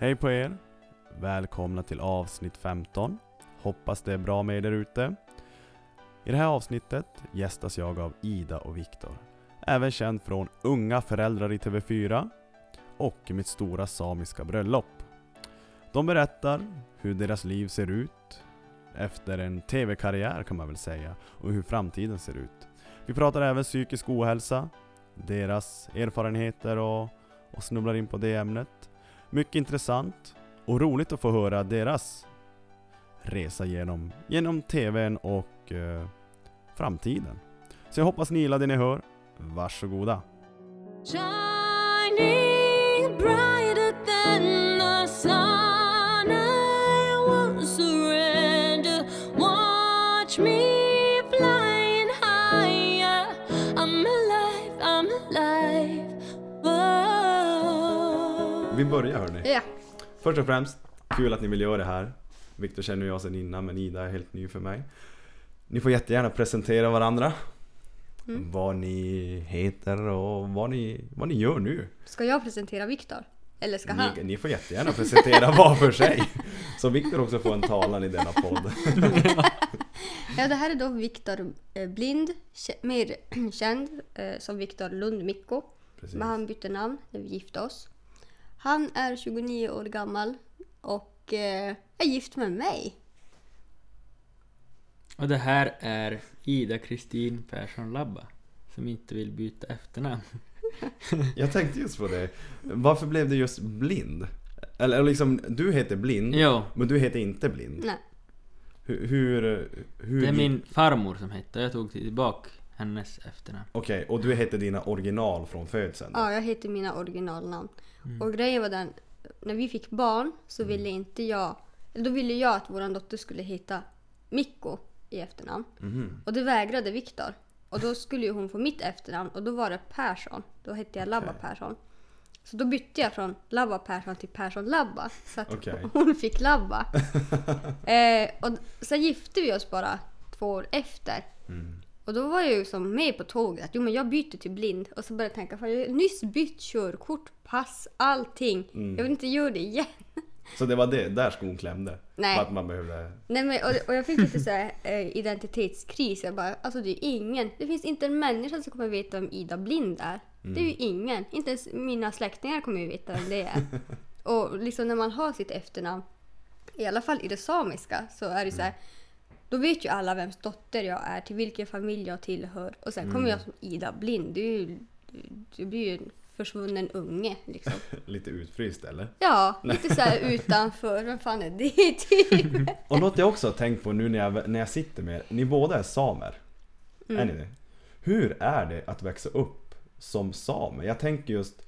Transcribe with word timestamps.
Hej 0.00 0.16
på 0.16 0.30
er! 0.30 0.56
Välkomna 1.18 1.82
till 1.82 2.00
avsnitt 2.00 2.56
15. 2.56 3.18
Hoppas 3.62 4.02
det 4.02 4.12
är 4.12 4.18
bra 4.18 4.42
med 4.42 4.56
er 4.56 4.60
där 4.60 4.72
ute. 4.72 5.14
I 6.24 6.30
det 6.30 6.36
här 6.36 6.46
avsnittet 6.46 7.06
gästas 7.32 7.78
jag 7.78 7.98
av 7.98 8.12
Ida 8.20 8.58
och 8.58 8.76
Viktor. 8.76 9.18
Även 9.66 9.90
känd 9.90 10.22
från 10.22 10.48
Unga 10.62 11.00
föräldrar 11.00 11.52
i 11.52 11.58
TV4 11.58 12.30
och 12.96 13.30
Mitt 13.30 13.46
stora 13.46 13.86
samiska 13.86 14.44
bröllop. 14.44 15.02
De 15.92 16.06
berättar 16.06 16.60
hur 16.96 17.14
deras 17.14 17.44
liv 17.44 17.68
ser 17.68 17.90
ut 17.90 18.44
efter 18.94 19.38
en 19.38 19.60
TV-karriär 19.60 20.42
kan 20.42 20.56
man 20.56 20.66
väl 20.66 20.76
säga 20.76 21.14
och 21.22 21.52
hur 21.52 21.62
framtiden 21.62 22.18
ser 22.18 22.36
ut. 22.36 22.68
Vi 23.06 23.14
pratar 23.14 23.42
även 23.42 23.64
psykisk 23.64 24.08
ohälsa, 24.08 24.68
deras 25.14 25.88
erfarenheter 25.94 26.76
och, 26.76 27.08
och 27.50 27.62
snubblar 27.62 27.94
in 27.94 28.06
på 28.06 28.16
det 28.16 28.34
ämnet. 28.34 28.79
Mycket 29.30 29.54
intressant 29.54 30.34
och 30.64 30.80
roligt 30.80 31.12
att 31.12 31.20
få 31.20 31.30
höra 31.32 31.62
deras 31.62 32.26
resa 33.22 33.64
genom, 33.64 34.12
genom 34.26 34.62
TVn 34.62 35.16
och 35.16 35.72
eh, 35.72 36.06
framtiden. 36.76 37.38
Så 37.90 38.00
jag 38.00 38.04
hoppas 38.04 38.30
ni 38.30 38.38
gillar 38.38 38.58
det 38.58 38.66
ni 38.66 38.76
hör. 38.76 39.02
Varsågoda! 39.38 40.22
Shining 41.04 42.18
bright. 43.18 43.59
Vi 58.80 58.84
börjar 58.84 59.18
hörni. 59.18 59.40
Ja. 59.44 59.60
Först 60.20 60.38
och 60.38 60.46
främst, 60.46 60.78
kul 61.08 61.32
att 61.32 61.40
ni 61.40 61.48
vill 61.48 61.60
göra 61.60 61.76
det 61.76 61.84
här. 61.84 62.12
Viktor 62.56 62.82
känner 62.82 63.06
jag 63.06 63.20
sedan 63.20 63.34
innan 63.34 63.66
men 63.66 63.78
Ida 63.78 64.02
är 64.02 64.08
helt 64.08 64.32
ny 64.32 64.48
för 64.48 64.60
mig. 64.60 64.82
Ni 65.68 65.80
får 65.80 65.90
jättegärna 65.90 66.30
presentera 66.30 66.90
varandra. 66.90 67.32
Mm. 68.28 68.50
Vad 68.50 68.76
ni 68.76 69.44
heter 69.48 70.02
och 70.02 70.48
vad 70.48 70.70
ni, 70.70 71.04
vad 71.16 71.28
ni 71.28 71.34
gör 71.34 71.58
nu. 71.58 71.88
Ska 72.04 72.24
jag 72.24 72.44
presentera 72.44 72.86
Viktor? 72.86 73.18
Eller 73.60 73.78
ska 73.78 73.92
han? 73.92 74.14
Ni, 74.16 74.24
ni 74.24 74.36
får 74.36 74.50
jättegärna 74.50 74.92
presentera 74.92 75.50
var 75.56 75.74
för 75.74 75.92
sig. 75.92 76.22
Så 76.78 76.88
Viktor 76.88 77.20
också 77.20 77.38
får 77.38 77.54
en 77.54 77.62
talan 77.62 78.04
i 78.04 78.08
denna 78.08 78.32
podd. 78.32 78.72
Ja, 80.38 80.48
det 80.48 80.54
här 80.54 80.70
är 80.70 80.74
då 80.74 80.88
Viktor 80.88 81.52
eh, 81.74 81.88
Blind, 81.88 82.30
mer 82.82 83.16
känd 83.52 84.00
eh, 84.14 84.38
som 84.38 84.56
Viktor 84.56 84.90
Lund 84.90 85.24
Mikko. 85.24 85.62
Precis. 86.00 86.16
Men 86.16 86.28
han 86.28 86.46
bytte 86.46 86.68
namn 86.68 86.98
när 87.10 87.20
vi 87.20 87.28
gifte 87.28 87.60
oss. 87.60 87.88
Han 88.62 88.90
är 88.94 89.16
29 89.16 89.68
år 89.68 89.84
gammal 89.84 90.34
och 90.80 91.32
eh, 91.32 91.76
är 91.98 92.04
gift 92.04 92.36
med 92.36 92.52
mig. 92.52 92.96
Och 95.16 95.28
det 95.28 95.36
här 95.36 95.76
är 95.80 96.20
Ida 96.44 96.78
Kristin 96.78 97.42
Persson 97.50 97.92
Labba 97.92 98.26
som 98.74 98.88
inte 98.88 99.14
vill 99.14 99.30
byta 99.32 99.66
efternamn. 99.66 100.20
Jag 101.36 101.52
tänkte 101.52 101.80
just 101.80 101.98
på 101.98 102.08
det. 102.08 102.30
Varför 102.62 103.06
blev 103.06 103.28
det 103.28 103.36
just 103.36 103.58
blind? 103.58 104.26
Eller 104.78 105.02
liksom, 105.02 105.40
du 105.48 105.72
heter 105.72 105.96
blind, 105.96 106.34
Jo, 106.34 106.62
men 106.74 106.88
du 106.88 106.98
heter 106.98 107.18
inte 107.18 107.48
blind. 107.48 107.84
Nej. 107.84 107.98
Hur... 108.84 109.06
hur, 109.06 109.68
hur 109.98 110.20
det 110.20 110.28
är 110.28 110.32
min 110.32 110.62
farmor 110.70 111.14
som 111.14 111.30
hette 111.30 111.60
jag 111.60 111.72
tog 111.72 111.92
tillbaka 111.92 112.50
hennes 112.80 113.18
efternamn. 113.18 113.64
Okej, 113.72 114.06
och 114.08 114.20
du 114.20 114.34
heter 114.34 114.58
dina 114.58 114.82
original 114.82 115.46
från 115.46 115.66
födseln? 115.66 116.12
då? 116.12 116.20
Ja, 116.20 116.32
jag 116.32 116.42
heter 116.42 116.68
mina 116.68 116.94
originalnamn. 116.94 117.68
Mm. 118.04 118.22
Och 118.22 118.32
grejen 118.32 118.62
var 118.62 118.68
den, 118.68 118.92
när 119.40 119.54
vi 119.54 119.68
fick 119.68 119.90
barn 119.90 120.32
så 120.46 120.64
ville 120.64 120.88
inte 120.88 121.22
jag, 121.22 121.56
eller 121.94 122.04
då 122.04 122.10
ville 122.10 122.34
jag 122.34 122.56
att 122.56 122.64
vår 122.68 122.94
dotter 122.94 123.16
skulle 123.16 123.42
heta 123.42 123.82
Mikko 124.30 124.78
i 125.10 125.20
efternamn. 125.20 125.64
Mhm. 125.78 126.22
Och 126.26 126.32
det 126.32 126.42
vägrade 126.42 126.90
Viktor. 126.90 127.34
Och 127.68 127.80
då 127.80 127.94
skulle 127.94 128.26
ju 128.26 128.32
hon 128.32 128.48
få 128.48 128.58
mitt 128.58 128.80
efternamn 128.80 129.30
och 129.30 129.42
då 129.42 129.50
var 129.50 129.70
det 129.70 129.80
Persson. 129.88 130.42
Då 130.64 130.72
hette 130.72 130.98
jag 130.98 131.08
Labba 131.08 131.30
Okej. 131.30 131.40
Persson. 131.40 131.76
Så 132.44 132.56
då 132.56 132.64
bytte 132.64 133.00
jag 133.00 133.12
från 133.12 133.34
Labba 133.48 133.78
Persson 133.78 134.16
till 134.16 134.28
Persson 134.28 134.64
Labba. 134.64 135.08
Så 135.24 135.40
att 135.40 135.54
Okej. 135.54 135.84
hon 135.92 136.14
fick 136.14 136.40
Labba. 136.40 136.86
eh, 137.86 138.30
och 138.42 138.58
sen 138.80 139.02
gifte 139.02 139.40
vi 139.40 139.52
oss 139.52 139.70
bara 139.70 139.98
två 140.38 140.50
år 140.50 140.66
efter. 140.72 141.26
Mm. 141.48 141.82
Och 142.10 142.14
då 142.14 142.28
var 142.28 142.40
jag 142.40 142.52
ju 142.52 142.64
som 142.64 142.94
med 142.94 143.18
på 143.18 143.24
tåget 143.24 143.64
att 143.64 143.70
jo 143.74 143.82
men 143.82 143.92
jag 143.92 144.08
byter 144.08 144.36
till 144.36 144.50
blind. 144.50 144.88
Och 144.96 145.04
så 145.04 145.14
började 145.14 145.30
jag 145.30 145.34
tänka, 145.34 145.58
fan 145.58 145.72
jag 145.72 145.88
har 145.88 145.94
nyss 145.94 146.20
bytt 146.22 146.60
körkort, 146.60 147.32
pass, 147.42 147.88
allting. 147.96 148.70
Mm. 148.74 148.96
Jag 148.96 149.02
vill 149.02 149.12
inte 149.12 149.26
göra 149.26 149.50
det 149.50 149.58
igen. 149.58 149.86
Så 150.58 150.66
det 150.66 150.76
var 150.76 150.86
det, 150.86 151.08
där 151.08 151.30
skon 151.30 151.56
klämde? 151.56 151.98
Nej. 152.16 152.38
Att 152.38 152.52
man 152.52 152.68
behövde... 152.68 153.12
Nej, 153.26 153.44
men, 153.44 153.58
och, 153.64 153.88
och 153.88 153.94
jag 153.94 154.06
fick 154.06 154.18
lite 154.18 154.40
så 154.40 154.50
här, 154.50 154.72
eh, 154.82 155.16
identitetskris. 155.16 156.24
Jag 156.24 156.34
bara, 156.34 156.54
alltså 156.62 156.80
det 156.80 156.90
är 156.90 157.08
ingen. 157.08 157.50
Det 157.58 157.66
finns 157.66 157.84
inte 157.84 158.06
en 158.06 158.18
människa 158.18 158.62
som 158.62 158.70
kommer 158.70 158.88
veta 158.88 159.20
vem 159.20 159.28
Ida 159.32 159.56
Blind 159.56 160.00
är. 160.00 160.20
Det 160.42 160.60
är 160.60 160.64
ju 160.64 160.74
ingen. 160.74 161.24
Inte 161.30 161.50
ens 161.50 161.68
mina 161.72 162.12
släktingar 162.12 162.60
kommer 162.60 162.80
ju 162.80 162.88
veta 162.88 163.12
vem 163.12 163.28
det 163.28 163.42
är. 163.42 163.66
och 164.22 164.58
liksom 164.58 164.88
när 164.88 164.96
man 164.96 165.10
har 165.10 165.32
sitt 165.32 165.50
efternamn, 165.50 166.02
i 166.74 166.86
alla 166.86 167.02
fall 167.02 167.20
i 167.22 167.28
det 167.28 167.36
samiska, 167.36 168.04
så 168.18 168.24
är 168.24 168.44
det 168.44 168.52
så 168.52 168.62
här. 168.62 168.74
Då 169.50 169.56
vet 169.56 169.84
ju 169.84 169.88
alla 169.88 170.14
vems 170.14 170.36
dotter 170.36 170.82
jag 170.82 171.00
är, 171.04 171.20
till 171.20 171.36
vilken 171.36 171.66
familj 171.66 172.08
jag 172.08 172.20
tillhör. 172.20 172.76
Och 172.80 172.94
sen 172.94 173.12
kommer 173.12 173.30
jag 173.30 173.40
som 173.40 173.52
Ida 173.60 173.92
Blind. 173.92 174.34
Det, 174.34 174.40
är 174.40 174.58
ju, 174.58 174.78
det 175.56 175.64
blir 175.64 175.88
ju 175.88 175.94
en 175.96 176.10
försvunnen 176.36 176.88
unge 176.90 177.36
liksom. 177.44 177.72
Lite 178.04 178.30
utfryst 178.30 178.84
eller? 178.84 179.08
Ja, 179.18 179.60
lite 179.64 179.94
så 179.94 180.14
utanför. 180.22 181.04
Vem 181.04 181.18
fan 181.18 181.42
är 181.42 181.50
det 181.50 181.92
typ? 181.98 182.68
Och 182.88 183.00
något 183.00 183.18
jag 183.18 183.28
också 183.28 183.46
har 183.46 183.52
tänkt 183.52 183.82
på 183.82 183.92
nu 183.92 184.08
när 184.08 184.18
jag, 184.18 184.48
när 184.48 184.58
jag 184.58 184.68
sitter 184.68 185.02
med 185.02 185.14
er, 185.14 185.22
ni 185.28 185.44
båda 185.44 185.78
är 185.78 185.82
samer. 185.82 186.34
Mm. 187.08 187.20
Är 187.20 187.32
ni 187.32 187.40
det? 187.40 187.48
Hur 188.00 188.36
är 188.42 188.66
det 188.66 188.82
att 188.86 189.02
växa 189.02 189.28
upp 189.28 189.74
som 189.98 190.32
same? 190.32 190.84
Jag 190.84 190.98
tänker 190.98 191.32
just, 191.34 191.62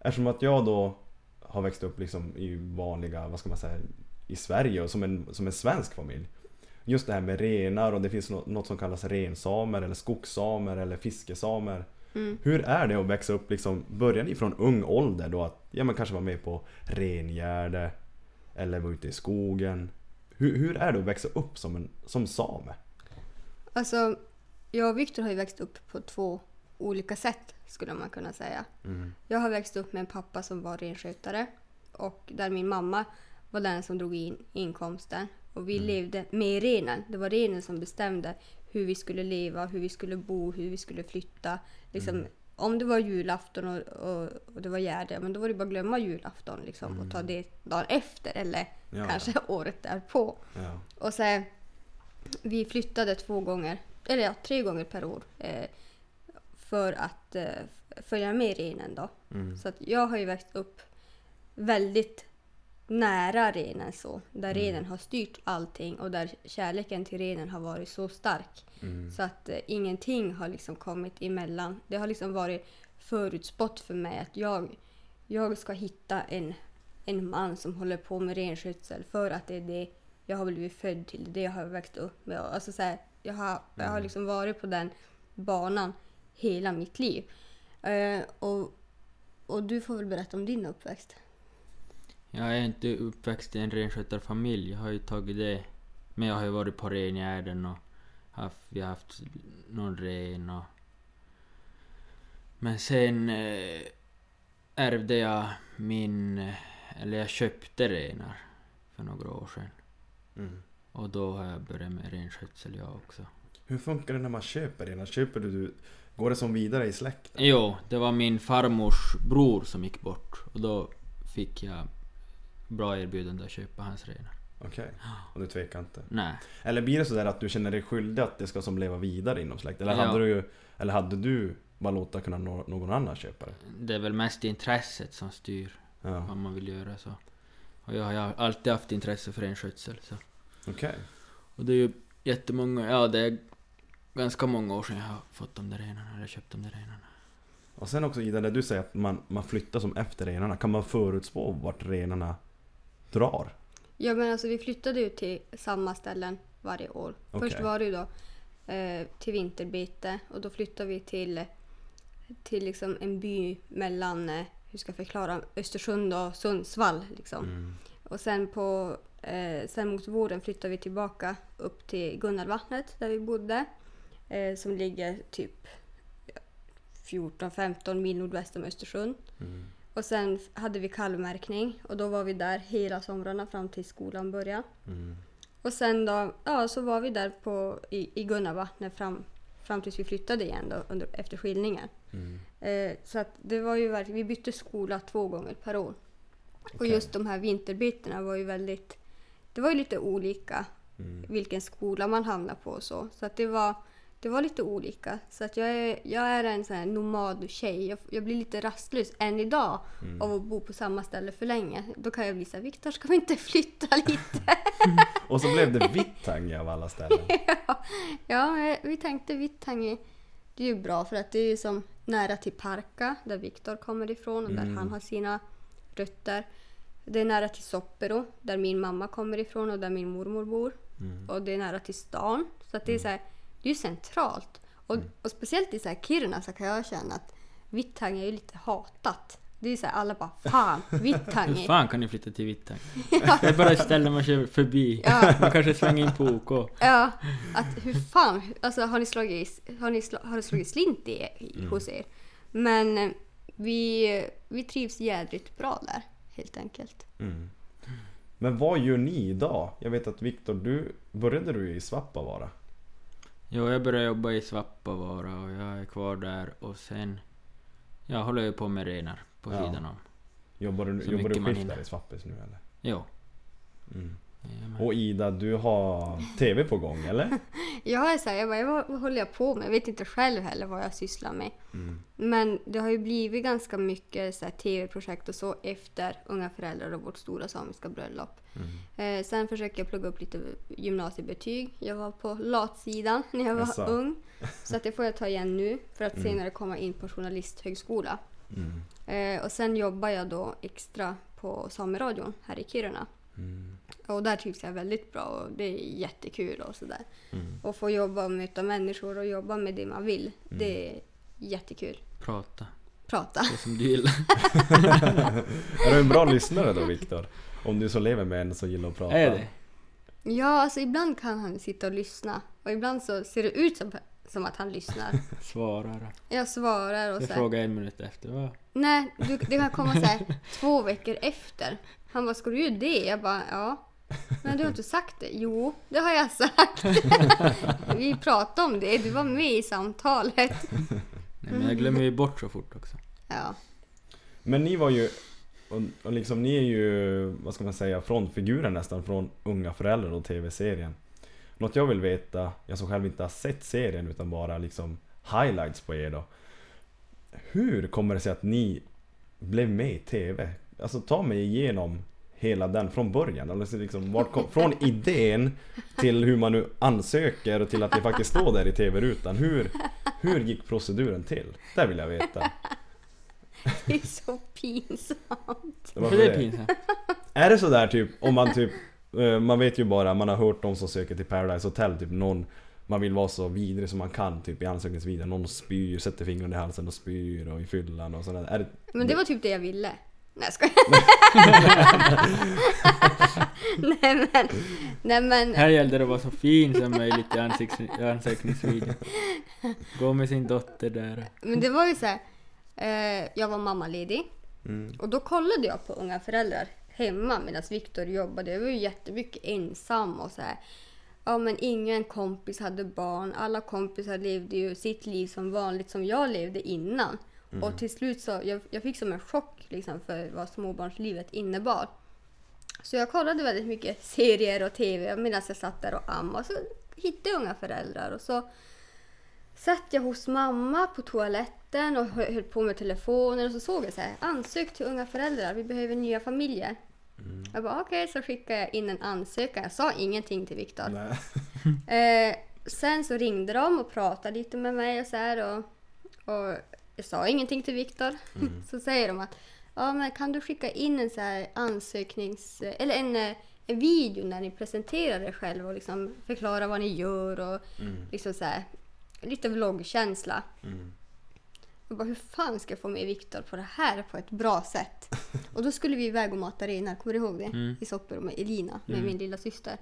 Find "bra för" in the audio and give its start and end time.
220.82-221.16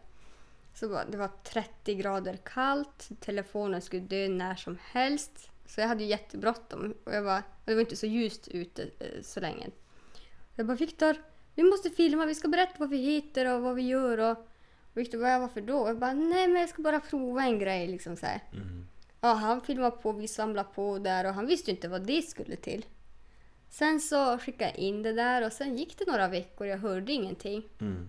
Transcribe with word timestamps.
Så 0.75 0.89
bara, 0.89 1.05
det 1.05 1.17
var 1.17 1.31
30 1.45 1.95
grader 1.95 2.37
kallt, 2.45 3.09
telefonen 3.21 3.81
skulle 3.81 4.03
dö 4.03 4.29
när 4.29 4.55
som 4.55 4.79
helst. 4.83 5.51
Så 5.67 5.81
jag 5.81 5.89
hade 5.89 6.03
ju 6.03 6.09
jättebråttom. 6.11 6.95
Och 7.05 7.15
jag 7.15 7.25
bara, 7.25 7.39
och 7.39 7.65
det 7.65 7.75
var 7.75 7.81
inte 7.81 7.97
så 7.97 8.07
ljust 8.07 8.49
ute 8.49 8.83
eh, 8.83 9.23
så 9.23 9.41
länge. 9.41 9.71
Jag 10.55 10.67
bara, 10.67 10.77
Viktor, 10.77 11.17
vi 11.55 11.63
måste 11.63 11.91
filma, 11.91 12.27
vi 12.27 12.35
ska 12.35 12.49
berätta 12.49 12.75
vad 12.79 12.91
vi 12.91 12.97
heter 12.97 13.55
och 13.55 13.63
vad 13.63 13.75
vi 13.75 13.83
gör. 13.83 14.19
Och, 14.19 14.31
och 14.93 14.97
Viktor 14.97 15.19
bara, 15.19 15.31
"Ja, 15.31 15.39
varför 15.39 15.61
då? 15.61 15.89
Jag 15.89 15.99
bara, 15.99 16.13
nej 16.13 16.49
men 16.49 16.61
jag 16.61 16.69
ska 16.71 16.83
bara 16.83 17.01
prova 17.01 17.43
en 17.43 17.59
grej 17.59 17.87
liksom 17.87 18.17
så. 18.17 18.27
Mm. 18.53 18.87
Ja, 19.25 19.33
han 19.33 19.61
filmade 19.61 19.97
på, 19.97 20.13
vi 20.13 20.29
svamlade 20.29 20.69
på 20.75 20.99
där 20.99 21.25
och 21.25 21.35
han 21.35 21.47
visste 21.47 21.71
inte 21.71 21.89
vad 21.89 22.07
det 22.07 22.23
skulle 22.23 22.57
till. 22.57 22.85
Sen 23.71 24.01
så 24.01 24.39
skickade 24.39 24.71
jag 24.71 24.79
in 24.79 25.03
det 25.03 25.13
där 25.13 25.47
och 25.47 25.53
sen 25.53 25.77
gick 25.77 25.99
det 25.99 26.05
några 26.07 26.29
veckor 26.29 26.67
jag 26.67 26.79
hörde 26.79 27.13
ingenting. 27.13 27.63
Mm. 27.81 28.09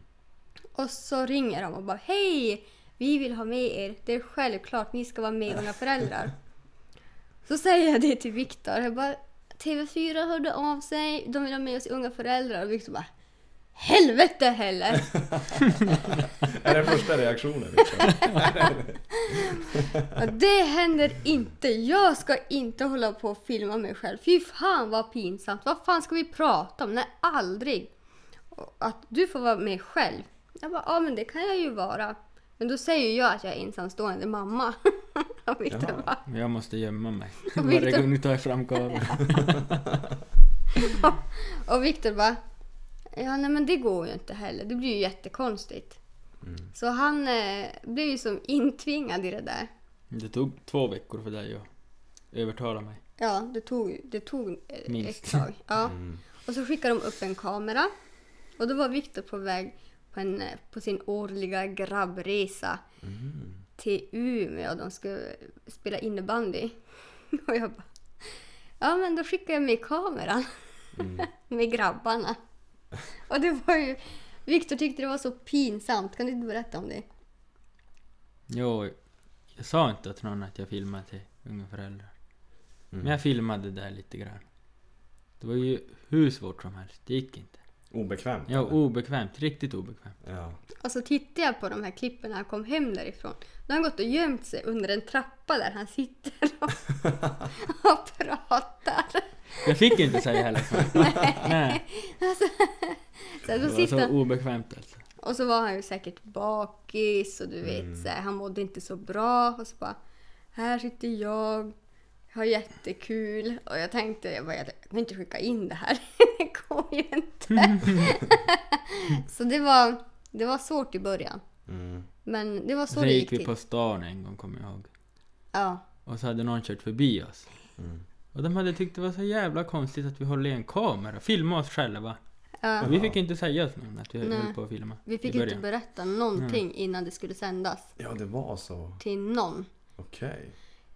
Och 0.71 0.89
så 0.89 1.25
ringer 1.25 1.61
de 1.61 1.73
och 1.73 1.83
bara 1.83 1.99
Hej! 2.03 2.63
Vi 2.97 3.17
vill 3.17 3.33
ha 3.33 3.45
med 3.45 3.65
er. 3.65 3.95
Det 4.05 4.13
är 4.13 4.19
självklart, 4.19 4.93
ni 4.93 5.05
ska 5.05 5.21
vara 5.21 5.31
med 5.31 5.59
Unga 5.59 5.73
föräldrar. 5.73 6.31
Så 7.47 7.57
säger 7.57 7.91
jag 7.91 8.01
det 8.01 8.15
till 8.15 8.31
Viktor. 8.31 8.73
Jag 8.73 8.95
bara 8.95 9.15
TV4 9.57 10.27
hörde 10.27 10.53
av 10.53 10.81
sig, 10.81 11.25
de 11.27 11.43
vill 11.43 11.53
ha 11.53 11.59
med 11.59 11.77
oss 11.77 11.87
Unga 11.87 12.11
föräldrar. 12.11 12.65
Och 12.65 12.71
Viktor 12.71 12.93
bara 12.93 13.05
Helvete 13.77 14.45
heller! 14.45 14.91
Är 16.63 16.73
det 16.75 16.83
första 16.83 17.17
reaktionen? 17.17 17.75
Liksom? 17.77 18.11
Ja, 20.15 20.25
det 20.25 20.63
händer 20.63 21.11
inte. 21.23 21.67
Jag 21.67 22.17
ska 22.17 22.37
inte 22.49 22.85
hålla 22.85 23.11
på 23.11 23.29
och 23.29 23.43
filma 23.47 23.77
mig 23.77 23.95
själv. 23.95 24.17
Fy 24.25 24.39
fan 24.39 24.89
vad 24.89 25.13
pinsamt. 25.13 25.61
Vad 25.65 25.77
fan 25.85 26.01
ska 26.01 26.15
vi 26.15 26.23
prata 26.23 26.83
om? 26.83 26.93
Nej, 26.93 27.05
aldrig. 27.19 27.91
Att 28.79 29.03
du 29.09 29.27
får 29.27 29.39
vara 29.39 29.57
med 29.57 29.81
själv. 29.81 30.21
Jag 30.61 30.71
bara, 30.71 30.83
ja 30.85 30.99
men 30.99 31.15
det 31.15 31.25
kan 31.25 31.41
jag 31.41 31.57
ju 31.57 31.69
vara. 31.69 32.15
Men 32.57 32.67
då 32.67 32.77
säger 32.77 33.17
jag 33.17 33.33
att 33.35 33.43
jag 33.43 33.53
är 33.53 33.57
ensamstående 33.65 34.25
mamma. 34.27 34.73
Bara, 35.45 36.17
Men 36.25 36.39
Jag 36.41 36.49
måste 36.49 36.77
gömma 36.77 37.11
mig. 37.11 37.29
Varje 37.55 37.79
Victor- 37.79 38.01
gång 38.01 38.11
du 38.11 38.17
tar 38.17 38.37
fram 38.37 38.67
kameran. 38.67 39.01
och 41.67 41.83
Viktor 41.85 42.11
bara, 42.11 42.35
ja 43.15 43.37
nej 43.37 43.49
men 43.49 43.65
det 43.65 43.77
går 43.77 44.07
ju 44.07 44.13
inte 44.13 44.33
heller. 44.33 44.65
Det 44.65 44.75
blir 44.75 44.89
ju 44.89 44.97
jättekonstigt. 44.99 45.99
Mm. 46.43 46.55
Så 46.73 46.87
han 46.87 47.27
eh, 47.27 47.65
blev 47.83 48.07
ju 48.07 48.17
som 48.17 48.39
intvingad 48.43 49.25
i 49.25 49.31
det 49.31 49.41
där. 49.41 49.67
Det 50.09 50.29
tog 50.29 50.65
två 50.65 50.87
veckor 50.87 51.23
för 51.23 51.31
dig 51.31 51.55
att 51.55 51.61
övertala 52.31 52.81
mig. 52.81 53.01
Ja, 53.17 53.51
det 53.53 53.61
tog, 53.61 53.99
det 54.03 54.19
tog 54.19 54.49
eh, 54.67 54.91
Minst. 54.91 55.23
ett 55.25 55.31
tag. 55.31 55.53
Ja. 55.67 55.85
Mm. 55.85 56.17
Och 56.47 56.53
så 56.53 56.65
skickade 56.65 56.93
de 56.93 57.01
upp 57.07 57.21
en 57.21 57.35
kamera. 57.35 57.85
Och 58.59 58.67
då 58.67 58.75
var 58.75 58.89
Viktor 58.89 59.21
på 59.21 59.37
väg 59.37 59.75
på, 60.13 60.19
en, 60.19 60.41
eh, 60.41 60.47
på 60.71 60.81
sin 60.81 61.01
årliga 61.05 61.67
grabbresa 61.67 62.79
Mm. 63.03 63.53
till 63.77 64.09
Umeå. 64.11 64.75
De 64.75 64.91
skulle 64.91 65.19
spela 65.67 65.99
innebandy. 65.99 66.69
Och 67.47 67.55
jag 67.55 67.71
bara... 67.71 67.83
Ja, 68.79 68.95
men 68.97 69.15
då 69.15 69.23
skickade 69.23 69.53
jag 69.53 69.61
med 69.63 69.85
kameran 69.85 70.45
Mm. 70.99 71.21
med 71.47 71.71
grabbarna. 71.71 72.35
Och 73.27 73.41
det 73.41 73.51
var 73.65 73.75
ju... 73.77 73.95
Viktor 74.45 74.75
tyckte 74.75 75.01
det 75.01 75.07
var 75.07 75.17
så 75.17 75.31
pinsamt. 75.31 76.17
Kan 76.17 76.25
du 76.25 76.31
inte 76.31 76.47
berätta 76.47 76.77
om 76.77 76.89
det? 76.89 77.03
Jo, 78.47 78.89
jag 79.55 79.65
sa 79.65 79.89
inte 79.91 80.13
till 80.13 80.25
någon 80.25 80.43
att 80.43 80.59
jag 80.59 80.69
filmade 80.69 81.03
till 81.03 81.21
unga 81.43 81.67
föräldrar. 81.67 82.09
Men 82.89 82.99
Mm. 82.99 83.11
jag 83.11 83.21
filmade 83.21 83.71
där 83.71 83.91
lite 83.91 84.17
grann. 84.17 84.39
Det 85.39 85.47
var 85.47 85.53
ju 85.53 85.79
hur 86.07 86.29
svårt 86.31 86.61
som 86.61 86.75
helst. 86.75 87.01
Det 87.05 87.13
gick 87.13 87.37
inte. 87.37 87.59
Obekvämt? 87.95 88.43
Ja, 88.49 88.59
eller? 88.59 88.73
obekvämt. 88.73 89.39
Riktigt 89.39 89.73
obekvämt. 89.73 90.15
ja. 90.27 90.51
Och 90.83 90.91
så 90.91 91.01
tittade 91.01 91.41
jag 91.47 91.59
på 91.59 91.69
de 91.69 91.83
här 91.83 91.91
klippen 91.91 92.29
när 92.29 92.35
han 92.37 92.45
kom 92.45 92.63
hem 92.65 92.93
därifrån. 92.93 93.33
Då 93.67 93.73
har 93.73 93.75
han 93.75 93.83
gått 93.83 93.99
och 93.99 94.05
gömt 94.05 94.45
sig 94.45 94.63
under 94.63 94.89
en 94.89 95.01
trappa 95.01 95.57
där 95.57 95.71
han 95.71 95.87
sitter 95.87 96.49
och, 96.59 96.69
och 97.91 98.17
pratar. 98.17 99.05
Jag 99.67 99.77
fick 99.77 99.99
inte 99.99 100.21
säga 100.21 100.43
heller. 100.43 100.61
Nej. 101.49 101.85
Alltså, 102.21 102.45
så 103.45 103.51
Det 103.51 103.57
var 103.57 103.87
så 103.87 103.99
han, 103.99 104.09
obekvämt 104.11 104.73
alltså. 104.77 104.95
och 105.17 105.35
så 105.35 105.45
var 105.45 105.61
han 105.61 105.75
ju 105.75 105.81
säkert 105.81 106.23
bakis 106.23 107.41
och 107.41 107.49
du 107.49 107.61
vet, 107.61 107.79
Mm. 107.83 108.03
så 108.03 108.09
här, 108.09 108.21
han 108.21 108.35
mådde 108.35 108.61
inte 108.61 108.81
så 108.81 108.95
bra. 108.95 109.49
Och 109.59 109.67
så 109.67 109.75
bara, 109.75 109.95
här 110.51 110.79
sitter 110.79 111.07
jag, 111.07 111.71
har 112.33 112.43
jättekul. 112.43 113.59
Och 113.65 113.79
jag 113.79 113.91
tänkte, 113.91 114.29
jag, 114.31 114.45
bara, 114.45 114.55
jag 114.55 114.67
kan 114.89 114.99
inte 114.99 115.15
skicka 115.15 115.39
in 115.39 115.67
det 115.67 115.75
här. 115.75 115.97
det 116.39 116.51
går 116.69 116.85
ju 116.91 117.03
inte. 117.17 117.79
så 119.27 119.43
det 119.43 119.59
var, 119.59 119.95
det 120.31 120.45
var 120.45 120.57
svårt 120.57 120.95
i 120.95 120.99
början. 120.99 121.39
Mm. 121.67 122.03
Men 122.23 122.67
det 122.67 122.75
var 122.75 122.85
så 122.85 122.93
Sen 122.93 123.03
det 123.03 123.09
gick 123.13 123.21
gick 123.21 123.31
vi 123.31 123.37
till. 123.37 123.45
på 123.45 123.55
stan 123.55 124.03
en 124.03 124.23
gång, 124.23 124.35
kommer 124.37 124.59
jag 124.59 124.69
ihåg. 124.69 124.85
Ja. 125.51 125.77
Och 126.03 126.19
så 126.19 126.27
hade 126.27 126.43
någon 126.43 126.61
kört 126.61 126.81
förbi 126.81 127.23
oss. 127.23 127.47
Mm. 127.77 127.99
Och 128.33 128.43
de 128.43 128.55
hade 128.55 128.73
tyckt 128.73 128.95
det 128.95 129.01
var 129.01 129.11
så 129.11 129.23
jävla 129.23 129.63
konstigt 129.63 130.05
att 130.05 130.21
vi 130.21 130.25
håller 130.25 130.49
i 130.49 130.53
en 130.53 130.63
kamera, 130.63 131.19
filma 131.19 131.59
oss 131.59 131.69
själva. 131.69 132.17
ja. 132.61 132.85
Och 132.85 132.93
vi 132.93 132.99
fick 132.99 133.15
inte 133.15 133.35
säga 133.35 133.69
till 133.69 133.83
någon 133.83 133.97
att 133.99 134.15
vi 134.15 134.19
Nej. 134.19 134.37
höll 134.37 134.53
på 134.53 134.63
att 134.63 134.69
filma. 134.69 134.97
Vi 135.03 135.17
fick 135.17 135.35
inte 135.35 135.55
berätta 135.55 136.05
någonting 136.05 136.73
innan 136.73 137.03
det 137.03 137.11
skulle 137.11 137.33
sändas 137.33 137.79
Ja, 137.97 138.13
det 138.13 138.25
var 138.25 138.55
så. 138.57 138.91
till 138.99 139.19
någon. 139.19 139.65
Okej. 139.95 140.51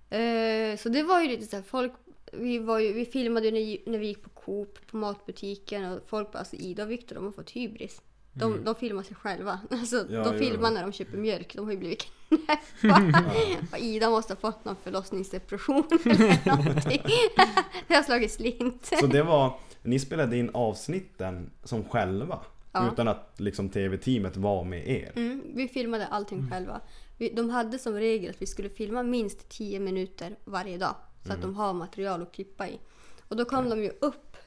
Eh, 0.09 0.77
så 0.77 0.89
det 0.89 1.03
var 1.03 1.21
ju 1.21 1.27
lite 1.27 1.45
så 1.45 1.55
här, 1.55 1.63
folk, 1.63 1.93
vi, 2.33 2.59
var 2.59 2.79
ju, 2.79 2.93
vi 2.93 3.05
filmade 3.05 3.47
ju 3.47 3.51
när, 3.51 3.91
när 3.91 3.99
vi 3.99 4.07
gick 4.07 4.23
på 4.23 4.29
Coop, 4.29 4.87
på 4.87 4.97
matbutiken 4.97 5.91
och 5.91 5.99
folk 6.07 6.31
bara 6.31 6.39
alltså 6.39 6.55
Ida 6.55 6.83
och 6.83 6.91
Viktor 6.91 7.15
de 7.15 7.25
har 7.25 7.31
fått 7.31 7.49
hybris. 7.49 8.01
De, 8.33 8.63
de 8.63 8.75
filmar 8.75 9.03
sig 9.03 9.15
själva. 9.15 9.59
Alltså, 9.71 10.05
Ja, 10.09 10.23
de 10.23 10.39
filmar 10.39 10.71
när 10.71 10.81
de 10.81 10.91
köper 10.91 11.17
mjölk. 11.17 11.55
De 11.55 11.65
har 11.65 11.71
ju 11.71 11.77
blivit 11.77 12.07
knäppa. 12.27 13.23
Och 13.71 13.77
Ida 13.79 14.09
måste 14.09 14.33
ha 14.33 14.39
fått 14.39 14.65
någon 14.65 14.75
förlossningsdepression 14.83 15.83
eller 16.05 16.47
någonting. 16.57 17.01
det 17.87 17.95
har 17.95 18.03
slagit 18.03 18.31
slint. 18.31 18.85
Så 18.99 19.07
det 19.07 19.23
var, 19.23 19.59
ni 19.83 19.99
spelade 19.99 20.37
in 20.37 20.49
avsnitten 20.53 21.51
som 21.63 21.83
själva? 21.83 22.39
Ja. 22.71 22.89
Utan 22.93 23.07
att 23.07 23.33
liksom 23.37 23.69
tv-teamet 23.69 24.37
var 24.37 24.63
med 24.63 24.87
er? 24.89 25.11
Mm, 25.15 25.41
vi 25.55 25.67
filmade 25.67 26.07
allting 26.07 26.49
själva. 26.51 26.81
Vi, 27.17 27.29
de 27.29 27.49
hade 27.49 27.79
som 27.79 27.93
regel 27.93 28.29
att 28.29 28.41
vi 28.41 28.45
skulle 28.45 28.69
filma 28.69 29.03
minst 29.03 29.49
10 29.49 29.79
minuter 29.79 30.35
varje 30.45 30.77
dag. 30.77 30.95
Så 31.29 31.35
att 31.35 31.41
de 31.41 31.55
har 31.55 31.73
material 31.73 32.21
att 32.21 32.31
klippa 32.31 32.67
i. 32.67 32.79
Och 33.27 33.35
då 33.35 33.45
kom 33.45 33.69
de 33.69 33.83
ju 33.83 33.89
upp 33.89 34.37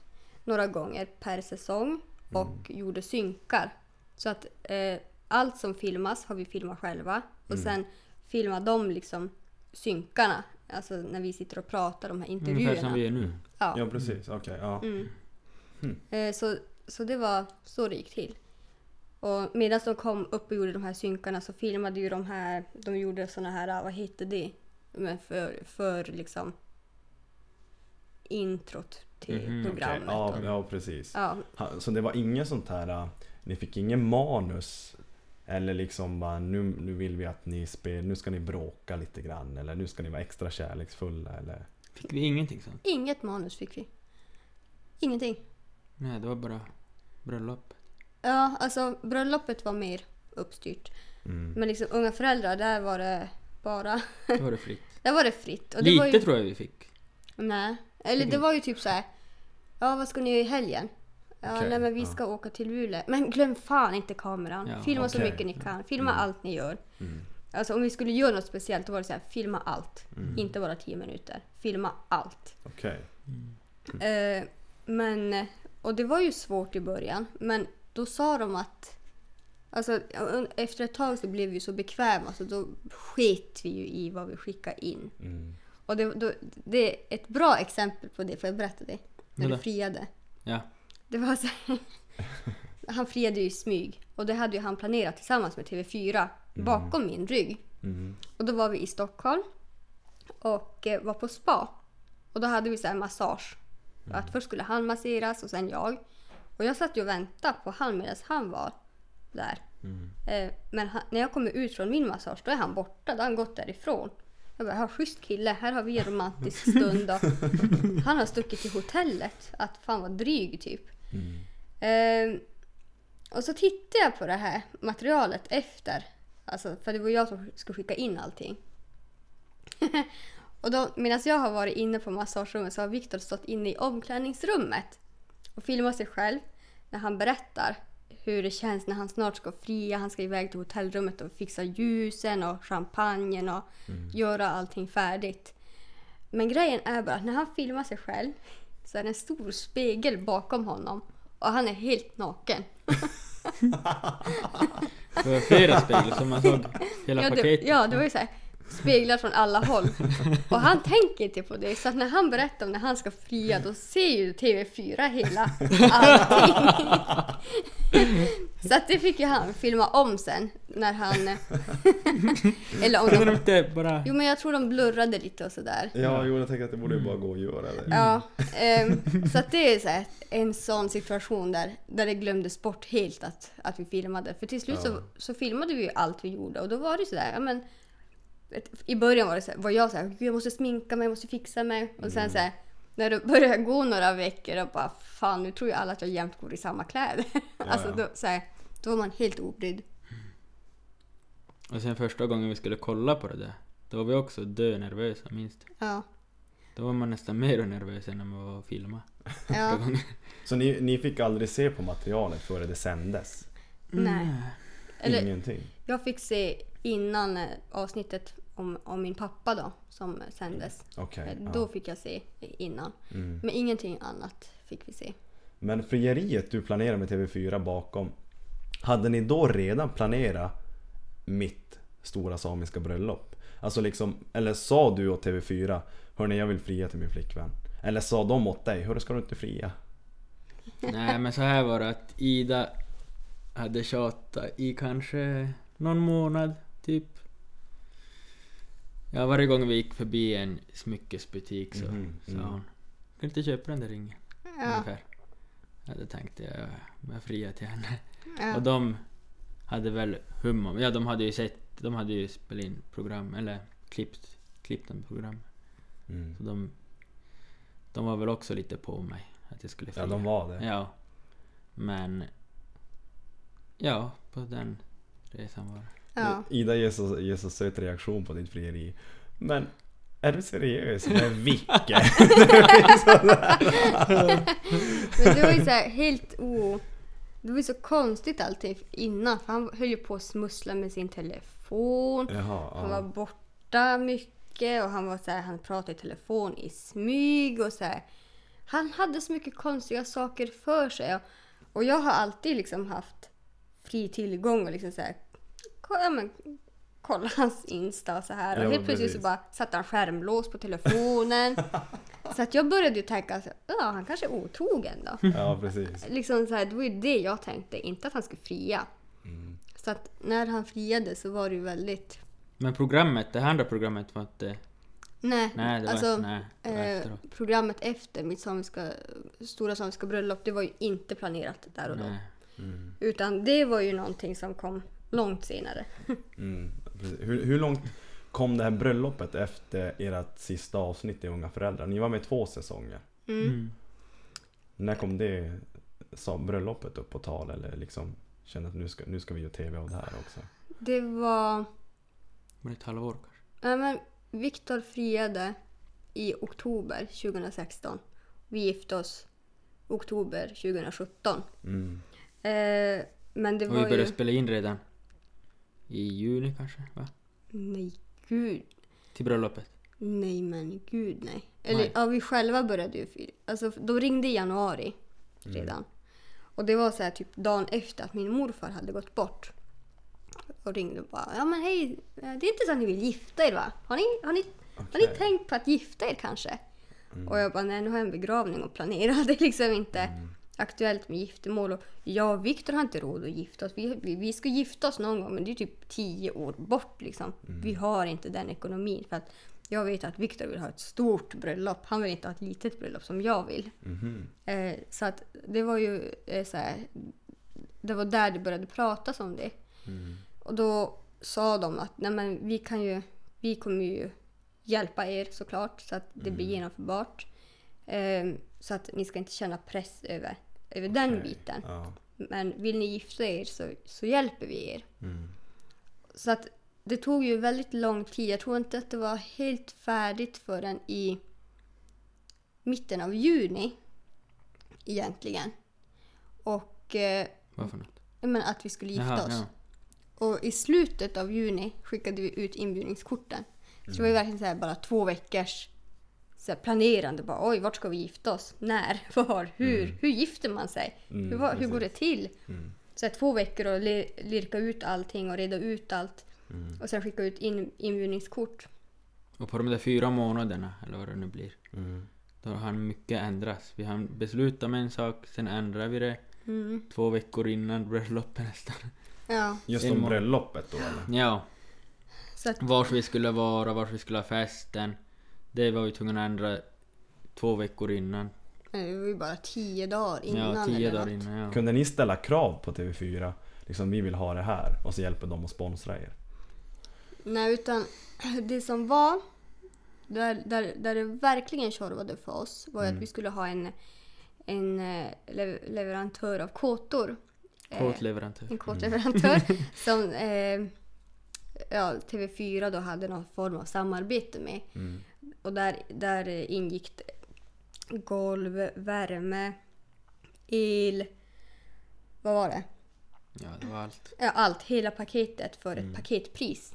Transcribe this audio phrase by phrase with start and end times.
[0.45, 2.01] några gånger per säsong
[2.33, 3.77] och gjorde synkar.
[4.17, 4.99] Så att eh,
[5.29, 7.23] allt som filmas har vi filmat själva.
[7.49, 7.85] Och sen
[8.27, 9.31] filmar de liksom
[9.73, 10.45] synkarna.
[10.69, 12.95] Alltså när vi sitter och pratar de här Ungefär som intervjuerna.
[12.95, 13.33] vi är nu.
[13.59, 13.75] Ja.
[13.79, 14.29] Ja, precis.
[14.29, 14.83] Okej, ja.
[14.83, 15.09] Mm.
[16.11, 18.39] Eh, så, så det var så det gick till.
[19.21, 22.65] Och medan de kom upp och gjorde de här synkarna så filmade ju de här,
[22.73, 24.53] de gjorde såna här, vad heter det?
[24.93, 26.53] Men för, för liksom
[28.25, 30.09] introt till Okej, programmet.
[30.09, 31.13] ja, och, ja, precis.
[31.15, 31.37] ja,
[31.79, 33.09] Så det var inget sånt här äh,
[33.43, 34.97] ni fick ingen manus
[35.47, 39.23] eller liksom bara nu, nu vill vi att ni spelar, nu ska ni bråka lite
[39.23, 41.67] grann eller nu ska ni vara extra kärleksfulla eller?
[41.95, 42.81] Fick vi ingenting sånt?
[42.83, 43.87] Inget manus fick vi.
[45.01, 45.37] Ingenting.
[45.97, 46.61] Nej, det var bara
[47.23, 47.75] bröllop.
[48.23, 50.01] Ja, alltså bröllopet var mer
[50.31, 50.93] uppstyrt.
[51.25, 51.53] Mm.
[51.53, 53.29] Men liksom unga föräldrar, där var det
[53.63, 54.01] bara...
[54.27, 54.81] Då var det fritt.
[55.03, 55.75] Där var det fritt.
[55.75, 56.89] Och det Lite var ju, tror jag vi fick.
[57.37, 57.77] Nej.
[58.05, 59.03] Eller det var ju typ så här.
[59.79, 60.89] Ja, vad ska ni göra i helgen?
[61.41, 62.07] Ja, Okej, nej men vi ja.
[62.07, 63.03] ska åka till Luleå.
[63.07, 64.67] Men glöm fan inte kameran.
[64.67, 65.31] Ja, filma så okej.
[65.31, 65.85] mycket ni kan.
[65.85, 66.23] Filma Mm.
[66.23, 66.77] allt ni gör.
[67.01, 67.21] Mm.
[67.53, 70.05] Alltså om vi skulle göra något speciellt då var det så här, filma allt.
[70.17, 70.39] Mm.
[70.39, 71.41] Inte bara 10 minuter.
[71.61, 72.55] Filma allt.
[72.63, 73.01] Okej.
[74.01, 74.45] Eh,
[74.85, 75.47] men,
[75.83, 77.27] och det var ju svårt i början.
[77.33, 78.99] Men då sa de att
[79.75, 80.01] Alltså,
[80.57, 84.29] efter ett tag så blev vi så bekväma så då sket vi ju i vad
[84.29, 85.11] vi skickade in.
[85.21, 85.55] Mm.
[85.87, 88.99] Och det, då, det är ett bra exempel på det, får jag berätta det?
[89.35, 90.07] När du friade.
[90.43, 90.61] Ja.
[91.09, 91.79] Det var så här,
[92.89, 97.07] Han friade ju i smyg och det hade ju han planerat tillsammans med TV4 bakom
[97.07, 97.67] min rygg.
[97.83, 98.17] Mm.
[98.37, 99.43] Och då var vi i Stockholm
[100.39, 101.69] och eh, var på spa.
[102.33, 103.57] Och då hade vi så här massage.
[104.13, 105.99] Att först skulle han masseras och sen jag.
[106.57, 108.73] Och jag satt ju och väntade på han medan han var
[109.33, 109.59] där.
[109.83, 110.11] Mm.
[110.29, 113.13] Eh, men han, när jag kommer ut från min massage då är han borta.
[113.13, 114.11] Då har han gått därifrån.
[114.57, 117.11] Jag bara, "Ja, schysst kille, här har vi en romantisk stund.
[117.11, 117.21] Och
[118.05, 119.53] han har stuckit till hotellet.
[119.59, 120.83] Att fan vad dryg typ.
[121.13, 122.35] Mm.
[122.35, 122.41] Eh,
[123.31, 126.05] och så tittade jag på det här materialet efter.
[126.45, 128.57] Alltså, för det var jag som skulle skicka in allting.
[130.61, 133.77] och då, medan jag har varit inne på massagerummet så har Viktor stått inne i
[133.77, 134.99] omklädningsrummet
[135.55, 136.39] och filmat sig själv
[136.91, 137.77] när han berättar
[138.25, 139.99] hur det känns när han snart ska fria.
[139.99, 143.63] Han ska iväg till hotellrummet och fixa ljusen och champagnen och
[144.13, 145.55] göra allting färdigt.
[146.31, 148.33] Men grejen är bara att när han filmar sig själv
[148.85, 151.01] så är det en stor spegel bakom honom
[151.39, 152.65] och han är helt naken.
[155.25, 156.61] Det var flera speglar så man såg
[157.07, 157.69] hela Ja det, paketet.
[157.69, 158.29] ja, det var ju så här,
[158.69, 159.89] speglar från alla håll.
[160.49, 161.79] Och han tänker inte på det.
[161.79, 165.51] Så att när han berättar om när han ska fria då ser ju TV4 hela
[165.91, 166.55] allting.
[168.69, 171.29] Så att det fick ju han filma om sen när han...
[172.83, 174.03] Eller om Kunde de de, inte bara...
[174.07, 175.91] Jo men jag tror de blurrade lite och sådär.
[175.95, 177.85] Ja, jo, jag tänker att det borde ju bara gå att göra det.
[177.91, 178.21] Ja,
[178.57, 179.01] ehm,
[179.33, 183.25] så att det är så här, en sån situation där, där det glömdes bort helt
[183.25, 184.35] att, att vi filmade.
[184.39, 185.03] För till slut så, Ja.
[185.19, 187.61] så filmade vi ju allt vi gjorde och då var det sådär, ja men
[188.87, 191.05] I början var, det så här, var jag så här, "Gud, jag måste sminka mig,
[191.05, 191.95] jag måste fixa mig.
[191.99, 192.53] Och sen så här,
[192.95, 196.11] när det började gå några veckor och bara fan nu tror ju alla att jag
[196.11, 197.25] jämt går i samma kläder.
[197.57, 197.95] alltså ja.
[197.97, 198.43] då, så här,
[198.83, 199.83] då var man helt obrydd.
[201.71, 203.53] Och sen första gången vi skulle kolla på det där,
[203.91, 205.65] då var vi också dö nervösa minst.
[205.79, 206.03] Ja.
[206.77, 209.03] Då var man nästan mer nervös än när man var och filmade.
[209.49, 209.79] Ja.
[210.45, 213.49] Så ni, ni fick aldrig se på materialet före det sändes?
[213.91, 214.29] Nej.
[214.99, 215.61] Eller, Ingenting?
[215.87, 220.85] Jag fick se innan eh, avsnittet om, om min pappa då, som sändes.
[220.97, 221.25] Okej.
[221.29, 221.51] Eh, ja.
[221.53, 222.93] Då fick jag se innan.
[223.11, 223.41] Mm.
[223.43, 225.13] Men ingenting annat fick vi se.
[225.59, 228.13] Men frieriet du planerade med TV4 bakom,
[228.83, 230.53] hade ni då redan planerat
[231.25, 233.37] mitt stora samiska bröllop?
[233.61, 235.81] Alltså liksom, eller sa du åt TV4
[236.17, 237.51] Hörni jag vill fria till min flickvän?
[237.83, 239.73] Eller sa de åt dig, hörru ska du inte fria?
[240.81, 242.69] Nej men så här var det att Ida
[243.55, 247.05] hade tjatat i kanske någon månad, typ.
[249.15, 252.45] Ja, varje gång vi gick förbi en smyckesbutik så Mhm, sa mm.
[252.45, 252.65] hon Kan
[253.21, 254.15] du inte köpa den där ringen?
[254.45, 255.05] Ja, Ungefär.
[255.85, 256.69] Ja, då tänkte jag,
[257.15, 258.01] jag friar till henne.
[258.39, 258.57] ja.
[258.57, 258.97] Och de
[259.67, 263.35] hade väl hum om, ja de hade ju sett, de hade ju spelat in program,
[263.35, 265.41] eller klippt, klippt en program.
[266.09, 266.37] Mm.
[266.37, 266.71] Så de,
[267.93, 270.05] de var väl också lite på mig att jag skulle fria.
[270.05, 270.65] Ja de var det.
[270.65, 270.95] Ja.
[271.75, 272.25] Men...
[273.79, 274.77] Ja, på den
[275.31, 276.02] resan var det.
[276.15, 276.43] Ja.
[276.51, 278.95] Ida ger så, ger så söt reaktion på ditt frieri.
[279.39, 279.67] Men
[280.21, 281.07] är du seriös?
[281.09, 282.03] Men Vicke!
[285.19, 286.81] Men det var ju så här helt o...
[287.41, 289.39] Det var ju så konstigt allting innan.
[289.39, 292.29] För han höll ju på att smussla med sin telefon.
[292.31, 296.71] Jaha, Han var borta mycket och han var så här, han pratade i telefon i
[296.71, 298.03] smyg och så här.
[298.67, 301.19] Han hade så mycket konstiga saker för sig.
[301.73, 303.31] Och, jag har alltid liksom haft
[303.85, 305.17] fri tillgång och liksom så här,
[305.89, 306.31] ja, men,
[307.03, 308.59] kolla hans Insta och så här.
[308.59, 311.57] Och Ja, helt plötsligt så bara satte han skärmlås på telefonen.
[312.37, 315.29] så att jag började ju tänka, så, ja han kanske är otrogen då.
[315.29, 316.09] ja precis.
[316.09, 318.87] Liksom så här, det var ju det jag tänkte, inte att han skulle fria.
[319.25, 319.59] Mm.
[319.77, 322.19] Så att när han friade så var det ju väldigt...
[322.59, 324.57] Men programmet, det här andra programmet var inte...
[325.21, 328.89] Nej, Nej, det var, alltså, nej, det var eh, programmet efter mitt samiska,
[329.41, 332.05] stora samiska bröllop, det var ju inte planerat där och då.
[332.05, 332.19] Nej.
[332.59, 332.95] Mm.
[333.01, 335.85] Utan det var ju någonting som kom långt senare.
[336.39, 336.71] Mm.
[337.21, 337.81] Hur, hur långt
[338.31, 341.87] kom det här bröllopet efter ert sista avsnitt i Unga Föräldrar?
[341.87, 343.01] Ni var med två säsonger.
[343.27, 343.47] Mm.
[343.47, 343.71] Mm.
[344.77, 345.61] När kom det
[346.13, 347.51] sa, bröllopet upp på tal?
[347.51, 350.41] Eller liksom kände att nu ska, nu ska vi göra TV av det här också?
[350.79, 351.65] Det var...
[352.61, 353.69] Det ett halvår kanske?
[353.69, 353.99] Ja, men
[354.31, 355.55] Viktor friade
[356.15, 357.99] i oktober 2016.
[358.49, 359.27] Vi gifte oss
[359.89, 361.43] oktober 2017.
[361.65, 362.03] Mm.
[362.43, 364.07] Eh, men det Och vi började ju...
[364.07, 364.77] spela in redan
[365.93, 366.83] i juni kanske?
[366.95, 367.09] Va?
[367.51, 367.93] Nej,
[368.29, 368.63] gud.
[369.13, 369.71] Till bröllopet?
[369.99, 371.43] Nej, men gud nej.
[371.63, 371.93] Eller Nej.
[371.95, 373.07] ja, vi själva började ju...
[373.07, 373.31] fira.
[373.45, 374.95] Alltså, de ringde i januari
[375.43, 375.85] redan.
[376.55, 379.53] Och det var så här typ dagen efter att min morfar hade gått bort.
[380.63, 383.45] Och ringde och bara, ja men hej, det är inte så att ni vill gifta
[383.45, 383.73] er va?
[383.87, 384.45] Har ni, har ni,
[384.77, 386.59] har ni tänkt på att gifta er kanske?
[387.29, 389.13] Och jag bara, nej nu har jag en begravning att planera.
[389.27, 390.09] Det är liksom inte
[390.57, 391.73] aktuellt med giftermål.
[391.73, 393.73] Och jag och Viktor har inte råd att gifta oss.
[393.77, 397.03] Vi, vi, vi ska gifta oss någon gång men det är typ tio år bort
[397.03, 397.33] liksom.
[397.41, 399.05] Vi har inte den ekonomin.
[399.09, 399.33] För att
[399.69, 401.79] jag vet att Viktor vill ha ett stort bröllop.
[401.85, 403.71] Han vill inte ha ett litet bröllop som jag vill.
[403.81, 404.29] Mhm.
[404.45, 406.77] Eh, så att det var ju eh, så här,
[407.81, 409.51] Det var där det började pratas om det.
[409.87, 410.17] Mm.
[410.39, 413.03] Och då sa de att nej men vi kan ju,
[413.41, 414.11] vi kommer ju
[414.63, 417.27] hjälpa er såklart så att det blir genomförbart.
[417.87, 420.37] Eh, så att ni ska inte känna press över,
[420.71, 421.23] över den Okej.
[421.23, 421.63] biten.
[421.67, 421.93] Ja.
[422.17, 424.85] Men vill ni gifta er så, så hjälper vi er.
[425.03, 425.29] Mm.
[426.15, 426.47] Så att
[426.85, 428.29] det tog ju väldigt lång tid.
[428.31, 431.19] Jag tror inte att det var helt färdigt förrän i
[432.63, 433.73] mitten av juni
[434.85, 435.51] egentligen.
[436.43, 438.01] Och eh, Vad för något?
[438.21, 439.33] menar att vi skulle gifta Jaha, oss.
[439.33, 439.47] ja.
[440.27, 443.45] Och i slutet av juni skickade vi ut inbjudningskorten.
[443.85, 445.69] Så det var ju verkligen så bara två veckors
[446.43, 447.23] så här planerande.
[447.23, 448.55] Bara, Oj, vart ska vi gifta oss?
[448.59, 449.01] När?
[449.15, 449.49] Var?
[449.57, 449.95] Hur?
[450.01, 450.97] Hur gifter man sig?
[451.11, 452.29] Mm, hur, hur går det till?
[452.49, 452.73] Mm.
[452.95, 456.25] Så här, två veckor och li- lirka ut allting och reda ut allt.
[456.51, 456.81] Mm.
[456.81, 458.69] Och sen skicka ut in, inbjudningskort.
[459.37, 462.09] Och på de där fyra månaderna, eller vad det nu blir, Mm.
[462.43, 463.73] då har mycket ändrats.
[463.77, 466.83] Vi har beslutat med en sak, sen ändrar vi det Mm.
[466.95, 468.77] två veckor innan bröllopet nästan.
[469.29, 471.19] Ja, Just En om bröllopet då eller?
[471.21, 471.45] Ja,
[472.37, 474.97] så att, vars vi skulle vara, vars vi skulle ha festen.
[475.53, 476.59] Det var vi tvungna att ändra
[477.35, 478.27] två veckor innan.
[478.73, 480.55] eh, det var ju bara tio dagar innan.
[480.57, 481.25] ja, tio eller dagar något.
[481.25, 481.39] innan.
[481.39, 481.53] Ja.
[481.53, 483.33] Kunde ni ställa krav på TV4?
[483.67, 486.13] Liksom vi vill ha det här och så hjälper de att sponsra er.
[487.23, 487.85] Nej, utan
[488.43, 489.21] det som var
[490.07, 492.97] där, där, där det verkligen tjorvade för oss var Mm.
[492.97, 493.69] att vi skulle ha en,
[494.47, 497.17] en eh, lev- leverantör av kåtor.
[497.69, 498.47] Eh, Kåtleverantör.
[498.51, 499.41] en kåtleverantör
[499.85, 500.69] som eh,
[501.71, 504.61] ja, TV4 då hade någon form av samarbete med.
[504.75, 505.01] Mm.
[505.43, 507.01] Och där, där ingick
[507.89, 509.53] golv, värme,
[510.47, 511.05] el,
[512.23, 512.63] vad var det?
[513.33, 514.13] Ja, det var allt.
[514.19, 515.95] Ja, allt, hela paketet för ett Mm.
[515.95, 516.75] paketpris.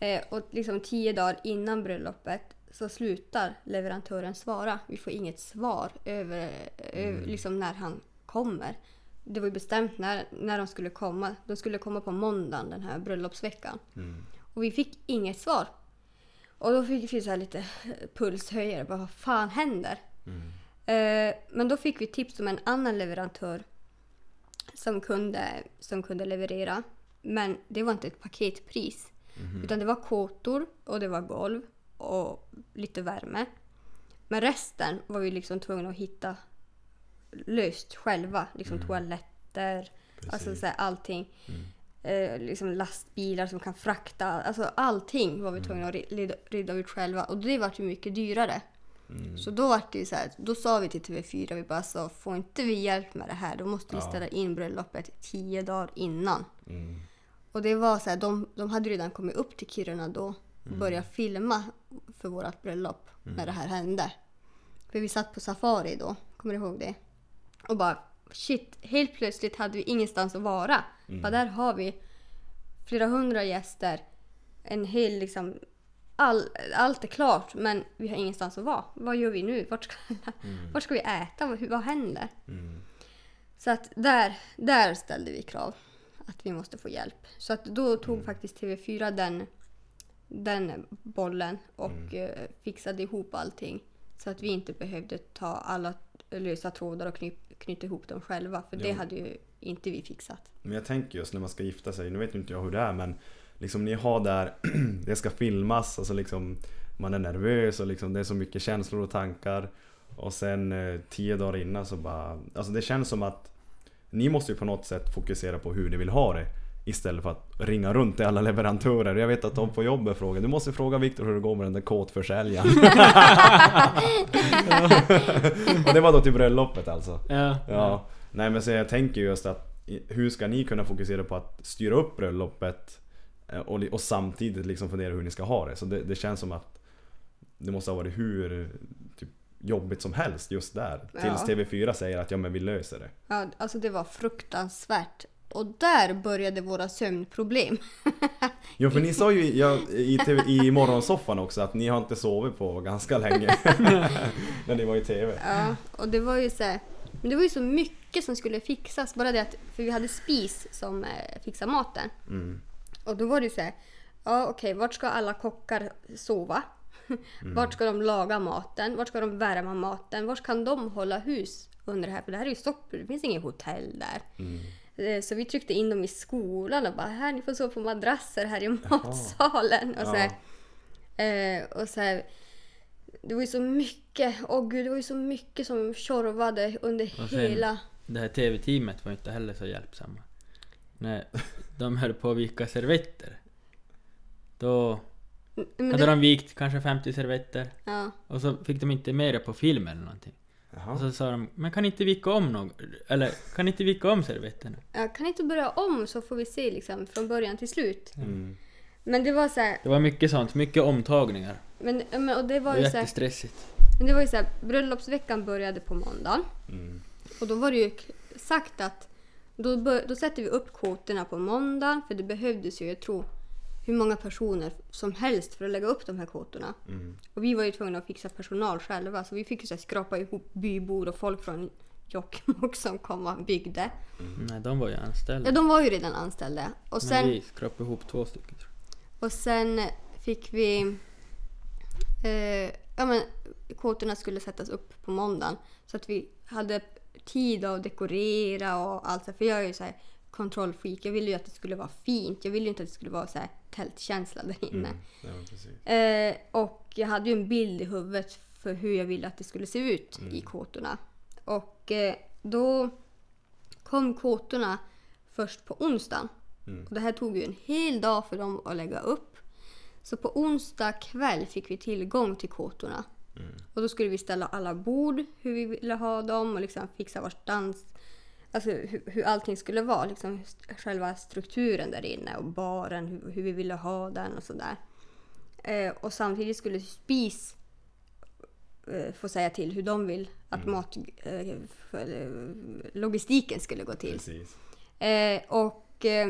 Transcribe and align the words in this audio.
Eh, 0.00 0.22
och 0.28 0.40
liksom 0.50 0.80
tio 0.80 1.12
dagar 1.12 1.40
innan 1.44 1.82
bröllopet 1.82 2.42
så 2.70 2.88
slutar 2.88 3.54
leverantören 3.64 4.34
svara. 4.34 4.78
Vi 4.86 4.96
får 4.96 5.12
inget 5.12 5.40
svar 5.40 5.92
över, 6.04 6.50
över 6.78 7.08
Mm. 7.08 7.24
liksom 7.24 7.58
när 7.60 7.72
han 7.74 8.00
kommer. 8.26 8.78
Det 9.24 9.40
var 9.40 9.46
ju 9.46 9.52
bestämt 9.52 9.98
när, 9.98 10.24
när 10.30 10.58
de 10.58 10.66
skulle 10.66 10.90
komma. 10.90 11.36
De 11.46 11.56
skulle 11.56 11.78
komma 11.78 12.00
på 12.00 12.12
måndagen 12.12 12.70
den 12.70 12.82
här 12.82 12.98
bröllopsveckan. 12.98 13.78
Mm. 13.96 14.26
Och 14.54 14.62
vi 14.62 14.70
fick 14.70 14.98
inget 15.06 15.38
svar. 15.38 15.66
Och 16.62 16.72
då 16.72 16.84
fick 16.84 17.12
vi 17.12 17.20
så 17.20 17.36
lite 17.36 17.64
pulshöjare. 18.14 18.84
Bara, 18.84 18.98
vad 18.98 19.10
fan 19.10 19.48
händer? 19.48 19.98
Mm. 20.26 20.42
Eh, 20.86 21.34
men 21.50 21.68
då 21.68 21.76
fick 21.76 22.00
vi 22.00 22.06
tips 22.06 22.40
om 22.40 22.48
en 22.48 22.58
annan 22.64 22.98
leverantör 22.98 23.62
som 24.74 25.00
kunde, 25.00 25.62
som 25.80 26.02
kunde 26.02 26.24
leverera. 26.24 26.82
Men 27.22 27.56
det 27.68 27.82
var 27.82 27.92
inte 27.92 28.06
ett 28.06 28.20
paketpris. 28.20 29.06
Mhm. 29.34 29.64
Utan 29.64 29.78
det 29.78 29.84
var 29.84 29.94
kåtor 29.94 30.66
och 30.84 31.00
det 31.00 31.08
var 31.08 31.20
golv 31.20 31.62
och 31.96 32.48
lite 32.74 33.02
värme. 33.02 33.46
Men 34.28 34.40
resten 34.40 34.98
var 35.06 35.20
vi 35.20 35.30
liksom 35.30 35.60
tvungna 35.60 35.88
att 35.88 35.96
hitta 35.96 36.36
löst 37.30 37.94
själva. 37.94 38.46
Liksom 38.54 38.78
toaletter, 38.86 39.90
alltså 40.28 40.56
så 40.56 40.66
här, 40.66 40.74
allting. 40.78 41.34
Mm. 41.48 41.60
Eh, 42.02 42.38
liksom 42.38 42.68
lastbilar 42.72 43.46
som 43.46 43.60
kan 43.60 43.74
frakta. 43.74 44.26
Alltså 44.26 44.70
allting 44.74 45.42
var 45.42 45.52
vi 45.52 45.60
tvungna 45.60 45.88
att 45.88 45.94
reda 46.50 46.72
ut 46.72 46.88
själva. 46.88 47.24
Och 47.24 47.36
det 47.38 47.58
var 47.58 47.72
ju 47.76 47.84
mycket 47.84 48.14
dyrare. 48.14 48.62
Mm. 49.10 49.38
Så 49.38 49.50
då 49.50 49.68
var 49.68 49.80
det 49.92 50.06
så 50.06 50.14
här, 50.14 50.30
då 50.36 50.54
sa 50.54 50.78
vi 50.78 50.88
till 50.88 51.02
TV4, 51.02 51.54
vi 51.54 51.62
bara 51.62 51.82
så 51.82 52.08
får 52.08 52.36
inte 52.36 52.62
vi 52.62 52.74
hjälp 52.74 53.14
med 53.14 53.28
det 53.28 53.34
här 53.34 53.56
då 53.56 53.66
måste 53.66 53.96
vi 53.96 54.02
Ja. 54.02 54.08
ställa 54.08 54.28
in 54.28 54.54
bröllopet 54.54 55.20
tio 55.20 55.62
dagar 55.62 55.90
innan. 55.94 56.44
Mm. 56.66 57.00
Och 57.52 57.62
det 57.62 57.74
var 57.74 57.98
så 57.98 58.10
här, 58.10 58.16
de, 58.16 58.48
de 58.54 58.70
hade 58.70 58.90
redan 58.90 59.10
kommit 59.10 59.36
upp 59.36 59.56
till 59.56 59.68
Kiruna 59.68 60.08
då 60.08 60.34
och 60.70 60.76
börjat 60.76 61.14
filma 61.14 61.62
för 62.18 62.28
vårt 62.28 62.62
bröllop 62.62 63.10
när 63.22 63.46
det 63.46 63.52
här 63.52 63.66
hände. 63.66 64.12
För 64.92 65.00
vi 65.00 65.08
satt 65.08 65.34
på 65.34 65.40
safari 65.40 65.96
då, 65.96 66.16
kommer 66.36 66.54
du 66.54 66.60
ihåg 66.60 66.78
det? 66.78 66.94
Och 67.68 67.76
bara 67.76 67.98
shit, 68.32 68.76
helt 68.80 69.14
plötsligt 69.14 69.56
hade 69.56 69.78
vi 69.78 69.82
ingenstans 69.82 70.34
att 70.34 70.42
vara. 70.42 70.84
Bara 71.20 71.30
där 71.30 71.46
har 71.46 71.74
vi 71.74 71.94
flera 72.86 73.06
hundra 73.06 73.44
gäster, 73.44 74.00
en 74.62 74.84
hel 74.84 75.18
liksom 75.18 75.54
all, 76.16 76.42
allt 76.74 77.04
är 77.04 77.08
klart 77.08 77.54
men 77.54 77.84
vi 77.96 78.08
har 78.08 78.16
ingenstans 78.16 78.58
att 78.58 78.64
vara. 78.64 78.84
Vad 78.94 79.16
gör 79.16 79.30
vi 79.30 79.42
nu? 79.42 79.66
Vart 79.70 79.84
ska, 79.84 79.94
vart 80.72 80.82
ska 80.82 80.94
vi 80.94 81.00
äta? 81.00 81.46
Vad, 81.46 81.62
vad 81.62 81.80
händer? 81.82 82.28
Mm. 82.48 82.80
Så 83.58 83.70
att 83.70 83.92
där, 83.96 84.38
där 84.56 84.94
ställde 84.94 85.30
vi 85.32 85.42
krav. 85.42 85.74
Att 86.26 86.46
vi 86.46 86.52
måste 86.52 86.78
få 86.78 86.88
hjälp. 86.88 87.26
Så 87.38 87.52
att 87.52 87.64
då 87.64 87.96
tog 87.96 88.14
Mm. 88.14 88.26
faktiskt 88.26 88.60
TV4 88.60 89.10
den, 89.10 89.46
den 90.28 90.86
bollen 91.02 91.58
och 91.76 91.90
Mm. 91.90 92.08
eh, 92.14 92.48
fixade 92.62 93.02
ihop 93.02 93.34
allting. 93.34 93.82
Så 94.18 94.30
att 94.30 94.42
vi 94.42 94.48
inte 94.48 94.72
behövde 94.72 95.18
ta 95.18 95.46
alla 95.46 95.94
lösa 96.30 96.70
trådar 96.70 97.06
och 97.06 97.14
knyt, 97.14 97.38
knyta 97.58 97.86
ihop 97.86 98.08
dem 98.08 98.20
själva. 98.20 98.62
För 98.70 98.76
det 98.76 98.88
Jo. 98.88 98.94
hade 98.94 99.14
ju 99.14 99.36
inte 99.62 99.90
vi 99.90 100.02
fixat. 100.02 100.50
Men 100.62 100.72
jag 100.72 100.84
tänker 100.84 101.18
just 101.18 101.32
när 101.32 101.40
man 101.40 101.48
ska 101.48 101.62
gifta 101.62 101.92
sig, 101.92 102.10
nu 102.10 102.18
vet 102.18 102.34
ju 102.34 102.38
inte 102.38 102.52
jag 102.52 102.62
hur 102.62 102.70
det 102.70 102.78
är 102.78 102.92
men 102.92 103.14
liksom 103.58 103.84
ni 103.84 103.94
har 103.94 104.20
där, 104.20 104.54
det 105.04 105.16
ska 105.16 105.30
filmas, 105.30 105.98
alltså 105.98 106.14
liksom 106.14 106.56
man 106.96 107.14
är 107.14 107.18
nervös 107.18 107.80
och 107.80 107.86
liksom 107.86 108.12
det 108.12 108.20
är 108.20 108.24
så 108.24 108.34
mycket 108.34 108.62
känslor 108.62 109.02
och 109.02 109.10
tankar. 109.10 109.70
Och 110.16 110.32
sen 110.32 110.72
eh, 110.72 111.00
tio 111.08 111.36
dagar 111.36 111.60
innan 111.60 111.86
så 111.86 111.96
bara, 111.96 112.40
alltså 112.54 112.72
det 112.72 112.82
känns 112.82 113.08
som 113.08 113.22
att 113.22 113.50
ni 114.10 114.28
måste 114.28 114.52
ju 114.52 114.58
på 114.58 114.64
något 114.64 114.86
sätt 114.86 115.14
fokusera 115.14 115.58
på 115.58 115.72
hur 115.72 115.90
ni 115.90 115.96
vill 115.96 116.08
ha 116.08 116.32
det. 116.34 116.46
Istället 116.84 117.22
för 117.22 117.30
att 117.30 117.50
ringa 117.58 117.92
runt 117.92 118.16
till 118.16 118.26
alla 118.26 118.40
leverantörer. 118.40 119.16
Jag 119.16 119.28
vet 119.28 119.44
att 119.44 119.54
de 119.54 119.70
på 119.70 119.82
jobbet 119.82 120.18
frågar, 120.18 120.40
du 120.40 120.48
måste 120.48 120.72
fråga 120.72 120.98
Viktor 120.98 121.24
hur 121.24 121.34
det 121.34 121.40
går 121.40 121.56
med 121.56 121.66
den 121.66 121.72
där 121.72 121.80
kåtförsäljaren. 121.80 122.68
och 125.86 125.94
det 125.94 126.00
var 126.00 126.12
då 126.12 126.20
till 126.20 126.32
bröllopet 126.32 126.88
alltså? 126.88 127.20
Ja. 127.28 127.56
Ja. 127.68 128.06
Nej 128.30 128.50
men 128.50 128.62
så 128.62 128.70
jag 128.70 128.88
tänker 128.88 129.20
just 129.20 129.46
att 129.46 129.68
hur 130.08 130.30
ska 130.30 130.46
ni 130.46 130.64
kunna 130.64 130.84
fokusera 130.84 131.24
på 131.24 131.36
att 131.36 131.66
styra 131.66 131.94
upp 131.94 132.16
bröllopet 132.16 133.00
eh, 133.48 133.58
och, 133.60 133.82
och 133.82 134.00
samtidigt 134.00 134.66
liksom 134.66 134.90
fundera 134.90 135.14
hur 135.14 135.22
ni 135.22 135.30
ska 135.30 135.42
ha 135.42 135.66
det? 135.66 135.76
Så 135.76 135.84
det, 135.84 136.02
det 136.02 136.14
känns 136.14 136.40
som 136.40 136.52
att 136.52 136.78
det 137.58 137.72
måste 137.72 137.90
ha 137.90 137.96
varit 137.96 138.18
hur 138.18 138.70
typ, 139.18 139.28
jobbigt 139.58 140.02
som 140.02 140.12
helst 140.12 140.50
just 140.50 140.74
där. 140.74 140.98
Tills 141.12 141.48
Ja. 141.48 141.54
TV4 141.54 141.92
säger 141.92 142.18
att 142.18 142.30
ja 142.30 142.36
men 142.36 142.52
vi 142.52 142.60
löser 142.60 142.98
det. 142.98 143.08
Ja, 143.26 143.46
alltså 143.56 143.78
det 143.78 143.90
var 143.90 144.04
fruktansvärt. 144.04 145.24
Och 145.54 145.66
där 145.78 146.14
började 146.14 146.60
våra 146.60 146.88
sömnproblem. 146.88 147.78
Jo 148.76 148.90
för 148.90 149.00
ni 149.00 149.14
sa 149.14 149.32
ju 149.32 149.56
ja, 149.56 149.78
i, 149.90 150.18
TV, 150.24 150.42
i 150.46 150.70
morgonsoffan 150.70 151.38
också 151.38 151.60
att 151.60 151.74
ni 151.74 151.88
har 151.88 151.98
inte 151.98 152.16
sovit 152.16 152.58
på 152.58 152.80
ganska 152.80 153.18
länge. 153.18 153.46
När 154.66 154.74
ni 154.74 154.84
var 154.84 154.96
i 154.96 155.04
TV. 155.04 155.38
Ja, 155.44 155.76
och 155.92 156.08
det 156.08 156.20
var 156.20 156.36
ju 156.36 156.50
så 156.50 156.64
här, 156.64 156.80
men 157.20 157.30
det 157.30 157.36
var 157.36 157.42
ju 157.42 157.48
så 157.48 157.60
mycket 157.60 158.24
som 158.24 158.36
skulle 158.36 158.60
fixas. 158.60 159.14
Bara 159.14 159.32
det 159.32 159.40
att, 159.40 159.54
för 159.74 159.82
vi 159.82 159.90
hade 159.90 160.08
spis 160.08 160.66
som 160.70 161.04
eh, 161.04 161.42
fixar 161.44 161.66
maten. 161.66 162.10
Mm. 162.28 162.60
Och 163.04 163.16
då 163.16 163.26
var 163.26 163.40
det 163.40 163.46
ju 163.46 163.50
så 163.50 163.60
här, 163.60 163.74
ja 164.24 164.46
okej, 164.46 164.74
vart 164.74 164.94
ska 164.94 165.08
alla 165.08 165.34
kockar 165.34 165.92
sova? 166.16 166.62
Vart 167.54 167.72
ska 167.72 167.84
de 167.84 168.02
laga 168.02 168.38
maten? 168.38 168.96
Vart 168.96 169.08
ska 169.08 169.20
de 169.20 169.38
värma 169.38 169.74
maten? 169.74 170.26
Vart 170.26 170.42
kan 170.42 170.64
de 170.64 170.90
hålla 170.90 171.18
hus 171.18 171.68
under 171.84 172.08
det 172.08 172.14
här? 172.14 172.22
För 172.22 172.32
det 172.32 172.38
här 172.38 172.44
är 172.44 172.50
ju 172.50 172.54
Stockholm, 172.54 173.02
det 173.02 173.06
finns 173.06 173.24
inget 173.24 173.42
hotell 173.42 173.98
där. 173.98 174.44
Eh, 174.44 174.60
Så 175.22 175.34
vi 175.34 175.44
tryckte 175.44 175.74
in 175.74 175.90
dem 175.90 176.04
i 176.04 176.08
skolan 176.08 176.86
och 176.86 176.94
bara 176.94 177.06
här, 177.06 177.32
ni 177.32 177.42
får 177.42 177.54
sova 177.54 177.72
på 177.72 177.80
madrasser 177.80 178.44
här 178.46 178.62
i 178.62 178.68
matsalen. 178.68 179.94
Och 179.94 180.06
så, 180.06 180.14
här, 180.14 180.30
eh, 181.16 181.64
och 181.64 181.88
så 181.88 182.00
här, 182.00 182.22
det 183.22 183.34
var 183.34 183.40
ju 183.40 183.46
så 183.46 183.60
mycket, 183.60 184.36
åh 184.48 184.68
gud, 184.68 184.86
det 184.86 184.90
var 184.90 184.96
ju 184.96 185.02
så 185.02 185.14
mycket 185.14 185.66
som 185.66 185.94
tjorvade 185.94 186.78
under 186.82 187.06
sen- 187.06 187.40
hela... 187.40 187.78
Det 188.06 188.20
här 188.20 188.28
TV-teamet 188.28 189.04
var 189.04 189.12
inte 189.12 189.30
heller 189.30 189.54
så 189.54 189.66
hjälpsamma. 189.66 190.18
När 190.98 191.24
de 191.78 191.96
höll 191.96 192.14
på 192.14 192.30
att 192.30 192.36
vika 192.36 192.66
servetter. 192.66 193.40
Då 194.58 195.00
Men 195.76 195.90
hade 195.90 196.06
det, 196.06 196.10
de 196.10 196.20
vikt 196.20 196.54
kanske 196.54 196.80
50 196.80 197.12
servetter. 197.12 197.70
ja, 197.84 198.10
Och 198.26 198.40
så 198.40 198.56
fick 198.64 198.80
de 198.80 198.90
inte 198.90 199.12
med 199.12 199.34
det 199.34 199.38
på 199.38 199.52
film 199.52 199.86
eller 199.88 200.00
någonting. 200.00 200.34
Och 200.72 200.78
Jaha. 200.86 200.98
så 200.98 201.12
sa 201.12 201.30
de, 201.30 201.48
men 201.54 201.70
kan 201.70 201.84
inte 201.84 202.04
vika 202.04 202.30
om 202.30 202.52
något? 202.52 202.80
Eller 203.08 203.30
kan 203.56 203.68
inte 203.68 203.84
vika 203.84 204.10
om 204.10 204.22
servetterna? 204.22 204.76
jag 204.92 205.14
kan 205.14 205.26
inte 205.26 205.42
börja 205.44 205.68
om 205.70 206.06
så 206.06 206.20
får 206.22 206.36
vi 206.36 206.44
se 206.46 206.70
liksom 206.70 207.06
från 207.06 207.28
början 207.28 207.56
till 207.56 207.68
slut. 207.68 208.12
Mm. 208.16 208.56
Men 209.04 209.24
det 209.24 209.32
var 209.32 209.48
så 209.48 209.60
här, 209.60 209.78
Det 209.82 209.88
var 209.88 210.00
mycket 210.00 210.30
sånt, 210.30 210.54
mycket 210.54 210.82
omtagningar. 210.82 211.56
men, 211.78 212.02
men, 212.10 212.28
och 212.36 212.44
det 212.44 212.54
Det 212.54 212.60
var 212.60 212.72
var 212.72 212.78
ju 212.78 212.84
så 212.84 212.90
här, 212.90 212.98
jättestressigt. 212.98 213.54
men 213.98 214.06
det 214.06 214.14
var 214.14 214.20
ju 214.20 214.26
så 214.26 214.36
här, 214.36 214.46
bröllopsveckan 214.60 215.44
började 215.44 215.80
på 215.80 215.94
måndagen. 215.94 216.44
Mm. 216.68 217.02
Och 217.40 217.46
då 217.46 217.54
var 217.54 217.70
det 217.70 217.76
ju 217.76 217.90
k- 217.90 218.12
sagt 218.36 218.80
att 218.80 219.08
då, 219.56 219.76
bör, 219.76 220.04
då 220.08 220.16
sätter 220.16 220.42
vi 220.42 220.48
upp 220.48 220.72
kvoterna 220.72 221.24
på 221.24 221.38
måndagen 221.38 222.02
för 222.08 222.14
det 222.14 222.22
behövdes 222.22 222.82
ju, 222.82 222.86
jag 222.88 223.00
tror, 223.00 223.24
hur 223.84 223.94
många 223.94 224.16
personer 224.16 224.72
som 224.90 225.12
helst 225.12 225.54
för 225.54 225.64
att 225.64 225.70
lägga 225.70 225.86
upp 225.86 226.06
de 226.06 226.18
här 226.18 226.26
kvoterna. 226.26 226.74
Mm. 226.88 227.16
Och 227.34 227.44
vi 227.44 227.54
var 227.54 227.64
ju 227.64 227.72
tvungna 227.72 227.98
att 227.98 228.06
fixa 228.06 228.28
personal 228.28 228.78
själva 228.78 229.24
så 229.24 229.34
vi 229.34 229.44
fick 229.44 229.60
ju 229.60 229.66
så 229.66 229.74
här 229.74 229.80
skrapa 229.80 230.18
ihop 230.18 230.48
bybor 230.52 231.08
och 231.08 231.16
folk 231.16 231.44
från 231.44 231.70
Jokkmokk 232.08 232.76
som 232.76 232.98
kom 232.98 233.26
och 233.26 233.44
byggde. 233.44 233.90
Nej, 234.48 234.60
de 234.60 234.78
var 234.78 234.88
ju 234.88 234.94
anställda. 234.94 235.48
Ja, 235.48 235.54
de 235.54 235.68
var 235.68 235.80
ju 235.80 235.90
redan 235.90 236.12
anställda. 236.12 236.72
Och 236.84 236.90
Men 236.90 237.00
sen, 237.00 237.28
vi 237.28 237.40
skrapade 237.40 237.84
ihop 237.88 238.08
två 238.08 238.24
stycken 238.24 238.56
och 239.22 239.32
sen 239.32 239.80
fick 240.20 240.52
vi... 240.52 240.96
Eh, 242.24 242.70
ja, 242.96 243.06
men, 243.06 243.22
kvoterna 243.78 244.16
skulle 244.16 244.40
sättas 244.40 244.68
upp 244.68 245.02
på 245.04 245.10
måndagen 245.10 245.56
så 245.86 245.96
att 245.96 246.08
vi 246.08 246.28
hade 246.44 246.80
tid 247.24 247.64
att 247.64 247.82
dekorera 247.82 248.76
och 248.76 249.10
allt. 249.10 249.24
För 249.24 249.44
jag 249.44 249.58
är 249.58 249.66
ju 249.66 249.72
så 249.72 249.84
här 249.84 249.96
kontrollfreak. 250.32 250.98
Jag 251.02 251.12
ville 251.12 251.30
ju 251.30 251.36
att 251.36 251.44
det 251.44 251.50
skulle 251.50 251.76
vara 251.76 251.88
fint. 251.88 252.44
Jag 252.44 252.52
ville 252.52 252.64
ju 252.64 252.68
inte 252.68 252.82
att 252.82 252.88
det 252.88 252.94
skulle 252.94 253.10
vara 253.10 253.26
så 253.26 253.38
här 253.38 253.48
tältkänsla 253.70 254.42
där 254.42 254.56
inne. 254.64 254.88
Mm. 254.88 255.44
Ja. 255.84 255.92
Eh, 255.92 256.36
och 256.50 256.92
jag 256.94 257.08
hade 257.08 257.30
ju 257.30 257.36
en 257.36 257.48
bild 257.48 257.80
i 257.80 257.84
huvudet 257.84 258.38
för 258.62 258.74
hur 258.74 258.94
jag 258.94 259.04
ville 259.04 259.26
att 259.26 259.36
det 259.36 259.44
skulle 259.44 259.66
se 259.66 259.78
ut 259.78 260.20
i 260.32 260.40
kvotorna. 260.40 260.98
Och 261.44 261.92
eh, 261.92 262.14
då 262.42 262.90
kom 263.82 264.14
kvotorna 264.14 264.78
först 265.34 265.64
på 265.64 265.76
onsdagen. 265.80 266.28
Mm. 266.66 266.86
Och 266.86 266.94
det 266.94 267.00
här 267.00 267.12
tog 267.12 267.36
ju 267.36 267.44
en 267.44 267.56
hel 267.64 268.00
dag 268.00 268.28
för 268.28 268.38
dem 268.38 268.60
att 268.64 268.76
lägga 268.76 269.00
upp. 269.00 269.36
Så 270.02 270.16
på 270.16 270.40
onsdag 270.40 270.92
kväll 270.92 271.46
fick 271.46 271.70
vi 271.70 271.76
tillgång 271.76 272.36
till 272.36 272.48
kvotorna. 272.48 273.04
Och 273.74 273.82
då 273.82 273.88
skulle 273.88 274.08
vi 274.08 274.18
ställa 274.18 274.46
alla 274.46 274.74
bord, 274.74 275.24
hur 275.38 275.54
vi 275.54 275.64
ville 275.64 275.94
ha 275.94 276.22
dem 276.22 276.54
och 276.54 276.60
liksom 276.60 276.88
fixa 276.96 277.20
varstans. 277.20 277.84
Alltså 278.52 278.70
hur, 278.70 279.02
hur 279.06 279.24
allting 279.24 279.56
skulle 279.56 279.82
vara. 279.82 280.04
Liksom 280.04 280.40
själva 280.78 281.14
strukturen 281.14 281.90
där 281.90 282.04
inne 282.04 282.36
och 282.36 282.44
baren, 282.44 283.06
hur, 283.06 283.30
hur 283.30 283.42
vi 283.42 283.52
ville 283.52 283.74
ha 283.74 284.10
den 284.10 284.36
och 284.36 284.42
sådär. 284.42 284.76
Eh, 285.64 285.92
och 286.00 286.12
samtidigt 286.12 286.56
skulle 286.56 286.80
SPIS 286.80 287.56
eh, 288.86 289.12
få 289.12 289.28
säga 289.28 289.50
till 289.50 289.72
hur 289.72 289.82
de 289.82 290.06
vill 290.06 290.28
att 290.48 290.66
mat, 290.66 290.96
eh, 291.16 291.56
för, 291.90 292.54
logistiken 292.98 293.60
skulle 293.60 293.84
gå 293.84 293.94
till. 293.94 294.12
Precis. 294.12 294.56
Eh, 294.98 295.42
och 295.48 296.04
eh, 296.04 296.28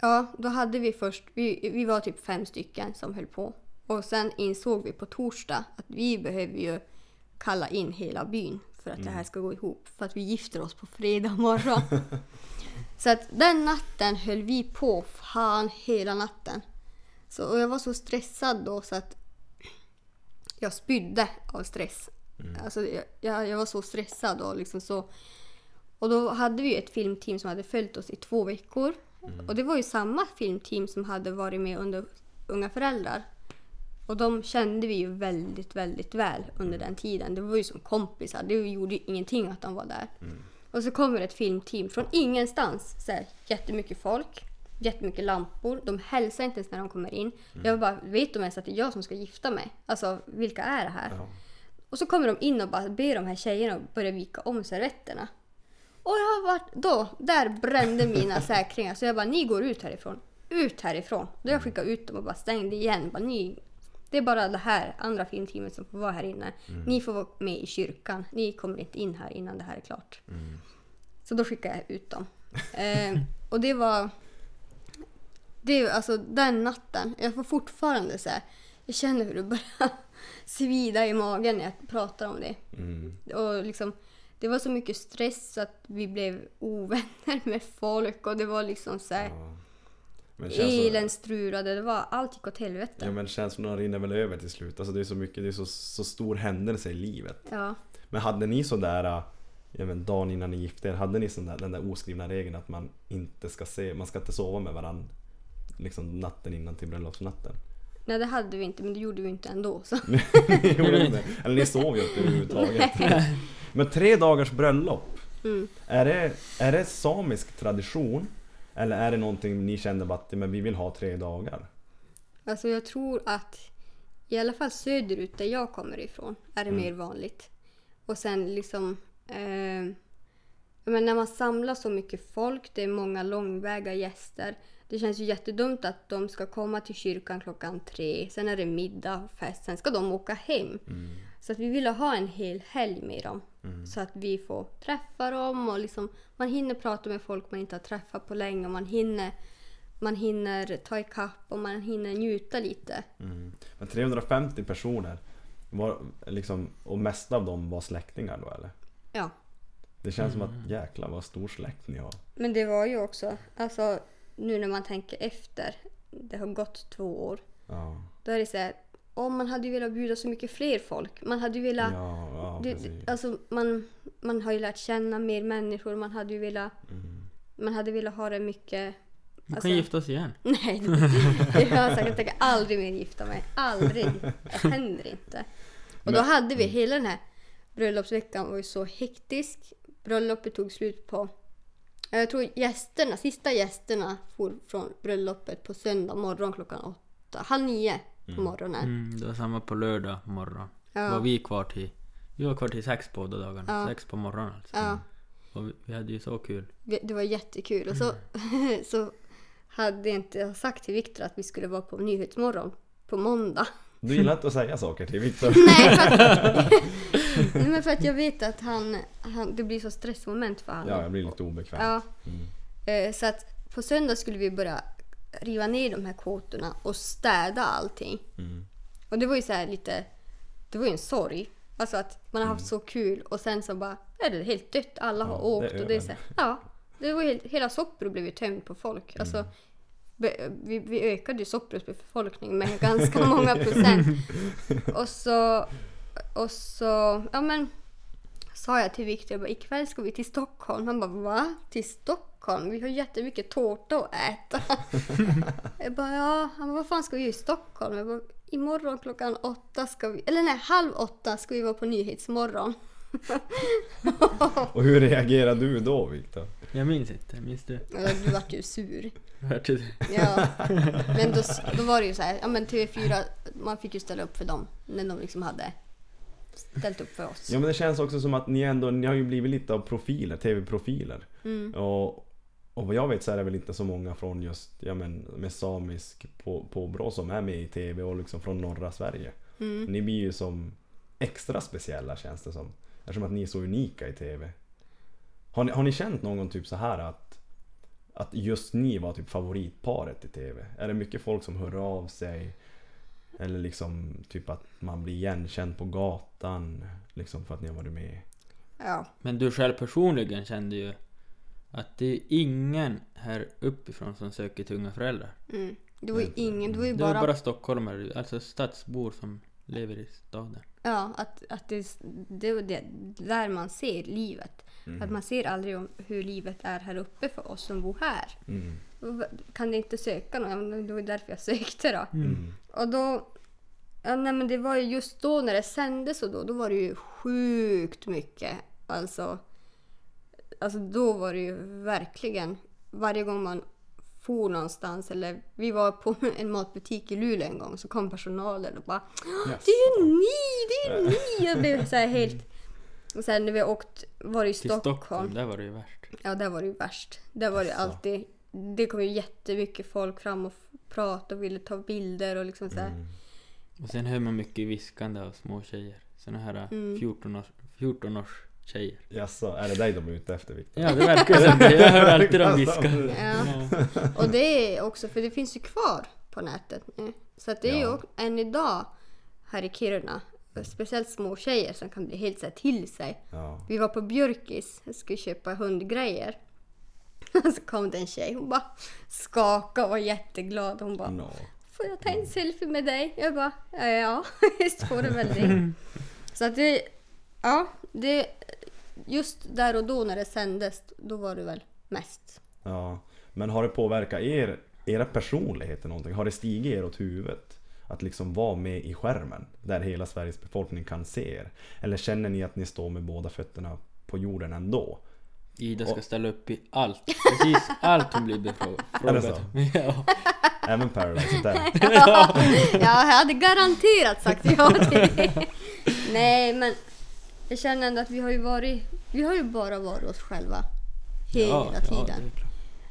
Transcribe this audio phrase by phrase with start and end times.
[0.00, 3.52] ja, då hade vi först, vi, vi var typ fem stycken som höll på.
[3.86, 6.80] Och sen insåg vi på torsdag att vi behöver ju
[7.38, 9.88] kalla in hela byn för att det här ska gå ihop.
[9.98, 11.80] För att vi gifter oss på fredag morgon.
[12.98, 16.60] så att den natten höll vi på fan hela natten.
[17.28, 19.16] Så, och jag var så stressad då så att
[20.58, 22.10] jag spydde av stress.
[22.64, 22.86] Alltså,
[23.20, 25.08] jag, jag, var så stressad och liksom så
[25.98, 28.94] och då hade vi ett filmteam som hade följt oss i två veckor.
[29.48, 32.04] Och det var ju samma filmteam som hade varit med under
[32.46, 33.24] Unga föräldrar.
[34.08, 37.34] Och de kände vi ju väldigt, väldigt väl under den tiden.
[37.34, 38.42] Det var ju som kompisar.
[38.42, 40.06] Det gjorde ju ingenting att de var där.
[40.70, 42.94] Och så kommer ett filmteam från ingenstans.
[43.06, 44.44] Så här, jättemycket folk,
[44.80, 45.80] jättemycket lampor.
[45.84, 47.32] De hälsar inte ens när de kommer in.
[47.64, 49.68] Jag bara, vet de ens att det är jag som ska gifta mig?
[49.86, 51.10] Alltså, vilka är det här?
[51.18, 51.26] Ja.
[51.90, 54.64] Och så kommer de in och bara ber de här tjejerna att börja vika om
[54.64, 55.28] servetterna.
[56.02, 58.94] Och jag har varit då, där brände mina säkringar.
[58.94, 60.20] Så jag bara, ni går ut härifrån.
[60.48, 61.26] Ut härifrån.
[61.42, 63.10] Då jag skickade ut dem och bara stängde igen.
[63.10, 63.58] Bara, ni,
[64.10, 66.52] det är bara det här andra filmteamet som får vara här inne.
[66.86, 68.24] Ni får vara med i kyrkan.
[68.32, 70.20] Ni kommer inte in här innan det här är klart.
[71.24, 72.26] Så då skickade jag ut dem.
[72.72, 73.18] Eh,
[73.50, 74.10] och det var...
[75.62, 78.42] Det, alltså den natten, jag får fortfarande så här,
[78.84, 79.90] Jag känner hur det börjar
[80.44, 82.54] svida i magen när jag pratar om det.
[82.76, 83.16] Mm.
[83.34, 83.92] Och liksom,
[84.38, 88.98] det var så mycket stress att vi blev ovänner med folk och det var liksom
[88.98, 89.34] så här, Ja.
[89.34, 89.56] Men det känns som-
[90.46, 93.04] elen strulade, det var, allt gick åt helvete.
[93.04, 94.80] Ja men känslorna rinner väl över till slut.
[94.80, 97.44] Alltså det är så mycket, det är så, så stor händelse i livet.
[97.50, 97.74] Ja.
[98.08, 99.22] Men hade ni sådär,
[99.72, 102.68] vet, dagen innan ni gifte er, hade ni sån där, den där oskrivna regeln att
[102.68, 105.04] man inte ska se, man ska inte sova med varandra
[105.78, 107.52] liksom natten innan till bröllopsnatten?
[108.04, 109.80] Nej det hade vi inte men det gjorde vi inte ändå.
[109.84, 109.96] Så.
[110.62, 111.22] Ni gjorde inte.
[111.44, 112.90] Eller ni sov ju inte överhuvudtaget.
[113.72, 115.18] Men tre dagars bröllop.
[115.44, 115.68] Mm.
[115.86, 118.26] Är det, är det samisk tradition?
[118.78, 121.66] Eller är det någonting ni kände bara att men vi vill ha tre dagar?
[122.44, 123.70] Alltså jag tror att
[124.28, 127.50] i alla fall söderut där jag kommer ifrån är det mer vanligt.
[128.06, 129.94] Och sen liksom eh,
[130.84, 134.58] men när man samlar så mycket folk, det är många långväga gäster.
[134.88, 138.66] Det känns ju jättedumt att de ska komma till kyrkan klockan tre, sen är det
[138.66, 140.78] middag och fest, sen ska de åka hem.
[141.48, 143.42] Så att vi ville ha en hel helg med dem.
[143.86, 147.74] Så att vi får träffa dem och liksom, man hinner prata med folk man inte
[147.74, 149.32] har träffat på länge och man hinner,
[149.98, 153.04] man hinner ta ikapp och man hinner njuta lite.
[153.20, 153.52] Mm.
[153.78, 155.18] Men 350 personer,
[155.70, 158.70] var, liksom, och mest av dem var släktingar då eller?
[159.12, 159.30] Ja.
[160.02, 162.12] Det känns som att jäklar vad stor släkt ni har.
[162.34, 163.98] Men det var ju också, alltså
[164.36, 165.76] nu när man tänker efter,
[166.10, 167.40] det har gått två år.
[167.66, 168.72] Ja, Då är det så här,
[169.18, 171.22] om man hade ju velat bjuda så mycket fler folk.
[171.22, 173.88] Man hade ju velat, ja, ja det, alltså man,
[174.20, 175.96] man har ju lärt känna mer människor.
[175.96, 177.22] Man hade ju velat, Mm.
[177.56, 178.94] man hade velat ha det mycket
[179.46, 180.30] Vi Alltså- kan gifta oss igen.
[180.42, 180.80] Nej,
[181.52, 182.06] det jag har sagt.
[182.06, 183.42] Jag tänker aldrig mer gifta mig.
[183.54, 184.06] Aldrig.
[184.42, 185.44] Det händer inte.
[186.04, 187.18] Och då hade vi hela den här
[187.74, 189.72] bröllopsveckan var ju så hektisk.
[190.04, 191.28] Bröllopet tog slut på...
[192.10, 197.42] Jag tror gästerna, sista gästerna for från bröllopet på söndag morgon klockan åtta.
[197.46, 198.00] Halv nio
[198.36, 198.84] på morgonen.
[198.84, 200.68] Mm, det var samma på lördag morgon.
[200.92, 201.10] Ja.
[201.10, 201.90] Var vi kvar till...
[202.36, 203.64] Vi var kvar till sex båda dagarna.
[203.68, 203.86] Ja.
[203.88, 204.76] Sex på morgonen alltså.
[204.76, 204.98] Ja,
[205.52, 206.64] Och vi, vi hade ju så kul.
[206.84, 207.88] det var jättekul.
[207.88, 208.12] Och så,
[208.90, 209.12] så
[209.68, 212.70] hade jag inte sagt till Viktor att vi skulle vara på Nyhetsmorgon
[213.08, 213.66] på måndag.
[214.00, 215.48] Du gillar inte att säga saker till Viktor.
[215.66, 216.02] Nej, för
[216.60, 216.70] att,
[217.54, 220.88] Nej, men för att jag vet att han, han, det blir så stressmoment för honom.
[220.88, 221.80] Ja, jag blir lite obekväm.
[221.82, 222.00] Ja.
[222.86, 223.06] Mm.
[223.08, 224.80] Eh, Så att på söndag skulle vi börja
[225.32, 228.18] riva ner de här kåtorna och städa allting.
[228.38, 228.66] Mm.
[229.08, 230.04] Och det var ju så här lite,
[230.70, 231.50] det var ju en sorg.
[231.76, 232.68] Alltså att man har haft Mm.
[232.68, 234.98] så kul och sen så bara är det helt dött.
[234.98, 236.60] Alla har Ja, åkt det och det är så här, ja.
[236.98, 239.14] Det var helt, hela Soppro blev ju tömd på folk.
[239.14, 239.20] Mm.
[239.20, 239.44] Alltså,
[240.16, 244.06] vi, vi ökade ju Soppros befolkning med ganska många procent.
[244.94, 245.66] Och så,
[246.34, 247.68] och så, ja men
[248.54, 250.86] sa jag till Viktor, ikväll ska vi till Stockholm.
[250.86, 251.54] Han bara, va?
[251.70, 252.27] Till Stockholm?
[252.56, 254.62] Vi har jättemycket tårta att äta.
[255.78, 256.48] jag bara, ja.
[256.58, 257.96] Bara, vad fan ska vi göra i Stockholm?
[257.96, 261.86] Jag bara, imorgon klockan åtta ska vi, eller nej, halv åtta ska vi vara på
[261.86, 262.74] Nyhetsmorgon.
[264.72, 266.46] Och hur reagerar du då Viktor?
[266.72, 267.40] Jag minns inte.
[267.40, 267.78] Minns du?
[267.94, 269.10] Ja, Du vart ju sur.
[269.40, 269.82] Hörde du?
[270.14, 270.48] Ja.
[271.06, 271.42] Men då,
[271.76, 273.22] då var det ju så här, ja men TV4,
[273.54, 275.72] man fick ju ställa upp för dem när de liksom hade
[276.78, 277.50] ställt upp för oss.
[277.52, 279.78] Ja men det känns också som att ni ändå, ni har ju blivit lite av
[279.78, 281.26] profiler, TV-profiler.
[281.44, 281.74] Mm.
[281.74, 282.27] Och,
[282.78, 285.18] och vad jag vet så är det väl inte så många från just, ja men
[285.18, 289.32] med samisk på, påbrå som är med i TV och liksom från norra Sverige.
[289.60, 289.84] Mm.
[289.84, 290.72] Ni blir ju som
[291.18, 292.72] extra speciella känns det som.
[292.98, 294.50] Eftersom att ni är så unika i TV.
[295.50, 297.38] Har ni, har ni känt någon typ så här att,
[298.14, 300.66] att just ni var typ favoritparet i TV?
[300.78, 302.56] Är det mycket folk som hör av sig?
[303.38, 307.92] Eller liksom typ att man blir igenkänd på gatan liksom för att ni har varit
[307.92, 308.20] med?
[308.78, 309.06] Ja.
[309.20, 310.92] Men du själv personligen kände ju
[311.70, 315.34] att det är ingen här uppifrån som söker tunga föräldrar.
[315.52, 315.76] Mm.
[316.00, 319.40] Det var ju ingen, det var ju Det är bara, bara stockholmare, alltså stadsbor som
[319.64, 320.58] lever i staden.
[320.82, 322.82] ja, att, att det, det var det
[323.18, 324.64] där man ser livet.
[325.00, 328.38] Att man ser aldrig om hur livet är här uppe för oss som bor här.
[328.48, 329.24] Mm.
[329.52, 330.86] Kan det inte söka någon?
[330.86, 332.18] Det var därför jag sökte då.
[332.18, 332.52] Mm.
[332.72, 333.28] Och då...
[334.02, 336.68] Ja, nej, men det var ju just då när det sändes och då, då var
[336.68, 338.56] det ju sjukt mycket.
[338.86, 339.38] Alltså,
[340.58, 342.56] alltså då var det ju verkligen
[342.90, 343.62] varje gång man
[344.20, 348.78] for någonstans eller vi var på en matbutik i Luleå en gång så kom personalen
[348.78, 349.02] och bara
[349.50, 349.64] Yes.
[349.64, 350.24] Det är ju ni!
[350.68, 351.46] Det är ju ni!
[351.46, 352.44] Jag blev så här helt...
[353.14, 354.96] Och sen när vi åkt, var i Till Stockholm.
[354.96, 356.06] Stockholm, där var det ju värst.
[356.22, 357.20] Ja, där var det ju värst.
[357.32, 357.82] Där var det Asså.
[357.82, 358.24] alltid...
[358.76, 360.52] Det kom ju jättemycket folk fram och
[360.88, 362.88] pratade och ville ta bilder och liksom så här.
[362.88, 363.06] Mm.
[363.82, 365.96] Och sen hör man mycket viskande av små tjejer.
[366.16, 366.98] Såna här Mm.
[366.98, 367.46] 14 års,
[367.78, 368.98] 14 års tjejer.
[369.08, 370.82] Jaså, är det dig de är ute efter Viktor?
[370.82, 371.74] Ja, det verkar som det.
[371.74, 372.90] Jag hör alltid dem viska.
[373.18, 373.44] Ja.
[374.16, 377.12] Och det är också, för det finns ju kvar på nätet nu.
[377.36, 377.94] Så att det är ju Ja.
[377.94, 378.86] också, än idag
[379.50, 380.20] här i Kiruna,
[380.64, 383.20] speciellt små tjejer som kan bli helt så här till sig.
[383.30, 383.60] Ja.
[383.68, 386.38] Vi var på Björkis och skulle köpa hundgrejer.
[387.44, 388.62] Och så kom det en tjej, hon bara
[389.08, 390.82] skakade och var jätteglad.
[390.82, 391.30] Hon bara No.
[391.72, 393.14] Får jag ta en selfie med dig?
[393.16, 394.24] Jag bara, "Ja, ja,
[394.58, 395.72] visst får du väl det.
[396.32, 396.82] Så att det,
[397.42, 398.26] ja, det,
[399.06, 402.40] just där och då när det sändes, då var det väl mest.
[402.62, 402.98] Ja.
[403.32, 406.12] Men har det påverkat er, era personligheter någonting?
[406.12, 407.58] Har det stigit er åt huvudet?
[407.90, 411.50] Att liksom vara med i skärmen där hela Sveriges befolkning kan se er?
[411.80, 414.98] Eller känner ni att ni står med båda fötterna på jorden ändå?
[415.58, 417.02] Ida ska Och- ställa upp i allt.
[417.06, 418.42] Precis allt hon blir Är
[419.12, 419.28] det så?
[419.28, 419.70] befrågad.
[419.74, 420.04] Ja.
[420.68, 421.56] Även Paradise Hotel.
[421.80, 422.36] ja,
[422.72, 425.46] jag hade garanterat sagt ja till det.
[426.12, 426.74] Nej, men
[427.48, 428.82] jag känner ändå att vi har ju varit,
[429.12, 430.64] vi har ju bara varit oss själva.
[431.34, 432.26] Hela Ja, ja, det tiden.
[432.26, 432.44] är klart.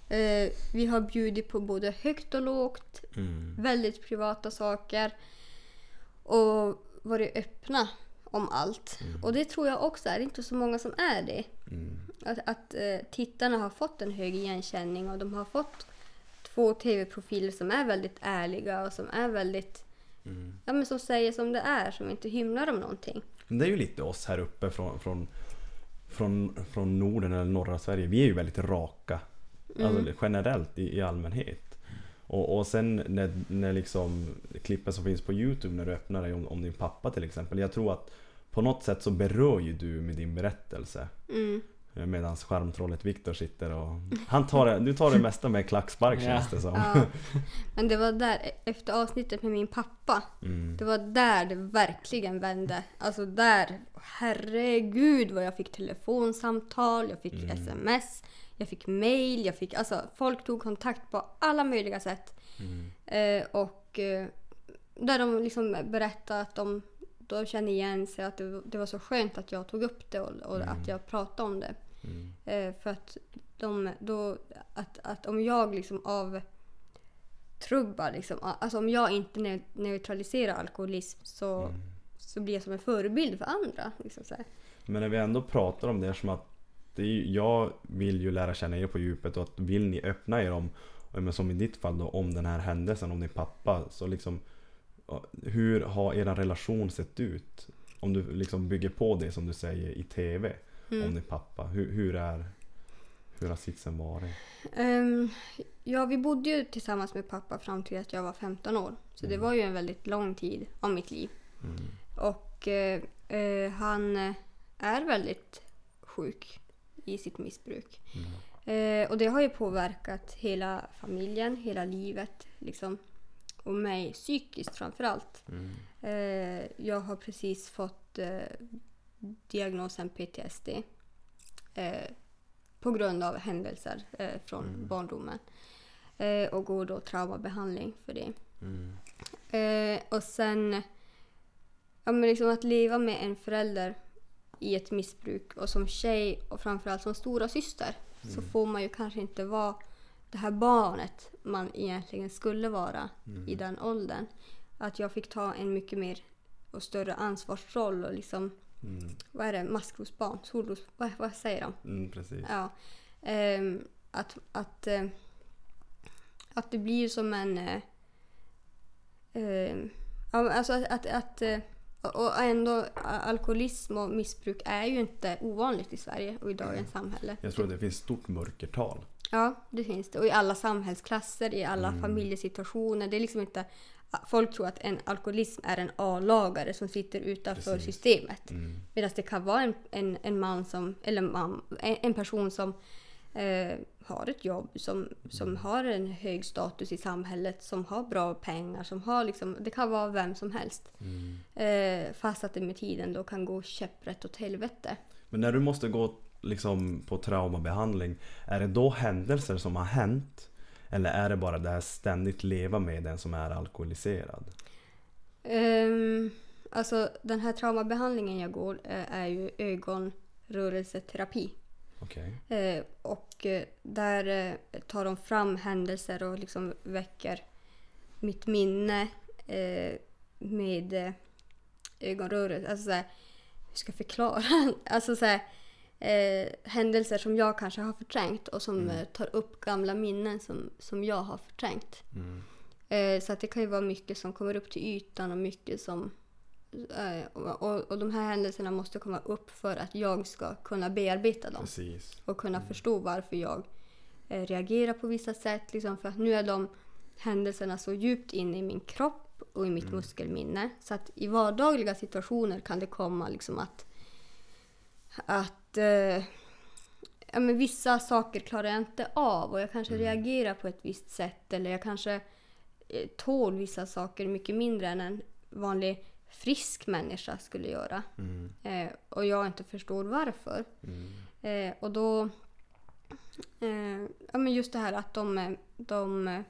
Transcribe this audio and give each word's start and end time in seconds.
Eh, 0.09 0.53
vi 0.73 0.85
har 0.85 1.01
bjudit 1.01 1.47
på 1.49 1.59
både 1.59 1.93
högt 2.01 2.33
och 2.33 2.41
lågt, 2.41 3.01
Mm. 3.15 3.55
väldigt 3.59 4.01
privata 4.07 4.51
saker 4.51 5.11
och 6.23 6.83
varit 7.01 7.37
öppna 7.37 7.87
om 8.23 8.49
allt. 8.49 8.99
Och 9.23 9.33
det 9.33 9.45
tror 9.45 9.67
jag 9.67 9.83
också 9.83 10.09
är 10.09 10.19
inte 10.19 10.43
så 10.43 10.55
många 10.55 10.79
som 10.79 10.93
är 10.97 11.21
det. 11.21 11.43
Mm. 11.71 11.97
Att, 12.25 12.39
att 12.49 12.73
eh, 12.73 13.05
tittarna 13.11 13.57
har 13.57 13.69
fått 13.69 14.01
en 14.01 14.11
hög 14.11 14.35
igenkänning 14.35 15.09
och 15.09 15.17
de 15.17 15.33
har 15.33 15.45
fått 15.45 15.87
två 16.53 16.73
tv-profiler 16.73 17.51
som 17.51 17.71
är 17.71 17.85
väldigt 17.85 18.17
ärliga 18.21 18.81
och 18.81 18.93
som 18.93 19.09
är 19.13 19.27
väldigt 19.27 19.83
Mm. 20.25 20.59
Ja 20.65 20.73
men 20.73 20.85
som 20.85 20.99
säger 20.99 21.31
som 21.31 21.51
det 21.51 21.59
är, 21.59 21.91
som 21.91 22.09
inte 22.09 22.29
hymlar 22.29 22.67
om 22.69 22.75
någonting. 22.79 23.21
Men 23.47 23.57
Det 23.57 23.65
är 23.65 23.69
ju 23.69 23.75
lite 23.75 24.03
oss 24.03 24.25
här 24.25 24.37
uppe 24.39 24.69
från, 24.69 24.99
från, 24.99 25.27
från, 26.07 26.55
från 26.71 26.99
Norden 26.99 27.33
eller 27.33 27.45
norra 27.45 27.79
Sverige. 27.79 28.07
Vi 28.07 28.21
är 28.21 28.25
ju 28.25 28.33
väldigt 28.33 28.57
raka. 28.57 29.19
Alltså 29.83 30.13
generellt 30.21 30.77
i, 30.77 30.97
i 30.97 31.01
allmänhet. 31.01 31.79
Och, 32.27 32.57
och 32.57 32.67
sen 32.67 33.03
när, 33.07 33.41
när 33.47 33.73
liksom 33.73 34.35
klippen 34.63 34.93
som 34.93 35.03
finns 35.03 35.21
på 35.21 35.33
Youtube 35.33 35.75
när 35.75 35.85
du 35.85 35.93
öppnar 35.93 36.21
dig 36.21 36.33
om, 36.33 36.47
om 36.47 36.61
din 36.61 36.73
pappa 36.73 37.11
till 37.11 37.23
exempel. 37.23 37.59
Jag 37.59 37.71
tror 37.71 37.93
att 37.93 38.11
på 38.51 38.61
något 38.61 38.83
sätt 38.83 39.01
så 39.01 39.11
berör 39.11 39.59
ju 39.59 39.73
du 39.73 40.01
med 40.01 40.15
din 40.15 40.35
berättelse. 40.35 41.07
Mm. 41.29 41.61
Medan 42.05 42.35
skärmtrollet 42.35 43.05
Viktor 43.05 43.33
sitter 43.33 43.71
och... 43.73 43.87
Han 44.27 44.47
tar 44.47 44.65
det, 44.65 44.79
du 44.79 44.93
tar 44.93 45.11
det 45.11 45.19
mesta 45.19 45.49
med 45.49 45.67
klackspark 45.69 46.19
Ja. 46.19 46.23
känns 46.25 46.49
det 46.49 46.61
som. 46.61 46.73
Ja. 46.73 47.01
Men 47.75 47.87
det 47.87 47.97
var 47.97 48.11
där, 48.11 48.37
efter 48.65 49.01
avsnittet 49.01 49.43
med 49.43 49.51
min 49.51 49.67
pappa, 49.67 50.23
Mm. 50.41 50.77
det 50.77 50.85
var 50.85 50.97
där 50.97 51.45
det 51.45 51.55
verkligen 51.55 52.39
vände. 52.39 52.83
Alltså 52.97 53.25
där, 53.25 53.79
herregud 54.01 55.31
vad 55.31 55.45
jag 55.45 55.55
fick 55.57 55.71
telefonsamtal, 55.71 57.09
jag 57.09 57.21
fick 57.21 57.33
sms, 57.51 58.23
jag 58.55 58.67
fick 58.69 58.87
mail, 58.87 59.45
jag 59.45 59.57
fick, 59.57 59.73
alltså 59.73 60.01
folk 60.15 60.43
tog 60.43 60.61
kontakt 60.61 61.11
på 61.11 61.25
alla 61.39 61.63
möjliga 61.63 61.99
sätt. 61.99 62.33
Eh, 63.05 63.43
och 63.51 63.99
eh, 63.99 64.25
där 64.95 65.19
de 65.19 65.39
liksom 65.43 65.77
berättade 65.85 66.41
att 66.41 66.55
de, 66.55 66.81
de 67.19 67.45
kände 67.45 67.71
igen 67.71 68.07
sig, 68.07 68.25
att 68.25 68.37
det, 68.37 68.61
det 68.65 68.77
var 68.77 68.85
så 68.85 68.99
skönt 68.99 69.37
att 69.37 69.51
jag 69.51 69.67
tog 69.67 69.83
upp 69.83 70.11
det 70.11 70.19
och, 70.19 70.41
och 70.41 70.61
att 70.61 70.87
jag 70.87 71.05
pratade 71.07 71.43
om 71.49 71.59
det. 71.59 71.73
Eh, 72.45 72.73
för 72.81 72.89
att, 72.89 73.17
de, 73.57 73.89
då, 73.99 74.37
att, 74.73 74.99
att 75.03 75.25
om 75.25 75.43
jag 75.43 75.75
liksom 75.75 76.01
avtrubbar, 76.05 78.11
liksom, 78.11 78.37
alltså 78.41 78.77
om 78.77 78.89
jag 78.89 79.11
inte 79.11 79.39
neu- 79.39 79.61
neutraliserar 79.73 80.53
alkoholism 80.53 81.19
så, 81.23 81.69
så 82.17 82.41
blir 82.41 82.53
jag 82.53 82.63
som 82.63 82.73
en 82.73 82.79
förebild 82.79 83.37
för 83.37 83.45
andra. 83.45 83.91
Liksom. 84.03 84.23
Men 84.85 85.01
när 85.01 85.09
vi 85.09 85.17
ändå 85.17 85.41
pratar 85.41 85.87
om 85.87 86.01
det 86.01 86.13
som 86.13 86.29
att 86.29 86.45
det 86.95 87.03
är, 87.03 87.23
jag 87.25 87.73
vill 87.81 88.21
ju 88.21 88.31
lära 88.31 88.53
känna 88.53 88.77
er 88.77 88.87
på 88.87 88.99
djupet 88.99 89.37
och 89.37 89.43
att 89.43 89.59
vill 89.59 89.87
ni 89.87 90.01
öppna 90.01 90.43
er 90.43 90.51
om, 90.51 90.69
men 91.13 91.33
som 91.33 91.51
i 91.51 91.53
ditt 91.53 91.77
fall 91.77 91.97
då, 91.97 92.09
om 92.09 92.33
den 92.33 92.45
här 92.45 92.59
händelsen, 92.59 93.11
om 93.11 93.19
din 93.19 93.29
pappa. 93.29 93.89
Så 93.89 94.07
liksom, 94.07 94.39
hur 95.43 95.81
har 95.81 96.13
er 96.13 96.25
relation 96.25 96.89
sett 96.89 97.19
ut? 97.19 97.69
Om 97.99 98.13
du 98.13 98.31
liksom 98.31 98.69
bygger 98.69 98.89
på 98.89 99.15
det 99.15 99.31
som 99.31 99.45
du 99.45 99.53
säger 99.53 99.89
i 99.89 100.03
TV 100.03 100.55
om 100.89 101.13
din 101.13 101.23
pappa. 101.23 101.63
Hur, 101.63 101.91
hur, 101.91 102.15
är, 102.15 102.45
hur 103.39 103.49
har 103.49 103.55
sitsen 103.55 103.97
varit? 103.97 104.35
Ehm, 104.73 105.29
ja, 105.83 106.05
vi 106.05 106.17
bodde 106.17 106.49
ju 106.49 106.63
tillsammans 106.63 107.13
med 107.13 107.29
pappa 107.29 107.59
fram 107.59 107.83
till 107.83 107.97
att 107.97 108.13
jag 108.13 108.23
var 108.23 108.33
15 108.33 108.77
år. 108.77 108.95
Så 109.15 109.27
det 109.27 109.37
var 109.37 109.53
ju 109.53 109.61
en 109.61 109.73
väldigt 109.73 110.07
lång 110.07 110.35
tid 110.35 110.65
av 110.79 110.91
mitt 110.91 111.11
liv. 111.11 111.29
Och 112.17 112.67
eh, 112.67 113.01
eh, 113.27 113.71
han 113.71 114.33
är 114.77 115.05
väldigt 115.05 115.61
sjuk 116.01 116.59
i 117.05 117.17
sitt 117.17 117.37
missbruk. 117.37 117.99
Eh, 118.65 119.09
och 119.09 119.17
det 119.17 119.25
har 119.25 119.41
ju 119.41 119.49
påverkat 119.49 120.33
hela 120.33 120.85
familjen, 120.99 121.55
hela 121.55 121.85
livet. 121.85 122.47
Liksom. 122.59 122.97
Och 123.63 123.73
mig 123.73 124.13
psykiskt 124.13 124.75
framför 124.75 125.03
allt. 125.03 125.43
Eh, 126.01 126.85
jag 126.85 126.99
har 126.99 127.15
precis 127.15 127.69
fått 127.69 128.19
eh, 128.19 128.39
diagnosen 129.47 130.09
PTSD. 130.09 130.69
Eh, 131.73 132.11
på 132.79 132.91
grund 132.91 133.23
av 133.23 133.37
händelser 133.37 134.03
eh, 134.19 134.41
från 134.45 134.87
barndomen. 134.87 135.39
Eh, 136.17 136.49
och 136.49 136.65
går 136.65 136.85
då 136.85 136.99
traumabehandling 136.99 137.93
för 138.05 138.13
det. 138.13 138.33
Eh, 139.57 140.01
och 140.09 140.23
sen 140.23 140.81
ja, 142.03 142.11
men 142.11 142.21
liksom 142.21 142.49
att 142.49 142.63
leva 142.63 142.97
med 142.97 143.17
en 143.21 143.35
förälder 143.35 143.97
i 144.59 144.75
ett 144.75 144.91
missbruk 144.91 145.53
och 145.57 145.69
som 145.69 145.87
tjej 145.87 146.39
och 146.49 146.61
framförallt 146.61 147.01
som 147.01 147.15
stora 147.15 147.47
syster 147.47 147.95
så 148.35 148.41
får 148.41 148.65
man 148.65 148.81
ju 148.81 148.89
kanske 148.89 149.19
inte 149.19 149.45
vara 149.45 149.75
det 150.31 150.37
här 150.37 150.51
barnet 150.51 151.31
man 151.43 151.71
egentligen 151.73 152.29
skulle 152.29 152.69
vara 152.69 153.09
i 153.47 153.55
den 153.55 153.79
åldern. 153.79 154.25
Att 154.77 154.99
jag 154.99 155.11
fick 155.11 155.29
ta 155.29 155.53
en 155.53 155.73
mycket 155.73 155.99
mer 155.99 156.19
och 156.71 156.83
större 156.83 157.13
ansvarsroll 157.13 158.05
och 158.05 158.13
liksom, 158.13 158.51
vad 159.31 159.47
är 159.47 159.53
det, 159.53 159.63
maskrosbarn, 159.63 160.39
solros, 160.43 160.79
vad, 160.97 161.11
vad 161.17 161.33
säger 161.33 161.61
de? 161.61 161.73
Mm, 161.89 162.11
precis. 162.11 162.45
Ja. 162.49 162.69
Ehm, 163.21 163.87
att, 164.11 164.37
att, 164.51 164.87
eh, 164.87 165.03
att 166.53 166.71
det 166.71 166.77
blir 166.77 167.09
som 167.09 167.33
en... 167.33 167.57
ehm, 169.33 169.89
ja, 170.31 170.51
alltså 170.51 170.73
att... 170.73 170.85
att, 170.91 171.05
att 171.05 171.41
eh, 171.41 171.59
och 172.13 172.39
ändå, 172.41 172.85
alkoholism 173.03 173.97
och 173.97 174.09
missbruk 174.09 174.61
är 174.65 174.85
ju 174.85 174.99
inte 174.99 175.37
ovanligt 175.41 175.93
i 175.93 175.97
Sverige 175.97 176.37
och 176.41 176.51
i 176.51 176.53
dagens 176.53 176.91
samhälle. 176.91 177.37
Jag 177.41 177.53
tror 177.53 177.65
att 177.65 177.71
det 177.71 177.77
finns 177.77 177.95
stort 177.97 178.27
mörkertal. 178.27 179.05
Ja, 179.31 179.67
det 179.69 179.83
finns 179.83 180.11
det. 180.11 180.19
Och 180.19 180.25
i 180.25 180.31
alla 180.31 180.55
samhällsklasser, 180.55 181.53
i 181.53 181.63
alla 181.63 181.87
Mm. 181.87 182.01
familjesituationer. 182.01 183.07
Det 183.07 183.17
är 183.17 183.19
liksom 183.19 183.41
inte... 183.41 183.65
Folk 184.27 184.53
tror 184.53 184.67
att 184.67 184.79
en 184.81 184.97
alkoholism 185.03 185.61
är 185.63 185.77
en 185.77 185.91
A-lagare 185.95 186.73
som 186.73 186.87
sitter 186.87 187.19
utanför 187.19 187.73
Precis. 187.73 187.85
systemet. 187.95 188.51
Mm. 188.51 188.79
Medan 188.93 189.09
det 189.15 189.21
kan 189.21 189.43
vara 189.43 189.61
en, 189.63 189.73
en, 189.91 190.17
en 190.21 190.39
man 190.39 190.65
som, 190.65 190.95
eller 191.03 191.21
man, 191.21 191.61
en, 191.79 191.95
en 192.01 192.13
person 192.13 192.51
som 192.51 192.73
eh, 193.33 193.77
har 194.05 194.29
ett 194.29 194.45
jobb, 194.45 194.69
som, 194.75 195.09
som 195.29 195.47
Mm. 195.47 195.57
har 195.57 195.83
en 195.85 196.07
hög 196.07 196.45
status 196.45 196.91
i 196.91 196.97
samhället, 196.97 197.63
som 197.63 197.85
har 197.85 198.03
bra 198.03 198.33
pengar, 198.33 198.83
som 198.83 199.01
har 199.01 199.23
liksom, 199.23 199.57
det 199.59 199.69
kan 199.69 199.89
vara 199.89 200.07
vem 200.11 200.35
som 200.35 200.51
helst. 200.51 200.91
Mm. 201.01 201.37
Eh, 201.55 202.13
fast 202.13 202.43
att 202.43 202.53
det 202.53 202.61
med 202.61 202.75
tiden 202.77 203.13
då 203.13 203.23
kan 203.23 203.45
gå 203.45 203.61
käpprätt 203.61 204.25
åt 204.25 204.35
helvete. 204.35 204.97
Men 205.29 205.41
när 205.41 205.51
du 205.51 205.59
måste 205.59 205.87
gå 205.87 206.15
liksom 206.41 207.01
på 207.07 207.17
traumabehandling, 207.17 208.15
är 208.47 208.59
det 208.59 208.67
då 208.67 208.89
händelser 208.89 209.57
som 209.57 209.75
har 209.75 209.83
hänt? 209.85 210.46
Eller 210.89 211.11
är 211.11 211.29
det 211.29 211.37
bara 211.37 211.57
det 211.57 211.69
här 211.69 211.81
ständigt 211.81 212.43
leva 212.43 212.79
med 212.79 213.03
den 213.03 213.17
som 213.17 213.33
är 213.33 213.49
alkoholiserad? 213.49 214.43
Ehm, 215.43 216.31
alltså 216.71 217.09
den 217.21 217.39
här 217.39 217.53
traumabehandlingen 217.53 218.39
jag 218.39 218.51
går 218.51 218.79
eh, 218.83 219.13
är 219.13 219.27
ju 219.27 219.49
ögonrörelseterapi. 219.57 221.53
Okej. 221.99 222.33
Eh, 222.49 222.83
och 223.01 223.45
eh, 223.45 223.63
där 223.83 224.57
tar 224.87 225.05
de 225.05 225.17
fram 225.17 225.55
händelser 225.55 226.23
och 226.23 226.39
liksom 226.39 226.73
väcker 226.83 227.43
mitt 228.19 228.47
minne 228.47 229.07
eh, 229.47 229.93
med 230.37 231.13
ögonrörelse. 231.99 232.69
Alltså 232.69 232.85
såhär, 232.85 233.03
hur 233.69 233.75
ska 233.75 233.89
jag 233.89 233.97
förklara? 233.97 234.43
alltså 234.85 235.15
såhär, 235.15 235.41
eh, 235.99 236.49
händelser 236.63 237.17
som 237.17 237.35
jag 237.35 237.59
kanske 237.59 237.81
har 237.81 237.93
förträngt 237.93 238.47
och 238.47 238.61
som 238.61 238.89
eh, 238.89 239.05
tar 239.05 239.35
upp 239.35 239.59
gamla 239.59 239.93
minnen 239.93 240.39
som, 240.39 240.69
som 240.79 241.03
jag 241.03 241.21
har 241.21 241.37
förträngt. 241.37 242.03
Mm. 242.15 242.43
Eh, 242.89 243.21
så 243.21 243.33
att 243.33 243.39
det 243.39 243.47
kan 243.47 243.61
ju 243.61 243.67
vara 243.67 243.81
mycket 243.81 244.17
som 244.17 244.33
kommer 244.33 244.55
upp 244.55 244.71
till 244.71 244.85
ytan 244.85 245.31
och 245.31 245.37
mycket 245.37 245.81
som... 245.81 246.11
Eh, 246.71 247.27
och, 247.33 247.61
och, 247.61 247.91
och 247.91 247.99
de 247.99 248.11
här 248.11 248.29
händelserna 248.29 248.71
måste 248.71 248.99
komma 248.99 249.19
upp 249.25 249.51
för 249.51 249.75
att 249.75 249.95
jag 249.95 250.27
ska 250.27 250.55
kunna 250.55 250.89
bearbeta 250.89 251.49
dem 251.49 251.61
Precis. 251.61 252.21
och 252.25 252.37
kunna 252.37 252.61
förstå 252.61 252.99
varför 252.99 253.35
jag 253.35 253.63
eh, 254.29 254.45
reagerar 254.45 254.93
på 254.93 255.07
vissa 255.07 255.33
sätt. 255.33 255.73
Liksom, 255.73 255.97
för 255.97 256.09
att 256.09 256.17
nu 256.17 256.33
är 256.33 256.43
de 256.43 256.67
händelserna 257.17 257.77
så 257.77 257.93
djupt 257.93 258.33
inne 258.33 258.57
i 258.57 258.61
min 258.61 258.79
kropp 258.79 259.41
och 259.53 259.67
i 259.67 259.69
mitt 259.69 259.91
muskelminne. 259.91 260.69
Så 260.79 260.93
att 260.93 261.11
i 261.15 261.27
vardagliga 261.27 261.95
situationer 261.95 262.59
kan 262.59 262.79
det 262.79 262.85
komma 262.85 263.29
liksom 263.29 263.59
att, 263.59 263.85
att 265.25 265.66
eh, 265.77 266.23
ja, 267.31 267.39
men 267.39 267.57
vissa 267.57 267.99
saker 267.99 268.39
klarar 268.39 268.69
jag 268.69 268.77
inte 268.77 269.11
av 269.13 269.51
och 269.51 269.61
jag 269.61 269.71
kanske 269.71 269.97
reagerar 269.97 270.53
på 270.53 270.67
ett 270.67 270.79
visst 270.81 271.09
sätt 271.09 271.53
eller 271.53 271.71
jag 271.71 271.81
kanske 271.81 272.21
eh, 272.87 273.07
tål 273.17 273.57
vissa 273.57 273.85
saker 273.85 274.27
mycket 274.27 274.55
mindre 274.55 274.87
än 274.87 275.01
en 275.01 275.21
vanlig 275.49 276.05
frisk 276.29 276.87
människa 276.87 277.37
skulle 277.37 277.67
göra. 277.67 278.03
Mm. 278.17 278.53
Eh, 278.63 278.93
och 279.09 279.25
jag 279.25 279.45
inte 279.45 279.63
förstår 279.63 280.03
varför. 280.03 280.65
Mm. 280.83 281.11
Eh, 281.41 281.73
och 281.79 281.91
då 281.91 282.29
Eh, 283.59 284.01
ja, 284.31 284.37
men 284.37 284.53
just 284.53 284.73
det 284.73 284.79
här 284.79 284.93
att 284.93 285.13
de, 285.13 285.57
de 285.77 286.43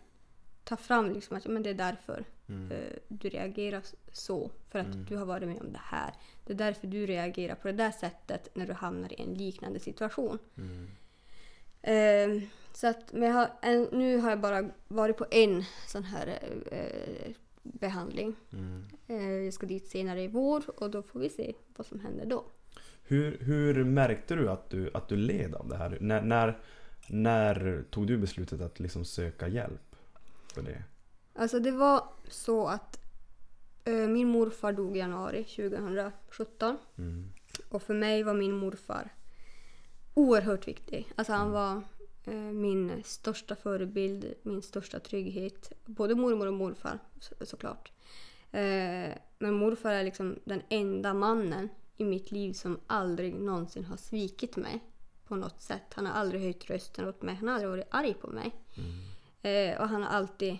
tar 0.63 0.75
fram 0.75 1.11
liksom 1.11 1.37
att 1.37 1.45
ja, 1.45 1.51
men 1.51 1.63
det 1.63 1.69
är 1.69 1.73
därför 1.73 2.25
Mm. 2.49 2.71
eh, 2.71 2.93
du 3.07 3.29
reagerar 3.29 3.81
så. 4.11 4.51
För 4.69 4.79
att 4.79 4.85
Mm. 4.85 5.05
du 5.09 5.15
har 5.17 5.25
varit 5.25 5.47
med 5.47 5.61
om 5.61 5.71
det 5.71 5.81
här. 5.83 6.13
Det 6.45 6.53
är 6.53 6.57
därför 6.57 6.87
du 6.87 7.05
reagerar 7.05 7.55
på 7.55 7.67
det 7.67 7.73
där 7.73 7.91
sättet 7.91 8.49
när 8.55 8.67
du 8.67 8.73
hamnar 8.73 9.19
i 9.19 9.23
en 9.23 9.33
liknande 9.33 9.79
situation. 9.79 10.39
Mm. 10.57 10.87
Eh, 11.81 12.43
så 12.73 12.87
att, 12.87 13.13
men 13.13 13.31
har, 13.31 13.49
en, 13.61 13.83
nu 13.91 14.17
har 14.17 14.29
jag 14.29 14.39
bara 14.39 14.69
varit 14.87 15.17
på 15.17 15.25
en 15.31 15.63
sån 15.87 16.03
här 16.03 16.39
eh, 16.71 17.31
behandling. 17.63 18.35
Mm. 18.53 18.83
Eh, 19.07 19.31
jag 19.45 19.53
ska 19.53 19.65
dit 19.67 19.87
senare 19.87 20.21
i 20.21 20.27
vår 20.27 20.63
och 20.79 20.91
då 20.91 21.03
får 21.03 21.19
vi 21.19 21.29
se 21.29 21.53
vad 21.75 21.87
som 21.87 21.99
händer 21.99 22.25
då. 22.25 22.45
Hur, 23.03 23.37
hur 23.39 23.83
märkte 23.83 24.35
du 24.35 24.49
att, 24.49 24.69
du 24.69 24.91
att 24.93 25.07
du 25.07 25.15
led 25.15 25.55
av 25.55 25.67
det 25.69 25.77
här? 25.77 25.97
När, 26.01 26.21
när, 26.21 26.57
när 27.07 27.83
tog 27.89 28.07
du 28.07 28.17
beslutet 28.17 28.61
att 28.61 28.79
liksom 28.79 29.05
söka 29.05 29.47
hjälp 29.47 29.95
för 30.53 30.61
det? 30.61 30.83
Alltså 31.37 31.59
det 31.59 31.71
var 31.71 32.03
så 32.29 32.67
att 32.67 32.99
eh, 33.83 33.93
min 33.93 34.27
morfar 34.27 34.73
dog 34.73 34.95
i 34.95 34.99
januari 34.99 35.43
2017. 35.43 36.77
Mm. 36.97 37.29
Och 37.69 37.81
för 37.81 37.93
mig 37.93 38.23
var 38.23 38.33
min 38.33 38.51
morfar 38.51 39.09
oerhört 40.13 40.67
viktig. 40.67 41.11
Alltså 41.15 41.33
han 41.33 41.51
var 41.51 41.81
eh, 42.23 42.33
min 42.33 43.03
största 43.05 43.55
förebild, 43.55 44.33
min 44.43 44.61
största 44.61 44.99
trygghet. 44.99 45.71
Både 45.85 46.15
mormor 46.15 46.47
och 46.47 46.53
morfar 46.53 46.99
så, 47.19 47.45
såklart. 47.45 47.91
Eh, 48.51 49.11
men 49.39 49.53
morfar 49.53 49.91
är 49.91 50.03
liksom 50.03 50.39
den 50.43 50.61
enda 50.69 51.13
mannen 51.13 51.69
i 51.97 52.05
mitt 52.05 52.31
liv 52.31 52.53
som 52.53 52.79
aldrig 52.87 53.35
någonsin 53.35 53.85
har 53.85 53.97
svikit 53.97 54.55
mig 54.55 54.83
på 55.27 55.35
något 55.35 55.61
sätt. 55.61 55.93
Han 55.93 56.05
har 56.05 56.13
aldrig 56.13 56.41
höjt 56.41 56.69
rösten 56.69 57.07
åt 57.07 57.21
mig. 57.21 57.35
Han 57.35 57.47
har 57.47 57.55
aldrig 57.55 57.69
varit 57.69 57.87
arg 57.91 58.13
på 58.13 58.27
mig. 58.27 58.55
Eh, 59.41 59.81
och 59.81 59.89
han 59.89 60.03
har 60.03 60.09
alltid 60.09 60.57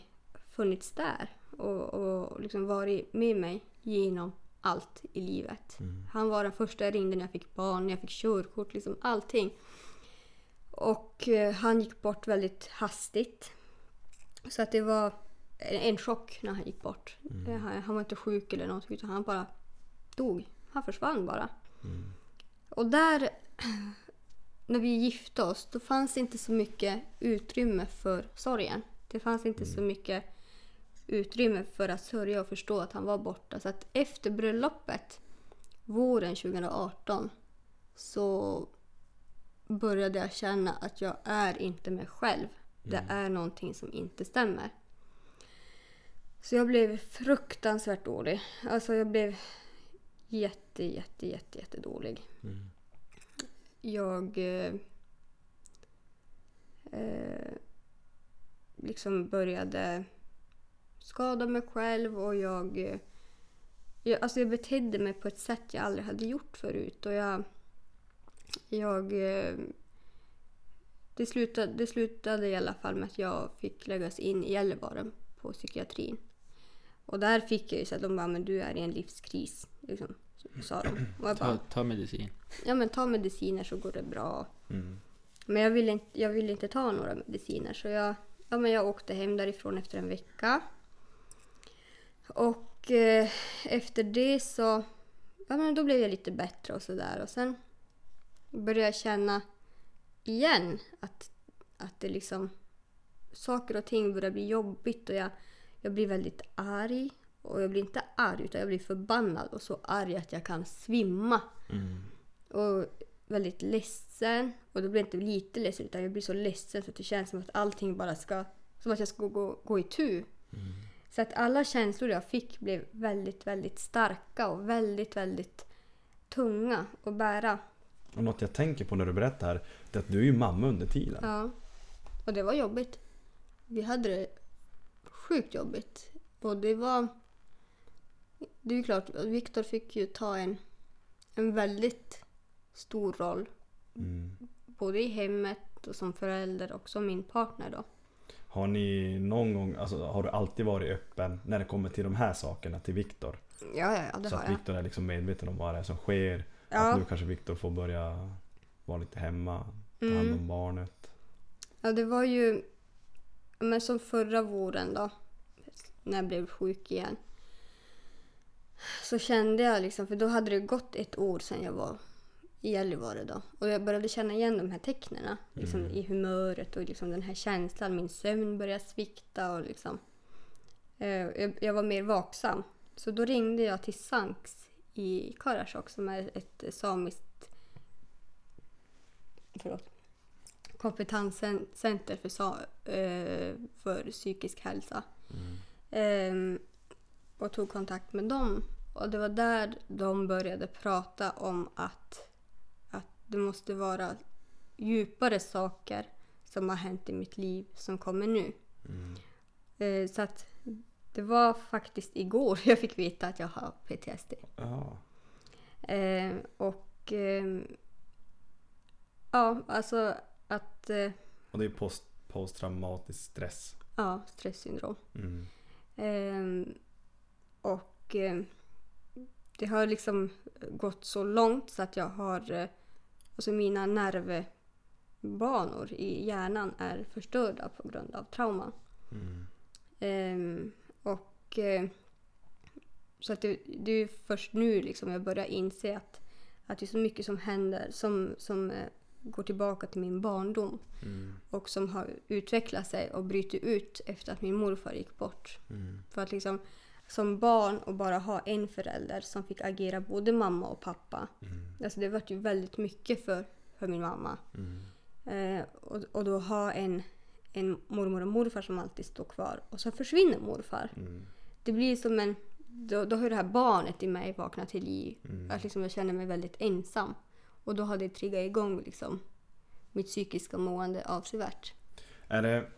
funnits 0.57 0.91
där 0.91 1.29
och, 1.57 1.93
och 1.93 2.41
liksom 2.41 2.67
varit 2.67 3.13
med 3.13 3.35
mig 3.37 3.63
genom 3.81 4.31
allt 4.61 5.05
i 5.13 5.21
livet. 5.21 5.77
Han 6.11 6.29
var 6.29 6.43
den 6.43 6.51
första 6.53 6.85
jag 6.85 6.95
ringde 6.95 7.15
när 7.15 7.23
jag 7.23 7.31
fick 7.31 7.55
barn, 7.55 7.83
när 7.83 7.93
jag 7.93 8.01
fick 8.01 8.09
körkort, 8.09 8.73
liksom 8.73 8.97
allting. 9.01 9.53
Och 10.71 11.27
eh, 11.27 11.53
han 11.53 11.81
gick 11.81 12.01
bort 12.01 12.27
väldigt 12.27 12.67
hastigt. 12.67 13.51
Så 14.49 14.61
att 14.61 14.71
det 14.71 14.81
var 14.81 15.13
en, 15.57 15.81
en 15.81 15.97
chock 15.97 16.39
när 16.41 16.51
han 16.51 16.63
gick 16.65 16.81
bort. 16.81 17.17
Eh, 17.47 17.57
Han, 17.57 17.81
han 17.81 17.95
var 17.95 18.01
inte 18.01 18.15
sjuk 18.15 18.53
eller 18.53 18.67
något 18.67 18.91
utan 18.91 19.09
han 19.09 19.23
bara 19.23 19.45
dog. 20.15 20.47
Han 20.69 20.83
försvann 20.83 21.25
bara. 21.25 21.49
Och 22.69 22.85
där, 22.85 23.29
när 24.65 24.79
vi 24.79 24.87
gifte 24.87 25.43
oss, 25.43 25.67
då 25.71 25.79
fanns 25.79 26.13
det 26.13 26.19
inte 26.19 26.37
så 26.37 26.51
mycket 26.51 27.01
utrymme 27.19 27.85
för 27.85 28.25
sorgen. 28.35 28.81
Det 29.07 29.19
fanns 29.19 29.45
inte 29.45 29.65
så 29.65 29.81
mycket 29.81 30.23
utrymme 31.07 31.63
för 31.63 31.89
att 31.89 32.01
sörja 32.01 32.41
och 32.41 32.47
förstå 32.47 32.79
att 32.79 32.93
han 32.93 33.05
var 33.05 33.17
borta. 33.17 33.59
Så 33.59 33.69
att 33.69 33.87
efter 33.93 34.31
bröllopet, 34.31 35.19
våren 35.85 36.35
2018, 36.35 37.29
så 37.95 38.67
började 39.67 40.19
jag 40.19 40.33
känna 40.33 40.73
att 40.73 41.01
jag 41.01 41.17
är 41.23 41.61
inte 41.61 41.91
mig 41.91 42.05
själv. 42.05 42.47
Det 42.83 43.05
är 43.09 43.29
någonting 43.29 43.73
som 43.73 43.93
inte 43.93 44.25
stämmer. 44.25 44.69
Så 46.41 46.55
jag 46.55 46.67
blev 46.67 46.97
fruktansvärt 46.97 48.05
dålig. 48.05 48.41
Alltså 48.69 48.93
jag 48.93 49.07
blev 49.07 49.35
jätte, 50.27 50.83
jätte, 50.83 51.27
jätte, 51.27 51.59
jätte 51.59 51.79
dålig. 51.79 52.21
Jag 53.81 54.37
eh, 54.37 54.73
eh, 56.91 57.51
liksom 58.75 59.29
började 59.29 60.03
skada 61.07 61.47
mig 61.47 61.61
själv 61.61 62.19
och 62.19 62.35
jag, 62.35 62.77
eh, 62.77 62.99
jag, 64.03 64.21
alltså 64.21 64.39
jag 64.39 64.49
betedde 64.49 64.99
mig 64.99 65.13
på 65.13 65.27
ett 65.27 65.39
sätt 65.39 65.73
jag 65.73 65.83
aldrig 65.83 66.05
hade 66.05 66.25
gjort 66.25 66.57
förut. 66.57 67.05
Och 67.05 67.13
jag, 67.13 67.43
jag 68.69 69.13
eh, 69.13 69.53
det, 71.15 71.25
slutade, 71.25 71.73
det 71.73 71.87
slutade 71.87 72.47
i 72.47 72.55
alla 72.55 72.73
fall 72.73 72.95
med 72.95 73.05
att 73.05 73.17
jag 73.17 73.49
fick 73.59 73.87
läggas 73.87 74.19
in 74.19 74.43
i 74.43 74.51
Gällivare 74.51 75.11
på 75.41 75.53
psykiatrin. 75.53 76.17
Och 77.05 77.19
där 77.19 77.39
fick 77.39 77.71
jag 77.71 77.79
ju 77.79 77.85
så 77.85 77.95
att 77.95 78.01
de 78.01 78.15
bara, 78.15 78.27
men 78.27 78.45
du 78.45 78.61
är 78.61 78.77
i 78.77 78.81
en 78.81 78.91
livskris. 78.91 79.67
Liksom, 79.81 80.15
sa 80.63 80.81
de. 80.81 80.89
Och 81.21 81.29
jag 81.29 81.37
Ta, 81.37 81.45
bara, 81.45 81.57
ta 81.57 81.83
medicin. 81.83 82.29
ja 82.65 82.75
men 82.75 82.89
ta 82.89 83.05
mediciner 83.05 83.63
så 83.63 83.77
går 83.77 83.91
det 83.91 84.03
bra. 84.03 84.47
Mm. 84.69 84.99
Men 85.45 85.61
jag 85.61 85.71
ville 85.71 85.91
inte, 85.91 86.21
jag 86.21 86.29
ville 86.29 86.51
inte 86.51 86.67
ta 86.67 86.91
några 86.91 87.15
mediciner 87.15 87.73
så 87.73 87.87
jag, 87.87 88.15
ja, 88.49 88.57
men 88.57 88.71
jag 88.71 88.87
åkte 88.87 89.13
hem 89.13 89.37
därifrån 89.37 89.77
efter 89.77 89.97
en 89.97 90.07
vecka. 90.09 90.61
Och 92.27 92.91
eh, 92.91 93.29
efter 93.65 94.03
det 94.03 94.39
så, 94.39 94.83
ja 95.47 95.57
men 95.57 95.75
då 95.75 95.83
blev 95.83 95.99
jag 95.99 96.11
lite 96.11 96.31
bättre 96.31 96.73
och 96.73 96.81
sådär. 96.81 97.19
Och 97.21 97.29
sen 97.29 97.55
började 98.49 98.85
jag 98.85 98.95
känna 98.95 99.41
igen 100.23 100.79
att, 100.99 101.31
att 101.77 101.99
det 101.99 102.09
liksom, 102.09 102.49
saker 103.31 103.77
och 103.77 103.85
ting 103.85 104.13
börjar 104.13 104.31
bli 104.31 104.47
jobbigt 104.47 105.09
och 105.09 105.15
jag, 105.15 105.29
jag 105.81 105.93
blir 105.93 106.07
väldigt 106.07 106.41
arg. 106.55 107.09
Och 107.41 107.61
jag 107.61 107.69
blir 107.69 107.81
inte 107.81 108.03
arg 108.17 108.43
utan 108.43 108.59
jag 108.59 108.67
blir 108.67 108.79
förbannad 108.79 109.47
och 109.51 109.61
så 109.61 109.79
arg 109.83 110.15
att 110.15 110.31
jag 110.31 110.43
kan 110.43 110.65
svimma. 110.65 111.41
Och 112.49 112.85
väldigt 113.27 113.61
ledsen. 113.61 114.51
Och 114.71 114.81
då 114.81 114.89
blir 114.89 115.01
jag 115.01 115.07
inte 115.07 115.17
lite 115.17 115.59
ledsen 115.59 115.85
utan 115.85 116.01
jag 116.01 116.11
blir 116.11 116.21
så 116.21 116.33
ledsen 116.33 116.83
så 116.83 116.89
att 116.91 116.95
det 116.95 117.03
känns 117.03 117.29
som 117.29 117.39
att 117.39 117.49
allting 117.53 117.97
bara 117.97 118.15
ska... 118.15 118.45
Som 118.79 118.91
att 118.91 118.99
jag 118.99 119.07
ska 119.07 119.27
gå, 119.27 119.59
gå 119.63 119.79
i 119.79 119.83
tu. 119.83 120.23
Så 121.09 121.21
att 121.21 121.33
alla 121.33 121.63
känslor 121.63 122.09
jag 122.09 122.23
fick 122.23 122.59
blev 122.59 122.85
väldigt, 122.91 123.47
väldigt 123.47 123.79
starka 123.79 124.47
och 124.47 124.69
väldigt, 124.69 125.15
väldigt 125.15 125.65
tunga 126.29 126.85
att 127.03 127.13
bära. 127.13 127.59
Och 128.15 128.23
något 128.23 128.41
jag 128.41 128.53
tänker 128.53 128.85
på 128.85 128.95
när 128.95 129.05
du 129.05 129.13
berättar 129.13 129.47
här, 129.47 129.63
det 129.91 129.99
är 129.99 130.03
att 130.03 130.11
du 130.11 130.19
är 130.19 130.23
ju 130.23 130.33
mamma 130.33 130.67
under 130.67 130.87
tiden. 130.87 131.19
Ja. 131.23 131.49
Och 132.25 132.33
det 132.33 132.43
var 132.43 132.53
jobbigt. 132.53 132.99
Vi 133.65 133.81
hade 133.81 134.09
det 134.09 134.27
sjukt 135.03 135.53
jobbigt. 135.53 136.11
Och 136.39 136.57
det 136.57 136.75
var... 136.75 137.07
Det 138.61 138.73
är 138.73 138.77
ju 138.77 138.83
klart, 138.83 139.09
Viktor 139.15 139.63
fick 139.63 139.95
ju 139.95 140.05
ta 140.05 140.37
en, 140.37 140.57
en 141.35 141.53
väldigt 141.53 142.23
stor 142.73 143.13
roll. 143.13 143.49
Mm. 143.95 144.37
Både 144.65 144.99
i 144.99 145.07
hemmet 145.07 145.87
och 145.87 145.95
som 145.95 146.13
förälder 146.13 146.71
och 146.71 146.89
som 146.89 147.05
min 147.05 147.23
partner 147.23 147.69
då. 147.69 147.83
Har 148.47 148.67
ni 148.67 149.19
någon 149.19 149.53
gång, 149.53 149.75
alltså 149.75 150.05
har 150.05 150.23
du 150.23 150.29
alltid 150.29 150.65
varit 150.65 150.91
öppen 150.91 151.39
när 151.45 151.59
det 151.59 151.65
kommer 151.65 151.89
till 151.89 152.03
de 152.03 152.15
här 152.15 152.33
sakerna 152.33 152.79
till 152.79 152.93
Viktor? 152.93 153.39
Ja, 153.61 153.67
ja, 153.95 154.03
ja 154.13 154.19
det 154.19 154.29
Så 154.29 154.35
har 154.35 154.43
att 154.43 154.49
jag. 154.49 154.57
Viktor 154.57 154.75
är 154.75 154.81
liksom 154.83 155.05
medveten 155.05 155.49
om 155.49 155.57
vad 155.57 155.73
det 155.73 155.79
är 155.79 155.83
som 155.83 155.97
sker. 155.97 156.45
Ja. 156.69 156.91
Att 156.91 156.99
nu 156.99 157.05
kanske 157.05 157.25
Viktor 157.25 157.55
får 157.55 157.69
börja 157.71 158.29
vara 158.85 158.97
lite 158.97 159.19
hemma, 159.19 159.65
ta 159.99 160.05
hand 160.05 160.19
om 160.19 160.27
Mm. 160.33 160.47
barnet. 160.47 161.07
Ja, 161.81 161.91
det 161.91 162.05
var 162.05 162.23
ju... 162.23 162.61
Men 163.59 163.81
som 163.81 163.99
förra 163.99 164.41
våren 164.41 164.93
då, 164.93 165.09
när 166.03 166.17
jag 166.17 166.27
blev 166.27 166.47
sjuk 166.47 166.91
igen. 166.91 167.15
Så 169.03 169.19
kände 169.19 169.63
jag 169.63 169.81
liksom, 169.81 170.07
för 170.07 170.15
då 170.15 170.27
hade 170.27 170.51
det 170.51 170.59
gått 170.59 170.95
ett 170.95 171.17
år 171.17 171.39
sedan 171.39 171.63
jag 171.63 171.71
var 171.71 171.97
i 172.61 172.71
Gällivare 172.71 173.23
då. 173.23 173.41
Och 173.59 173.69
jag 173.69 173.83
började 173.83 174.07
känna 174.07 174.33
igen 174.33 174.57
de 174.57 174.71
här 174.71 174.79
tecknen 174.79 175.37
liksom, 175.53 175.85
i 175.85 176.01
humöret 176.01 176.75
och 176.75 176.83
liksom 176.83 177.09
den 177.09 177.21
här 177.21 177.33
känslan. 177.33 177.95
Min 177.95 178.09
sömn 178.09 178.57
började 178.57 178.83
svikta 178.83 179.53
och 179.53 179.61
liksom... 179.61 179.99
Eh, 180.97 181.09
jag, 181.09 181.57
jag 181.61 181.73
var 181.73 181.83
mer 181.83 182.03
vaksam. 182.03 182.63
Så 182.95 183.11
då 183.11 183.25
ringde 183.25 183.63
jag 183.63 183.81
till 183.83 183.93
Sanks 183.93 184.55
i 184.93 185.35
Karasjok 185.39 185.89
som 185.89 186.09
är 186.09 186.31
ett 186.33 186.63
samiskt... 186.73 187.49
Förlåt 189.55 189.97
kompetenscenter 190.77 192.15
för, 192.15 192.29
sa- 192.29 192.59
eh, 192.91 193.55
för 193.83 194.11
psykisk 194.11 194.59
hälsa. 194.59 195.03
Ehm, 195.91 196.59
och 197.37 197.51
tog 197.51 197.69
kontakt 197.69 198.13
med 198.13 198.23
dem. 198.25 198.63
Och 198.95 199.09
det 199.09 199.17
var 199.17 199.29
där 199.29 199.77
de 199.87 200.27
började 200.27 200.67
prata 200.67 201.31
om 201.31 201.69
att 201.75 202.29
det 203.27 203.37
måste 203.37 203.73
vara 203.73 204.15
djupare 204.77 205.39
saker 205.39 206.05
som 206.45 206.69
har 206.69 206.75
hänt 206.75 207.09
i 207.09 207.13
mitt 207.13 207.37
liv 207.37 207.65
som 207.75 207.97
kommer 207.97 208.27
nu. 208.27 208.53
Eh, 209.77 210.07
så 210.09 210.21
att 210.21 210.45
det 211.11 211.21
var 211.21 211.53
faktiskt 211.53 212.15
igår 212.15 212.59
jag 212.65 212.79
fick 212.79 212.99
veta 212.99 213.27
att 213.27 213.39
jag 213.39 213.47
har 213.47 213.71
PTSD. 213.85 214.33
Ja. 214.55 214.97
Eh, 215.93 216.35
och 216.57 217.11
ehm, 217.11 217.67
ja, 219.31 219.61
alltså 219.67 220.15
att 220.47 220.89
eh, 220.89 221.11
Och 221.51 221.59
det 221.59 221.65
är 221.65 221.69
post, 221.69 222.03
posttraumatisk 222.27 223.19
stress. 223.19 223.75
ja, 223.95 224.21
stresssyndrom. 224.27 224.95
Mm. 225.15 225.45
Ehm, 225.95 226.73
och 227.61 228.15
ehm, 228.15 228.45
det 229.59 229.65
har 229.65 229.87
liksom 229.87 230.29
gått 230.71 231.05
så 231.05 231.23
långt 231.23 231.69
så 231.69 231.81
att 231.81 231.97
jag 231.97 232.09
har, 232.09 232.69
alltså 233.37 233.51
mina 233.51 233.85
nervbanor 233.85 234.43
i 235.93 236.25
hjärnan 236.25 236.73
är 236.77 237.05
förstörda 237.11 237.69
på 237.69 237.87
grund 237.87 238.15
av 238.15 238.23
trauman. 238.23 238.71
Mm. 239.11 239.47
Ehm, 239.99 240.71
och 241.03 241.59
eh, 241.59 241.89
så 243.19 243.33
att 243.33 243.41
det, 243.41 243.59
det 243.79 243.91
är 243.91 244.09
först 244.25 244.53
nu 244.53 244.81
liksom 244.81 245.11
jag 245.11 245.21
börjar 245.21 245.45
inse 245.45 245.97
att, 245.97 246.19
att 246.65 246.79
det 246.79 246.85
är 246.85 246.87
så 246.87 246.97
mycket 246.97 247.25
som 247.25 247.37
händer 247.37 247.87
som, 247.91 248.35
som 248.37 248.71
eh, 248.71 248.85
går 249.21 249.43
tillbaka 249.43 249.87
till 249.87 250.01
min 250.01 250.21
barndom 250.21 250.79
Mm. 251.01 251.33
och 251.49 251.69
som 251.69 251.89
har 251.89 252.19
utvecklat 252.27 252.87
sig 252.87 253.11
och 253.11 253.23
brutit 253.23 253.63
ut 253.63 254.01
efter 254.05 254.33
att 254.33 254.41
min 254.41 254.55
morfar 254.55 254.93
gick 254.93 255.17
bort. 255.17 255.59
Mm. 255.69 255.99
För 256.09 256.21
att 256.21 256.31
liksom 256.31 256.59
som 257.07 257.39
barn 257.39 257.77
och 257.77 257.95
bara 257.95 258.17
ha 258.17 258.39
en 258.39 258.67
förälder 258.67 259.21
som 259.21 259.43
fick 259.43 259.61
agera 259.61 260.01
både 260.01 260.31
mamma 260.31 260.67
och 260.67 260.79
pappa. 260.79 261.27
Mm. 261.41 261.83
Alltså 261.83 261.99
det 261.99 262.09
var 262.09 262.21
ju 262.27 262.39
väldigt 262.39 262.77
mycket 262.77 263.25
för, 263.25 263.45
för 263.77 263.87
min 263.87 264.01
mamma. 264.01 264.37
Mm. 264.53 264.83
Eh, 265.25 265.65
och, 265.81 266.03
och 266.11 266.23
då 266.23 266.39
ha 266.39 266.71
en, 266.71 267.03
en 267.53 267.77
mormor 267.87 268.21
och 268.21 268.27
morfar 268.27 268.61
som 268.61 268.79
alltid 268.79 269.05
står 269.05 269.23
kvar 269.23 269.61
och 269.69 269.79
så 269.79 269.91
försvinner 269.91 270.39
morfar. 270.39 270.89
Mm. 270.95 271.25
Det 271.63 271.71
blir 271.71 271.95
som 271.95 272.19
en... 272.19 272.35
Då, 272.69 273.05
då 273.05 273.15
har 273.15 273.29
det 273.29 273.35
här 273.35 273.43
barnet 273.43 274.03
i 274.03 274.07
mig 274.07 274.33
vaknat 274.37 274.69
till 274.69 274.83
liv. 274.83 275.17
Mm. 275.29 275.51
Att 275.51 275.63
liksom 275.63 275.81
jag 275.81 275.91
känner 275.91 276.13
mig 276.13 276.25
väldigt 276.25 276.55
ensam. 276.59 277.13
Och 277.63 277.75
då 277.75 277.83
har 277.83 277.97
det 277.97 278.09
triggat 278.09 278.45
igång 278.45 278.81
liksom 278.81 279.19
mitt 279.91 280.05
psykiska 280.05 280.57
mående 280.57 281.03
avsevärt. 281.05 281.73
Är 282.27 282.41
det, 282.41 282.71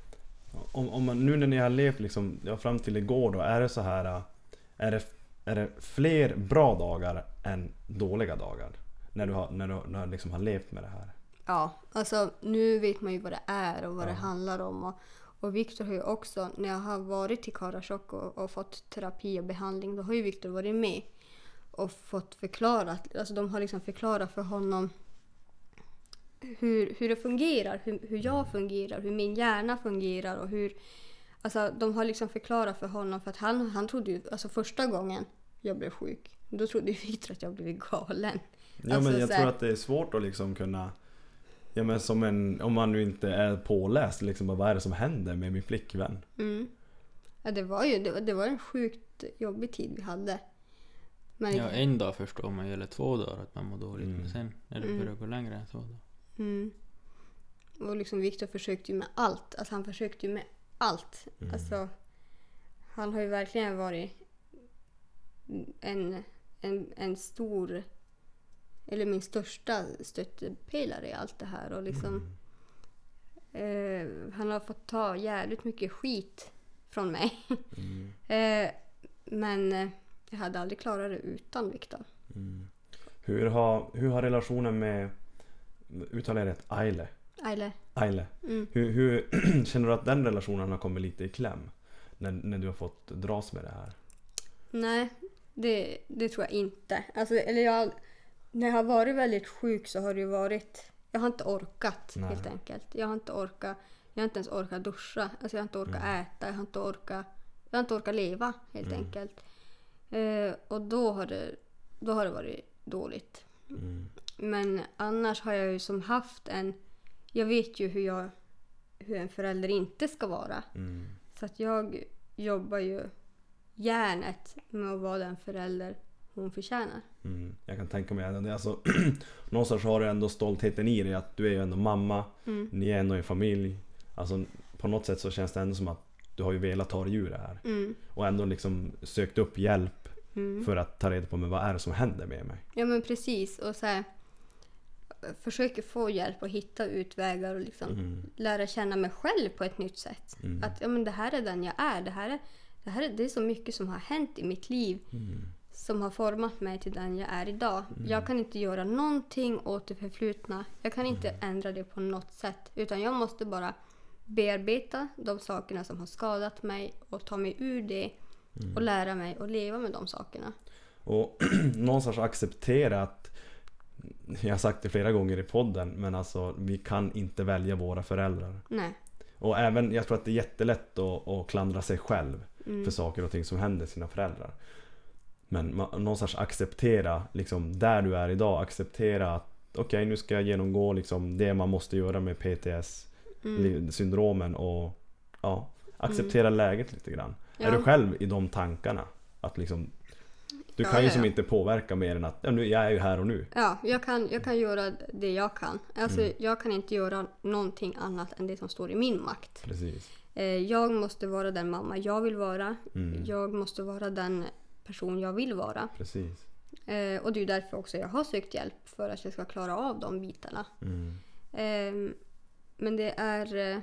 om, 0.72 0.89
om 0.89 1.04
man, 1.06 1.26
nu 1.26 1.38
när 1.38 1.47
ni 1.47 1.58
har 1.58 1.70
levt 1.70 2.00
liksom, 2.00 2.39
ja, 2.43 2.58
fram 2.58 2.80
till 2.80 2.97
igår 2.97 3.32
då, 3.32 3.39
är 3.39 3.62
det 3.62 3.70
så 3.70 3.82
här, 3.82 4.06
äh, 4.06 4.22
är 4.78 4.91
det, 4.91 5.04
är 5.45 5.56
det 5.56 5.70
fler 5.80 6.36
bra 6.36 6.76
dagar 6.76 7.26
än 7.43 7.72
dåliga 7.88 8.36
dagar? 8.36 8.72
När 9.14 9.26
du 9.28 9.34
har, 9.34 9.52
när 9.52 9.68
du, 9.68 9.80
när 9.88 10.06
du 10.06 10.12
liksom 10.12 10.32
har 10.32 10.39
levt 10.39 10.72
med 10.72 10.84
det 10.84 10.88
här? 10.89 11.12
Ja, 11.45 11.72
alltså 11.91 12.32
nu 12.41 12.80
vet 12.80 13.02
man 13.02 13.14
ju 13.14 13.20
vad 13.20 13.32
det 13.32 13.39
är 13.45 13.88
och 13.88 13.95
vad 13.95 14.08
det 14.08 14.12
Ja. 14.12 14.18
handlar 14.18 14.60
om. 14.60 14.84
Och, 14.84 14.93
och 15.39 15.56
Viktor 15.56 15.86
har 15.86 15.93
ju 15.93 16.02
också, 16.02 16.50
när 16.58 16.70
jag 16.70 16.78
har 16.80 16.97
varit 17.00 17.43
till 17.43 17.54
Karasjok 17.54 18.14
och, 18.14 18.38
och 18.38 18.52
fått 18.52 18.89
terapi 18.89 19.39
och 19.39 19.43
behandling, 19.43 19.95
då 19.95 20.04
har 20.04 20.14
ju 20.14 20.22
Viktor 20.22 20.50
varit 20.50 20.76
med 20.76 21.02
och 21.72 21.91
fått 21.91 22.36
förklarat, 22.36 23.16
alltså 23.16 23.34
de 23.34 23.50
har 23.50 23.60
liksom 23.60 23.82
förklarat 23.82 24.32
för 24.32 24.41
honom 24.41 24.89
hur, 26.60 26.93
hur 26.97 27.10
det 27.10 27.16
fungerar, 27.16 27.82
hur, 27.84 28.00
hur 28.10 28.26
jag 28.26 28.52
fungerar, 28.52 29.02
hur 29.02 29.12
min 29.12 29.36
hjärna 29.36 29.78
fungerar 29.78 30.38
och 30.38 30.47
hur... 30.47 30.74
Alltså 31.41 31.74
de 31.80 31.93
har 31.93 32.06
liksom 32.06 32.30
förklarat 32.30 32.80
för 32.80 32.88
honom 32.88 33.22
för 33.22 33.30
att 33.30 33.38
han, 33.38 33.70
han 33.70 33.88
trodde 33.88 34.12
ju, 34.12 34.22
alltså 34.32 34.50
första 34.50 34.88
gången 34.88 35.26
jag 35.62 35.78
blev 35.78 35.89
sjuk, 35.89 36.32
då 36.50 36.68
trodde 36.68 36.91
ju 36.91 36.97
Viktor 37.08 37.32
att 37.32 37.41
jag 37.41 37.54
blivit 37.54 37.80
galen. 37.80 38.39
Ja 38.84 38.95
Alltså, 38.95 39.12
men 39.12 39.20
jag 39.20 39.32
tror 39.32 39.47
att 39.47 39.60
det 39.60 39.68
är 39.68 39.76
svårt 39.76 40.14
att 40.14 40.22
liksom 40.22 40.56
kunna 40.56 40.91
Ja 41.74 41.84
men 41.84 42.00
som 42.00 42.24
en, 42.24 42.62
om 42.62 42.74
man 42.74 42.91
nu 42.91 43.02
inte 43.02 43.30
är 43.30 43.58
påläst 43.58 44.22
liksom, 44.22 44.47
vad 44.47 44.70
är 44.70 44.76
det 44.76 44.82
som 44.82 44.91
händer 44.91 45.36
med 45.36 45.52
min 45.54 45.64
flickvän? 45.64 46.20
Mm. 46.38 46.68
Ja, 47.43 47.52
det 47.52 47.64
var 47.64 47.86
ju 47.86 48.04
det 48.04 48.12
var, 48.12 48.22
det 48.22 48.34
var 48.34 48.47
en 48.47 48.60
sjukt 48.60 49.24
jobbig 49.38 49.72
tid 49.72 49.93
vi 49.95 50.02
hade. 50.02 50.39
Men, 51.38 51.56
Ja, 51.56 51.70
en 51.70 51.97
dag 51.97 52.16
förstår 52.16 52.50
man 52.50 52.68
ju, 52.68 52.74
eller 52.74 52.86
två 52.86 53.18
dagar 53.18 53.43
att 53.43 53.56
man 53.56 53.66
mår 53.66 53.78
dåligt. 53.78 54.06
Mm. 54.06 54.20
Men 54.20 54.30
sen 54.30 54.54
när 54.68 54.80
det 54.80 54.88
Mm. 54.88 55.00
börjar 55.00 55.16
gå 55.16 55.26
längre 55.26 55.56
än 55.56 55.68
så 55.68 55.78
då. 55.78 55.95
Mm. 56.40 56.72
Och 57.80 57.96
liksom 57.96 58.20
Viktor 58.20 58.48
försökte 58.48 58.92
ju 58.92 58.98
med 58.98 59.08
allt. 59.16 59.56
Alltså 59.56 59.76
han 59.76 59.84
försökte 59.84 60.28
ju 60.28 60.34
med 60.34 60.44
allt. 60.78 61.28
Mm. 61.40 61.54
Alltså, 61.54 61.90
han 62.88 63.14
har 63.14 63.22
ju 63.22 63.28
verkligen 63.28 63.78
varit 63.78 64.12
en, 65.82 66.24
en, 66.62 66.94
en 66.96 67.16
stor, 67.16 67.84
eller 68.86 69.06
min 69.06 69.22
största 69.22 69.86
stöttepelare 70.00 71.08
i 71.08 71.14
allt 71.14 71.40
det 71.40 71.46
här. 71.46 71.72
Och 71.72 71.84
liksom, 71.84 72.38
eh, 73.52 74.08
han 74.34 74.50
har 74.50 74.60
fått 74.60 74.88
ta 74.88 75.16
jävligt 75.16 75.64
mycket 75.64 75.92
skit 75.92 76.52
från 76.90 77.12
mig. 77.12 77.46
Mm. 77.78 78.14
Eh, 78.28 78.72
men 79.26 79.74
eh, 79.74 79.90
jag 80.30 80.38
hade 80.38 80.60
aldrig 80.60 80.80
klarat 80.80 81.12
det 81.12 81.18
utan 81.18 81.72
Viktor. 81.72 82.04
Mm. 82.36 82.68
Hur, 83.22 83.46
har, 83.46 83.92
hur 83.94 84.10
har 84.10 84.22
relationen 84.22 84.80
med, 84.80 85.10
uttalar 86.12 86.42
jag 86.42 86.48
rätt, 86.48 86.64
Aile? 86.68 87.08
Eller, 87.46 87.72
Aile. 87.94 88.26
mm. 88.44 88.68
Hur, 88.72 88.90
hur 88.92 89.30
känner 89.66 89.88
du 89.88 89.94
att 89.94 90.06
den 90.06 90.26
relationen 90.26 90.72
har 90.72 90.78
kommit 90.78 91.02
lite 91.02 91.24
i 91.24 91.30
kläm? 91.30 91.70
När, 92.18 92.32
när 92.32 92.58
du 92.58 92.68
har 92.68 92.74
fått 92.74 93.08
dras 93.08 93.54
med 93.54 93.64
det 93.64 93.70
här? 93.70 93.92
Nej, 94.72 95.10
det, 95.54 95.98
det 96.08 96.30
tror 96.30 96.44
jag 96.46 96.52
inte. 96.52 97.04
Alltså, 97.16 97.36
eller 97.36 97.62
jag, 97.62 97.92
när 98.52 98.68
jag 98.68 98.74
har 98.74 98.84
varit 98.84 99.16
väldigt 99.16 99.48
sjuk 99.48 99.88
så 99.88 100.00
har 100.02 100.14
det 100.14 100.20
ju 100.20 100.26
varit... 100.26 100.92
Jag 101.12 101.20
har 101.20 101.28
inte 101.28 101.44
orkat 101.44 102.14
Nej. 102.16 102.30
helt 102.30 102.48
enkelt. 102.48 102.84
Jag 102.92 103.08
har 103.08 103.14
inte 103.14 103.32
orkat, 103.32 103.78
jag 104.14 104.22
har 104.22 104.24
inte 104.24 104.38
ens 104.40 104.48
orkat 104.48 104.84
duscha. 104.84 105.30
Alltså, 105.42 105.58
jag 105.58 105.62
har 105.62 105.68
inte 105.68 105.80
orkat 105.80 105.96
Mm. 106.04 106.22
äta. 106.22 106.48
Jag 106.48 106.54
har 106.54 106.62
inte 106.62 106.80
orkat, 106.80 107.26
jag 107.70 107.78
har 107.78 107.84
inte 107.84 107.94
orkat 107.96 108.16
leva 108.16 108.54
helt 108.74 108.88
Mm. 108.88 109.00
enkelt. 109.00 109.44
Eh, 110.10 110.54
och 110.68 110.82
då 110.82 111.12
har, 111.12 111.26
det, 111.26 111.56
då 112.00 112.14
har 112.14 112.26
det 112.26 112.32
varit 112.32 112.66
dåligt. 112.86 113.46
Mm. 113.70 114.10
Men 114.40 114.82
annars 114.98 115.42
har 115.42 115.54
jag 115.54 115.72
ju 115.72 115.80
som 115.80 116.02
haft 116.02 116.48
en... 116.48 116.74
Jag 117.32 117.46
vet 117.46 117.80
ju 117.80 117.88
hur, 117.88 118.02
jag, 118.02 118.30
hur 119.00 119.16
en 119.18 119.30
förälder 119.30 119.70
inte 119.70 120.08
ska 120.08 120.28
vara. 120.28 120.64
Mm. 120.76 121.08
Så 121.40 121.46
att 121.46 121.60
jag 121.60 122.04
jobbar 122.36 122.78
ju 122.78 123.02
järnet 123.76 124.58
med 124.70 124.92
att 124.94 125.00
vara 125.00 125.18
den 125.18 125.38
förälder 125.38 125.96
hon 126.34 126.52
förtjänar. 126.52 127.02
Mm. 127.24 127.56
Jag 127.66 127.78
kan 127.78 127.88
tänka 127.88 128.14
mig 128.14 128.34
det 128.42 128.50
är 128.50 128.54
alltså, 128.54 128.80
någonstans 129.50 129.84
har 129.84 130.00
du 130.00 130.08
ändå 130.08 130.30
stoltheten 130.30 130.88
i 130.88 131.04
dig 131.04 131.14
att 131.14 131.38
du 131.38 131.48
är 131.48 131.52
ju 131.52 131.62
ändå 131.62 131.78
mamma, 131.78 132.24
Mm. 132.46 132.70
ni 132.72 132.90
är 132.90 133.00
ändå 133.00 133.16
en 133.16 133.24
familj. 133.24 133.78
Alltså 134.16 134.44
på 134.78 134.88
något 134.88 135.06
sätt 135.06 135.20
så 135.20 135.32
känns 135.32 135.52
det 135.54 135.60
ändå 135.62 135.76
som 135.76 135.88
att 135.88 136.06
du 136.36 136.44
har 136.44 136.52
ju 136.52 136.58
velat 136.58 136.90
ta 136.90 137.04
dig 137.04 137.16
ur 137.16 137.30
det 137.30 137.38
här. 137.38 137.60
Mm. 137.64 137.96
Och 138.14 138.28
ändå 138.28 138.46
liksom 138.46 138.92
sökt 139.02 139.38
upp 139.38 139.58
hjälp 139.58 140.10
Mm. 140.36 140.66
för 140.66 140.76
att 140.76 141.00
ta 141.00 141.12
reda 141.12 141.26
på 141.28 141.38
men 141.38 141.50
vad 141.50 141.64
är 141.64 141.74
det 141.74 141.80
som 141.80 141.94
händer 141.94 142.26
med 142.26 142.46
mig. 142.46 142.58
Ja 142.76 142.86
men 142.86 143.02
precis. 143.02 143.60
Och 143.60 143.76
så 143.76 143.86
här, 143.86 144.04
försöker 145.41 145.82
få 145.82 146.09
hjälp 146.09 146.41
och 146.41 146.49
hitta 146.49 146.86
utvägar 146.86 147.55
och 147.55 147.61
liksom 147.61 147.89
Mm. 147.91 148.22
lära 148.36 148.67
känna 148.67 148.95
mig 148.95 149.09
själv 149.11 149.49
på 149.49 149.63
ett 149.63 149.78
nytt 149.78 149.97
sätt. 149.97 150.38
Mm. 150.43 150.63
Att 150.63 150.82
ja, 150.82 150.88
men 150.88 151.03
det 151.03 151.11
här 151.11 151.34
är 151.34 151.41
den 151.41 151.63
jag 151.63 151.74
är. 151.78 152.01
Det 152.01 152.11
här 152.11 152.30
är, 152.30 152.39
det 152.84 152.89
här 152.89 153.01
är, 153.01 153.09
det 153.09 153.24
är 153.24 153.30
så 153.30 153.41
mycket 153.41 153.76
som 153.76 153.88
har 153.88 153.99
hänt 153.99 154.39
i 154.39 154.43
mitt 154.43 154.70
liv 154.70 154.99
Mm. 155.13 155.45
som 155.72 156.01
har 156.01 156.09
format 156.09 156.61
mig 156.61 156.80
till 156.80 156.91
den 156.91 157.17
jag 157.17 157.30
är 157.32 157.49
idag. 157.49 157.84
Jag 158.07 158.28
kan 158.28 158.39
inte 158.39 158.59
göra 158.59 158.84
någonting 158.84 159.59
åt 159.59 159.88
det 159.88 159.95
förflutna. 159.95 160.65
Jag 160.82 160.93
kan 160.93 161.05
inte 161.05 161.30
ändra 161.41 161.72
det 161.72 161.84
på 161.84 161.99
något 161.99 162.34
sätt. 162.34 162.72
Utan 162.76 163.01
jag 163.01 163.13
måste 163.13 163.45
bara 163.45 163.74
bearbeta 164.26 165.07
de 165.15 165.39
sakerna 165.39 165.84
som 165.84 165.99
har 165.99 166.05
skadat 166.05 166.63
mig 166.63 166.93
och 167.09 167.26
ta 167.26 167.38
mig 167.38 167.55
ur 167.59 167.82
det 167.82 168.11
och 168.76 168.82
lära 168.82 169.15
mig 169.15 169.38
att 169.39 169.51
leva 169.51 169.78
med 169.78 169.91
de 169.91 170.07
sakerna. 170.07 170.53
Och 171.03 171.38
någonstans 171.76 172.17
acceptera 172.17 173.01
att 173.01 173.28
jag 174.41 174.49
har 174.53 174.57
sagt 174.57 174.82
det 174.82 174.89
flera 174.89 175.11
gånger 175.11 175.38
i 175.39 175.43
podden 175.43 175.89
men 175.89 176.15
alltså 176.15 176.55
vi 176.57 176.77
kan 176.77 177.11
inte 177.15 177.43
välja 177.43 177.75
våra 177.75 178.03
föräldrar. 178.03 178.55
Nej. 178.67 178.93
Och 179.38 179.59
även, 179.59 179.91
jag 179.93 180.07
tror 180.07 180.17
att 180.17 180.25
det 180.25 180.32
är 180.32 180.36
jättelätt 180.36 180.99
att, 180.99 181.27
att 181.27 181.47
klandra 181.47 181.82
sig 181.82 181.97
själv 181.97 182.43
Mm. 182.65 182.84
för 182.84 182.91
saker 182.91 183.23
och 183.23 183.32
ting 183.32 183.45
som 183.45 183.57
händer 183.59 183.86
sina 183.86 184.07
föräldrar. 184.07 184.51
Men 185.47 185.75
man, 185.77 186.03
någonstans 186.03 186.36
acceptera 186.36 187.23
liksom 187.34 187.80
där 187.80 188.01
du 188.01 188.15
är 188.17 188.30
idag, 188.30 188.61
acceptera 188.61 189.36
att 189.36 189.47
okej 189.75 190.05
nu 190.05 190.17
ska 190.17 190.34
jag 190.34 190.43
genomgå 190.43 190.93
liksom 190.93 191.38
det 191.38 191.53
man 191.53 191.69
måste 191.69 191.97
göra 191.97 192.19
med 192.19 192.39
PTS 192.39 193.05
Mm. 193.45 193.91
syndromen 193.91 194.55
och 194.55 194.99
ja, 195.41 195.67
acceptera 195.97 196.49
läget 196.49 196.93
lite 196.93 197.11
grann. 197.11 197.36
Är 197.57 197.63
Ja. 197.65 197.71
du 197.71 197.84
själv 197.84 198.15
i 198.19 198.25
de 198.25 198.49
tankarna? 198.49 199.01
Att 199.41 199.57
liksom, 199.57 199.91
du 200.80 200.84
Ja, 200.84 200.89
kan 200.91 200.99
ju 201.01 201.07
ja, 201.07 201.13
som 201.13 201.21
ja. 201.21 201.27
inte 201.27 201.43
påverka 201.43 201.95
mer 201.95 202.15
än 202.15 202.25
att 202.25 202.39
ja, 202.41 202.51
nu, 202.51 202.65
jag 202.65 202.86
är 202.86 202.89
ju 202.89 202.99
här 202.99 203.19
och 203.19 203.27
nu. 203.27 203.45
Ja, 203.55 203.77
jag 203.84 204.03
kan, 204.03 204.27
jag 204.32 204.43
kan 204.43 204.59
göra 204.59 204.91
det 205.13 205.32
jag 205.34 205.55
kan. 205.55 205.80
Alltså, 205.95 206.21
Mm. 206.21 206.34
Jag 206.39 206.61
kan 206.61 206.71
inte 206.71 206.95
göra 206.95 207.25
någonting 207.41 207.95
annat 207.97 208.39
än 208.39 208.47
det 208.47 208.57
som 208.57 208.69
står 208.69 208.91
i 208.91 208.95
min 208.95 209.21
makt. 209.21 209.63
Precis. 209.63 210.09
Eh, 210.36 210.43
Jag 210.45 210.91
måste 210.91 211.27
vara 211.27 211.51
den 211.51 211.69
mamma 211.69 211.97
jag 211.97 212.21
vill 212.21 212.36
vara. 212.36 212.75
Mm. 212.95 213.25
Jag 213.25 213.53
måste 213.53 213.84
vara 213.84 214.09
den 214.09 214.43
person 214.86 215.19
jag 215.19 215.34
vill 215.34 215.53
vara. 215.53 215.88
Precis. 215.97 216.45
Eh, 216.86 217.21
och 217.21 217.34
det 217.34 217.39
är 217.41 217.45
därför 217.45 217.77
också 217.77 217.97
jag 217.97 218.07
har 218.07 218.23
sökt 218.23 218.53
hjälp 218.53 218.73
för 218.86 219.09
att 219.09 219.23
jag 219.23 219.34
ska 219.34 219.45
klara 219.45 219.77
av 219.77 219.99
de 219.99 220.21
bitarna. 220.21 220.65
Mm. 220.82 221.17
Eh, 221.53 222.13
men 222.77 222.95
det 222.97 223.13
är... 223.19 223.82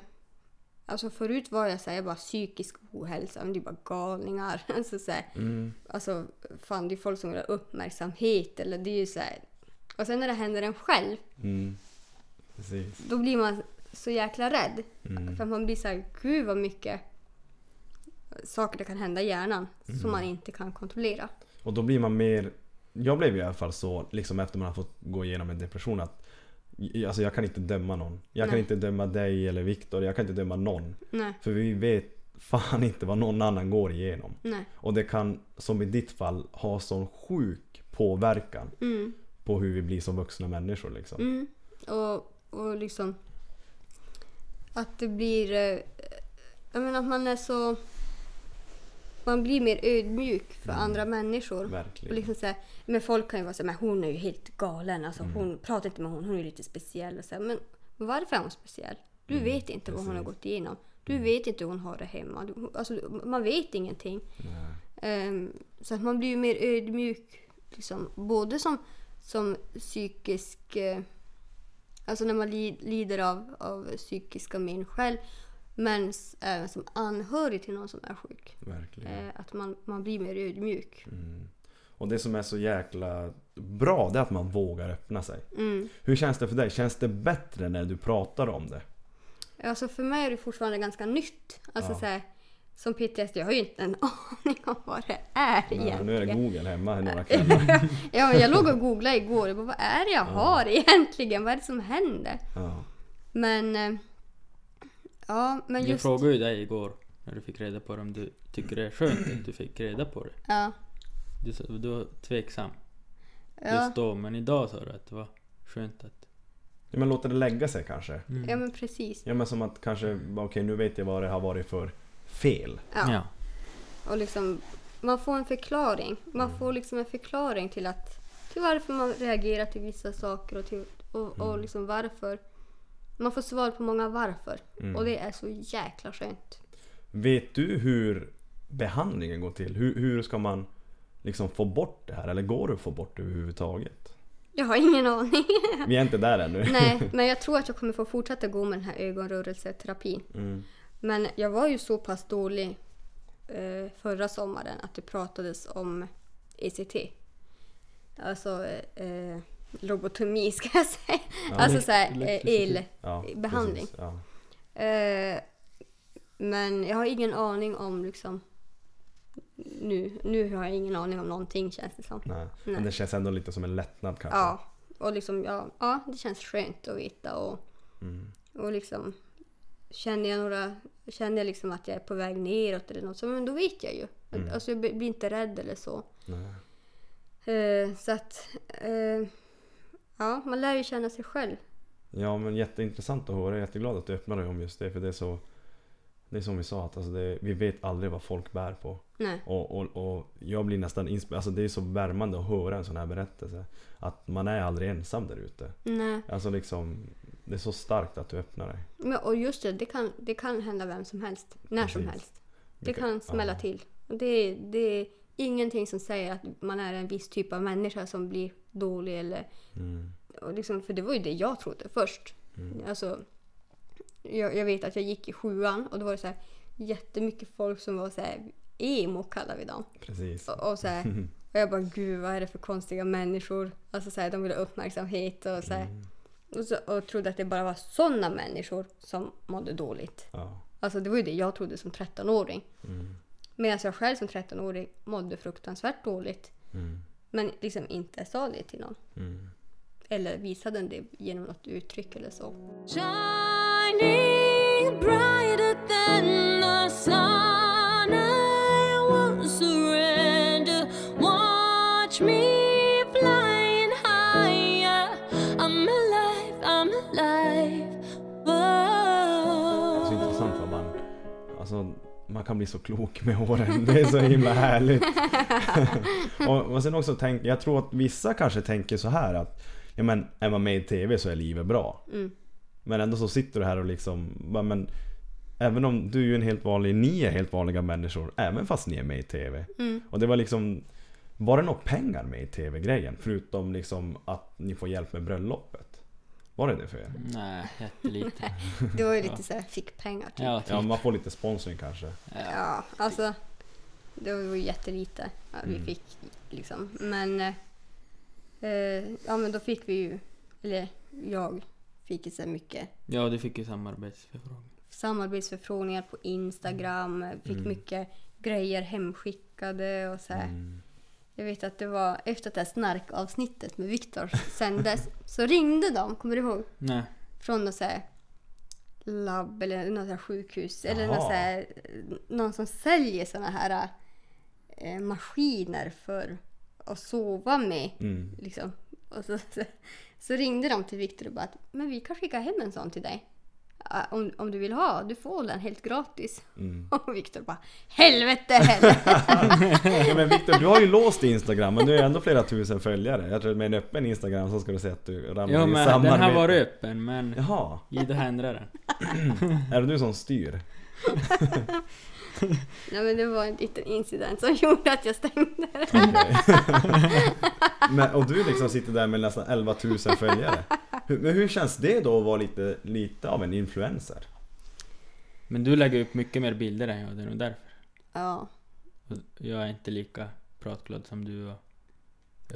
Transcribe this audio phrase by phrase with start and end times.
[0.88, 4.62] Alltså förut var jag såhär, bara psykisk ohälsa, men det är bara galningar.
[4.76, 5.72] alltså, så här, Mm.
[5.88, 6.24] alltså
[6.62, 9.38] fan det är folk som vill ha uppmärksamhet eller det är ju så här.
[9.96, 11.76] Och sen när det händer en själv, Mm.
[13.08, 13.62] Då blir man
[13.92, 14.82] så jäkla rädd.
[15.08, 15.36] Mm.
[15.36, 17.00] För man blir så här, gud vad mycket
[18.44, 20.00] saker det kan hända i hjärnan Mm.
[20.00, 21.28] som man inte kan kontrollera.
[21.62, 22.50] Och då blir man mer...
[22.92, 26.00] Jag blev i alla fall så, liksom efter man har fått gå igenom en depression
[26.00, 26.25] att
[27.06, 28.20] Alltså jag kan inte döma någon.
[28.32, 28.60] Jag kan Nej.
[28.60, 30.04] inte döma dig eller Viktor.
[30.04, 30.96] Jag kan inte döma någon.
[31.10, 32.04] Nej, För vi vet
[32.38, 34.34] fan inte vad någon annan går igenom.
[34.42, 34.64] nej.
[34.74, 39.12] Och det kan, som i ditt fall, ha sån sjuk påverkan Mm,
[39.44, 41.20] på hur vi blir som vuxna människor liksom.
[41.20, 41.46] mm.
[41.88, 43.14] Och, och liksom
[44.72, 45.52] att det blir...
[45.52, 45.78] eh,
[46.72, 47.76] Jag menar att man är så...
[49.26, 50.82] Man blir mer ödmjuk för Mm.
[50.82, 51.64] andra människor.
[51.64, 52.14] Och Verkligen.
[52.16, 52.54] liksom så här,
[52.86, 55.04] men folk kan ju vara så här, men hon är ju helt galen.
[55.04, 55.34] Alltså, Mm.
[55.34, 57.18] hon pratar inte med hon, hon är lite speciell.
[57.18, 57.58] Och så här, men
[57.96, 58.96] varför är hon speciell?
[59.26, 60.26] Du Mm, vet inte vad hon har precis.
[60.26, 60.34] Mm.
[60.34, 60.76] gått igenom.
[61.04, 62.44] Du vet inte hur hon har det hemma.
[62.44, 64.20] Du, alltså, man vet ingenting.
[65.02, 67.40] Ehm, så att man blir ju mer ödmjuk.
[67.70, 68.78] Liksom, både som,
[69.22, 70.76] som psykisk...
[70.76, 70.98] Eh,
[72.04, 75.16] alltså när man li, lider av, av psykiska men själv.
[75.78, 78.56] Men även som anhörig till någon som är sjuk.
[78.60, 79.12] Verkligen.
[79.12, 81.04] Eh, att man, man blir mer ödmjuk.
[81.06, 81.48] Mm.
[81.98, 85.40] Och det som är så jäkla bra, det är att man vågar öppna sig.
[85.56, 85.88] Mm.
[86.02, 86.70] Hur känns det för dig?
[86.70, 88.80] Känns det bättre när du pratar om det?
[89.68, 91.60] Alltså för mig är det fortfarande ganska nytt.
[91.72, 91.98] Alltså Ja.
[91.98, 92.22] så här,
[92.76, 93.96] som PTSD, jag har ju inte en
[94.44, 96.06] aning om vad det är Nej, egentligen.
[96.06, 97.88] nu är det Google hemma i några kvällar.
[98.12, 99.48] ja, men jag låg och googlade igår.
[99.48, 101.44] Jag bara, vad är det jag har egentligen?
[101.44, 102.38] Vad är det som händer?
[102.54, 102.84] Ja.
[103.32, 103.98] Men...
[105.26, 106.02] Ja, men Jag just...
[106.02, 106.92] frågade ju dig igår
[107.24, 109.80] när du fick reda på det om du tycker det är skönt att du fick
[109.80, 110.30] reda på det.
[110.48, 110.72] Ja,
[111.44, 112.70] Du, sa- du var tveksam
[113.62, 115.28] ja, just då, men idag sa du att det var
[115.66, 116.26] skönt att...
[116.90, 118.20] ja, men låter det lägga sig kanske?
[118.28, 118.48] Mm.
[118.48, 119.22] ja, men precis.
[119.26, 121.90] Ja men som att kanske, okej nu vet jag vad det har varit för
[122.26, 122.80] fel.
[122.94, 123.12] Ja.
[123.12, 123.22] ja.
[124.10, 124.60] Och liksom,
[125.00, 126.16] man får en förklaring.
[126.24, 130.66] Man får liksom en förklaring till att till varför man reagerar till vissa saker och,
[130.66, 132.38] till, och, och liksom varför.
[133.16, 134.60] Man får svar på många varför.
[134.80, 134.96] Mm.
[134.96, 136.60] Och det är så jäkla skönt.
[137.10, 138.32] Vet du hur
[138.68, 139.76] behandlingen går till?
[139.76, 140.66] Hur, hur ska man
[141.22, 142.28] liksom få bort det här?
[142.28, 144.12] Eller går det att få bort det överhuvudtaget?
[144.52, 145.44] Jag har ingen aning.
[145.86, 146.64] Vi är inte där ännu.
[146.72, 150.22] Nej, men jag tror att jag kommer få fortsätta gå med den här ögonrörelseterapin.
[150.34, 150.64] Mm.
[151.00, 152.78] Men jag var ju så pass dålig
[153.48, 156.06] eh, förra sommaren att det pratades om
[156.58, 156.96] ECT.
[158.16, 159.38] Alltså eh,
[159.80, 161.18] lobotomi ska jag säga.
[161.50, 162.60] Ja, alltså elek- så här, eh, elektricitet.
[162.60, 162.84] el.
[163.00, 163.24] Ja.
[163.98, 164.82] Ja.
[164.84, 165.40] Eh,
[166.38, 168.40] men jag har ingen aning om liksom
[169.80, 172.20] nu, nu har jag ingen aning om någonting känns det som.
[172.24, 172.36] Nej.
[172.36, 172.74] Nej.
[172.74, 174.38] Men det känns ändå lite som en lättnad kanske.
[174.38, 174.60] Ja,
[174.98, 177.58] och liksom ja, ja, det känns skönt att veta och,
[178.02, 178.32] Mm.
[178.58, 179.12] och liksom
[179.90, 180.76] känner jag några,
[181.08, 183.82] känner jag liksom att jag är på väg neråt eller något så men då vet
[183.82, 184.06] jag ju.
[184.32, 184.52] Mm.
[184.54, 186.02] Alltså jag blir blir inte rädd eller så.
[186.24, 186.54] Nej.
[187.56, 189.28] Eh, så att eh,
[190.16, 191.56] ja, man lär ju känna sig själv.
[192.10, 193.48] Ja men jätteintressant att höra.
[193.48, 194.90] Jag är jätteglad att du öppnar dig om just det.
[194.90, 195.38] För det är så
[196.28, 198.98] Det är som vi sa att alltså det, vi vet aldrig vad folk bär på.
[199.18, 199.42] Nej.
[199.46, 201.38] Och, och, och jag blir nästan inspirerad.
[201.38, 203.64] Alltså det är så värmande att höra en sån här berättelse.
[203.98, 205.72] Att man är aldrig ensam där ute.
[205.82, 206.20] Nej.
[206.28, 207.06] Alltså liksom
[207.44, 208.78] Det är så starkt att du öppnar dig.
[208.96, 211.56] Men, och just det, det kan, det kan hända vem som helst.
[211.68, 212.10] När som Precis.
[212.10, 212.40] helst.
[212.78, 213.58] Det kan smälla ja.
[213.58, 213.84] till.
[214.06, 215.06] Det, det är
[215.36, 219.48] ingenting som säger att man är en viss typ av människa som blir dålig eller...
[219.76, 220.12] Mm.
[220.40, 222.34] Och liksom, för det var ju det jag trodde först.
[222.56, 222.84] Mm.
[222.88, 223.24] Alltså,
[224.22, 226.36] jag, jag vet att jag gick i sjuan och då var det så här
[226.76, 229.84] jättemycket folk som var så här emo kallar vi dem.
[230.00, 230.48] Precis.
[230.48, 231.04] Och, och, så här,
[231.52, 233.70] och jag bara gud vad är det för konstiga människor.
[233.90, 235.86] Alltså så här, de ville ha uppmärksamhet och så här.
[235.86, 236.06] Mm.
[236.56, 240.26] Och, så, och trodde att det bara var sådana människor som mådde dåligt.
[240.32, 240.60] Ja.
[240.80, 242.64] Alltså det var ju det jag trodde som 13-åring.
[242.84, 243.16] Mm.
[243.56, 246.50] Medan jag själv som 13-åring mådde fruktansvärt dåligt.
[246.74, 246.98] Mm.
[247.30, 248.94] Men liksom inte sa det till någon.
[249.16, 249.50] Mm.
[250.08, 252.52] Eller visade det genom något uttryck eller så.
[252.86, 257.45] Shining brighter than the sun,
[272.46, 273.84] kan bli så klok med åren.
[273.84, 275.02] Det är så himla härligt.
[276.48, 279.62] och, och sen också tänk, jag tror att vissa kanske tänker så här att
[279.94, 282.04] ja men är man med i TV så är livet bra.
[282.12, 282.30] Mm.
[282.84, 284.28] Men ändå så sitter du här och liksom,
[284.62, 284.88] men
[285.58, 288.96] Även om du är en helt vanlig, ni är helt vanliga människor, även fast ni
[288.96, 289.64] är med i TV.
[289.78, 290.00] Mm.
[290.10, 290.84] Och det var liksom
[291.36, 293.16] Var det några pengar med i TV-grejen?
[293.20, 295.95] Förutom liksom att ni får hjälp med bröllopet?
[296.56, 297.12] Var det det för er?
[297.32, 298.54] Nej, jättelite.
[298.96, 300.38] Det var ju lite så här fick pengar typ.
[300.38, 300.70] Ja, typ.
[300.70, 302.06] Ja, man får lite sponsring kanske.
[302.06, 302.40] Ja.
[302.52, 303.34] Ja, alltså.
[304.14, 305.86] Det var ju jättelite ja, vi Mm.
[305.86, 306.02] fick
[306.50, 306.88] liksom.
[307.00, 307.40] Men.
[307.40, 310.18] eh, ja men då fick vi ju,
[310.62, 310.88] eller
[311.26, 311.64] jag
[312.04, 314.64] fick ju så mycket ja, du fick ju samarbetsförfrågan.
[314.90, 317.24] samarbetsförfrågningar på Instagram.
[317.44, 317.68] Fick Mm.
[317.68, 320.44] mycket grejer hemskickade och så här.
[320.48, 320.82] Mm.
[321.38, 325.90] Jag vet att det var efter att det här snarkavsnittet med Viktor sändes så ringde
[325.90, 326.64] de, kommer du ihåg?
[326.78, 327.02] Nej.
[327.40, 328.02] Från något så här
[329.04, 331.14] labb eller något så här sjukhus eller Jaha.
[331.14, 331.66] något så här,
[332.28, 333.88] någon som säljer såna här
[334.68, 336.38] eh, maskiner för
[336.78, 337.90] att sova med.
[338.00, 338.36] Mm.
[338.38, 338.72] Liksom.
[339.08, 339.62] Och så, så,
[340.18, 342.90] så ringde de till Viktor och bara att, men vi kan skicka hem en sån
[342.90, 343.26] till dig.
[343.90, 346.42] Ja, Om, om du vill ha, du får den helt gratis.
[346.58, 346.88] Mm.
[347.06, 347.56] Och Viktor bara
[347.88, 348.96] helvete heller.
[350.08, 352.80] Ja, men Viktor, du har ju låst Instagram men du har ju ändå flera tusen
[352.80, 353.28] följare.
[353.30, 355.64] Jag tror att med en öppen Instagram så ska du se att du ramlar Jo
[355.64, 356.14] i men samarbete.
[356.14, 358.62] den har varit öppen men Jaha, Ida ändrade
[358.98, 359.58] den.
[359.72, 360.60] är det du som styr?
[362.92, 365.86] Nej men det var en liten incident som gjorde att jag stängde det.
[367.90, 370.58] Men, och du liksom sitter där med nästan 11 000 följare.
[371.08, 374.26] Hur, men hur känns det då att vara lite, lite av en influencer?
[375.48, 377.60] Men du lägger upp mycket mer bilder än jag, det är nog därför.
[378.12, 378.48] Ja.
[379.08, 380.28] Och jag är inte lika
[380.58, 381.62] pratglad som du och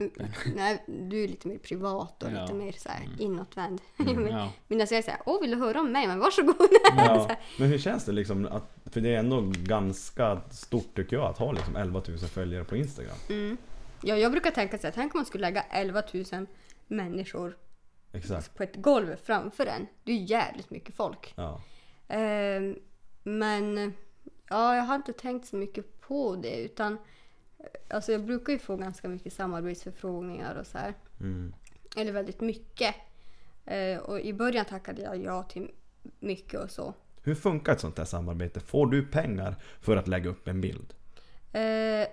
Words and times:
öppen. 0.01 0.33
Nej, 0.57 0.85
du 0.87 1.25
är 1.25 1.29
lite 1.29 1.49
mer 1.49 1.59
privat 1.59 2.23
och 2.23 2.31
Ja. 2.33 2.41
lite 2.43 2.55
mer 2.55 2.73
så 2.73 2.89
här 2.89 3.05
Mm. 3.05 3.21
inåtvänd. 3.21 3.81
Mm, 3.99 4.17
Men 4.23 4.33
Ja. 4.33 4.53
Mina 4.69 4.87
säger 4.87 5.03
såhär, 5.03 5.21
åh 5.27 5.41
vill 5.41 5.51
du 5.51 5.57
höra 5.57 5.81
om 5.81 5.93
mig? 5.93 6.07
Men 6.07 6.19
varsågod. 6.19 6.57
Ja, 6.97 7.31
men 7.59 7.69
hur 7.69 7.79
känns 7.79 8.05
det 8.05 8.13
liksom 8.13 8.47
att, 8.47 8.77
för 8.87 9.01
det 9.01 9.15
är 9.15 9.19
ändå 9.19 9.53
ganska 9.57 10.41
stort 10.51 10.97
tycker 10.97 11.17
jag 11.17 11.25
att 11.31 11.39
ha 11.39 11.53
liksom 11.53 11.77
11 11.77 12.03
000 12.09 12.19
följare 12.19 12.65
på 12.65 12.77
Instagram. 12.77 13.17
Mm. 13.29 13.57
Ja, 14.03 14.17
jag 14.17 14.33
brukar 14.33 14.51
tänka 14.51 14.79
så 14.79 14.87
här, 14.87 14.93
tänk 14.95 15.15
om 15.15 15.19
man 15.19 15.27
skulle 15.27 15.43
lägga 15.43 15.63
11 15.63 16.03
000 16.33 16.47
människor 16.87 17.57
Exakt. 18.13 18.55
på 18.55 18.63
ett 18.63 18.77
golv 18.77 19.17
framför 19.17 19.67
en. 19.67 19.87
Det 20.05 20.13
är 20.13 20.17
jävligt 20.17 20.71
mycket 20.71 20.95
folk. 20.95 21.35
Ja. 21.37 21.61
Ehm, 22.09 22.79
men 23.23 23.93
ja, 24.49 24.77
jag 24.77 24.83
har 24.83 24.95
inte 24.95 25.13
tänkt 25.13 25.49
så 25.49 25.57
mycket 25.57 26.01
på 26.01 26.37
det 26.37 26.65
utan 26.65 26.99
eh, 27.59 27.97
alltså 27.97 28.13
jag 28.13 28.25
brukar 28.25 28.53
ju 28.53 28.59
få 28.59 28.77
ganska 28.77 29.09
mycket 29.09 29.33
samarbetsförfrågningar 29.33 30.55
och 30.55 30.67
så 30.67 30.79
här. 30.79 30.95
Mm. 31.21 31.55
Eller 31.97 32.13
väldigt 32.13 32.41
mycket. 32.41 32.95
Eh, 33.65 33.99
och 33.99 34.21
i 34.21 34.33
början 34.33 34.65
tackade 34.65 35.03
jag 35.03 35.23
ja 35.23 35.43
till 35.43 35.71
mycket 36.19 36.61
och 36.61 36.71
så. 36.71 36.95
Hur 37.23 37.35
funkar 37.35 37.73
ett 37.73 37.81
sånt 37.81 37.99
här 37.99 38.05
samarbete? 38.05 38.61
Får 38.61 38.87
du 38.87 39.07
pengar 39.07 39.57
för 39.81 39.97
att 39.97 40.09
lägga 40.09 40.31
upp 40.31 40.49
en 40.49 40.61
bild? 40.61 40.95
Eh, 41.53 42.07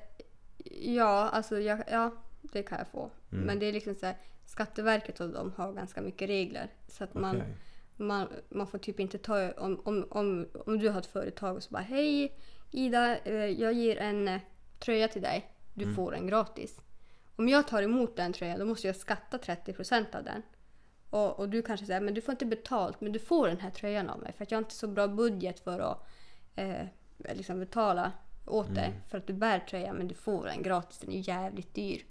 ja, 0.81 1.29
alltså 1.29 1.59
jag, 1.59 1.83
ja, 1.91 2.11
det 2.41 2.63
kan 2.63 2.77
jag 2.77 2.87
få. 2.87 3.09
Mm. 3.31 3.45
Men 3.45 3.59
det 3.59 3.65
är 3.65 3.73
liksom 3.73 3.95
så 3.95 4.05
här, 4.05 4.17
Skatteverket 4.57 5.19
och 5.19 5.29
de 5.29 5.51
har 5.57 5.73
ganska 5.73 6.01
mycket 6.01 6.29
regler. 6.29 6.67
Så 6.87 7.03
att 7.03 7.13
man, 7.13 7.35
Okej. 7.35 7.53
man, 7.95 8.27
man 8.49 8.67
får 8.67 8.77
typ 8.77 8.99
inte 8.99 9.17
ta... 9.17 9.51
Om, 9.51 9.81
om, 9.85 10.07
om, 10.11 10.47
om 10.65 10.79
du 10.79 10.89
har 10.89 10.99
ett 10.99 11.05
företag 11.05 11.55
och 11.55 11.63
så 11.63 11.69
bara 11.71 11.83
Hej 11.83 12.35
Ida, 12.71 13.17
eh, 13.17 13.33
jag 13.45 13.73
ger 13.73 13.97
en 13.97 14.27
eh, 14.27 14.41
tröja 14.79 15.07
till 15.07 15.21
dig. 15.21 15.51
Du 15.73 15.83
Mm. 15.83 15.95
får 15.95 16.11
den 16.11 16.27
gratis. 16.27 16.79
Om 17.35 17.49
jag 17.49 17.67
tar 17.67 17.81
emot 17.83 18.15
den 18.15 18.33
tröjan 18.33 18.59
då 18.59 18.65
måste 18.65 18.87
jag 18.87 18.95
skatta 18.95 19.37
30% 19.37 20.15
av 20.17 20.23
den. 20.23 20.41
Och, 21.09 21.39
och 21.39 21.49
du 21.49 21.61
kanske 21.61 21.85
säger 21.85 22.01
men 22.01 22.13
du 22.13 22.21
får 22.21 22.31
inte 22.31 22.45
betalt 22.45 23.01
men 23.01 23.11
du 23.11 23.19
får 23.19 23.47
den 23.47 23.59
här 23.59 23.69
tröjan 23.71 24.09
av 24.09 24.19
mig 24.19 24.33
för 24.37 24.43
att 24.43 24.51
jag 24.51 24.57
har 24.57 24.63
inte 24.63 24.75
så 24.75 24.87
bra 24.87 25.07
budget 25.07 25.59
för 25.59 25.79
att 25.79 26.07
eh, 26.55 26.85
liksom 27.17 27.59
betala 27.59 28.11
åt 28.45 28.75
dig 28.75 28.85
Mm. 28.87 28.99
för 29.09 29.17
att 29.17 29.27
du 29.27 29.33
bär 29.33 29.59
tröjan 29.59 29.95
men 29.95 30.07
du 30.07 30.15
får 30.15 30.45
den 30.45 30.63
gratis. 30.63 30.97
Den 30.99 31.11
är 31.11 31.27
jävligt 31.29 31.73
dyr. 31.73 32.03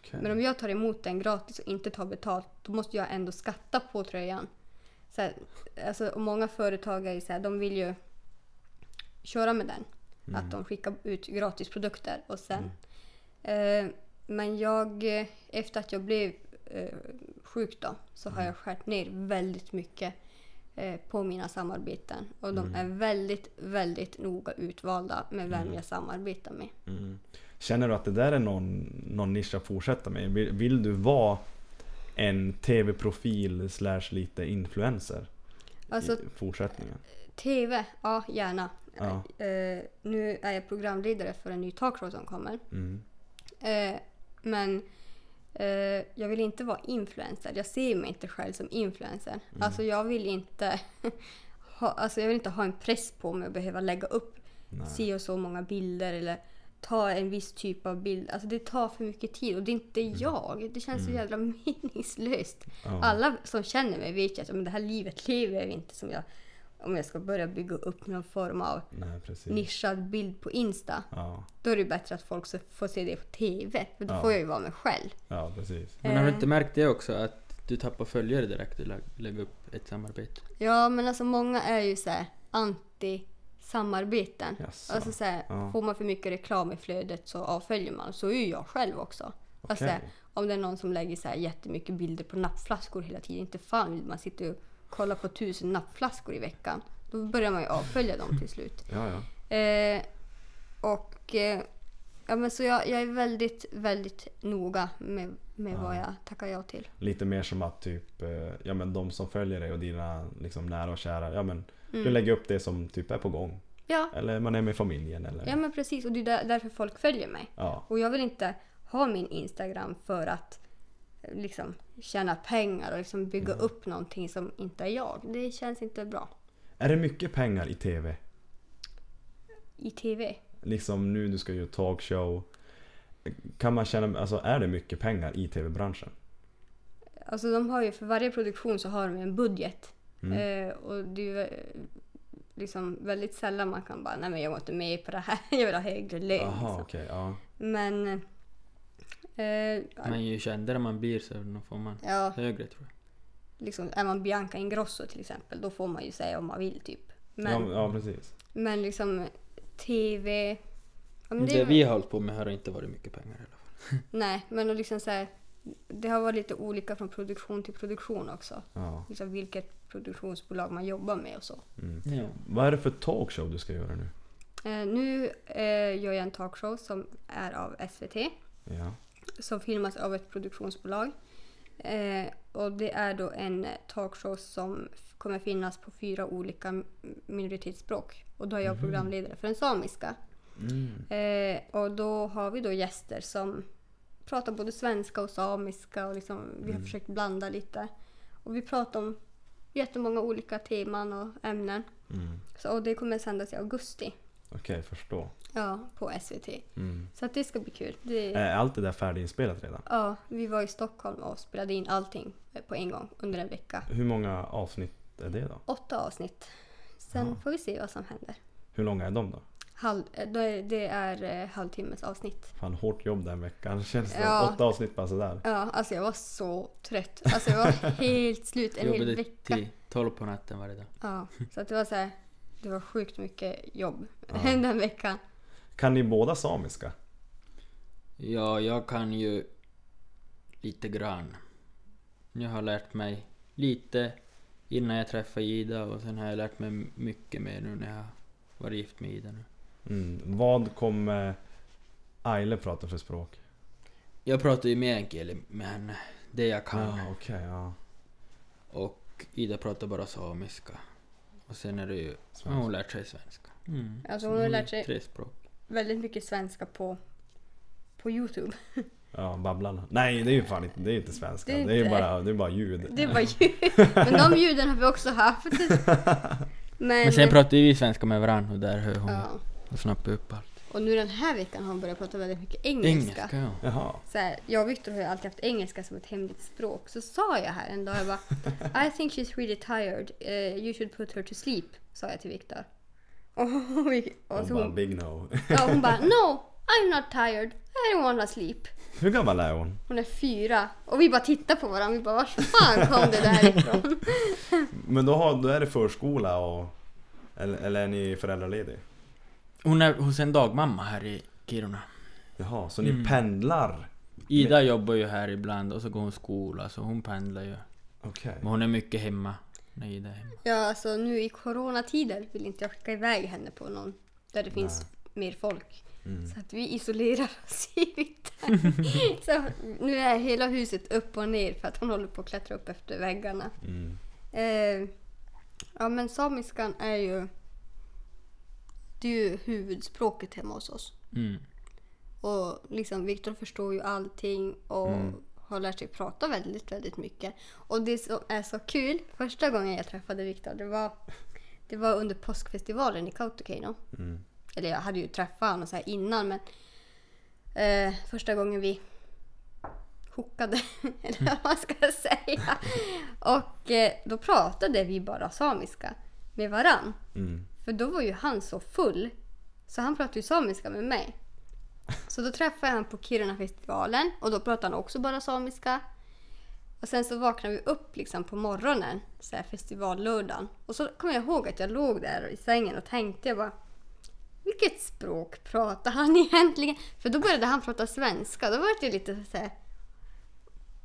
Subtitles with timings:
[0.00, 0.20] Okej.
[0.22, 3.32] Men om jag tar emot den gratis och inte tar betalt, då måste jag ändå
[3.32, 4.46] skatta på tröjan.
[5.10, 5.34] Så här,
[5.86, 7.94] alltså, och många företagare så här, de vill ju
[9.22, 9.84] köra med den.
[10.36, 12.70] Att de skickar ut gratisprodukter och sen...
[13.42, 13.86] Eh,
[14.26, 15.04] men jag,
[15.48, 16.32] efter att jag blev
[16.64, 16.94] eh,
[17.42, 20.14] sjuk då, så har jag skärt ner väldigt mycket
[20.76, 22.24] eh, på mina samarbeten.
[22.40, 26.68] Och de är väldigt, väldigt noga utvalda med vem jag samarbetar med.
[27.60, 30.30] Känner du att det där är någon, någon nisch att fortsätta med?
[30.30, 31.38] Vill, vill du vara
[32.14, 35.26] en TV-profil slash lite influencer
[35.88, 36.94] Alltså i fortsättningen?
[37.34, 38.70] TV, ja gärna.
[38.94, 39.22] Ja.
[39.44, 42.58] Eh, nu är jag programledare för en ny talkshow som kommer.
[42.72, 43.02] Mm.
[43.60, 44.00] Eh,
[44.42, 44.82] men
[45.54, 45.66] eh,
[46.14, 47.52] jag vill inte vara influencer.
[47.54, 49.40] Jag ser mig inte själv som influencer.
[49.50, 49.62] Mm.
[49.62, 50.80] Alltså jag vill inte
[51.78, 54.36] ha, alltså jag vill inte ha en press på mig att behöva lägga upp
[54.68, 54.86] Nej.
[54.86, 56.38] si och så många bilder eller
[56.80, 58.30] ta en viss typ av bild.
[58.30, 60.70] Alltså det tar för mycket tid och det är inte jag.
[60.74, 61.36] Det känns så jävla
[61.94, 62.64] meningslöst.
[62.84, 62.96] Mm.
[62.98, 63.04] Ja.
[63.04, 66.10] Alla som känner mig vet ju att men det här livet lever jag inte som
[66.10, 66.22] jag
[66.82, 71.02] om jag ska börja bygga upp någon form av Nej, nischad bild på Insta.
[71.10, 73.86] Ja, Då är det bättre att folk får se det på TV.
[73.98, 74.20] För då Ja.
[74.20, 75.08] får jag ju vara mig själv.
[75.28, 75.98] ja, precis.
[76.00, 76.34] Men har du Eh.
[76.34, 77.12] inte märkt det också?
[77.12, 80.40] Att du tappar följare direkt du lä- lägger upp ett samarbete?
[80.58, 82.24] Ja, men alltså många är ju så här
[83.74, 84.56] anti-samarbeten.
[84.58, 84.92] Jaså.
[84.92, 85.72] Alltså så här, Ja.
[85.72, 88.12] får man för mycket reklam i flödet så avföljer man.
[88.12, 89.24] Så är jag själv också.
[89.62, 89.88] Alltså, så Okej.
[89.88, 90.00] här,
[90.34, 93.40] om det är någon som lägger så här jättemycket bilder på nappflaskor hela tiden.
[93.40, 94.56] Inte fan vill man sitta och
[94.88, 96.82] kolla på tusen nappflaskor i veckan.
[97.10, 98.84] Då börjar man ju avfölja dem till slut.
[98.92, 99.56] Ja, ja.
[99.56, 100.02] Eh,
[100.80, 101.60] och eh,
[102.26, 106.62] ja, men så jag, jag är väldigt, väldigt noga med, med vad jag tackar ja
[106.62, 106.88] till.
[106.98, 108.28] Lite mer som att typ, eh,
[108.62, 112.04] ja men de som följer dig och dina liksom nära och kära, ja men Mm.
[112.04, 113.60] du lägger upp det som typ är på gång.
[113.86, 115.46] Ja, Eller man är med familjen eller...
[115.46, 116.04] ja men precis.
[116.04, 117.50] Och det är där, därför folk följer mig.
[117.56, 117.84] Ja.
[117.88, 118.54] Och jag vill inte
[118.90, 120.60] ha min Instagram för att
[121.22, 125.20] eh, liksom tjäna pengar och liksom bygga upp någonting som inte är jag.
[125.24, 126.28] Det känns inte bra.
[126.78, 128.16] Är det mycket pengar i TV?
[129.76, 130.36] I TV.
[130.62, 132.42] Liksom nu du ska göra talkshow.
[133.58, 136.08] Kan man känna, alltså är det mycket pengar i TV-branschen?
[137.26, 139.92] Alltså de har ju, för varje produktion så har de en budget.
[140.22, 140.68] Mm.
[140.68, 141.80] Eh, och det är eh,
[142.54, 145.38] liksom väldigt sällan man kan bara, nej men jag går inte med på det här,
[145.50, 146.38] jag vill ha högre lön.
[146.38, 146.80] Jaha, liksom.
[146.80, 147.06] okej.
[147.08, 147.36] ja.
[147.58, 148.06] Men...
[149.36, 151.34] Eh, Men ju kändare man blir så
[151.68, 153.64] får man ja, högre tror jag.
[153.64, 156.80] liksom, är man Bianca Ingrosso till exempel, då får man ju säga om man vill
[156.80, 157.12] typ.
[157.34, 157.72] Men, ja.
[157.72, 158.34] Ja, precis.
[158.52, 159.26] men liksom
[159.76, 160.56] TV...
[161.28, 163.38] Ja, men det det vi har hållit på med har inte varit mycket pengar i
[163.38, 163.98] alla fall.
[164.10, 165.26] Nej, men och liksom så här,
[165.88, 168.62] det har varit lite olika från produktion till produktion också.
[168.72, 169.04] Ja.
[169.08, 171.58] Liksom vilket produktionsbolag man jobbar med och så.
[171.82, 172.18] Mm.
[172.18, 172.28] Ja.
[172.46, 174.08] Vad är det för talkshow du ska göra nu?
[174.64, 178.16] Eh, nu eh, gör jag en talkshow som är av SVT.
[178.64, 178.94] Ja.
[179.38, 181.10] Som filmas av ett produktionsbolag.
[181.78, 184.88] Eh, och det är då en talkshow som
[185.18, 186.82] kommer finnas på fyra olika
[187.26, 188.24] minoritetsspråk.
[188.36, 190.14] Och då är jag programledare för den samiska.
[190.60, 191.10] Mm.
[191.10, 193.62] Eh, och då har vi då gäster som
[194.30, 197.88] pratar både svenska och samiska och liksom, vi har försökt blanda lite.
[198.44, 199.16] Och vi pratar om
[199.72, 201.82] jättemånga olika teman och ämnen.
[202.10, 202.40] Mm.
[202.58, 204.14] Så, och det kommer sändas i augusti
[204.54, 205.28] Okej, förstå.
[205.52, 206.48] ja, på SVT.
[206.76, 207.08] Mm.
[207.14, 207.96] Så att det ska bli kul.
[208.02, 209.82] Det, Är allt det där färdiginspelat redan?
[209.90, 212.32] ja, vi var i Stockholm och spelade in allting
[212.68, 213.82] på en gång under en vecka.
[213.90, 215.60] Hur många avsnitt är det då?
[215.64, 216.48] Åtta avsnitt.
[216.98, 217.34] Sen Ja.
[217.42, 218.34] får vi se vad som händer.
[218.74, 219.38] Hur långa är de då?
[219.80, 222.46] Halv, eh, då är, det är eh, halvtimmes avsnitt.
[222.60, 224.20] Fan, hårt jobb den veckan känns det.
[224.20, 224.50] Ja.
[224.54, 225.40] Åtta avsnitt bara sådär.
[225.44, 227.22] Ja, alltså jag var så trött.
[227.24, 229.54] Alltså jag var helt slut en hel Jobbade vecka.
[229.54, 230.86] till 12 på natten varje dag.
[231.00, 232.10] Ja, så att det var så här,
[232.62, 234.34] det var sjukt mycket jobb Ja.
[234.42, 235.18] den veckan.
[235.76, 236.92] Kan ni båda samiska?
[238.16, 239.44] Ja, jag kan ju
[240.60, 241.36] lite grann.
[242.32, 244.12] Jag har lärt mig lite
[244.68, 248.04] innan jag träffade Ida och sen har jag lärt mig mycket mer nu när jag
[248.58, 249.44] varit gift med Ida nu.
[249.88, 250.20] Mm.
[250.24, 251.34] Vad kommer
[252.22, 253.40] Aile prata för språk?
[254.24, 255.96] Jag pratar ju meänkieli henne,
[256.30, 256.80] det jag kan.
[256.98, 257.72] Ja, okej, ja.
[258.70, 260.72] Och Ida pratar bara samiska.
[261.46, 262.14] Och sen är det ju,
[262.44, 263.50] har hon lärt sig svenska.
[263.68, 264.02] Mm.
[264.08, 265.34] Alltså Så hon har lärt sig Tre språk.
[265.66, 266.96] väldigt mycket svenska på,
[268.02, 268.52] på Youtube.
[269.16, 269.84] Ja, Babblarna.
[269.88, 271.52] Nej, det är ju fan inte, det är inte svenska.
[271.56, 272.86] Det Det är är, ju inte- bara, det är bara ljud.
[272.90, 273.52] Det var ljud.
[273.94, 275.46] Men de ljuden har vi också haft.
[276.78, 279.28] Men, Men sen pratar ju vi svenska med varandra och där hör hon ja.
[279.72, 280.44] Och snappar upp allt.
[280.72, 282.88] Och nu den här veckan har hon börjat prata väldigt mycket engelska.
[282.90, 283.50] Engelska ja.
[283.62, 283.94] Jaha.
[284.12, 286.88] Så här, jag och Victor har ju alltid haft engelska som ett hemligt språk.
[286.88, 290.10] Så sa jag här en dag, jag bara I think she's really tired.
[290.20, 291.64] Eh, you should put her to sleep.
[291.92, 292.64] Sa jag till Victor.
[293.34, 293.46] Och,
[293.92, 295.28] vi, och så bara hon, big no.
[295.48, 297.50] ja, hon bara No, I'm not tired.
[297.52, 298.68] I don't wanna sleep.
[298.98, 299.78] Hur gammal är hon?
[299.88, 300.68] Hon är fyra.
[300.84, 301.98] Och vi bara tittar på varandra.
[301.98, 304.00] Vi bara var fan kom det där ifrån?
[304.88, 306.66] Men då, har, då är det förskola och...
[307.36, 308.78] Eller, eller är ni föräldraledig?
[309.64, 311.78] Hon är hos en dagmamma här i Kiruna.
[312.36, 313.06] Jaha, så ni Mm.
[313.06, 313.88] pendlar?
[314.28, 317.54] Ida jobbar ju här ibland och så går hon skola så hon pendlar ju.
[318.02, 318.34] Okej.
[318.40, 319.34] Men hon är mycket hemma
[319.74, 320.32] när Ida är hemma.
[320.42, 323.94] Ja, alltså nu i coronatider vill inte jag skicka iväg henne på någon
[324.32, 324.82] där det finns
[325.14, 325.84] mer folk.
[326.04, 326.26] Mm.
[326.26, 328.72] Så att vi isolerar oss i hytten.
[329.24, 329.42] Så
[329.80, 332.68] nu är hela huset upp och ner för att hon håller på att klättra upp
[332.68, 333.50] efter väggarna.
[333.66, 333.98] Mm.
[334.32, 334.88] Eh,
[335.78, 337.28] ja men samiskan är ju
[339.00, 340.92] det är ju huvudspråket hemma hos oss.
[341.16, 341.36] Mm.
[342.20, 345.14] Och liksom Viktor förstår ju allting och Mm.
[345.36, 347.34] har lärt sig prata väldigt, väldigt mycket.
[347.52, 350.92] Och det som är så kul, första gången jag träffade Viktor, det var,
[351.68, 353.74] det var under påskfestivalen i Kautokeino.
[353.98, 354.24] Mm.
[354.56, 356.40] Eller jag hade ju träffat honom så innan men
[357.54, 358.80] eh, första gången vi
[360.14, 360.60] hookade,
[361.02, 362.58] eller vad man ska säga.
[363.20, 365.94] Och eh, då pratade vi bara samiska
[366.34, 366.92] med varann.
[367.14, 367.46] Mm.
[367.64, 369.10] För då var ju han så full.
[369.66, 371.16] Så han pratade ju samiska med mig.
[372.08, 375.80] Så då träffade jag honom på Kiruna-festivalen och då pratade han också bara samiska.
[376.80, 380.48] Och sen så vaknade vi upp liksom på morgonen, så här festivallördagen.
[380.66, 383.52] Och så kommer jag ihåg att jag låg där i sängen och tänkte jag bara
[384.44, 386.76] vilket språk pratar han egentligen?
[387.02, 388.50] För då började han prata svenska.
[388.50, 389.50] Då var det lite så här.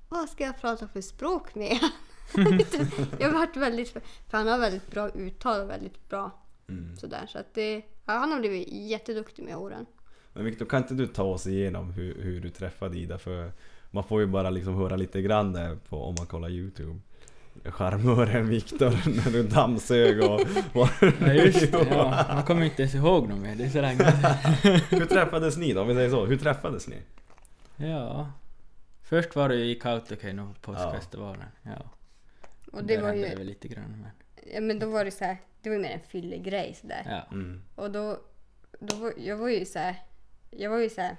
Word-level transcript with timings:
Vad 0.09 0.30
ska 0.30 0.43
jag 0.43 0.61
prata 0.61 0.88
för 0.88 1.01
språk 1.01 1.55
med 1.55 1.80
Jag 3.19 3.32
varit 3.32 3.57
väldigt... 3.57 3.91
För 4.30 4.38
han 4.38 4.47
har 4.47 4.57
väldigt 4.57 4.91
bra 4.91 5.09
uttal 5.09 5.61
och 5.61 5.69
väldigt 5.69 6.09
bra 6.09 6.32
Mm. 6.70 6.97
sådär. 6.97 7.26
Så 7.28 7.38
att 7.39 7.53
det, 7.53 7.76
ja, 8.05 8.13
han 8.13 8.32
har 8.32 8.39
blivit 8.39 8.68
jätteduktig 8.72 9.43
med 9.43 9.57
åren. 9.57 9.86
Men 10.34 10.45
Viktor, 10.45 10.66
kan 10.66 10.82
inte 10.82 10.93
du 10.93 11.07
ta 11.07 11.24
oss 11.24 11.47
igenom 11.47 11.91
hur, 11.91 12.22
hur 12.22 12.41
du 12.41 12.49
träffade 12.49 12.97
Ida? 12.97 13.18
För 13.18 13.51
man 13.91 14.03
får 14.03 14.22
ju 14.22 14.28
bara 14.28 14.49
liksom 14.49 14.76
höra 14.76 14.95
lite 14.95 15.22
grann 15.22 15.53
där 15.53 15.78
på, 15.89 16.03
om 16.03 16.16
man 16.18 16.28
kollar 16.28 16.49
Youtube. 16.49 16.99
Charmören 17.63 18.49
Viktor 18.49 18.89
när 19.26 19.32
du 19.32 19.43
dammsög 19.43 20.24
och... 20.24 20.41
Ja 21.20 21.34
just 21.34 21.72
det, 21.72 21.88
ja. 21.89 22.26
Man 22.30 22.43
kommer 22.43 22.66
inte 22.66 22.82
ens 22.82 22.95
ihåg 22.95 23.30
något 23.30 23.39
mer, 23.39 23.55
det 23.55 23.63
är 23.63 23.70
så 23.70 23.82
länge. 23.82 24.03
Hur 24.89 25.05
träffades 25.05 25.57
ni 25.57 25.74
då? 25.74 25.82
Om 25.82 25.88
vi 25.88 25.93
säger 25.93 26.09
så. 26.09 26.26
Hur 26.26 26.38
träffades 26.38 26.88
ni? 26.88 26.95
Ja. 27.76 28.32
Först 29.03 29.36
var 29.36 29.49
det 29.49 29.55
ju 29.55 29.72
i 29.72 29.76
Kautokeino 29.76 30.53
på 30.61 30.74
påskfestivalen. 30.74 31.47
Ja. 31.63 31.91
Och 32.72 32.84
det 32.84 32.95
Där 32.95 33.01
var 33.01 33.09
hände 33.09 33.28
ju... 33.28 33.30
det 33.30 33.38
väl 33.38 33.47
lite 33.47 33.68
grann 33.68 33.91
men... 34.01 34.11
Ja, 34.54 34.62
men 34.62 34.80
då 34.80 34.89
var 34.89 35.06
det 35.06 35.12
så 35.12 35.26
här, 35.26 35.38
det 35.62 35.70
var 35.70 35.78
mer 35.78 35.91
en 35.91 36.00
fyllig 36.00 36.43
grej 36.43 36.74
sådär. 36.82 37.02
Ja. 37.06 37.36
Mm. 37.36 37.62
Och 37.76 37.91
då, 37.91 38.20
då 38.80 38.96
var, 38.96 39.14
jag 39.18 39.38
var 39.38 39.50
ju 39.50 39.66
så 39.66 39.80
här, 39.80 39.96
jag 40.52 40.70
var 40.70 40.78
ju 40.78 40.89
så 40.89 41.02
här, 41.02 41.16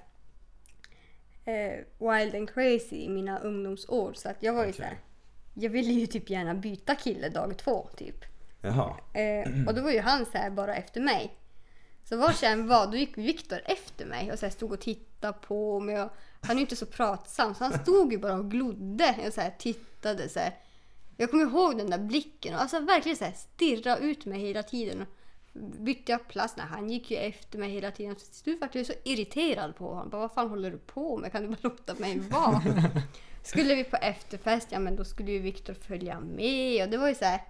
eh, 1.45 1.85
wild 1.99 2.35
and 2.35 2.51
crazy 2.51 2.97
i 2.97 3.09
mina 3.09 3.39
ungdomsår. 3.39 4.12
Så 4.12 4.29
att 4.29 4.37
jag 4.41 4.53
var 4.53 4.66
ju 4.66 4.72
så 4.72 4.83
här, 4.83 4.99
jag 5.55 5.70
ville 5.70 5.93
ju 5.93 6.07
typ 6.07 6.31
gärna 6.31 6.55
byta 6.55 6.95
kille 6.95 7.29
dag 7.29 7.59
två 7.59 7.89
typ. 7.97 8.24
Jaha. 8.61 8.97
Eh, 9.14 9.66
och 9.66 9.74
då 9.74 9.83
var 9.83 9.91
ju 9.91 10.01
han 10.01 10.27
så 10.27 10.39
här 10.39 10.51
bara 10.51 10.74
efter 10.74 11.01
mig. 11.01 11.37
Så 12.05 12.16
var 12.16 12.35
jag 12.43 12.53
än 12.53 12.66
var, 12.66 12.87
då 12.87 12.97
gick 12.97 13.18
Viktor 13.18 13.61
efter 13.64 14.07
mig 14.07 14.33
och 14.33 14.39
så 14.39 14.47
här 14.47 14.51
stod 14.51 14.72
och 14.72 14.81
tittade 14.81 15.33
på 15.33 15.81
mig. 15.81 16.03
Och 16.03 16.11
han 16.41 16.51
är 16.51 16.55
ju 16.55 16.61
inte 16.61 16.77
så 16.77 16.87
pratsam 16.87 17.55
så 17.55 17.64
han 17.64 17.79
stod 17.79 18.12
ju 18.12 18.18
bara 18.18 18.35
och 18.35 18.51
glodde 18.51 19.14
och 19.27 19.33
så 19.33 19.41
här 19.41 19.55
tittade 19.59 20.29
så 20.29 20.39
här. 20.39 20.55
Jag 21.17 21.31
kommer 21.31 21.45
ihåg 21.45 21.79
den 21.79 21.91
där 21.91 21.99
blicken 21.99 22.55
och 22.55 22.61
alltså 22.61 22.81
verkligen 22.81 23.17
så 23.17 23.25
här 23.25 23.33
stirra 23.33 23.97
ut 23.99 24.25
mig 24.25 24.41
hela 24.41 24.62
tiden. 24.62 25.07
Bytte 25.79 26.12
jag 26.12 26.29
plats. 26.29 26.55
Nej, 26.57 26.67
han 26.71 26.91
gick 26.91 27.11
ju 27.11 27.17
efter 27.17 27.59
mig 27.59 27.71
hela 27.71 27.91
tiden. 27.91 28.14
Så 28.14 28.27
till 28.27 28.35
slut 28.35 28.61
var 28.61 28.69
jag 28.73 28.87
så 28.87 28.93
irriterad 29.05 29.77
på 29.77 29.89
honom. 29.89 30.11
Bara, 30.11 30.21
vad 30.21 30.33
fan 30.33 30.51
håller 30.51 30.71
du 30.71 30.79
på 30.79 31.17
med? 31.17 31.33
Kan 31.33 31.43
du 31.43 31.49
bara 31.49 31.59
låta 31.61 31.95
mig 31.95 32.19
vara? 32.19 32.62
skulle 33.43 33.75
vi 33.75 33.85
på 33.85 33.97
efterfest, 33.97 34.69
ja 34.71 34.79
men 34.79 34.97
då 34.97 35.05
skulle 35.05 35.33
ju 35.33 35.39
Viktor 35.39 35.75
följa 35.75 36.21
med. 36.21 36.85
Och 36.85 36.91
det 36.91 36.97
var 36.97 37.09
ju 37.09 37.14
så 37.14 37.25
här, 37.25 37.41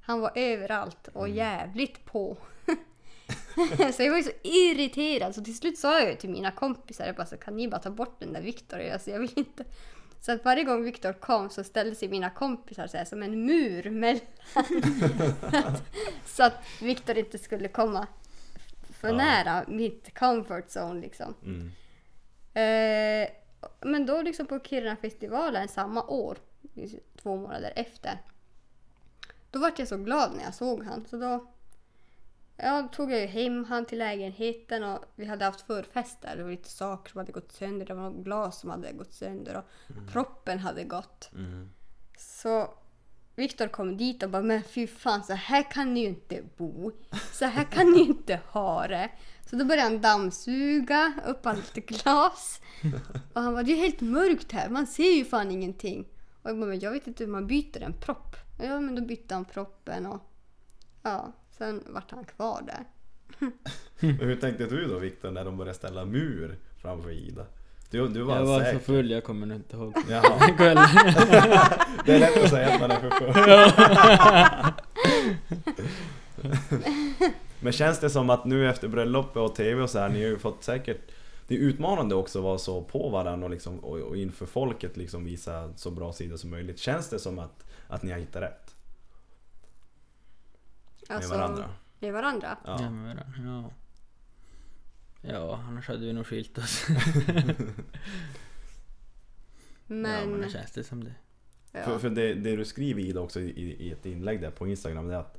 han 0.00 0.20
var 0.20 0.32
överallt 0.34 1.08
och 1.12 1.28
jävligt 1.28 2.04
på. 2.04 2.36
så 3.94 4.02
jag 4.02 4.10
var 4.10 4.16
ju 4.16 4.22
så 4.22 4.30
irriterad. 4.42 5.34
Så 5.34 5.44
till 5.44 5.56
slut 5.56 5.78
sa 5.78 6.00
jag 6.00 6.20
till 6.20 6.30
mina 6.30 6.50
kompisar, 6.50 7.06
jag 7.06 7.16
bara, 7.16 7.26
så, 7.26 7.36
kan 7.36 7.56
ni 7.56 7.68
bara 7.68 7.80
ta 7.80 7.90
bort 7.90 8.20
den 8.20 8.32
där 8.32 8.42
Viktor? 8.42 8.90
Alltså, 8.92 9.10
jag 9.10 9.20
vill 9.20 9.32
inte. 9.36 9.64
Så 10.24 10.32
att 10.32 10.44
varje 10.44 10.64
gång 10.64 10.82
Viktor 10.84 11.12
kom 11.12 11.50
så 11.50 11.64
ställde 11.64 11.94
sig 11.94 12.08
mina 12.08 12.30
kompisar 12.30 12.86
så 12.86 12.96
här, 12.96 13.04
som 13.04 13.22
en 13.22 13.46
mur 13.46 13.90
mellan. 13.90 14.20
så 16.26 16.42
att 16.44 16.54
Viktor 16.82 17.18
inte 17.18 17.38
skulle 17.38 17.68
komma 17.68 18.06
för 19.00 19.08
Ja. 19.08 19.16
nära 19.16 19.64
mitt 19.68 20.18
comfort 20.18 20.64
zone 20.68 21.00
liksom. 21.00 21.34
Mm. 21.44 21.70
Eh, 22.54 23.28
men 23.80 24.06
då 24.06 24.22
liksom 24.22 24.46
på 24.46 24.60
Kiruna-festivalen 24.60 25.68
samma 25.68 26.02
år, 26.02 26.38
två 27.22 27.36
månader 27.36 27.72
efter. 27.76 28.18
Då 29.50 29.58
var 29.58 29.72
jag 29.76 29.88
så 29.88 29.96
glad 29.96 30.32
när 30.36 30.44
jag 30.44 30.54
såg 30.54 30.84
han. 30.84 31.06
Så 31.10 31.16
då 31.16 31.46
ja, 32.56 32.88
tog 32.92 33.12
jag 33.12 33.20
ju 33.20 33.26
hem 33.26 33.64
han 33.64 33.86
till 33.86 33.98
lägenheten 33.98 34.84
och 34.84 35.04
vi 35.14 35.24
hade 35.24 35.44
haft 35.44 35.60
förfester. 35.60 36.36
Det 36.36 36.42
var 36.42 36.50
lite 36.50 36.70
saker 36.70 37.10
som 37.10 37.18
hade 37.18 37.32
gått 37.32 37.52
sönder. 37.52 37.86
Det 37.86 37.94
var 37.94 38.10
något 38.10 38.24
glas 38.24 38.60
som 38.60 38.70
hade 38.70 38.92
gått 38.92 39.12
sönder 39.12 39.56
och 39.56 40.12
proppen 40.12 40.58
hade 40.58 40.84
gått. 40.84 41.30
Mm. 41.34 41.70
Så 42.18 42.74
Viktor 43.36 43.68
kom 43.68 43.96
dit 43.96 44.22
och 44.22 44.30
bara 44.30 44.42
men 44.42 44.62
fy 44.62 44.86
fan 44.86 45.24
så 45.24 45.32
här 45.32 45.70
kan 45.70 45.94
ni 45.94 46.00
ju 46.00 46.06
inte 46.06 46.42
bo. 46.56 46.92
Så 47.32 47.44
här 47.44 47.64
kan 47.64 47.92
ni 47.92 48.00
inte 48.00 48.40
ha 48.48 48.86
det. 48.86 49.10
Så 49.50 49.56
då 49.56 49.64
började 49.64 49.82
han 49.82 50.00
dammsuga 50.00 51.12
upp 51.26 51.46
allt 51.46 51.74
glas. 51.74 52.60
Och 53.32 53.42
han 53.42 53.52
bara 53.52 53.62
det 53.62 53.72
är 53.72 53.76
helt 53.76 54.00
mörkt 54.00 54.52
här, 54.52 54.68
man 54.68 54.86
ser 54.86 55.16
ju 55.16 55.24
fan 55.24 55.50
ingenting. 55.50 56.08
Och 56.42 56.50
jag 56.50 56.58
bara 56.58 56.66
men 56.66 56.80
jag 56.80 56.90
vet 56.90 57.06
inte 57.06 57.24
hur 57.24 57.30
man 57.30 57.46
byter 57.46 57.82
en 57.82 58.00
propp. 58.00 58.36
Ja 58.62 58.80
men 58.80 58.94
då 58.94 59.02
bytte 59.02 59.34
han 59.34 59.44
proppen 59.44 60.06
och 60.06 60.30
ja, 61.02 61.32
sen 61.58 61.82
vart 61.86 62.10
han 62.10 62.24
kvar 62.24 62.62
där. 62.66 62.84
Men 64.00 64.28
hur 64.28 64.36
tänkte 64.36 64.66
du 64.66 64.88
då 64.88 64.98
Viktor 64.98 65.30
när 65.30 65.44
de 65.44 65.56
började 65.56 65.78
ställa 65.78 66.04
mur 66.04 66.56
framför 66.82 67.10
Ida? 67.10 67.46
Du, 67.90 68.08
du 68.08 68.22
var, 68.22 68.36
Jag 68.36 68.44
var 68.44 68.58
så 68.58 68.64
säker? 68.64 68.78
full, 68.78 69.10
jag 69.10 69.24
kommer 69.24 69.46
nog 69.46 69.56
inte 69.56 69.76
ihåg. 69.76 69.96
Jaha, 70.08 70.22
det 72.06 72.14
är 72.14 72.18
lätt 72.18 72.44
att 72.44 72.50
säga 72.50 72.74
att 72.74 72.80
man 72.80 72.90
är 72.90 73.00
för 73.00 73.10
full. 73.10 73.34
Men 77.60 77.72
känns 77.72 78.00
det 78.00 78.10
som 78.10 78.30
att 78.30 78.44
nu 78.44 78.70
efter 78.70 78.88
bröllopet 78.88 79.36
och 79.36 79.54
TV 79.54 79.82
och 79.82 79.90
så 79.90 79.98
här, 79.98 80.08
ni 80.08 80.22
har 80.22 80.28
ju 80.28 80.38
fått 80.38 80.64
säkert 80.64 81.10
det 81.48 81.54
är 81.54 81.58
utmanande 81.58 82.14
också 82.14 82.38
att 82.38 82.44
vara 82.44 82.58
så 82.58 82.82
på 82.82 83.08
varandra 83.08 83.44
och, 83.44 83.50
liksom, 83.50 83.78
och, 83.78 83.98
och 83.98 84.16
inför 84.16 84.46
folket 84.46 84.96
liksom 84.96 85.24
visa 85.24 85.72
så 85.76 85.90
bra 85.90 86.12
sidor 86.12 86.36
som 86.36 86.50
möjligt. 86.50 86.78
Känns 86.78 87.08
det 87.08 87.18
som 87.18 87.38
att, 87.38 87.64
att 87.88 88.02
ni 88.02 88.12
har 88.12 88.18
hittat 88.18 88.42
rätt 88.42 88.63
med 91.08 91.16
Alltså, 91.16 91.34
varandra? 91.34 91.70
Med 92.00 92.12
varandra. 92.12 92.56
Ja. 92.64 92.76
Ja. 92.80 92.90
med 92.90 93.16
varandra, 93.16 93.26
ja. 93.44 93.70
Ja, 95.32 95.60
annars 95.68 95.88
hade 95.88 96.06
vi 96.06 96.12
nog 96.12 96.26
skilt 96.26 96.58
oss. 96.58 96.86
Ja, 99.86 99.94
men 99.94 100.30
Men, 100.30 100.40
det 100.40 100.50
känns 100.50 100.72
det 100.72 100.84
som 100.84 101.04
det. 101.04 101.14
ja. 101.72 101.82
För, 101.82 101.98
för 101.98 102.10
det, 102.10 102.34
det 102.34 102.56
du 102.56 102.64
skriver 102.64 103.02
Ida 103.02 103.20
också 103.20 103.40
i, 103.40 103.76
i 103.78 103.92
ett 103.92 104.06
inlägg 104.06 104.40
där 104.40 104.50
på 104.50 104.66
Instagram 104.66 105.08
det 105.08 105.14
är 105.14 105.18
att 105.18 105.38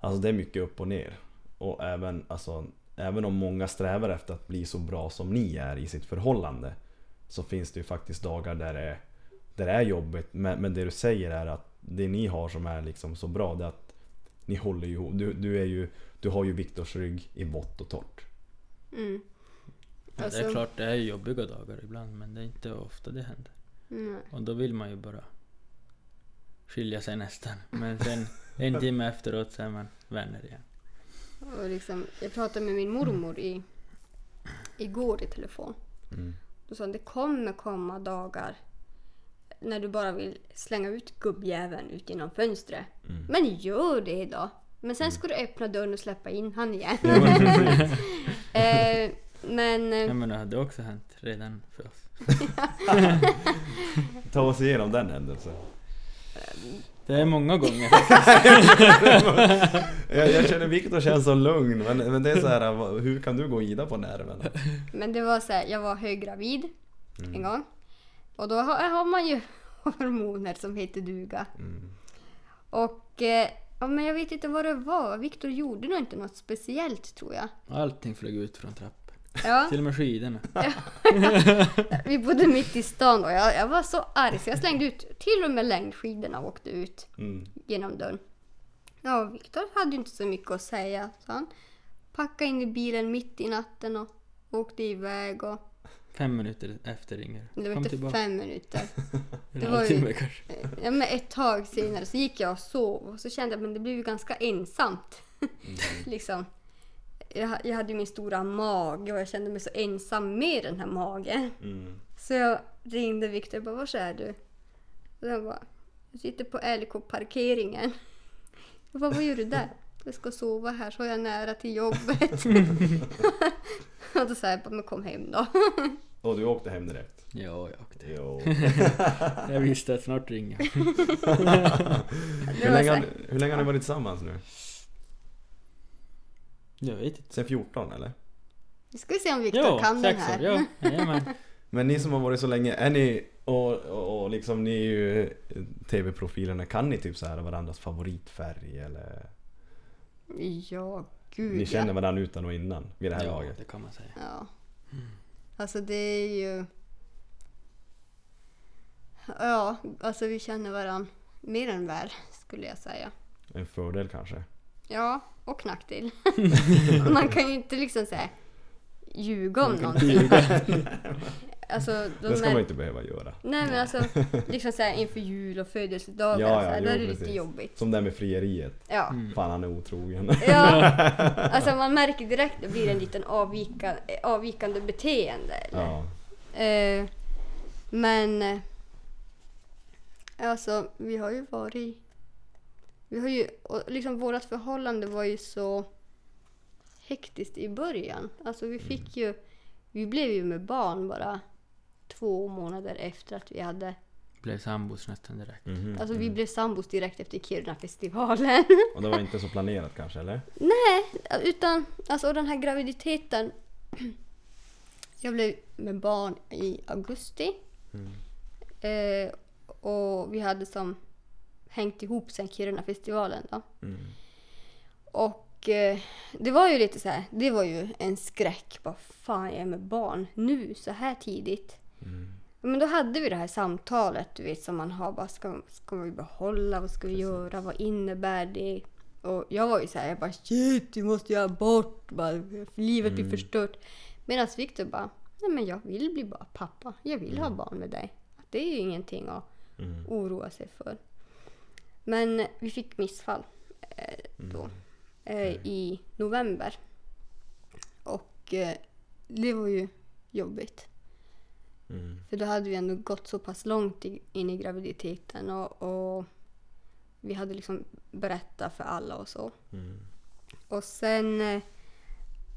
Alltså 0.00 0.20
det 0.20 0.28
är 0.28 0.32
mycket 0.32 0.62
upp 0.62 0.80
och 0.80 0.88
ner. 0.88 1.12
Och 1.58 1.84
även, 1.84 2.24
alltså, 2.28 2.66
även 2.96 3.24
om 3.24 3.34
många 3.34 3.68
strävar 3.68 4.08
efter 4.10 4.34
att 4.34 4.48
bli 4.48 4.64
så 4.66 4.78
bra 4.78 5.10
som 5.10 5.30
ni 5.30 5.56
är 5.56 5.76
i 5.76 5.86
sitt 5.86 6.04
förhållande 6.04 6.74
Så 7.28 7.42
finns 7.42 7.72
det 7.72 7.80
ju 7.80 7.84
faktiskt 7.84 8.22
dagar 8.22 8.54
där 8.54 8.74
det 8.74 8.80
är, 8.80 9.00
där 9.54 9.66
det 9.66 9.72
är 9.72 9.82
jobbigt. 9.82 10.28
Men, 10.30 10.60
men 10.60 10.74
det 10.74 10.84
du 10.84 10.90
säger 10.90 11.30
är 11.30 11.46
att 11.46 11.66
det 11.80 12.08
ni 12.08 12.26
har 12.26 12.48
som 12.48 12.66
är 12.66 12.82
liksom 12.82 13.16
så 13.16 13.26
bra 13.28 13.54
det 13.54 13.64
är 13.64 13.68
att 13.68 13.85
ni 14.46 14.54
håller 14.54 14.88
ihop. 14.88 15.12
Du, 15.14 15.32
du, 15.32 15.60
är 15.60 15.64
ju, 15.64 15.88
du 16.20 16.28
har 16.28 16.44
ju 16.44 16.52
Viktors 16.52 16.96
rygg 16.96 17.30
i 17.34 17.44
vått 17.44 17.80
och 17.80 17.88
torrt. 17.88 18.24
Mm. 18.92 19.20
Ja, 20.06 20.12
det 20.16 20.24
Alltså- 20.24 20.40
är 20.40 20.50
klart, 20.50 20.76
det 20.76 20.84
är 20.84 20.94
jobbiga 20.94 21.46
dagar 21.46 21.80
ibland, 21.82 22.18
men 22.18 22.34
det 22.34 22.40
är 22.40 22.44
inte 22.44 22.72
ofta 22.72 23.10
det 23.10 23.22
händer. 23.22 23.52
Mm. 23.90 24.16
Och 24.30 24.42
då 24.42 24.52
vill 24.52 24.74
man 24.74 24.90
ju 24.90 24.96
bara 24.96 25.24
skilja 26.66 27.00
sig 27.00 27.16
nästan. 27.16 27.52
Men 27.70 27.98
sen 27.98 28.26
en 28.56 28.80
timme 28.80 29.08
efteråt 29.08 29.52
så 29.52 29.62
är 29.62 29.70
man 29.70 29.88
vänner 30.08 30.44
igen. 30.44 30.60
Och 31.58 31.68
liksom, 31.68 32.06
jag 32.22 32.32
pratade 32.34 32.66
med 32.66 32.74
min 32.74 32.90
mormor 32.90 33.38
i, 33.38 33.62
igår 34.78 35.22
i 35.22 35.26
telefon. 35.26 35.74
Mm. 36.12 36.34
Då 36.68 36.74
sa 36.74 36.84
hon 36.84 36.92
det 36.92 36.98
kommer 36.98 37.52
komma 37.52 37.98
dagar 37.98 38.56
när 39.60 39.80
du 39.80 39.88
bara 39.88 40.12
vill 40.12 40.38
slänga 40.54 40.88
ut 40.88 41.18
gubbjäveln 41.20 41.90
ut 41.90 42.10
genom 42.10 42.30
fönstret. 42.30 42.84
Mm. 43.08 43.26
Men 43.28 43.54
gör 43.56 44.00
det 44.00 44.24
då. 44.24 44.50
Men 44.80 44.96
sen 44.96 45.12
ska 45.12 45.28
du 45.28 45.34
öppna 45.34 45.68
dörren 45.68 45.92
och 45.92 45.98
släppa 45.98 46.30
in 46.30 46.52
han 46.52 46.74
igen. 46.74 46.98
eh, 48.52 49.10
men 49.42 49.92
eh, 49.92 49.98
Jag 49.98 50.16
menar, 50.16 50.44
det 50.44 50.56
har 50.56 50.64
också 50.64 50.82
hänt 50.82 51.16
redan 51.20 51.62
för 51.76 51.86
oss. 51.86 52.02
Ta 54.32 54.40
oss 54.40 54.60
igenom 54.60 54.92
den 54.92 55.10
händelsen. 55.10 55.52
Det 57.06 57.14
är 57.14 57.24
många 57.24 57.56
gånger. 57.56 57.90
Jag, 60.10 60.30
jag 60.32 60.48
känner 60.48 60.66
Viktor 60.66 61.00
känns 61.00 61.24
så 61.24 61.34
lugn 61.34 61.78
men, 61.78 61.98
men 61.98 62.22
det 62.22 62.30
är 62.30 62.40
så 62.40 62.48
här, 62.48 62.98
hur 63.00 63.22
kan 63.22 63.36
du 63.36 63.48
gå 63.48 63.62
Ida 63.62 63.86
på 63.86 63.96
nerven? 63.96 64.42
Men 64.92 65.12
det 65.12 65.20
var 65.22 65.40
så 65.40 65.52
här, 65.52 65.64
jag 65.66 65.80
var 65.80 65.96
höggravid 65.96 66.64
Mm. 67.18 67.34
en 67.34 67.42
gång. 67.42 67.64
Och 68.36 68.48
då 68.48 68.54
har, 68.54 68.88
har 68.90 69.04
man 69.04 69.26
ju 69.26 69.40
hormoner 69.82 70.54
som 70.54 70.76
heter 70.76 71.00
duga. 71.00 71.46
Mm. 71.58 71.90
Och 72.70 73.22
eh, 73.22 73.48
ja, 73.80 73.86
men 73.86 74.04
jag 74.04 74.14
vet 74.14 74.32
inte 74.32 74.48
vad 74.48 74.64
det 74.64 74.74
var. 74.74 75.18
Viktor 75.18 75.50
gjorde 75.50 75.88
nog 75.88 75.98
inte 75.98 76.16
något 76.16 76.36
speciellt 76.36 77.14
tror 77.14 77.34
jag. 77.34 77.48
Allting 77.68 78.14
flög 78.14 78.34
ut 78.36 78.56
från 78.56 78.72
trappan. 78.72 79.14
Ja, 79.44 79.66
Till 79.70 79.78
och 79.78 79.84
med 79.84 79.96
skidorna. 79.96 80.38
vi 82.04 82.18
bodde 82.18 82.46
mitt 82.46 82.76
i 82.76 82.82
stan 82.82 83.24
och 83.24 83.32
jag, 83.32 83.54
jag 83.54 83.68
var 83.68 83.82
så 83.82 84.04
arg 84.14 84.38
så 84.38 84.50
jag 84.50 84.58
slängde 84.58 84.84
ut 84.84 85.18
till 85.18 85.42
och 85.44 85.50
med 85.50 85.66
längdskidorna 85.66 86.38
och 86.38 86.46
åkte 86.48 86.70
ut 86.70 87.06
Mm. 87.18 87.44
genom 87.66 87.98
dörren. 87.98 88.18
Ja, 89.02 89.24
Viktor 89.24 89.62
hade 89.74 89.96
inte 89.96 90.10
så 90.10 90.26
mycket 90.26 90.50
att 90.50 90.62
säga. 90.62 91.10
Så 91.26 91.32
han 91.32 91.46
packade 92.12 92.44
in 92.50 92.62
i 92.62 92.66
bilen 92.66 93.10
mitt 93.10 93.40
i 93.40 93.48
natten 93.48 93.96
och 93.96 94.08
åkte 94.50 94.82
iväg. 94.82 95.42
Och 95.42 95.60
Fem 96.16 96.36
minuter 96.36 96.78
efter 96.84 97.16
ringer 97.16 97.48
det 97.54 97.60
var 97.60 97.68
Kom 97.68 97.76
inte 97.78 97.90
tillbaka. 97.90 98.16
fem 98.16 98.36
minuter. 98.36 98.80
En 99.52 99.60
det 99.60 99.66
var 99.66 99.70
ju- 99.70 99.76
halvtimme 99.76 100.12
kanske. 100.12 100.42
Ja, 100.82 100.90
men 100.90 101.02
ett 101.02 101.30
tag 101.30 101.66
senare 101.66 102.06
så 102.06 102.16
gick 102.16 102.40
jag 102.40 102.52
och 102.52 102.58
sov 102.58 103.02
och 103.08 103.20
så 103.20 103.30
kände 103.30 103.54
jag 103.56 103.64
att 103.66 103.74
det 103.74 103.80
blev 103.80 103.96
ju 103.96 104.02
ganska 104.02 104.34
ensamt. 104.34 105.22
liksom. 106.06 106.44
jag, 107.28 107.48
ha- 107.48 107.58
jag 107.64 107.76
hade 107.76 107.92
ju 107.92 107.96
min 107.96 108.06
stora 108.06 108.44
mage 108.44 109.12
och 109.12 109.20
jag 109.20 109.28
kände 109.28 109.50
mig 109.50 109.60
så 109.60 109.70
ensam 109.74 110.38
med 110.38 110.62
den 110.64 110.80
här 110.80 110.86
magen. 110.86 111.50
Mm. 111.62 112.00
Så 112.18 112.34
jag 112.34 112.58
ringde 112.82 113.28
Viktor 113.28 113.58
och 113.58 113.64
bara, 113.64 113.74
var 113.74 113.96
är 113.96 114.14
du? 114.14 114.34
Och 115.20 115.28
jag 115.28 115.44
bara, 115.44 115.62
jag 116.10 116.20
sitter 116.20 116.44
på 116.44 116.58
LK-parkeringen. 116.58 117.92
Jag 118.92 119.00
bara, 119.00 119.10
vad 119.10 119.22
gör 119.22 119.36
du 119.36 119.44
där? 119.44 119.68
Jag 120.04 120.14
ska 120.14 120.30
sova 120.30 120.70
här 120.70 120.90
så 120.90 121.02
är 121.02 121.06
jag 121.08 121.20
nära 121.20 121.54
till 121.54 121.74
jobbet. 121.76 122.44
och 124.14 124.28
då 124.28 124.34
sa 124.34 124.50
jag 124.50 124.60
bara, 124.62 124.70
men 124.70 124.82
kom 124.82 125.02
hem 125.04 125.30
då. 125.30 125.46
Och 126.26 126.36
du 126.36 126.44
åkte 126.44 126.70
hem 126.70 126.88
direkt? 126.88 127.26
Ja, 127.32 127.42
jag 127.70 127.80
åkte. 127.80 128.06
Jo. 128.16 128.40
Jag 129.54 129.60
visste 129.60 129.94
att 129.94 130.02
snart 130.02 130.30
ringer 130.30 130.58
hur, 132.64 132.70
länge, 132.70 133.04
hur 133.28 133.38
länge 133.38 133.52
har 133.52 133.58
ni 133.58 133.64
varit 133.66 133.80
tillsammans 133.80 134.22
nu? 134.22 134.38
Jag 136.78 136.96
vet 136.96 137.18
inte. 137.18 137.34
Sen 137.34 137.44
14 137.44 137.92
eller? 137.92 138.12
Nu 138.92 138.98
ska 138.98 139.14
vi 139.14 139.20
se 139.20 139.34
om 139.34 139.42
Viktor 139.42 139.62
Ja, 139.62 139.78
kan 139.78 140.02
den 140.02 140.16
här. 140.16 140.52
år. 140.52 140.60
Ja, 140.80 140.88
jajamän. 140.90 141.20
Men 141.70 141.88
ni 141.88 141.98
som 141.98 142.12
har 142.12 142.20
varit 142.20 142.40
så 142.40 142.46
länge, 142.46 142.72
är 142.72 142.90
ni 142.90 143.26
och, 143.44 143.72
och, 143.74 144.22
och 144.22 144.30
liksom 144.30 144.64
ni 144.64 144.70
är 144.70 144.84
ju 144.90 145.34
TV-profilerna, 145.88 146.66
kan 146.66 146.88
ni 146.88 146.98
typ 146.98 147.16
så 147.16 147.26
här 147.26 147.36
varandras 147.36 147.78
favoritfärg 147.78 148.78
eller? 148.78 149.26
Ja, 150.70 151.04
gud 151.30 151.56
Ni 151.56 151.66
känner 151.66 151.86
ja. 151.86 151.92
varandra 151.92 152.22
utan 152.22 152.44
och 152.44 152.52
innan 152.54 152.86
vid 152.98 153.10
det 153.10 153.14
här 153.14 153.24
Ja, 153.24 153.30
laget? 153.30 153.58
det 153.58 153.64
kan 153.64 153.82
man 153.82 153.92
säga. 153.92 154.08
ja. 154.16 154.46
Alltså 155.56 155.80
det 155.80 155.94
är 155.94 156.28
ju... 156.28 156.64
Ja, 159.38 159.76
alltså 160.00 160.26
vi 160.26 160.38
känner 160.38 160.70
varandra 160.70 161.12
mer 161.40 161.68
än 161.68 161.86
väl 161.86 162.12
skulle 162.30 162.66
jag 162.66 162.78
säga. 162.78 163.10
En 163.54 163.66
fördel 163.66 164.08
kanske? 164.08 164.44
Ja, 164.88 165.20
och 165.44 165.66
nackdel. 165.66 166.10
Man 167.12 167.28
kan 167.28 167.48
ju 167.48 167.54
inte 167.54 167.76
liksom 167.76 168.06
säga 168.06 168.28
ljuga 169.14 169.66
om 169.66 169.74
någonting. 169.74 170.30
Alltså, 171.68 172.10
de 172.22 172.28
Det 172.28 172.36
ska 172.36 172.46
mär- 172.48 172.52
man 172.52 172.60
inte 172.60 172.74
behöva 172.74 173.02
göra. 173.02 173.32
Nej 173.42 173.66
men 173.66 173.80
alltså, 173.80 174.02
liksom 174.48 174.72
såhär 174.72 174.94
inför 174.94 175.20
jul 175.20 175.58
och 175.58 175.68
födelsedagar 175.68 176.40
Ja, 176.40 176.48
ja, 176.54 176.60
såhär, 176.62 176.80
då 176.80 176.88
är 176.88 176.92
det 176.98 177.04
lite 177.04 177.18
precis. 177.20 177.34
jobbigt. 177.34 177.78
Som 177.78 177.90
det 177.90 178.00
med 178.00 178.14
frieriet. 178.14 178.72
Ja. 178.88 179.08
Mm. 179.08 179.32
Fan 179.34 179.50
han 179.50 179.64
är 179.64 179.68
otrogen. 179.68 180.30
ja. 180.46 180.82
Alltså 181.36 181.74
man 181.76 181.94
märker 181.94 182.26
direkt 182.26 182.54
att 182.56 182.62
det 182.62 182.68
blir 182.68 182.88
en 182.90 182.98
liten 182.98 183.24
avvika, 183.24 183.96
avvikande 184.22 184.80
beteende. 184.80 185.54
Eller? 185.54 185.80
Ja. 185.82 186.04
Eh, 186.64 187.04
men 187.90 188.42
eh, 188.42 188.58
alltså 190.38 190.88
vi 190.96 191.16
har 191.16 191.30
ju 191.30 191.46
varit... 191.50 191.98
Vi 193.08 193.20
har 193.20 193.28
ju, 193.28 193.46
och 193.62 193.82
liksom 193.86 194.18
vårt 194.20 194.44
förhållande 194.44 195.06
var 195.06 195.24
ju 195.24 195.36
så 195.36 195.84
hektiskt 197.06 197.58
i 197.58 197.68
början. 197.68 198.28
Alltså 198.44 198.66
vi 198.66 198.78
fick 198.78 199.16
ju... 199.16 199.34
Vi 199.92 200.06
blev 200.06 200.30
ju 200.30 200.44
med 200.44 200.60
barn 200.60 201.08
bara 201.08 201.40
två 202.08 202.48
månader 202.48 202.94
efter 202.94 203.36
att 203.36 203.52
vi 203.52 203.60
hade... 203.60 203.94
Blev 204.42 204.58
sambos 204.58 205.08
nästan 205.08 205.38
direkt. 205.38 205.66
Mhm, 205.66 205.96
Alltså 206.00 206.14
vi 206.14 206.24
mm. 206.24 206.34
blev 206.34 206.46
sambos 206.46 206.86
direkt 206.86 207.20
efter 207.20 207.38
Kiruna-festivalen. 207.38 208.64
Och 208.94 209.02
det 209.02 209.08
var 209.08 209.20
inte 209.20 209.38
så 209.38 209.48
planerat 209.48 209.94
kanske 209.96 210.20
eller? 210.20 210.40
Nej, 210.54 211.04
utan 211.42 211.86
alltså 212.08 212.32
den 212.32 212.46
här 212.46 212.56
graviditeten. 212.56 213.52
Jag 215.20 215.34
blev 215.34 215.54
med 215.76 216.00
barn 216.00 216.34
i 216.50 216.80
augusti. 216.86 217.52
Mm. 217.94 218.12
Eh, 218.80 219.32
och 219.80 220.34
vi 220.34 220.40
hade 220.40 220.66
som 220.66 220.96
hängt 221.68 222.02
ihop 222.02 222.30
sen 222.30 222.48
Kiruna-festivalen 222.48 223.46
då. 223.50 223.62
Mm. 223.82 224.06
Och 225.12 225.68
eh, 225.68 225.98
det 226.32 226.50
var 226.50 226.68
ju 226.68 226.78
lite 226.78 227.00
så 227.00 227.08
här, 227.08 227.24
det 227.30 227.50
var 227.50 227.64
ju 227.64 227.88
en 227.98 228.16
skräck. 228.16 228.78
Vad 228.82 228.98
fan 228.98 229.44
jag 229.44 229.54
är 229.54 229.64
med 229.64 229.80
barn 229.80 230.26
nu 230.34 230.74
så 230.74 230.90
här 230.90 231.14
tidigt. 231.14 231.76
Mm. 232.06 232.32
Men 232.60 232.78
då 232.78 232.86
hade 232.86 233.20
vi 233.20 233.28
det 233.28 233.36
här 233.36 233.46
samtalet 233.46 234.28
du 234.34 234.42
vet 234.42 234.62
som 234.62 234.76
man 234.76 234.90
har. 234.90 235.12
Bara, 235.12 235.28
ska, 235.28 235.62
ska 235.68 235.96
vi 235.96 236.10
behålla? 236.10 236.80
Vad 236.80 236.90
ska 236.90 237.08
vi 237.08 237.18
göra? 237.18 237.60
Vad 237.60 237.80
innebär 237.80 238.46
det? 238.46 238.80
Och 239.22 239.44
jag 239.48 239.68
var 239.68 239.80
ju 239.80 239.86
så 239.86 239.98
här, 239.98 240.08
jag 240.08 240.18
bara 240.18 240.32
shit, 240.32 240.96
vi 240.96 241.02
måste 241.02 241.32
göra 241.32 241.48
bort. 241.48 242.10
Bara, 242.12 242.32
livet 242.74 243.12
blir 243.12 243.30
förstört. 243.30 243.76
Medan 244.24 244.46
Viktor 244.56 244.84
bara, 244.84 245.10
nej 245.42 245.50
men 245.50 245.66
jag 245.66 245.80
vill 245.84 246.12
bli 246.12 246.24
bara 246.24 246.44
pappa. 246.52 246.92
Jag 247.02 247.18
vill 247.18 247.38
ha 247.38 247.50
barn 247.50 247.78
med 247.78 247.90
dig. 247.90 248.12
Det 248.50 248.58
är 248.58 248.72
ju 248.72 248.78
ingenting 248.78 249.28
att 249.28 249.44
Mm. 249.78 250.06
oroa 250.08 250.50
sig 250.50 250.68
för. 250.76 250.96
Men 252.04 252.46
vi 252.58 252.70
fick 252.70 252.98
missfall 252.98 253.42
eh, 253.80 254.24
då 254.36 254.68
eh, 255.24 255.52
i 255.66 256.00
november. 256.16 256.78
Och 258.02 258.54
eh, 258.54 258.76
det 259.28 259.52
var 259.52 259.66
ju 259.66 259.88
jobbigt. 260.30 260.86
Mm. 261.90 262.20
För 262.28 262.36
då 262.36 262.44
hade 262.44 262.70
vi 262.70 262.76
ändå 262.76 262.94
gått 262.94 263.26
så 263.26 263.38
pass 263.38 263.66
långt 263.66 264.04
in 264.32 264.50
i 264.50 264.56
graviditeten 264.56 265.50
och, 265.50 265.82
och 265.82 266.24
vi 267.20 267.34
hade 267.34 267.54
liksom 267.54 267.84
berättat 268.10 268.76
för 268.76 268.84
alla 268.84 269.16
och 269.16 269.28
så. 269.28 269.50
Mm. 269.72 269.98
Och 270.68 270.84
sen 270.84 271.40
eh, 271.40 271.62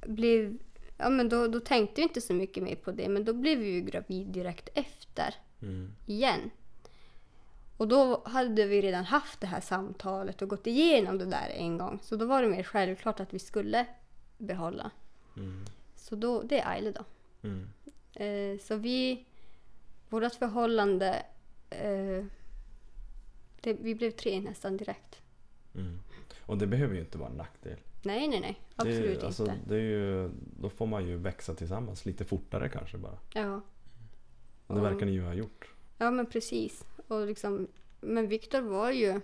blev... 0.08 0.58
Ja 0.98 1.10
men 1.10 1.30
då, 1.30 1.48
då 1.48 1.60
tänkte 1.60 1.96
vi 1.96 2.04
inte 2.04 2.22
så 2.22 2.34
mycket 2.34 2.64
mer 2.64 2.76
på 2.76 2.92
det 2.92 3.10
men 3.10 3.26
då 3.26 3.34
blev 3.34 3.60
vi 3.60 3.70
ju 3.70 3.82
gravid 3.82 4.28
direkt 4.28 4.70
efter 4.74 5.36
Mm. 5.62 5.92
igen. 6.06 6.50
Och 7.78 7.88
då 7.88 8.22
hade 8.26 8.66
vi 8.66 8.82
redan 8.82 9.04
haft 9.04 9.42
det 9.42 9.48
här 9.48 9.62
samtalet 9.62 10.42
och 10.42 10.50
gått 10.50 10.68
igenom 10.68 11.18
det 11.18 11.26
där 11.26 11.50
en 11.50 11.78
gång. 11.78 12.00
Så 12.04 12.16
då 12.16 12.26
var 12.26 12.42
det 12.42 12.48
mer 12.50 12.64
självklart 12.64 13.20
att 13.20 13.34
vi 13.34 13.40
skulle 13.40 13.86
behålla. 14.38 14.92
Mm. 15.38 15.66
Så 15.96 16.16
då, 16.16 16.42
det 16.42 16.60
är 16.60 16.70
Aile 16.70 16.92
då. 16.92 17.04
Mm. 17.42 17.70
Eh, 18.14 18.60
så 18.60 18.76
vi, 18.76 19.26
vårt 20.10 20.34
förhållande, 20.34 21.26
eh, 21.70 22.26
det, 23.62 23.74
vi 23.74 23.96
blev 23.96 24.12
tre 24.12 24.42
nästan 24.42 24.78
direkt. 24.78 25.22
Mm. 25.76 26.00
Och 26.42 26.58
det 26.58 26.68
behöver 26.68 26.96
ju 26.96 27.02
inte 27.02 27.18
vara 27.18 27.30
en 27.30 27.38
nackdel. 27.38 27.78
Nej, 28.02 28.28
nej, 28.28 28.40
nej. 28.40 28.60
det 28.76 28.82
Absolut 28.82 29.24
alltså, 29.24 29.44
inte. 29.44 29.56
Det 29.68 29.76
är 29.76 29.80
ju, 29.80 30.30
då 30.60 30.70
får 30.70 30.88
man 30.88 31.08
ju 31.08 31.18
växa 31.18 31.54
tillsammans 31.54 32.06
lite 32.06 32.26
fortare 32.26 32.70
kanske 32.70 32.98
bara. 32.98 33.18
Ja. 33.34 33.62
Och 34.68 34.76
det 34.76 34.82
verkar 34.82 35.06
ni 35.06 35.12
ju 35.12 35.24
ha 35.24 35.34
gjort. 35.34 35.74
ja, 35.98 36.12
men 36.12 36.26
precis. 36.26 36.86
Och 37.08 37.26
liksom, 37.28 37.68
men 38.02 38.28
Viktor 38.28 38.62
var 38.62 38.92
ju... 38.92 39.22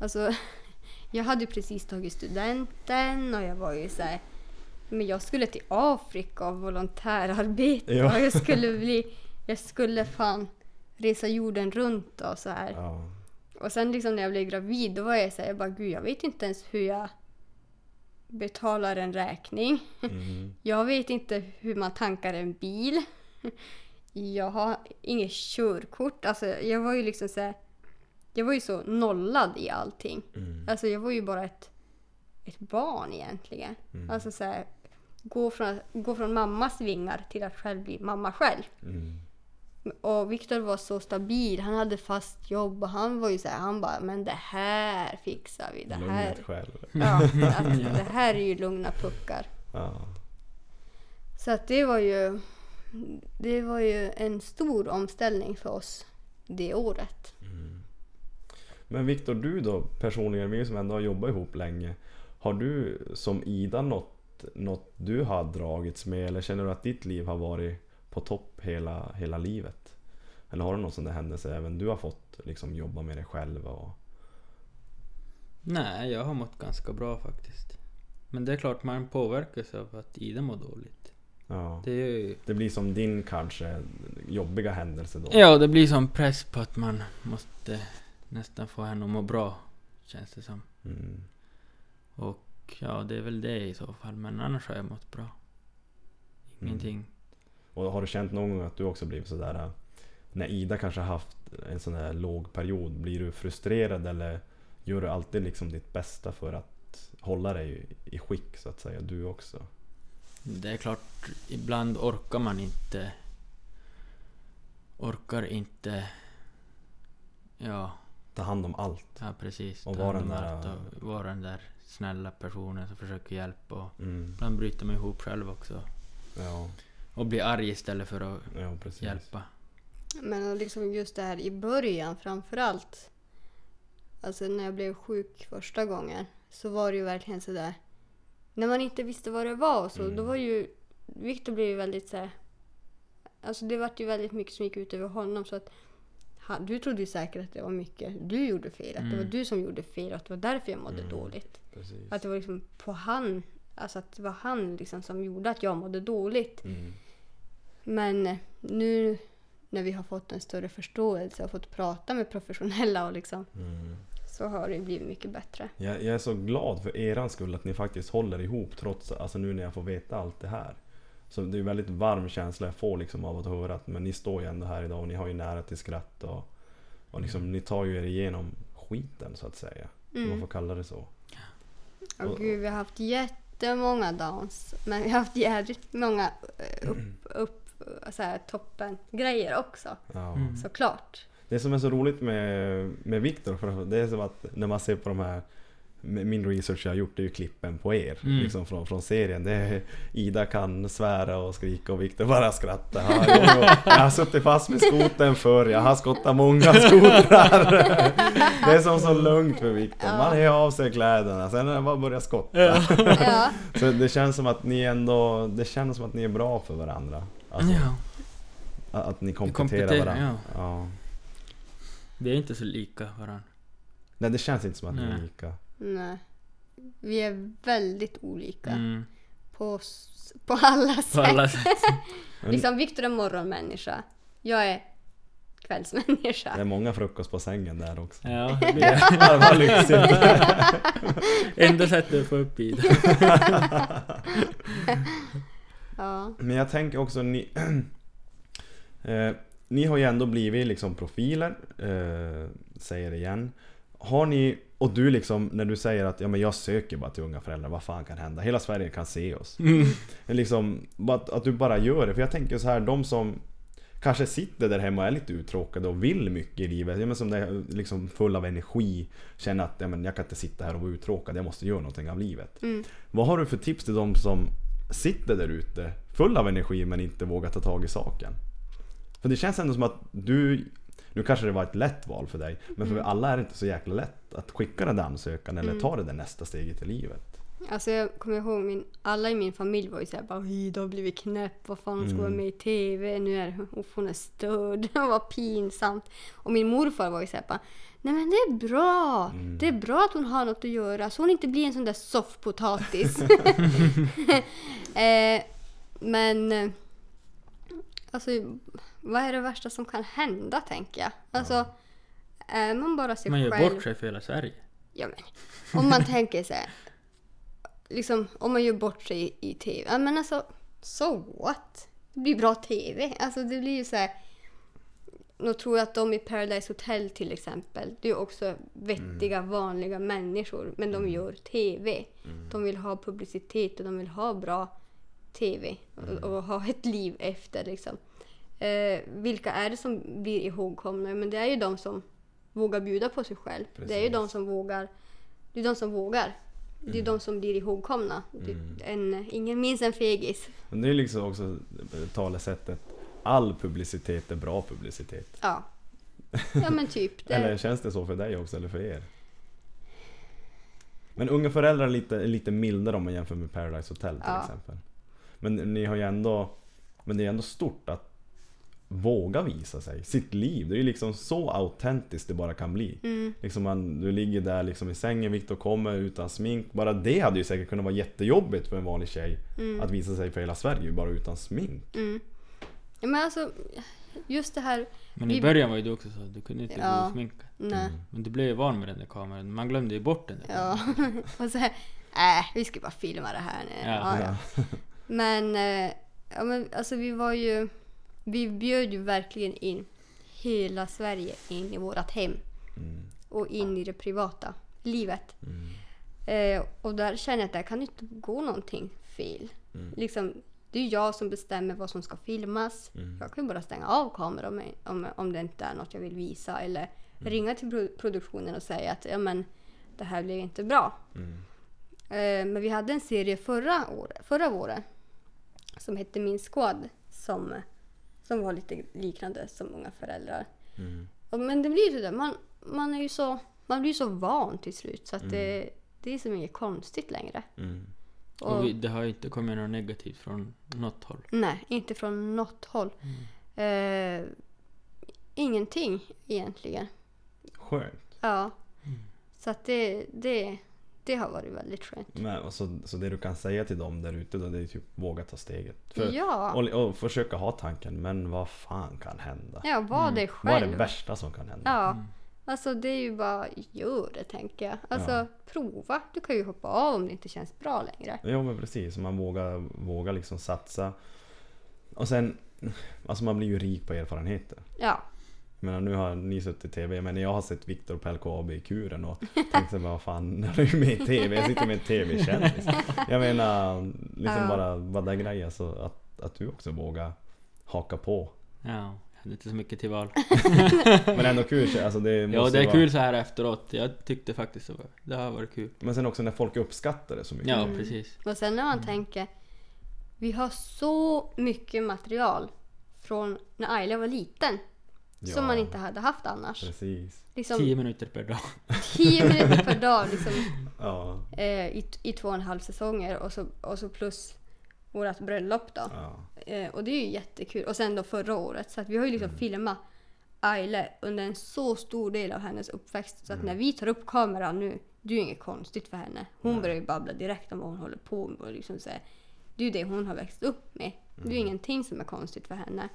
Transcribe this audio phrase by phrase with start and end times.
[0.00, 0.34] Alltså,
[1.12, 4.20] jag hade precis tagit studenten och jag var ju så här,
[4.92, 8.18] Men jag skulle till Afrika och volontärarbeta Ja.
[8.24, 9.14] jag skulle bli...
[9.46, 10.48] Jag skulle fan
[10.96, 12.72] resa jorden runt och så här.
[12.72, 13.10] Ja.
[13.60, 16.00] Och sen liksom när jag blev gravid då var jag såhär, jag bara gud jag
[16.00, 17.08] vet inte ens hur jag
[18.28, 19.78] betalar en räkning.
[20.02, 20.54] Mm.
[20.62, 23.02] Jag vet inte hur man tankar en bil.
[24.12, 26.24] Jag har inget körkort.
[26.24, 27.54] Alltså jag var ju liksom såhär,
[28.34, 30.22] jag var ju så nollad i allting.
[30.36, 30.68] Mm.
[30.68, 31.70] Alltså jag var ju bara ett,
[32.44, 33.74] ett barn egentligen.
[33.94, 34.10] Mm.
[34.10, 34.66] Alltså såhär,
[35.22, 38.62] gå från, gå från mammas vingar till att själv bli mamma själv.
[38.82, 39.20] Mm.
[40.00, 43.58] Och Viktor var så stabil, han hade fast jobb och han var ju så här,
[43.58, 45.84] han bara men det här fixar vi.
[45.84, 46.86] Det här, Lugnet själv.
[46.92, 47.16] ja,
[47.58, 49.46] att det här är ju lugna puckar.
[49.72, 49.92] Ja.
[51.44, 52.40] Så att det var ju
[53.38, 56.06] det var ju en stor omställning för oss
[56.46, 57.34] det året.
[58.92, 61.94] Men Viktor, du då personligen, vi som ändå har jobbat ihop länge.
[62.38, 64.11] Har du som Ida något,
[64.54, 67.78] något du har dragits med eller känner du att ditt liv har varit
[68.10, 69.94] på topp hela, hela livet?
[70.50, 73.24] Eller har du någon sån där händelse även du har fått liksom jobba med dig
[73.24, 73.66] själv?
[73.66, 73.90] Och...
[75.62, 77.78] Nej, jag har mått ganska bra faktiskt.
[78.30, 81.12] Men det är klart man påverkas av att Ida mår dåligt.
[81.46, 81.82] Ja.
[81.84, 82.36] Det är ju...
[82.44, 83.82] Det blir som din kanske
[84.28, 85.28] jobbiga händelse då?
[85.32, 87.80] Ja, det blir som press på att man måste
[88.28, 89.56] nästan få henne att må bra.
[90.04, 90.62] Känns det som.
[90.84, 91.24] Mm.
[92.14, 92.38] Och
[92.80, 94.16] ja, det är väl det i så fall.
[94.16, 95.28] Men annars har jag mått bra.
[96.60, 97.04] Ingenting.
[97.74, 99.70] Och har du känt någon gång att du också blivit sådär äh,
[100.32, 101.36] När Ida kanske haft
[101.70, 104.40] en sån här låg period, blir du frustrerad eller
[104.84, 109.00] gör du alltid liksom ditt bästa för att hålla dig i skick så att säga,
[109.00, 109.66] du också?
[110.42, 113.12] Det är klart, ibland orkar man inte...
[114.98, 116.08] Orkar inte...
[117.58, 117.92] Ja,
[118.34, 119.04] Ta hand om allt.
[119.20, 119.86] ja precis.
[119.86, 123.74] Och vara den där- vara den där snälla personen som försöker hjälpa.
[123.74, 124.32] Och Mm.
[124.34, 125.82] ibland bryter man ihop själv också.
[126.36, 126.68] Ja,
[127.14, 129.42] Och blir arg istället för att ja hjälpa.
[130.22, 133.10] Men liksom just det här i början framför allt.
[134.20, 137.74] Alltså när jag blev sjuk första gången så var det ju verkligen sådär.
[138.54, 140.16] När man inte visste vad det var så Mm.
[140.16, 140.66] då var ju
[141.06, 142.30] Viktor blev ju väldigt så här.
[143.40, 145.70] Alltså det var ju väldigt mycket som gick ut över honom så att
[146.58, 148.96] du trodde ju säkert att det var mycket du gjorde fel.
[148.96, 149.30] Att det var Mm.
[149.30, 151.10] du som gjorde fel och att det var därför jag mådde Mm.
[151.10, 151.58] dåligt.
[151.74, 152.12] precis.
[152.12, 153.42] Att det var liksom på han,
[153.74, 156.64] alltså att det var han liksom som gjorde att jag mådde dåligt.
[156.64, 156.92] Mm.
[157.84, 159.18] Men eh, nu
[159.70, 163.96] när vi har fått en större förståelse och fått prata med professionella och liksom, Mm.
[164.38, 165.68] så har det blivit mycket bättre.
[165.76, 169.38] Jag, jag är så glad för eran skull att ni faktiskt håller ihop trots, alltså
[169.38, 170.74] nu när jag får veta allt det här.
[171.32, 174.04] Så det är en väldigt varm känsla jag får liksom av att höra att men
[174.04, 176.48] ni står ju ändå här idag och ni har ju nära till skratt och,
[177.10, 179.86] och liksom, ni tar ju er igenom skiten så att säga.
[180.14, 180.40] Om man Mm.
[180.40, 180.96] får kalla det så.
[182.18, 184.74] Och Och- gud, vi har haft jättemånga downs.
[184.86, 187.62] Men vi har haft jävligt många eh, upp, upp
[188.10, 189.88] så här, toppen grejer också.
[190.12, 190.32] Ja.
[190.32, 190.56] Mm.
[190.56, 191.26] Såklart.
[191.48, 194.80] Det som är så roligt med, med Viktor, för det är som att när man
[194.80, 195.42] ser på de här
[196.04, 198.38] min research jag har gjort är ju klippen på er Mm.
[198.38, 199.44] liksom från, från serien.
[199.44, 203.02] Det är, Ida kan svära och skrika och Viktor bara skrattar.
[203.10, 203.24] Ja,
[203.56, 203.62] jo.
[203.84, 207.70] Jag har suttit fast med skoten förr, jag har skottat många skotrar.
[208.66, 210.08] Det är som så lugnt för Viktor.
[210.08, 212.58] Man är av sig kläderna, sen är det bara att börja skotta.
[213.20, 216.62] Ja, Så det känns som att ni ändå, det känns som att ni är bra
[216.66, 217.26] för varandra.
[217.50, 218.98] Alltså, ja.
[219.00, 220.38] Att ni kompletterar, kompletterar, varandra.
[220.54, 220.86] Ja.
[222.18, 223.40] Vi är inte så lika varandra.
[224.18, 225.52] Nej det känns inte som att ni är lika.
[225.82, 226.18] Nej.
[227.00, 229.04] Vi är väldigt olika Mm.
[229.52, 229.80] på,
[230.46, 231.12] på alla sätt.
[231.12, 231.62] På alla sätt.
[232.50, 234.02] Liksom Viktor är morgonmänniska.
[234.42, 234.84] Jag är
[235.62, 236.52] kvällsmänniska.
[236.54, 238.28] Det är många frukost på sängen där också.
[238.28, 240.18] Ja, det blir vad lyxigt.
[241.56, 242.96] enda sättet att få upp i det.
[245.96, 246.34] Ja.
[246.38, 247.48] Men jag tänker också ni...
[249.02, 249.30] eh,
[249.68, 252.48] ni har ju ändå blivit liksom profiler, eh,
[252.80, 253.52] säger det igen.
[253.98, 257.22] Har ni, och du liksom, när du säger att ja, men jag söker bara till
[257.22, 258.42] unga föräldrar, vad fan kan hända?
[258.42, 259.58] Hela Sverige kan se oss.
[259.60, 259.86] Mm.
[260.26, 262.14] Liksom, att, att du bara gör det.
[262.14, 263.34] För jag tänker så här, de som
[264.00, 266.98] kanske sitter där hemma och är lite uttråkade och vill mycket i livet.
[266.98, 269.08] Ja, men som är liksom full av energi.
[269.36, 271.80] Känner att ja, men jag kan inte sitta här och vara uttråkad, jag måste göra
[271.80, 272.62] någonting av livet.
[272.62, 272.84] Mm.
[273.10, 274.46] Vad har du för tips till de som
[274.90, 278.32] sitter där ute, full av energi men inte vågar ta tag i saken?
[279.20, 280.64] För det känns ändå som att du,
[281.12, 283.58] nu kanske det var ett lätt val för dig, men för alla är det inte
[283.58, 286.84] så jäkla lätt att skicka den där ansökan eller ta det där nästa steget i
[286.84, 287.32] livet.
[287.68, 290.88] Alltså jag kommer ihåg min, alla i min familj var ju såhär bara Ida har
[290.88, 294.12] blivit knäpp, vad fan hon ska vara med i TV, nu är hon, hon är
[294.12, 296.04] störd, vad pinsamt.
[296.32, 297.60] Och min morfar var ju såhär bara
[298.04, 299.32] Nej men det är bra!
[299.58, 301.84] Det är bra att hon har något att göra så hon inte blir en sån
[301.84, 303.22] där soffpotatis.
[304.94, 305.42] eh,
[306.00, 306.70] men eh,
[308.10, 308.30] alltså
[309.02, 311.10] vad är det värsta som kan hända tänker jag?
[311.30, 311.66] Alltså
[312.48, 313.74] är man bara sig Man gör själv.
[313.74, 314.52] bort sig för hela Sverige.
[314.92, 315.18] Ja, men,
[315.82, 316.70] om man tänker så här,
[317.88, 319.90] liksom om man gör bort sig i, i TV.
[319.90, 320.44] Ja, men alltså,
[320.80, 321.88] so what?
[322.12, 323.14] Det blir bra TV.
[323.18, 324.10] Alltså det blir ju så här.
[325.38, 329.42] Nu tror jag att de i Paradise Hotel till exempel, det är ju också vettiga
[329.42, 330.74] vanliga människor.
[330.76, 332.04] Men de gör TV.
[332.50, 334.80] De vill ha publicitet och de vill ha bra
[335.32, 335.76] TV.
[335.94, 337.96] Och, och ha ett liv efter liksom.
[338.66, 341.14] Eh, vilka är det som blir ihågkomna?
[341.14, 342.02] Men det är ju de som
[342.52, 343.64] vågar bjuda på sig själv.
[343.86, 344.32] Det är ju de Precis.
[344.32, 344.88] som vågar.
[345.52, 346.36] Det är de som vågar.
[346.80, 348.22] Det är de som blir ihågkomna.
[348.30, 350.48] Det- En, ingen minns en fegis.
[350.70, 351.56] Men det är liksom också
[352.14, 352.80] talesättet
[353.22, 355.36] All publicitet är bra publicitet.
[355.42, 355.62] Ja.
[356.54, 357.12] Ja men typ.
[357.28, 359.02] Det, Eller känns det så för dig också, eller för er?
[361.14, 364.40] Men unga föräldrar är lite, lite mildare om man jämför med Paradise Hotel till Ja.
[364.42, 364.76] exempel.
[365.38, 366.50] Men ni har ju ändå
[367.04, 368.11] Men det är ändå stort att
[368.92, 370.68] våga visa sig, sitt liv.
[370.68, 372.98] Det är ju liksom så autentiskt det bara kan bli.
[373.02, 373.34] Mm.
[373.40, 376.72] Liksom man, du ligger där liksom i sängen, Viktor kommer utan smink.
[376.72, 379.38] Bara det hade ju säkert kunnat vara jättejobbigt för en vanlig tjej.
[379.82, 381.82] Att visa sig för hela Sverige bara utan smink.
[381.96, 382.20] Mm.
[383.00, 383.50] Men alltså,
[384.26, 384.86] just det här.
[385.14, 386.98] Men i början var ju du också så att du kunde inte Ja.
[387.00, 387.46] gå och sminka.
[387.56, 387.88] Nej.
[388.10, 389.52] Men du blev ju van med den där kameran.
[389.52, 390.54] Man glömde ju bort den där.
[390.54, 390.78] Ja.
[391.44, 391.72] Och så här,
[392.16, 393.90] äh, vi ska bara filma det här nu.
[393.90, 394.18] Ja.
[394.20, 394.62] Ja, ja.
[395.06, 395.92] Men, eh,
[396.36, 397.68] ja, men alltså vi var ju...
[398.24, 399.84] Vi bjöd ju verkligen in
[400.42, 402.36] hela Sverige in i vårat hem.
[402.76, 403.02] Mm.
[403.28, 405.34] Och in i det privata livet.
[405.42, 405.68] Mm.
[406.26, 409.48] Eh, och där känner jag att där kan inte gå någonting fel.
[409.74, 409.94] Mm.
[409.96, 410.32] Liksom,
[410.70, 412.90] det är jag som bestämmer vad som ska filmas.
[412.94, 413.18] Mm.
[413.20, 416.00] Jag kan ju bara stänga av kameran om, om, om det inte är något jag
[416.00, 416.60] vill visa.
[416.60, 416.90] Eller
[417.20, 417.32] Mm.
[417.32, 419.44] ringa till pro- produktionen och säga att ja, men,
[419.96, 420.96] det här blev inte bra.
[421.14, 421.32] Mm.
[422.10, 424.82] Eh, men vi hade en serie förra, år, förra våren
[425.78, 427.54] som hette Min Squad som,
[428.22, 430.46] som var lite liknande som Unga föräldrar.
[430.78, 431.08] Mm.
[431.30, 434.76] Men det blir ju sådär, man, man, är ju så, man blir så van till
[434.76, 435.70] slut så att det,
[436.02, 437.42] det är som inget konstigt längre.
[437.56, 437.86] Mm.
[438.40, 441.26] Och, Och vi, det har ju inte kommit något negativt från något håll.
[441.30, 442.90] Nej, inte från något håll.
[443.56, 444.24] Eh,
[445.34, 446.86] ingenting egentligen.
[447.52, 448.18] Skönt.
[448.20, 448.50] Ja.
[449.38, 450.58] Så att det, det,
[451.04, 452.08] Det har varit väldigt skönt.
[452.18, 454.82] Men, så, så det du kan säga till dem där ute då, det är typ
[454.94, 455.76] våga ta steget.
[455.94, 459.60] För, Ja, och, och försöka ha tanken, men vad fan kan hända?
[459.64, 460.34] ja var det Mm.
[460.42, 460.78] Vad är det själv.
[460.78, 461.70] värsta som kan hända?
[461.70, 461.96] Ja,
[462.52, 464.78] alltså det är ju bara gör det tänker jag.
[464.88, 465.26] Alltså Ja.
[465.52, 466.02] prova.
[466.14, 468.20] Du kan ju hoppa av om det inte känns bra längre.
[468.24, 470.92] Jo men precis, man vågar, vågar liksom satsa.
[471.94, 472.38] Och sen,
[473.06, 474.58] alltså man blir ju rik på erfarenheter.
[474.78, 475.02] Ja,
[475.64, 478.50] Jag menar nu har ni suttit i TV, men jag har sett Viktor på LKAB
[478.50, 479.22] i kuren och
[479.52, 482.66] tänkte bara vad fan, han är ju med i TV, jag sitter med en TV-kändis.
[483.08, 483.82] Jag menar,
[484.16, 484.48] liksom Ja.
[484.48, 487.12] bara, bara den grejen så att, att du också vågar
[487.64, 488.28] haka på.
[488.62, 488.70] Ja,
[489.12, 490.08] jag hade inte så mycket till val.
[491.06, 493.66] Men ändå kul, alltså det måste Ja, det är vara, kul så här efteråt.
[493.70, 495.70] Jag tyckte faktiskt var, det har varit kul.
[495.80, 497.48] Men sen också när folk uppskattar det så mycket.
[497.50, 497.76] Ja, Mm.
[497.76, 498.18] precis.
[498.24, 499.26] och sen när man tänker.
[500.18, 502.50] Vi har så mycket material
[503.00, 504.58] från när Ayla var liten.
[505.24, 506.60] Ja, Som man inte hade haft annars.
[506.66, 507.24] Precis.
[507.34, 508.38] Liksom Tio minuter per dag.
[508.96, 510.32] 10 minuter per dag liksom,
[510.78, 511.18] Ja.
[511.36, 514.34] eh, i, i två och en halv säsonger och så, och så plus
[514.90, 515.82] vårt bröllop då.
[515.94, 516.26] ja.
[516.46, 517.64] Eh, och det är ju jättekul.
[517.64, 518.70] Och sen då förra året.
[518.70, 519.78] Så att vi har ju liksom filmat
[520.40, 523.26] Aile under en så stor del av hennes uppväxt.
[523.26, 526.26] Så att när vi tar upp kameran nu, det är ju inget konstigt för henne.
[526.42, 528.40] Hon börjar ju babbla direkt om vad hon håller på med.
[528.40, 529.02] Och liksom så här,
[529.56, 530.92] det är ju det hon har växt upp med.
[531.16, 532.88] Det är ju ingenting som är konstigt för henne.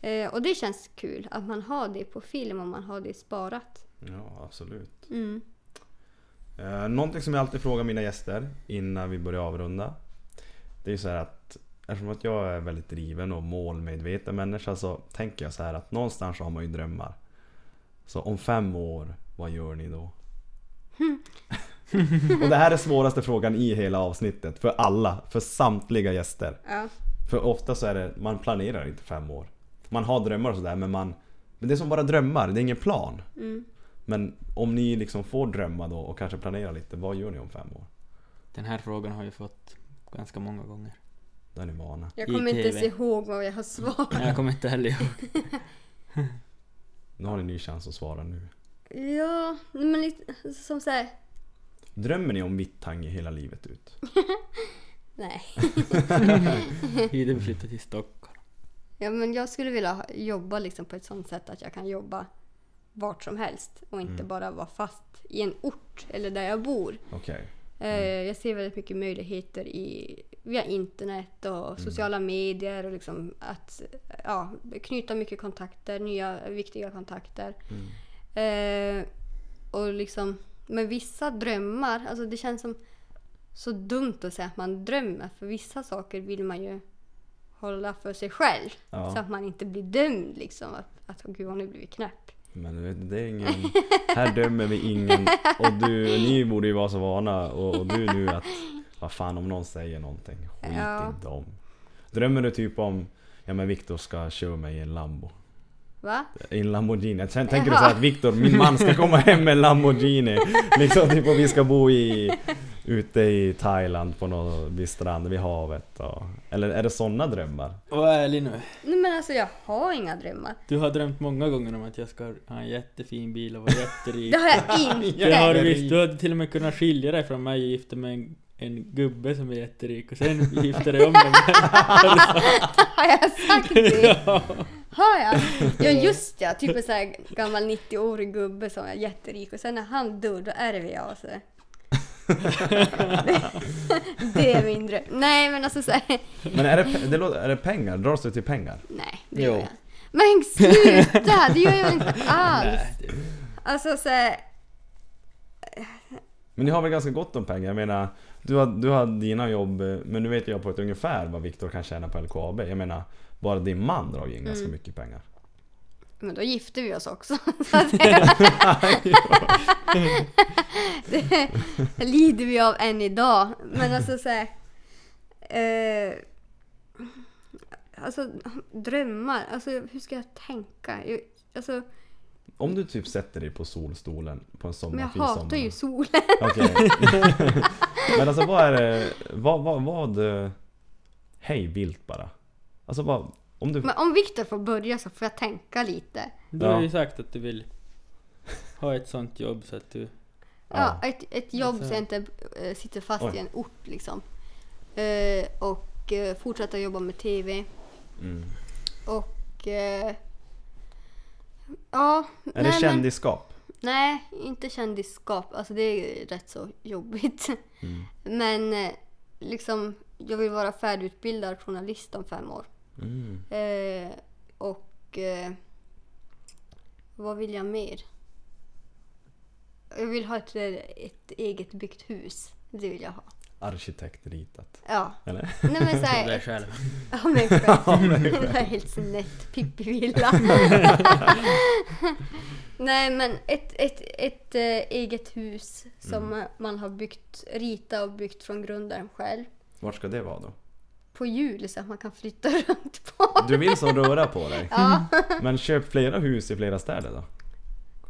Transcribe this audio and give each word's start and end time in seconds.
Eh, 0.00 0.34
och 0.34 0.42
det 0.42 0.54
känns 0.54 0.90
kul 0.94 1.28
att 1.30 1.44
man 1.44 1.62
har 1.62 1.88
det 1.88 2.04
på 2.04 2.20
film 2.20 2.60
och 2.60 2.66
man 2.66 2.82
har 2.82 3.00
det 3.00 3.14
sparat. 3.14 3.86
ja, 4.00 4.42
absolut. 4.44 5.10
Mm. 5.10 5.40
Eh, 6.58 6.88
någonting 6.88 7.22
som 7.22 7.34
jag 7.34 7.40
alltid 7.40 7.60
frågar 7.60 7.84
mina 7.84 8.02
gäster 8.02 8.48
innan 8.66 9.10
vi 9.10 9.18
börjar 9.18 9.40
avrunda. 9.40 9.94
Det 10.84 10.90
är 10.90 10.92
ju 10.92 10.98
så 10.98 11.08
här 11.08 11.16
att 11.16 11.56
eftersom 11.88 12.08
att 12.08 12.24
jag 12.24 12.48
är 12.48 12.60
väldigt 12.60 12.88
driven 12.88 13.32
och 13.32 13.42
målmedveten 13.42 14.36
människa 14.36 14.76
så 14.76 14.96
tänker 14.96 15.44
jag 15.44 15.52
så 15.52 15.62
här 15.62 15.74
att 15.74 15.92
någonstans 15.92 16.40
har 16.40 16.50
man 16.50 16.62
ju 16.62 16.68
drömmar. 16.68 17.14
Så 18.06 18.20
om 18.20 18.38
fem 18.38 18.76
år, 18.76 19.14
vad 19.36 19.50
gör 19.50 19.74
ni 19.74 19.88
då? 19.88 20.10
och 22.42 22.48
det 22.48 22.56
här 22.56 22.70
är 22.70 22.76
svåraste 22.76 23.22
frågan 23.22 23.54
i 23.54 23.74
hela 23.74 24.00
avsnittet 24.00 24.58
för 24.58 24.68
alla, 24.68 25.22
för 25.30 25.40
samtliga 25.40 26.12
gäster. 26.12 26.58
Ja. 26.68 26.88
För 27.30 27.44
ofta 27.44 27.74
så 27.74 27.86
är 27.86 27.94
det, 27.94 28.12
man 28.16 28.38
planerar 28.38 28.88
inte 28.88 29.02
fem 29.02 29.30
år. 29.30 29.46
Man 29.88 30.04
har 30.04 30.20
drömmar 30.20 30.50
och 30.50 30.56
sådär 30.56 30.76
men 30.76 30.90
man... 30.90 31.14
Men 31.58 31.68
det 31.68 31.74
är 31.74 31.76
som 31.76 31.88
bara 31.88 32.02
drömmar, 32.02 32.48
det 32.48 32.60
är 32.60 32.62
ingen 32.62 32.76
plan. 32.76 33.22
Mm. 33.36 33.64
Men 34.04 34.36
om 34.54 34.74
ni 34.74 34.96
liksom 34.96 35.24
får 35.24 35.46
drömma 35.46 35.88
då 35.88 35.98
och 35.98 36.18
kanske 36.18 36.38
planera 36.38 36.72
lite, 36.72 36.96
vad 36.96 37.16
gör 37.16 37.30
ni 37.30 37.38
om 37.38 37.48
fem 37.48 37.68
år? 37.74 37.84
Den 38.54 38.64
här 38.64 38.78
frågan 38.78 39.12
har 39.12 39.24
jag 39.24 39.34
fått 39.34 39.76
ganska 40.12 40.40
många 40.40 40.62
gånger. 40.62 40.92
Då 41.54 41.60
är 41.62 41.66
ni 41.66 41.72
vana. 41.72 42.10
Jag 42.14 42.26
kommer 42.26 42.48
inte 42.48 42.68
ens 42.68 42.82
ihåg 42.82 43.26
vad 43.26 43.46
jag 43.46 43.52
har 43.52 43.62
svarat. 43.62 44.08
Jag 44.12 44.36
kommer 44.36 44.50
inte 44.50 44.68
heller 44.68 44.90
ihåg. 44.90 45.08
Nu 47.16 47.28
har 47.28 47.36
ni 47.36 47.40
en 47.40 47.46
ny 47.46 47.58
chans 47.58 47.88
att 47.88 47.94
svara 47.94 48.22
nu. 48.22 48.48
Ja, 49.18 49.58
men 49.72 50.00
lite 50.00 50.54
som 50.54 50.80
så 50.80 50.90
här. 50.90 51.08
Drömmer 51.94 52.34
ni 52.34 52.42
om 52.42 52.56
Vittangi 52.56 53.08
hela 53.08 53.30
livet 53.30 53.66
ut? 53.66 53.96
Nej. 55.14 55.42
Iden 57.12 57.40
flyttade 57.40 57.68
till 57.68 57.80
Stockholm. 57.80 58.17
Ja, 58.98 59.10
men 59.10 59.32
jag 59.34 59.48
skulle 59.48 59.70
vilja 59.70 60.06
jobba 60.14 60.58
liksom 60.58 60.84
på 60.84 60.96
ett 60.96 61.04
sånt 61.04 61.28
sätt 61.28 61.50
att 61.50 61.62
jag 61.62 61.72
kan 61.72 61.86
jobba 61.86 62.26
vart 62.92 63.24
som 63.24 63.36
helst 63.36 63.82
och 63.90 64.00
inte 64.00 64.24
bara 64.24 64.50
vara 64.50 64.66
fast 64.66 65.02
i 65.28 65.42
en 65.42 65.54
ort 65.60 66.06
eller 66.10 66.30
där 66.30 66.42
jag 66.42 66.62
bor. 66.62 66.98
Okej. 67.12 67.48
Eh, 67.80 68.22
Jag 68.26 68.36
ser 68.36 68.54
väldigt 68.54 68.76
mycket 68.76 68.96
möjligheter 68.96 69.68
i, 69.68 70.22
via 70.42 70.64
internet 70.64 71.44
och 71.44 71.80
sociala 71.80 72.20
medier 72.20 72.84
och 72.84 72.92
liksom 72.92 73.34
att 73.38 73.82
ja, 74.24 74.52
knyta 74.82 75.14
mycket 75.14 75.40
kontakter, 75.40 76.00
nya 76.00 76.48
viktiga 76.48 76.90
kontakter. 76.90 77.54
Eh, 78.34 79.04
och 79.70 79.92
liksom 79.92 80.38
med 80.66 80.88
vissa 80.88 81.30
drömmar, 81.30 82.06
alltså 82.08 82.26
det 82.26 82.36
känns 82.36 82.60
som 82.60 82.74
så 83.54 83.72
dumt 83.72 84.18
att 84.22 84.34
säga 84.34 84.46
att 84.48 84.56
man 84.56 84.84
drömmer 84.84 85.28
för 85.38 85.46
vissa 85.46 85.82
saker 85.82 86.20
vill 86.20 86.44
man 86.44 86.62
ju 86.62 86.80
hålla 87.60 87.94
för 88.02 88.12
sig 88.12 88.30
själv. 88.30 88.68
Ja. 88.90 89.10
Så 89.10 89.18
att 89.18 89.28
man 89.28 89.44
inte 89.44 89.64
blir 89.66 89.82
dömd 89.82 90.36
liksom. 90.36 90.74
Att, 90.74 91.00
att 91.06 91.22
åh 91.24 91.34
gud 91.36 91.46
hon 91.46 91.60
har 91.60 91.66
blivit 91.66 91.90
knäpp. 91.90 92.32
Men 92.52 93.08
det 93.08 93.20
är 93.20 93.26
ingen... 93.26 93.54
Här 94.08 94.34
dömer 94.34 94.66
vi 94.66 94.92
ingen. 94.92 95.28
Och 95.58 95.72
du, 95.72 96.04
ni 96.04 96.44
borde 96.44 96.66
ju 96.66 96.72
vara 96.72 96.88
så 96.88 96.98
vana 96.98 97.52
och, 97.52 97.74
och 97.74 97.86
du 97.86 98.06
nu 98.06 98.28
att... 98.28 98.44
Vad 99.00 99.12
fan 99.12 99.38
om 99.38 99.48
någon 99.48 99.64
säger 99.64 99.98
någonting, 99.98 100.36
skit 100.36 100.72
Ja. 100.76 101.08
inte 101.08 101.28
om. 101.28 101.44
Drömmer 102.10 102.42
du 102.42 102.50
typ 102.50 102.78
om... 102.78 103.06
Ja 103.44 103.54
men 103.54 103.68
Viktor 103.68 103.96
ska 103.96 104.30
köra 104.30 104.56
mig 104.56 104.76
i 104.76 104.80
en 104.80 104.94
Lambo. 104.94 105.30
Va? 106.00 106.24
I 106.50 106.60
en 106.60 106.72
Lamborghini. 106.72 107.28
Sen 107.28 107.48
tänker 107.48 107.70
du 107.70 107.76
så 107.76 107.84
att 107.84 107.98
Viktor, 107.98 108.32
min 108.32 108.56
man 108.56 108.78
ska 108.78 108.94
komma 108.94 109.16
hem 109.16 109.44
med 109.44 109.52
en 109.52 109.60
Lamborghini. 109.60 110.38
Liksom 110.78 111.08
typ 111.08 111.26
och 111.26 111.38
vi 111.38 111.48
ska 111.48 111.64
bo 111.64 111.90
i... 111.90 112.30
Ute 112.88 113.20
i 113.20 113.54
Thailand 113.58 114.18
på 114.18 114.26
någon 114.26 114.76
vid 114.76 114.88
strand 114.88 115.28
vid 115.28 115.38
havet. 115.38 116.00
Och, 116.00 116.22
eller 116.50 116.70
är 116.70 116.82
det 116.82 116.90
sådana 116.90 117.26
drömmar? 117.26 117.74
Var 117.88 118.08
ärlig 118.08 118.42
nu. 118.42 118.50
Nej 118.82 118.96
men 118.96 119.12
alltså 119.16 119.32
jag 119.32 119.48
har 119.64 119.92
inga 119.92 120.16
drömmar. 120.16 120.54
Du 120.68 120.76
har 120.76 120.90
drömt 120.90 121.20
många 121.20 121.48
gånger 121.48 121.74
om 121.74 121.82
att 121.82 121.98
jag 121.98 122.08
ska 122.08 122.24
ha 122.46 122.60
en 122.60 122.68
jättefin 122.68 123.32
bil 123.32 123.56
och 123.56 123.62
vara 123.62 123.72
jätterik. 123.80 124.32
Det 124.32 124.38
har 124.38 124.48
jag 124.48 124.80
inte. 125.02 125.24
Det 125.26 125.34
har 125.36 125.54
du 125.54 125.60
visst. 125.60 125.90
Du 125.90 126.00
hade 126.00 126.18
till 126.18 126.30
och 126.30 126.36
med 126.36 126.52
kunnat 126.52 126.74
skilja 126.74 127.12
dig 127.12 127.24
från 127.24 127.42
mig 127.42 127.60
och 127.62 127.66
gifta 127.66 127.96
med 127.96 128.14
en, 128.14 128.36
en 128.56 128.84
gubbe 128.94 129.34
som 129.34 129.50
är 129.50 129.54
jätterik 129.54 130.12
och 130.12 130.18
sen 130.18 130.40
gifta 130.62 130.92
dig 130.92 131.06
om 131.06 131.12
med 131.12 131.24
mig. 131.24 131.54
Har 132.96 133.06
jag 133.06 133.30
sagt 133.32 133.74
det? 133.74 134.22
ja. 134.26 134.42
Har 134.90 135.18
jag? 135.18 135.40
Ja 135.78 135.90
just 135.90 136.40
ja, 136.40 136.54
typ 136.54 136.76
en 136.76 136.82
sån 136.82 136.94
här 136.94 137.14
gammal 137.28 137.62
90-årig 137.62 138.32
gubbe 138.34 138.70
som 138.70 138.86
är 138.86 138.94
jätterik 138.94 139.52
och 139.52 139.60
sen 139.60 139.74
när 139.74 139.82
han 139.82 140.20
dör 140.20 140.40
då 140.40 140.50
ärver 140.56 140.90
jag 140.90 141.16
så. 141.18 141.26
det, 144.34 144.52
är 144.52 144.64
min 144.64 144.86
dröm. 144.86 145.02
Nej 145.10 145.50
men 145.50 145.64
alltså 145.64 145.82
så 145.82 145.90
här, 145.90 146.18
Men 146.42 146.66
är 146.66 146.76
det, 146.76 147.06
det 147.10 147.16
låter, 147.16 147.40
är 147.40 147.48
det 147.48 147.56
pengar? 147.56 147.96
Dras 147.98 148.22
det 148.22 148.30
till 148.30 148.42
pengar? 148.42 148.78
Nej 148.88 149.20
det 149.30 149.42
Jo. 149.42 149.52
gör 149.52 149.58
jag 149.58 149.68
Men 150.12 150.42
sluta! 150.56 151.52
Det 151.54 151.60
gör 151.60 151.76
jag 151.76 151.92
inte 151.92 152.14
alls. 152.26 152.66
Nej, 152.66 152.96
det- 153.00 153.08
Alltså 153.62 153.96
så 153.96 154.08
här, 154.08 154.36
Men 156.54 156.64
ni 156.64 156.70
har 156.70 156.82
väl 156.82 156.90
ganska 156.90 157.10
gott 157.10 157.36
om 157.36 157.44
pengar? 157.44 157.66
Jag 157.68 157.76
menar, 157.76 158.08
du 158.42 158.54
har, 158.54 158.66
du 158.66 158.88
har 158.88 159.06
dina 159.20 159.48
jobb, 159.50 159.80
eh, 159.80 159.96
men 160.04 160.22
nu 160.22 160.28
vet 160.28 160.48
jag 160.48 160.62
på 160.62 160.70
ett 160.70 160.78
ungefär 160.78 161.26
vad 161.26 161.42
Viktor 161.42 161.68
kan 161.68 161.82
tjäna 161.82 162.08
på 162.08 162.20
LKAB. 162.20 162.60
Jag 162.60 162.78
menar, 162.78 163.02
bara 163.38 163.58
din 163.58 163.84
man 163.84 164.12
drar 164.12 164.26
ju 164.26 164.36
in 164.36 164.44
ganska 164.44 164.68
mycket 164.68 164.94
pengar. 164.94 165.20
Men 166.20 166.34
då 166.34 166.42
gifte 166.42 166.82
vi 166.82 166.94
oss 166.94 167.06
också. 167.06 167.38
Det, 171.10 171.50
lider 172.04 172.46
vi 172.46 172.60
av 172.60 172.74
än 172.78 173.02
idag. 173.02 173.48
Men 173.72 173.94
alltså 173.94 174.18
så 174.18 174.28
här, 174.28 174.48
eh, 175.40 176.14
Alltså 178.02 178.28
drömmar. 178.72 179.44
Alltså 179.52 179.70
hur 179.70 180.00
ska 180.00 180.14
jag 180.14 180.34
tänka? 180.46 181.06
Jag, 181.06 181.20
alltså, 181.54 181.82
Om 182.56 182.74
du 182.74 182.84
typ 182.84 183.06
sätter 183.06 183.40
dig 183.40 183.50
på 183.50 183.64
solstolen 183.64 184.44
på 184.58 184.68
en 184.68 184.74
men 184.90 185.00
jag 185.00 185.10
sommarfin 185.12 185.22
hatar 185.22 185.40
sommar. 185.40 185.56
ju 185.56 185.70
solen. 185.70 186.22
Okej. 186.40 186.90
men 188.18 188.28
alltså 188.28 188.46
vad 188.46 188.64
är 188.64 188.72
det, 188.72 189.12
vad, 189.30 189.62
vad, 189.62 189.82
vad... 189.82 190.44
eh, 190.44 190.50
Hej 191.40 191.66
vilt 191.66 192.06
bara. 192.06 192.30
Alltså 192.86 193.02
vad, 193.02 193.32
om 193.58 193.72
du... 193.72 193.80
Men 193.82 193.96
om 193.96 194.12
Viktor 194.12 194.44
får 194.44 194.58
börja 194.58 194.98
så 194.98 195.10
får 195.10 195.24
jag 195.26 195.36
tänka 195.36 195.82
lite. 195.82 196.30
Du 196.50 196.66
har 196.66 196.78
ju 196.80 196.86
Ja. 196.86 196.90
sagt 196.92 197.20
att 197.20 197.32
du 197.32 197.38
vill 197.38 197.64
ha 198.80 198.96
ett 198.96 199.08
sånt 199.08 199.40
jobb 199.40 199.64
så 199.64 199.76
att 199.76 199.90
du... 199.90 200.08
Ja, 200.68 201.00
ett, 201.02 201.24
ett 201.30 201.54
jobb 201.54 201.78
Så- 201.78 201.84
så 201.84 201.92
jag 201.94 201.98
inte 201.98 202.26
eh, 202.62 202.74
sitter 202.74 203.00
fast 203.00 203.24
Oj. 203.24 203.32
i 203.34 203.38
en 203.38 203.48
ort 203.52 203.80
liksom. 203.86 204.22
Eh, 204.94 205.46
och 205.58 206.12
eh, 206.12 206.36
fortsätta 206.36 206.78
jobba 206.78 206.98
med 207.00 207.18
TV. 207.18 207.64
Mm. 208.20 208.44
Och... 209.06 209.66
Eh, 209.68 210.14
ja, 211.90 212.24
Är 212.54 212.64
det 212.64 212.72
kändisskap? 212.72 213.54
Nej, 213.80 214.24
inte 214.30 214.70
kändisskap. 214.70 215.54
Alltså 215.54 215.74
det 215.74 215.82
är 215.82 216.26
rätt 216.26 216.48
så 216.50 216.68
jobbigt. 216.82 217.48
Mm. 217.80 218.04
Men 218.38 218.72
eh, 218.86 218.92
liksom, 219.38 219.94
jag 220.18 220.36
vill 220.36 220.50
vara 220.50 220.72
färdigutbildad 220.72 221.60
journalist 221.62 222.14
om 222.14 222.24
fem 222.24 222.50
år. 222.50 222.66
Mm. 223.02 223.42
Eh, 223.50 224.12
och 224.58 225.18
eh, 225.18 225.52
vad 227.16 227.36
vill 227.36 227.54
jag 227.54 227.66
mer? 227.66 228.00
Jag 229.98 230.06
vill 230.06 230.24
ha 230.24 230.36
ett, 230.36 230.56
ett 230.96 231.30
eget 231.30 231.72
byggt 231.72 232.10
hus. 232.10 232.52
Det 232.70 232.88
vill 232.88 233.02
jag 233.02 233.10
ha. 233.10 233.22
Arkitektritat. 233.58 234.82
Ja. 234.88 235.14
Eller? 235.24 235.54
Nej 235.62 235.80
men 235.80 236.00
såhär... 236.00 236.28
är 236.28 236.40
själv. 236.46 236.66
Ja 237.10 237.18
men 237.24 237.48
själv. 237.48 238.22
Det 238.40 238.52
var 238.52 238.60
helt 238.60 238.90
snett. 238.90 239.52
Pippi-villa. 239.52 240.30
Nej 242.78 243.10
men 243.10 243.32
ett, 243.46 243.72
ett, 243.74 244.02
ett 244.18 244.54
eh, 244.54 244.62
eget 244.90 245.36
hus 245.36 245.86
som 245.98 246.32
eh, 246.32 246.44
man 246.58 246.78
har 246.78 246.88
byggt, 246.88 247.44
ritat 247.52 248.02
och 248.02 248.12
byggt 248.12 248.42
från 248.42 248.62
grunden 248.62 249.08
själv. 249.14 249.44
Vart 249.80 249.94
ska 249.94 250.08
det 250.08 250.22
vara 250.22 250.40
då? 250.40 250.52
På 251.18 251.26
jul 251.26 251.68
så 251.68 251.80
att 251.80 251.88
man 251.88 251.98
kan 251.98 252.12
flytta 252.12 252.48
runt 252.68 253.16
på. 253.16 253.44
Du 253.48 253.56
vill 253.56 253.76
så 253.76 253.86
röra 253.92 254.26
på 254.26 254.48
dig? 254.48 254.68
Ja, 254.70 255.06
Men 255.42 255.58
köp 255.58 255.90
flera 255.92 256.18
hus 256.18 256.50
i 256.50 256.56
flera 256.56 256.78
städer 256.78 257.10
då. 257.10 257.24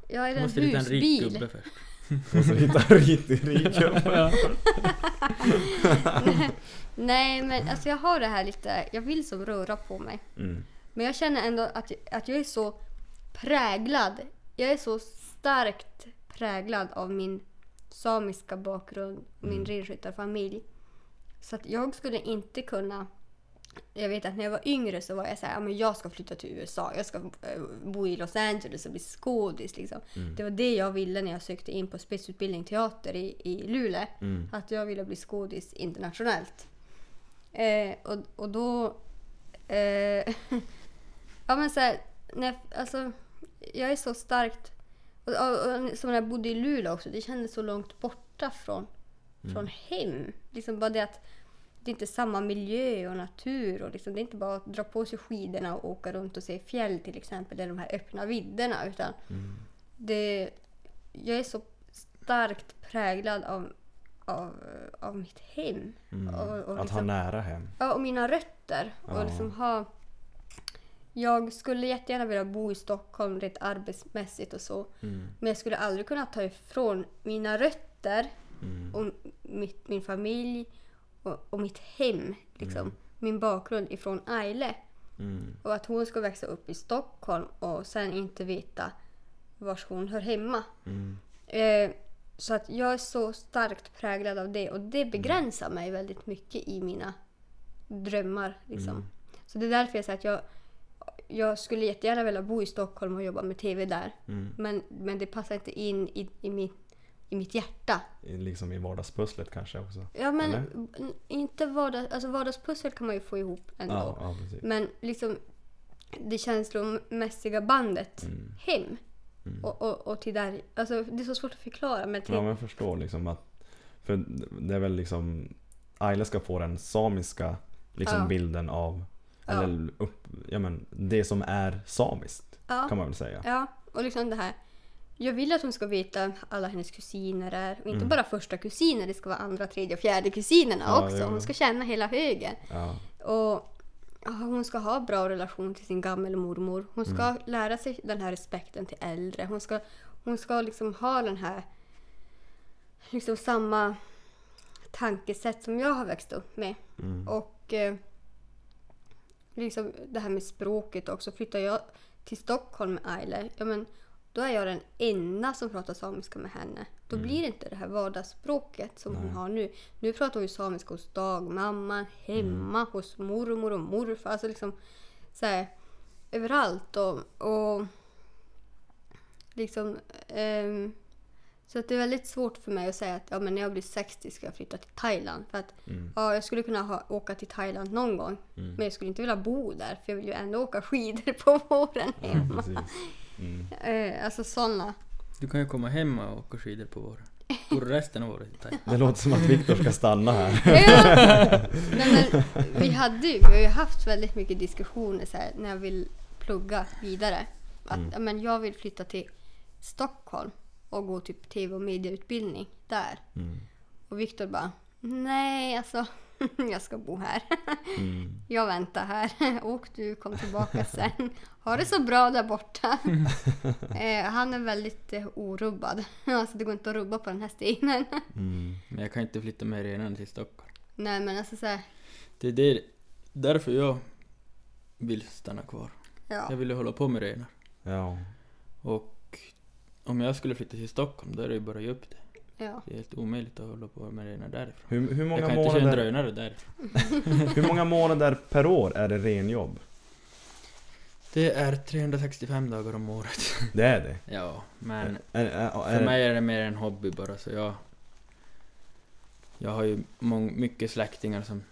jag 0.08 0.30
är 0.30 0.36
en 0.36 0.42
Måste 0.42 0.60
rita 0.60 0.78
en 0.78 0.84
rik 0.84 1.22
husbil. 1.22 1.32
gubbe 1.32 1.48
först. 1.48 1.74
Och 2.38 2.44
så 2.44 2.54
hitta 2.54 2.78
rit, 2.94 3.30
rik 3.30 3.76
Ja. 4.04 4.30
Nej 6.94 7.42
men 7.42 7.68
alltså 7.68 7.88
jag 7.88 7.96
har 7.96 8.20
det 8.20 8.26
här 8.26 8.44
lite, 8.44 8.88
jag 8.92 9.00
vill 9.02 9.28
som 9.28 9.46
röra 9.46 9.76
på 9.76 9.98
mig. 9.98 10.18
mm. 10.36 10.64
Men 10.92 11.06
jag 11.06 11.14
känner 11.14 11.42
ändå 11.48 11.62
att, 11.74 11.92
att 12.12 12.28
jag 12.28 12.38
är 12.38 12.44
så 12.44 12.74
präglad. 13.32 14.12
Jag 14.56 14.70
är 14.72 14.76
så 14.76 14.98
starkt 14.98 16.06
präglad 16.28 16.88
av 16.92 17.10
min 17.10 17.40
samiska 17.90 18.56
bakgrund, 18.56 19.24
min 19.40 19.52
Mm. 19.52 19.64
renskötarfamilj. 19.64 20.60
Så 21.40 21.56
att 21.56 21.66
jag 21.66 21.94
skulle 21.94 22.20
inte 22.20 22.62
kunna... 22.62 23.06
Jag 23.94 24.08
vet 24.08 24.24
att 24.24 24.36
när 24.36 24.44
jag 24.44 24.50
var 24.50 24.68
yngre 24.68 25.00
så 25.00 25.14
var 25.14 25.26
jag 25.26 25.38
så 25.38 25.46
här, 25.46 25.60
men 25.60 25.76
jag 25.76 25.96
ska 25.96 26.10
flytta 26.10 26.34
till 26.34 26.50
USA. 26.50 26.92
Jag 26.96 27.06
ska 27.06 27.18
eh, 27.18 27.60
bo 27.84 28.06
i 28.06 28.16
Los 28.16 28.36
Angeles 28.36 28.86
och 28.86 28.90
bli 28.92 29.00
skådis. 29.00 29.76
Liksom. 29.76 30.00
Mm. 30.16 30.34
Det 30.34 30.42
var 30.42 30.50
det 30.50 30.74
jag 30.74 30.90
ville 30.92 31.22
när 31.22 31.32
jag 31.32 31.42
sökte 31.42 31.72
in 31.72 31.86
på 31.86 31.98
spetsutbildning 31.98 32.64
teater 32.64 33.16
i, 33.16 33.36
i 33.44 33.62
Luleå. 33.62 34.06
Mm. 34.20 34.48
Att 34.52 34.70
jag 34.70 34.86
ville 34.86 35.04
bli 35.04 35.16
skådis 35.16 35.72
internationellt. 35.72 36.66
Eh, 37.52 37.94
och, 38.02 38.16
och 38.36 38.48
då... 38.48 38.96
Eh, 39.68 39.76
ja 41.46 41.56
men 41.56 41.70
så 41.70 41.80
här, 41.80 42.00
när, 42.32 42.46
jag- 42.46 42.80
alltså, 42.80 43.12
jag 43.74 43.92
är 43.92 43.96
så 43.96 44.14
starkt... 44.14 44.72
Och, 45.24 45.32
och, 45.34 45.50
och, 45.90 45.98
som 45.98 46.10
när 46.10 46.14
jag 46.14 46.28
bodde 46.28 46.48
i 46.48 46.54
Luleå 46.54 46.92
också, 46.92 47.10
det 47.10 47.20
kändes 47.20 47.52
så 47.52 47.62
långt 47.62 48.00
borta 48.00 48.50
från, 48.50 48.86
från 49.42 49.66
hem. 49.66 50.32
Liksom 50.50 50.78
bara 50.78 50.90
det 50.90 51.00
att 51.00 51.20
det 51.80 51.90
är 51.90 51.92
inte 51.92 52.06
samma 52.06 52.40
miljö 52.40 53.08
och 53.10 53.16
natur. 53.16 53.82
Och 53.82 53.90
liksom, 53.92 54.14
det 54.14 54.18
är 54.20 54.22
inte 54.22 54.36
bara 54.36 54.56
att 54.56 54.66
dra 54.66 54.84
på 54.84 55.04
sig 55.04 55.18
skidorna 55.18 55.76
och 55.76 55.90
åka 55.90 56.12
runt 56.12 56.36
och 56.36 56.42
se 56.42 56.58
fjäll 56.58 57.00
till 57.00 57.16
exempel, 57.16 57.60
eller 57.60 57.68
de 57.68 57.78
här 57.78 57.94
öppna 57.94 58.26
vidderna. 58.26 58.86
Utan 58.86 59.12
Mm. 59.30 59.56
det, 59.96 60.50
jag 61.12 61.38
är 61.38 61.42
så 61.44 61.60
starkt 61.90 62.80
präglad 62.80 63.44
av, 63.44 63.72
av, 64.24 64.54
av 65.00 65.16
mitt 65.16 65.38
hem. 65.38 65.92
Mm. 66.12 66.34
Och, 66.34 66.48
och, 66.58 66.58
Att 66.60 66.66
ha 66.76 66.82
liksom, 66.82 67.06
nära 67.06 67.40
hem. 67.40 67.68
ja, 67.78 67.94
och 67.94 68.00
mina 68.00 68.28
rötter. 68.28 68.94
Ja. 69.06 69.18
Och 69.20 69.24
liksom 69.26 69.50
ha, 69.52 69.84
jag 71.12 71.52
skulle 71.52 71.86
jättegärna 71.86 72.24
vilja 72.24 72.44
bo 72.44 72.72
i 72.72 72.74
Stockholm 72.74 73.40
rent 73.40 73.56
arbetsmässigt 73.60 74.52
och 74.54 74.60
så. 74.60 74.86
Mm. 75.00 75.28
Men 75.38 75.46
jag 75.48 75.56
skulle 75.56 75.76
aldrig 75.76 76.06
kunna 76.06 76.26
ta 76.26 76.42
ifrån 76.42 77.04
mina 77.22 77.58
rötter 77.58 78.26
Mm. 78.62 78.94
och 78.94 79.30
mitt, 79.42 79.88
min 79.88 80.02
familj 80.02 80.66
och, 81.22 81.46
och 81.50 81.60
mitt 81.60 81.78
hem. 81.78 82.34
Liksom, 82.54 82.80
Mm. 82.80 82.92
Min 83.18 83.38
bakgrund 83.38 83.92
ifrån 83.92 84.20
Aile. 84.26 84.74
Mm. 85.18 85.56
Och 85.62 85.74
att 85.74 85.86
hon 85.86 86.06
ska 86.06 86.20
växa 86.20 86.46
upp 86.46 86.70
i 86.70 86.74
Stockholm 86.74 87.46
och 87.58 87.86
sen 87.86 88.12
inte 88.12 88.44
veta 88.44 88.92
var 89.58 89.80
hon 89.88 90.08
hör 90.08 90.20
hemma. 90.20 90.62
Mm. 90.86 91.18
Eh, 91.46 91.96
så 92.36 92.54
att 92.54 92.68
jag 92.68 92.92
är 92.92 92.98
så 92.98 93.32
starkt 93.32 94.00
präglad 94.00 94.38
av 94.38 94.52
det 94.52 94.70
och 94.70 94.80
det 94.80 95.04
begränsar 95.04 95.70
mig 95.70 95.90
väldigt 95.90 96.26
mycket 96.26 96.68
i 96.68 96.82
mina 96.82 97.14
drömmar. 97.88 98.58
Liksom. 98.66 98.90
Mm. 98.90 99.04
Så 99.46 99.58
det 99.58 99.66
är 99.66 99.70
därför 99.70 99.98
jag 99.98 100.04
säger 100.04 100.18
att 100.18 100.24
jag, 100.24 100.40
jag 101.28 101.58
skulle 101.58 101.84
jättegärna 101.84 102.24
vilja 102.24 102.42
bo 102.42 102.62
i 102.62 102.66
Stockholm 102.66 103.14
och 103.14 103.22
jobba 103.22 103.42
med 103.42 103.58
TV 103.58 103.84
där. 103.84 104.14
Mm. 104.28 104.54
Men, 104.58 104.82
men 104.88 105.18
det 105.18 105.26
passar 105.26 105.54
inte 105.54 105.80
in 105.80 106.08
i, 106.08 106.28
i, 106.40 106.50
mitt, 106.50 106.87
i 107.30 107.36
mitt 107.36 107.54
hjärta. 107.54 108.00
I- 108.22 108.36
Liksom 108.36 108.72
i 108.72 108.78
vardagspusslet 108.78 109.50
kanske 109.50 109.78
också. 109.78 110.06
Ja 110.12 110.32
men 110.32 110.54
Eller? 110.54 110.66
inte 111.28 111.66
vardags, 111.66 112.12
alltså 112.12 112.28
vardagspussel 112.30 112.90
kan 112.92 113.06
man 113.06 113.14
ju 113.16 113.20
få 113.20 113.38
ihop 113.38 113.70
ändå. 113.78 113.94
Ja, 113.94 114.16
ja. 114.20 114.58
Men 114.62 114.88
liksom 115.00 115.36
det 116.20 116.38
känslomässiga 116.38 117.60
bandet 117.60 118.22
Mm. 118.22 118.52
hem. 118.66 118.96
Mm. 119.46 119.64
Och, 119.64 119.82
och, 119.82 120.06
och 120.06 120.20
till 120.20 120.34
där, 120.34 120.60
alltså 120.74 121.02
det 121.02 121.22
är 121.22 121.24
så 121.24 121.34
svårt 121.34 121.52
att 121.52 121.58
förklara 121.58 122.06
men 122.06 122.22
till, 122.22 122.34
Ja, 122.34 122.40
men 122.40 122.48
jag 122.48 122.58
förstår 122.58 122.96
liksom 122.96 123.26
att... 123.26 123.44
För 124.02 124.24
det 124.60 124.74
är 124.74 124.78
väl 124.78 124.94
liksom... 124.94 125.48
Ayla 125.98 126.24
ska 126.24 126.40
få 126.40 126.58
den 126.58 126.78
samiska 126.78 127.56
liksom 127.94 128.18
Ja. 128.20 128.26
bilden 128.26 128.70
av... 128.70 129.04
Eller 129.46 129.90
upp, 129.98 130.26
ja, 130.48 130.58
men 130.58 130.86
det 130.90 131.24
som 131.24 131.42
är 131.42 131.80
samiskt 131.86 132.58
kan 132.66 132.96
man 132.98 133.06
väl 133.06 133.14
säga. 133.14 133.42
ja, 133.44 133.66
och 133.92 134.02
liksom 134.04 134.30
det 134.30 134.36
här. 134.36 134.52
Jag 135.20 135.32
vill 135.32 135.52
att 135.52 135.62
hon 135.62 135.72
ska 135.72 135.86
veta 135.86 136.32
alla 136.48 136.68
hennes 136.68 136.90
kusiner 136.90 137.52
är. 137.52 137.72
Och 137.80 137.86
inte 137.86 137.96
Mm. 137.96 138.08
bara 138.08 138.24
första 138.24 138.56
kusiner, 138.56 139.06
det 139.06 139.14
ska 139.14 139.28
vara 139.28 139.38
andra, 139.38 139.66
tredje 139.66 139.96
och 139.96 140.00
fjärde 140.02 140.30
kusinerna 140.30 140.84
Ja, 140.86 141.04
också. 141.04 141.22
Hon 141.24 141.40
ska 141.42 141.52
känna 141.52 141.84
hela 141.84 142.06
högen. 142.06 142.54
Ja. 142.70 142.96
Och 143.24 143.74
hon 144.26 144.64
ska 144.64 144.78
ha 144.78 145.00
bra 145.00 145.28
relation 145.28 145.74
till 145.74 145.86
sin 145.86 146.00
gammelmormor. 146.00 146.86
Hon 146.94 147.04
ska 147.04 147.22
Mm. 147.22 147.42
lära 147.44 147.78
sig 147.78 148.00
den 148.04 148.20
här 148.20 148.30
respekten 148.30 148.86
till 148.86 148.96
äldre. 149.00 149.44
Hon 149.46 149.60
ska, 149.60 149.80
hon 150.24 150.38
ska 150.38 150.60
liksom 150.60 150.94
ha 150.94 151.22
den 151.22 151.36
här 151.36 151.62
liksom 153.10 153.36
samma 153.36 153.96
tankesätt 154.90 155.62
som 155.64 155.78
jag 155.80 155.92
har 155.94 156.04
växt 156.04 156.32
upp 156.32 156.56
med. 156.56 156.74
Mm. 156.98 157.28
Och 157.28 157.72
eh, 157.72 157.94
liksom 159.54 159.92
det 160.06 160.20
här 160.20 160.30
med 160.30 160.42
språket 160.42 161.08
också. 161.08 161.32
Flyttar 161.32 161.58
jag 161.58 161.80
till 162.24 162.36
Stockholm 162.38 162.94
med 162.94 163.02
Aile, 163.14 163.48
ja 163.56 163.64
men 163.64 163.86
då 164.38 164.44
är 164.44 164.52
jag 164.54 164.66
den 164.66 164.80
enda 164.98 165.54
som 165.54 165.68
pratar 165.70 165.94
samiska 165.94 166.38
med 166.38 166.50
henne. 166.50 166.86
Då 167.08 167.16
blir 167.16 167.40
det 167.40 167.46
inte 167.46 167.68
det 167.68 167.76
här 167.76 167.86
vardagsspråket 167.88 168.98
som 168.98 169.16
hon 169.16 169.24
Nej. 169.24 169.34
har 169.34 169.48
nu. 169.48 169.72
Nu 170.00 170.12
pratar 170.12 170.34
hon 170.34 170.42
ju 170.42 170.48
samiska 170.48 170.94
hos 170.94 171.12
dagmamman, 171.12 172.04
hemma, 172.24 172.86
hos 172.92 173.18
mormor 173.18 173.72
och 173.72 173.80
morfar. 173.80 174.30
Alltså 174.30 174.48
liksom 174.48 174.72
så 175.32 175.46
här, 175.46 175.66
överallt. 176.30 176.96
Och, 176.96 177.42
och 177.42 177.86
liksom... 179.54 179.98
ehm, 180.28 180.92
så 181.66 181.78
att 181.78 181.88
det 181.88 181.94
är 181.94 181.98
väldigt 181.98 182.26
svårt 182.26 182.58
för 182.58 182.72
mig 182.72 182.88
att 182.88 182.94
säga 182.94 183.14
att 183.14 183.26
ja, 183.28 183.40
men 183.40 183.54
när 183.54 183.62
jag 183.62 183.72
blir 183.72 183.82
60 183.82 184.30
ska 184.30 184.46
jag 184.46 184.54
flytta 184.54 184.76
till 184.76 184.90
Thailand. 184.94 185.44
För 185.50 185.58
att 185.58 185.74
Mm. 185.86 186.12
ja, 186.16 186.34
jag 186.34 186.44
skulle 186.44 186.62
kunna 186.62 186.82
ha, 186.82 187.04
åka 187.08 187.34
till 187.34 187.48
Thailand 187.48 187.92
någon 187.92 188.16
gång. 188.16 188.36
Mm. 188.56 188.74
Men 188.74 188.84
jag 188.84 188.92
skulle 188.92 189.08
inte 189.08 189.22
vilja 189.22 189.36
bo 189.36 189.72
där 189.72 189.98
för 190.04 190.12
jag 190.12 190.16
vill 190.16 190.26
ju 190.26 190.32
ändå 190.32 190.58
åka 190.58 190.82
skidor 190.82 191.32
på 191.32 191.60
våren 191.68 192.12
hemma. 192.20 192.64
Mm. 193.38 193.66
Eh, 193.80 194.24
alltså 194.24 194.44
sådana. 194.44 194.94
Du 195.40 195.48
kan 195.48 195.60
ju 195.60 195.66
komma 195.66 195.88
hem 195.88 196.18
och 196.18 196.38
åka 196.38 196.58
skidor 196.58 196.84
på 196.84 197.00
våren. 197.00 197.24
Resten 197.70 198.22
av 198.22 198.30
året. 198.30 198.66
Det 198.84 198.96
låter 198.96 199.20
som 199.20 199.32
att 199.32 199.40
Viktor 199.42 199.74
ska 199.74 199.92
stanna 199.92 200.32
här. 200.32 200.62
Ja. 200.64 201.60
Nej, 201.96 202.28
men 202.32 202.64
vi, 202.80 202.90
hade 202.90 203.26
ju, 203.26 203.38
vi 203.38 203.44
har 203.44 203.60
ju 203.60 203.66
haft 203.66 204.06
väldigt 204.06 204.34
mycket 204.34 204.58
diskussioner 204.58 205.24
så 205.24 205.36
här, 205.36 205.52
när 205.56 205.68
jag 205.68 205.76
vill 205.76 206.08
plugga 206.38 206.86
vidare. 207.02 207.46
Att 207.86 207.98
Mm. 207.98 208.24
men 208.24 208.40
jag 208.40 208.58
vill 208.60 208.74
flytta 208.74 209.04
till 209.04 209.24
Stockholm 209.80 210.50
och 210.88 211.06
gå 211.06 211.20
typ 211.20 211.48
tv 211.48 211.74
och 211.74 211.80
medieutbildning 211.80 212.68
där. 212.88 213.18
Mm. 213.36 213.60
Och 214.08 214.20
Viktor 214.20 214.46
bara 214.46 214.72
Nej, 215.00 215.76
alltså 215.76 216.06
jag 216.70 216.82
ska 216.82 216.98
bo 216.98 217.16
här. 217.16 217.42
Mm. 217.98 218.32
Jag 218.48 218.66
väntar 218.66 219.04
här. 219.04 219.30
Åk 219.62 219.94
du, 219.94 220.14
kom 220.14 220.36
tillbaka 220.36 220.84
sen. 220.84 221.30
Ha 221.64 221.76
det 221.76 221.84
så 221.84 222.02
bra 222.02 222.30
där 222.30 222.44
borta. 222.44 222.98
eh, 224.00 224.24
han 224.24 224.54
är 224.54 224.58
väldigt 224.58 225.12
eh, 225.12 225.26
orubbad. 225.34 226.04
Alltså 226.24 226.58
det 226.58 226.64
går 226.64 226.72
inte 226.72 226.90
att 226.90 226.96
rubba 226.96 227.18
på 227.18 227.30
den 227.30 227.40
här 227.40 227.48
stenen. 227.48 228.04
Mm. 228.36 228.74
Men 228.88 229.02
jag 229.02 229.12
kan 229.12 229.22
inte 229.22 229.40
flytta 229.40 229.64
med 229.64 229.82
renarna 229.82 230.16
till 230.16 230.26
Stockholm. 230.26 230.70
Nej 230.94 231.20
men 231.20 231.38
alltså 231.38 231.56
såhär, 231.56 231.80
Det 232.38 232.48
är 232.48 232.52
det, 232.52 232.80
därför 233.32 233.72
jag 233.72 233.98
vill 234.98 235.22
stanna 235.22 235.62
kvar. 235.62 235.90
ja. 236.28 236.46
Jag 236.50 236.56
vill 236.56 236.70
ju 236.70 236.76
hålla 236.76 236.92
på 236.92 237.08
med 237.08 237.22
renar. 237.22 237.46
Ja. 237.82 238.18
Och 238.82 239.38
om 240.04 240.20
jag 240.20 240.36
skulle 240.36 240.54
flytta 240.54 240.70
till 240.70 240.88
Stockholm 240.88 241.36
då 241.36 241.42
är 241.42 241.48
det 241.48 241.54
ju 241.54 241.60
bara 241.60 241.78
att 241.78 241.84
ge 241.84 241.90
upp 241.90 242.10
det. 242.10 242.16
Ja. 242.58 242.82
Det 242.86 242.92
är 242.92 242.96
helt 242.96 243.14
omöjligt 243.14 243.60
att 243.60 243.68
hålla 243.68 243.88
på 243.88 244.10
med 244.10 244.26
renar 244.26 244.48
därifrån. 244.48 244.84
Hur, 244.88 245.14
hur, 245.14 245.18
Jag 245.18 245.28
många 245.28 245.48
kan 245.48 245.58
inte 245.58 245.70
köra 245.70 245.78
en 245.78 245.84
månader, 245.84 246.04
drönare 246.04 246.30
därifrån. 246.32 246.90
hur 247.54 247.68
många 247.68 247.84
månader 247.84 248.38
per 248.48 248.66
år 248.66 248.96
är 248.96 249.08
det 249.08 249.18
renjobb? 249.18 249.78
Det 251.32 251.50
är 251.50 251.76
365 251.76 252.70
dagar 252.70 252.94
om 252.94 253.10
året. 253.10 253.40
Det 253.72 253.84
är 253.84 254.00
det? 254.00 254.34
Ja, 254.34 254.62
men 254.78 255.18
är, 255.32 255.46
är, 255.46 255.90
är, 255.90 255.98
för 255.98 256.04
mig 256.04 256.26
är 256.26 256.34
det 256.34 256.40
mer 256.40 256.60
en 256.60 256.74
hobby 256.74 257.10
bara 257.10 257.36
så 257.36 257.50
jag... 257.50 257.74
Jag 259.58 259.70
har 259.70 259.82
ju 259.82 259.98
mång, 260.18 260.60
mycket 260.60 260.90
släktingar 260.90 261.42
som 261.42 261.62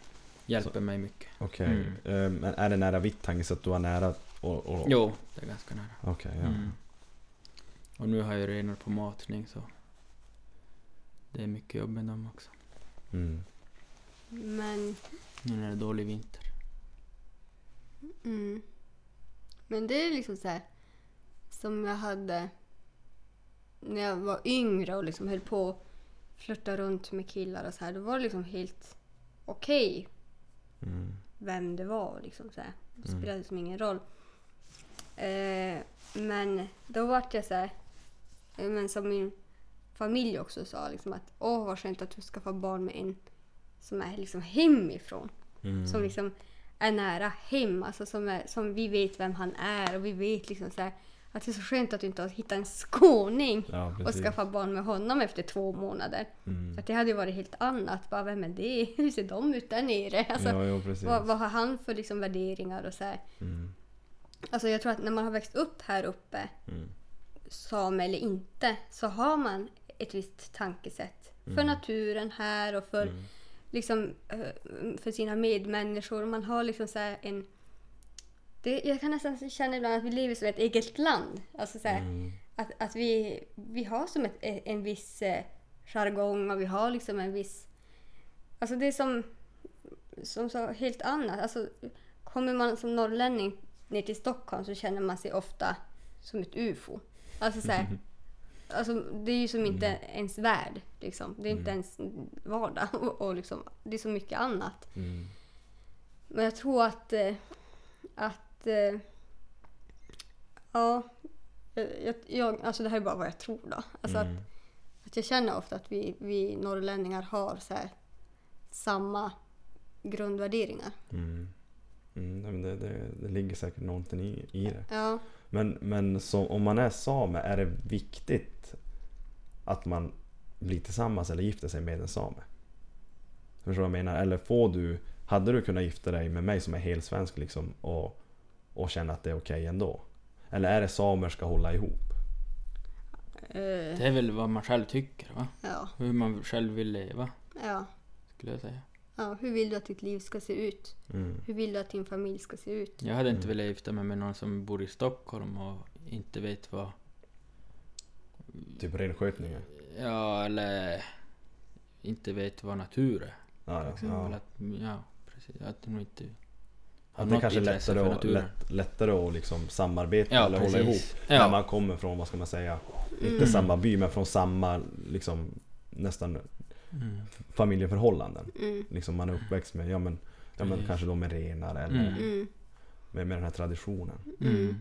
hjälper 0.47 0.81
mig 0.81 0.99
mycket. 0.99 1.29
Okej. 1.39 1.67
Mm. 1.67 1.87
Eh, 2.05 2.31
Men 2.41 2.55
är 2.55 2.71
det 2.71 2.77
nära 2.77 2.99
Vittangi 2.99 3.45
så 3.45 3.55
att 3.55 3.63
du 3.63 3.71
har 3.71 3.79
nära 3.79 4.15
och... 4.41 4.67
och 4.67 4.87
Jo, 4.91 5.13
det 5.35 5.43
är 5.43 5.47
ganska 5.47 5.75
nära. 5.75 6.13
Okej, 6.13 6.33
ja. 6.41 6.47
Mm. 6.47 6.73
Och 7.99 8.09
nu 8.09 8.23
har 8.23 8.35
jag 8.35 8.49
renar 8.49 8.75
på 8.75 8.91
matning 8.91 9.47
så... 9.47 9.63
Det 11.37 11.43
är 11.43 11.47
mycket 11.47 11.75
jobb 11.81 11.91
med 11.91 12.05
dem 12.05 12.31
också. 12.35 12.51
Mm. 13.13 13.43
Men, 14.29 14.97
Nu 15.43 15.57
när 15.57 15.67
det 15.67 15.73
är 15.73 15.77
dålig 15.77 16.07
vinter. 16.07 16.41
mm. 18.25 18.63
Men 19.67 19.87
det 19.87 19.95
är 20.07 20.11
liksom 20.11 20.37
så 20.37 20.49
här 20.49 20.61
som 21.51 21.85
jag 21.85 21.97
hade 21.97 22.49
när 23.81 24.01
jag 24.01 24.17
var 24.17 24.41
yngre 24.45 24.97
och 24.97 25.05
liksom 25.05 25.29
höll 25.29 25.41
på 25.41 25.69
att 25.71 25.87
flirta 26.37 26.77
runt 26.77 27.13
med 27.13 27.29
killar 27.29 27.65
och 27.69 27.75
så 27.75 27.85
här. 27.85 27.93
Då 27.93 28.01
var 28.01 28.17
det 28.17 28.23
liksom 28.23 28.45
helt 28.45 28.97
okej 29.45 30.09
Mm. 30.83 31.13
vem 31.39 31.77
det 31.77 31.85
var. 31.85 32.21
Liksom 32.23 32.51
så 32.51 32.61
här. 32.61 32.73
Det 32.95 33.09
Mm. 33.09 33.21
spelade 33.21 33.39
liksom 33.39 33.59
ingen 33.59 33.79
roll. 33.79 33.99
Eh, 35.17 35.79
men 36.15 36.69
då 36.87 37.07
vart 37.07 37.35
jag 37.35 37.45
så 37.45 37.55
här, 37.55 37.71
eh, 38.57 38.71
men 38.71 38.89
som 38.89 39.09
min 39.09 39.33
familj 39.97 40.39
också 40.39 40.65
sa, 40.65 40.89
liksom 40.89 41.13
att 41.13 41.33
åh 41.39 41.67
vad 41.67 41.79
skönt 41.79 42.03
att 42.03 42.17
du 42.17 42.23
skaffar 42.23 42.53
barn 42.53 42.85
med 42.85 42.97
en 42.97 43.17
som 43.81 44.03
är 44.03 44.17
liksom 44.17 44.43
hemifrån. 44.43 45.29
Mm. 45.63 45.87
Som 45.87 46.03
liksom 46.03 46.31
är 46.79 46.93
nära 46.93 47.33
hem, 47.49 47.83
alltså 47.83 48.07
som, 48.07 48.29
är, 48.29 48.43
som 48.47 48.75
vi 48.75 48.89
vet 48.89 49.21
vem 49.21 49.35
han 49.35 49.55
är 49.55 49.97
och 49.97 50.05
vi 50.05 50.13
vet 50.13 50.49
liksom 50.49 50.71
så 50.71 50.83
här, 50.83 50.93
att 51.33 51.45
det 51.45 51.51
är 51.51 51.53
så 51.53 51.61
skönt 51.61 51.93
att 51.93 52.01
du 52.01 52.07
inte 52.07 52.23
har 52.23 52.29
hittat 52.29 52.53
en 52.53 52.65
skåning 52.65 53.67
Ja, 53.69 53.97
och 54.07 54.13
skaffa 54.15 54.47
barn 54.47 54.75
med 54.75 54.85
honom 54.85 55.21
efter 55.21 55.43
två 55.43 55.73
månader. 55.73 56.29
Mm. 56.47 56.79
Att 56.79 56.87
det 56.87 56.93
hade 56.95 57.11
ju 57.11 57.17
varit 57.17 57.35
helt 57.35 57.55
annat. 57.59 58.11
Bara, 58.11 58.23
vem 58.23 58.45
är 58.45 58.49
det? 58.49 58.85
Hur 58.97 59.11
ser 59.11 59.25
de 59.25 59.55
ut 59.55 59.71
där 59.71 59.83
nere? 59.83 60.27
Alltså, 60.29 60.49
ja, 60.49 60.65
jo, 60.65 60.95
vad, 61.05 61.27
vad 61.27 61.39
har 61.39 61.49
han 61.49 61.79
för 61.79 61.95
liksom 61.95 62.21
värderingar 62.21 62.83
och 62.85 62.95
så 62.95 63.05
här. 63.05 63.21
Mm. 63.41 63.73
Alltså 64.51 64.69
jag 64.69 64.83
tror 64.83 64.93
att 64.93 65.03
när 65.03 65.11
man 65.11 65.25
har 65.25 65.31
växt 65.31 65.55
upp 65.55 65.83
här 65.83 66.05
uppe, 66.05 66.49
Mm. 66.69 66.89
same 67.49 68.05
eller 68.05 68.19
inte, 68.19 68.77
så 68.91 69.07
har 69.07 69.37
man 69.37 69.69
ett 69.99 70.15
visst 70.15 70.53
tankesätt. 70.55 71.33
För 71.45 71.53
Mm. 71.53 71.67
naturen 71.67 72.31
här 72.31 72.75
och 72.75 72.85
för, 72.89 73.03
Mm. 73.07 73.25
liksom, 73.71 74.15
eh, 74.29 74.99
för 75.03 75.11
sina 75.13 75.37
medmänniskor. 75.37 76.25
Man 76.25 76.45
har 76.45 76.63
liksom 76.65 76.89
så 76.89 76.99
här 76.99 77.19
en... 77.23 77.47
Det, 78.63 78.81
jag 78.85 79.01
kan 79.01 79.11
nästan 79.11 79.51
känna 79.51 79.77
ibland 79.77 79.95
att 79.95 80.05
vi 80.05 80.11
lever 80.11 80.35
som 80.35 80.49
ett 80.49 80.59
eget 80.59 80.99
land. 80.99 81.43
Alltså 81.59 81.79
så 81.79 81.89
Mm. 81.89 82.33
att, 82.57 82.71
att 82.79 82.97
vi, 82.97 83.41
vi 83.55 83.85
har 83.85 84.07
som 84.07 84.25
ett, 84.25 84.37
en 84.41 84.83
viss 84.83 85.23
eh, 85.23 85.45
jargong 85.85 86.51
och 86.51 86.61
vi 86.61 86.65
har 86.67 86.91
liksom 86.91 87.21
en 87.21 87.33
viss... 87.33 87.67
Alltså 88.59 88.77
det 88.77 88.87
är 88.87 88.93
som, 88.93 89.23
som 90.23 90.51
så 90.51 90.67
helt 90.67 91.03
annat. 91.03 91.41
Alltså, 91.41 91.69
kommer 92.25 92.55
man 92.55 92.77
som 92.77 92.97
norrlänning 92.97 93.57
ner 93.89 94.03
till 94.03 94.17
Stockholm 94.17 94.65
så 94.65 94.75
känner 94.75 95.01
man 95.01 95.19
sig 95.19 95.33
ofta 95.33 95.77
som 96.23 96.41
ett 96.41 96.57
ufo. 96.57 97.01
Alltså, 97.39 97.61
så 97.61 97.73
här, 97.73 97.87
alltså 98.69 98.95
det 98.95 99.33
är 99.33 99.41
ju 99.41 99.49
som 99.49 99.67
inte 99.67 99.99
ens 100.13 100.39
värld. 100.39 100.81
Liksom. 101.01 101.35
Det 101.39 101.49
är 101.49 101.53
inte 101.53 101.71
ens 101.71 101.99
vardag. 102.45 102.89
Och, 102.95 103.21
och 103.23 103.35
liksom, 103.35 103.63
det 103.83 103.97
är 103.97 103.99
så 103.99 104.09
mycket 104.09 104.39
annat. 104.39 104.97
Mm. 104.97 105.27
Men 106.29 106.45
jag 106.45 106.57
tror 106.57 106.85
att... 106.85 107.13
Eh, 107.13 107.35
att 108.15 108.67
eh, 108.67 109.01
ja, 110.73 111.03
jag, 112.05 112.15
jag, 112.27 112.61
alltså 112.63 112.83
det 112.83 112.89
här 112.89 112.97
är 112.97 113.01
bara 113.01 113.15
vad 113.15 113.27
jag 113.27 113.39
tror 113.39 113.59
då. 113.71 113.83
Alltså 114.01 114.19
Mm. 114.19 114.37
att, 114.37 115.07
att 115.07 115.17
jag 115.17 115.25
känner 115.25 115.57
ofta 115.57 115.77
att 115.77 115.93
vi, 115.93 116.17
vi 116.19 116.57
norrlänningar 116.57 117.23
har 117.23 117.57
så 117.57 117.75
här, 117.75 117.89
samma 118.71 119.33
grundvärderingar. 120.03 120.91
Mm. 121.11 121.49
Mm. 122.15 122.63
Det, 122.63 122.77
det, 122.77 123.09
det 123.23 123.29
ligger 123.29 123.57
säkert 123.57 123.83
någonting 123.83 124.25
i, 124.25 124.49
i 124.53 124.65
det. 124.65 124.85
Ja, 124.91 125.19
Men, 125.51 125.79
men 125.81 126.21
så, 126.21 126.47
om 126.47 126.63
man 126.63 126.79
är 126.79 126.91
same, 126.91 127.39
är 127.39 127.57
det 127.57 127.73
viktigt 127.87 128.75
att 129.65 129.85
man 129.85 130.13
blir 130.59 130.81
tillsammans 130.81 131.31
eller 131.31 131.43
gifter 131.43 131.69
sig 131.69 131.81
med 131.81 132.01
en 132.01 132.09
same? 132.09 132.37
Förstår 133.57 133.73
du 133.73 133.79
vad 133.79 133.99
jag 133.99 134.05
menar? 134.05 134.23
Eller 134.23 134.39
får 134.39 134.69
du, 134.69 134.99
hade 135.27 135.53
du 135.53 135.63
kunnat 135.63 135.83
gifta 135.85 136.11
dig 136.11 136.29
med 136.29 136.45
mig 136.45 136.61
som 136.61 136.75
är 136.75 136.79
helt 136.79 137.05
svensk 137.05 137.39
liksom 137.39 137.73
och, 137.81 138.21
och 138.75 138.91
känna 138.91 139.13
att 139.13 139.23
det 139.23 139.31
är 139.31 139.37
okej 139.37 139.67
ändå? 139.67 140.01
Eller 140.51 140.69
är 140.71 140.81
det 140.81 140.89
samer 140.89 141.29
ska 141.29 141.47
hålla 141.47 141.75
ihop? 141.75 142.01
eh, 143.49 143.55
Det 143.99 144.07
är 144.07 144.11
väl 144.13 144.31
vad 144.31 144.49
man 144.49 144.63
själv 144.63 144.85
tycker 144.85 145.35
va? 145.35 145.47
ja, 145.61 145.89
Hur 145.97 146.13
man 146.13 146.43
själv 146.43 146.73
vill 146.73 146.93
leva, 146.93 147.31
ja, 147.65 147.85
skulle 148.37 148.53
jag 148.53 148.61
säga. 148.61 148.81
Ja. 149.17 149.37
Hur 149.41 149.53
vill 149.53 149.71
du 149.71 149.77
att 149.77 149.85
ditt 149.87 150.03
liv 150.03 150.19
ska 150.19 150.41
se 150.41 150.69
ut? 150.69 150.97
Mm. 151.13 151.41
Hur 151.47 151.55
vill 151.55 151.73
du 151.73 151.79
att 151.79 151.91
din 151.91 152.05
familj 152.05 152.39
ska 152.39 152.57
se 152.57 152.71
ut? 152.71 153.03
Jag 153.03 153.15
hade 153.15 153.31
inte 153.31 153.45
Mm. 153.45 153.57
velat 153.57 153.67
gifta 153.67 153.93
mig 153.93 154.05
med 154.05 154.19
någon 154.19 154.35
som 154.35 154.65
bor 154.65 154.83
i 154.83 154.87
Stockholm 154.87 155.59
och 155.59 155.77
inte 156.11 156.41
vet 156.41 156.73
vad... 156.73 156.89
Typ 158.79 158.95
renskötningen? 158.95 159.63
Ja, 159.99 160.45
eller... 160.45 161.05
Inte 162.03 162.33
vet 162.33 162.65
vad 162.65 162.79
natur 162.79 163.23
är. 163.23 163.35
Ja, 163.65 163.81
Till 163.81 163.87
ja. 163.89 163.95
exempel. 163.95 164.31
ja. 164.31 164.37
Att, 164.37 164.81
ja, 164.83 165.05
precis. 165.35 165.63
Att 165.63 165.83
de 165.83 165.99
inte 166.01 166.25
har 167.13 167.23
Att 167.25 167.29
det 167.29 167.35
något 167.35 167.41
kanske 167.41 167.59
är 167.61 167.65
lättare, 167.65 167.81
för 167.99 168.07
att, 168.07 168.11
naturen. 168.15 168.33
lätt, 168.61 168.71
lättare 168.71 169.11
att 169.11 169.33
liksom 169.33 169.69
samarbeta 169.69 170.35
Ja, 170.35 170.47
eller 170.47 170.59
hålla 170.59 170.79
ihop. 170.79 170.93
precis. 170.93 171.17
När 171.29 171.37
Ja. 171.37 171.49
man 171.49 171.65
kommer 171.65 171.97
från, 171.97 172.19
vad 172.19 172.29
ska 172.29 172.37
man 172.37 172.47
säga, 172.47 172.79
inte 173.11 173.27
Mm. 173.37 173.47
samma 173.47 173.77
by 173.77 173.97
men 173.97 174.11
från 174.11 174.27
samma 174.27 174.81
liksom 175.09 175.49
nästan 175.91 176.39
Mm. 177.03 177.21
familjeförhållanden. 177.55 178.51
Mm. 178.61 178.85
Liksom 178.89 179.17
man 179.17 179.29
är 179.29 179.35
uppväxt 179.35 179.75
med, 179.75 179.89
ja 179.89 179.99
men, 179.99 180.19
ja, 180.57 180.65
men 180.65 180.69
Precis. 180.71 180.87
kanske 180.87 181.07
då 181.07 181.15
med 181.15 181.33
renar 181.33 181.75
eller 181.75 182.01
Mm. 182.09 182.15
Mm. 182.23 182.49
med, 183.11 183.27
med 183.27 183.37
den 183.37 183.45
här 183.45 183.51
traditionen. 183.51 184.19
Mm. 184.41 184.75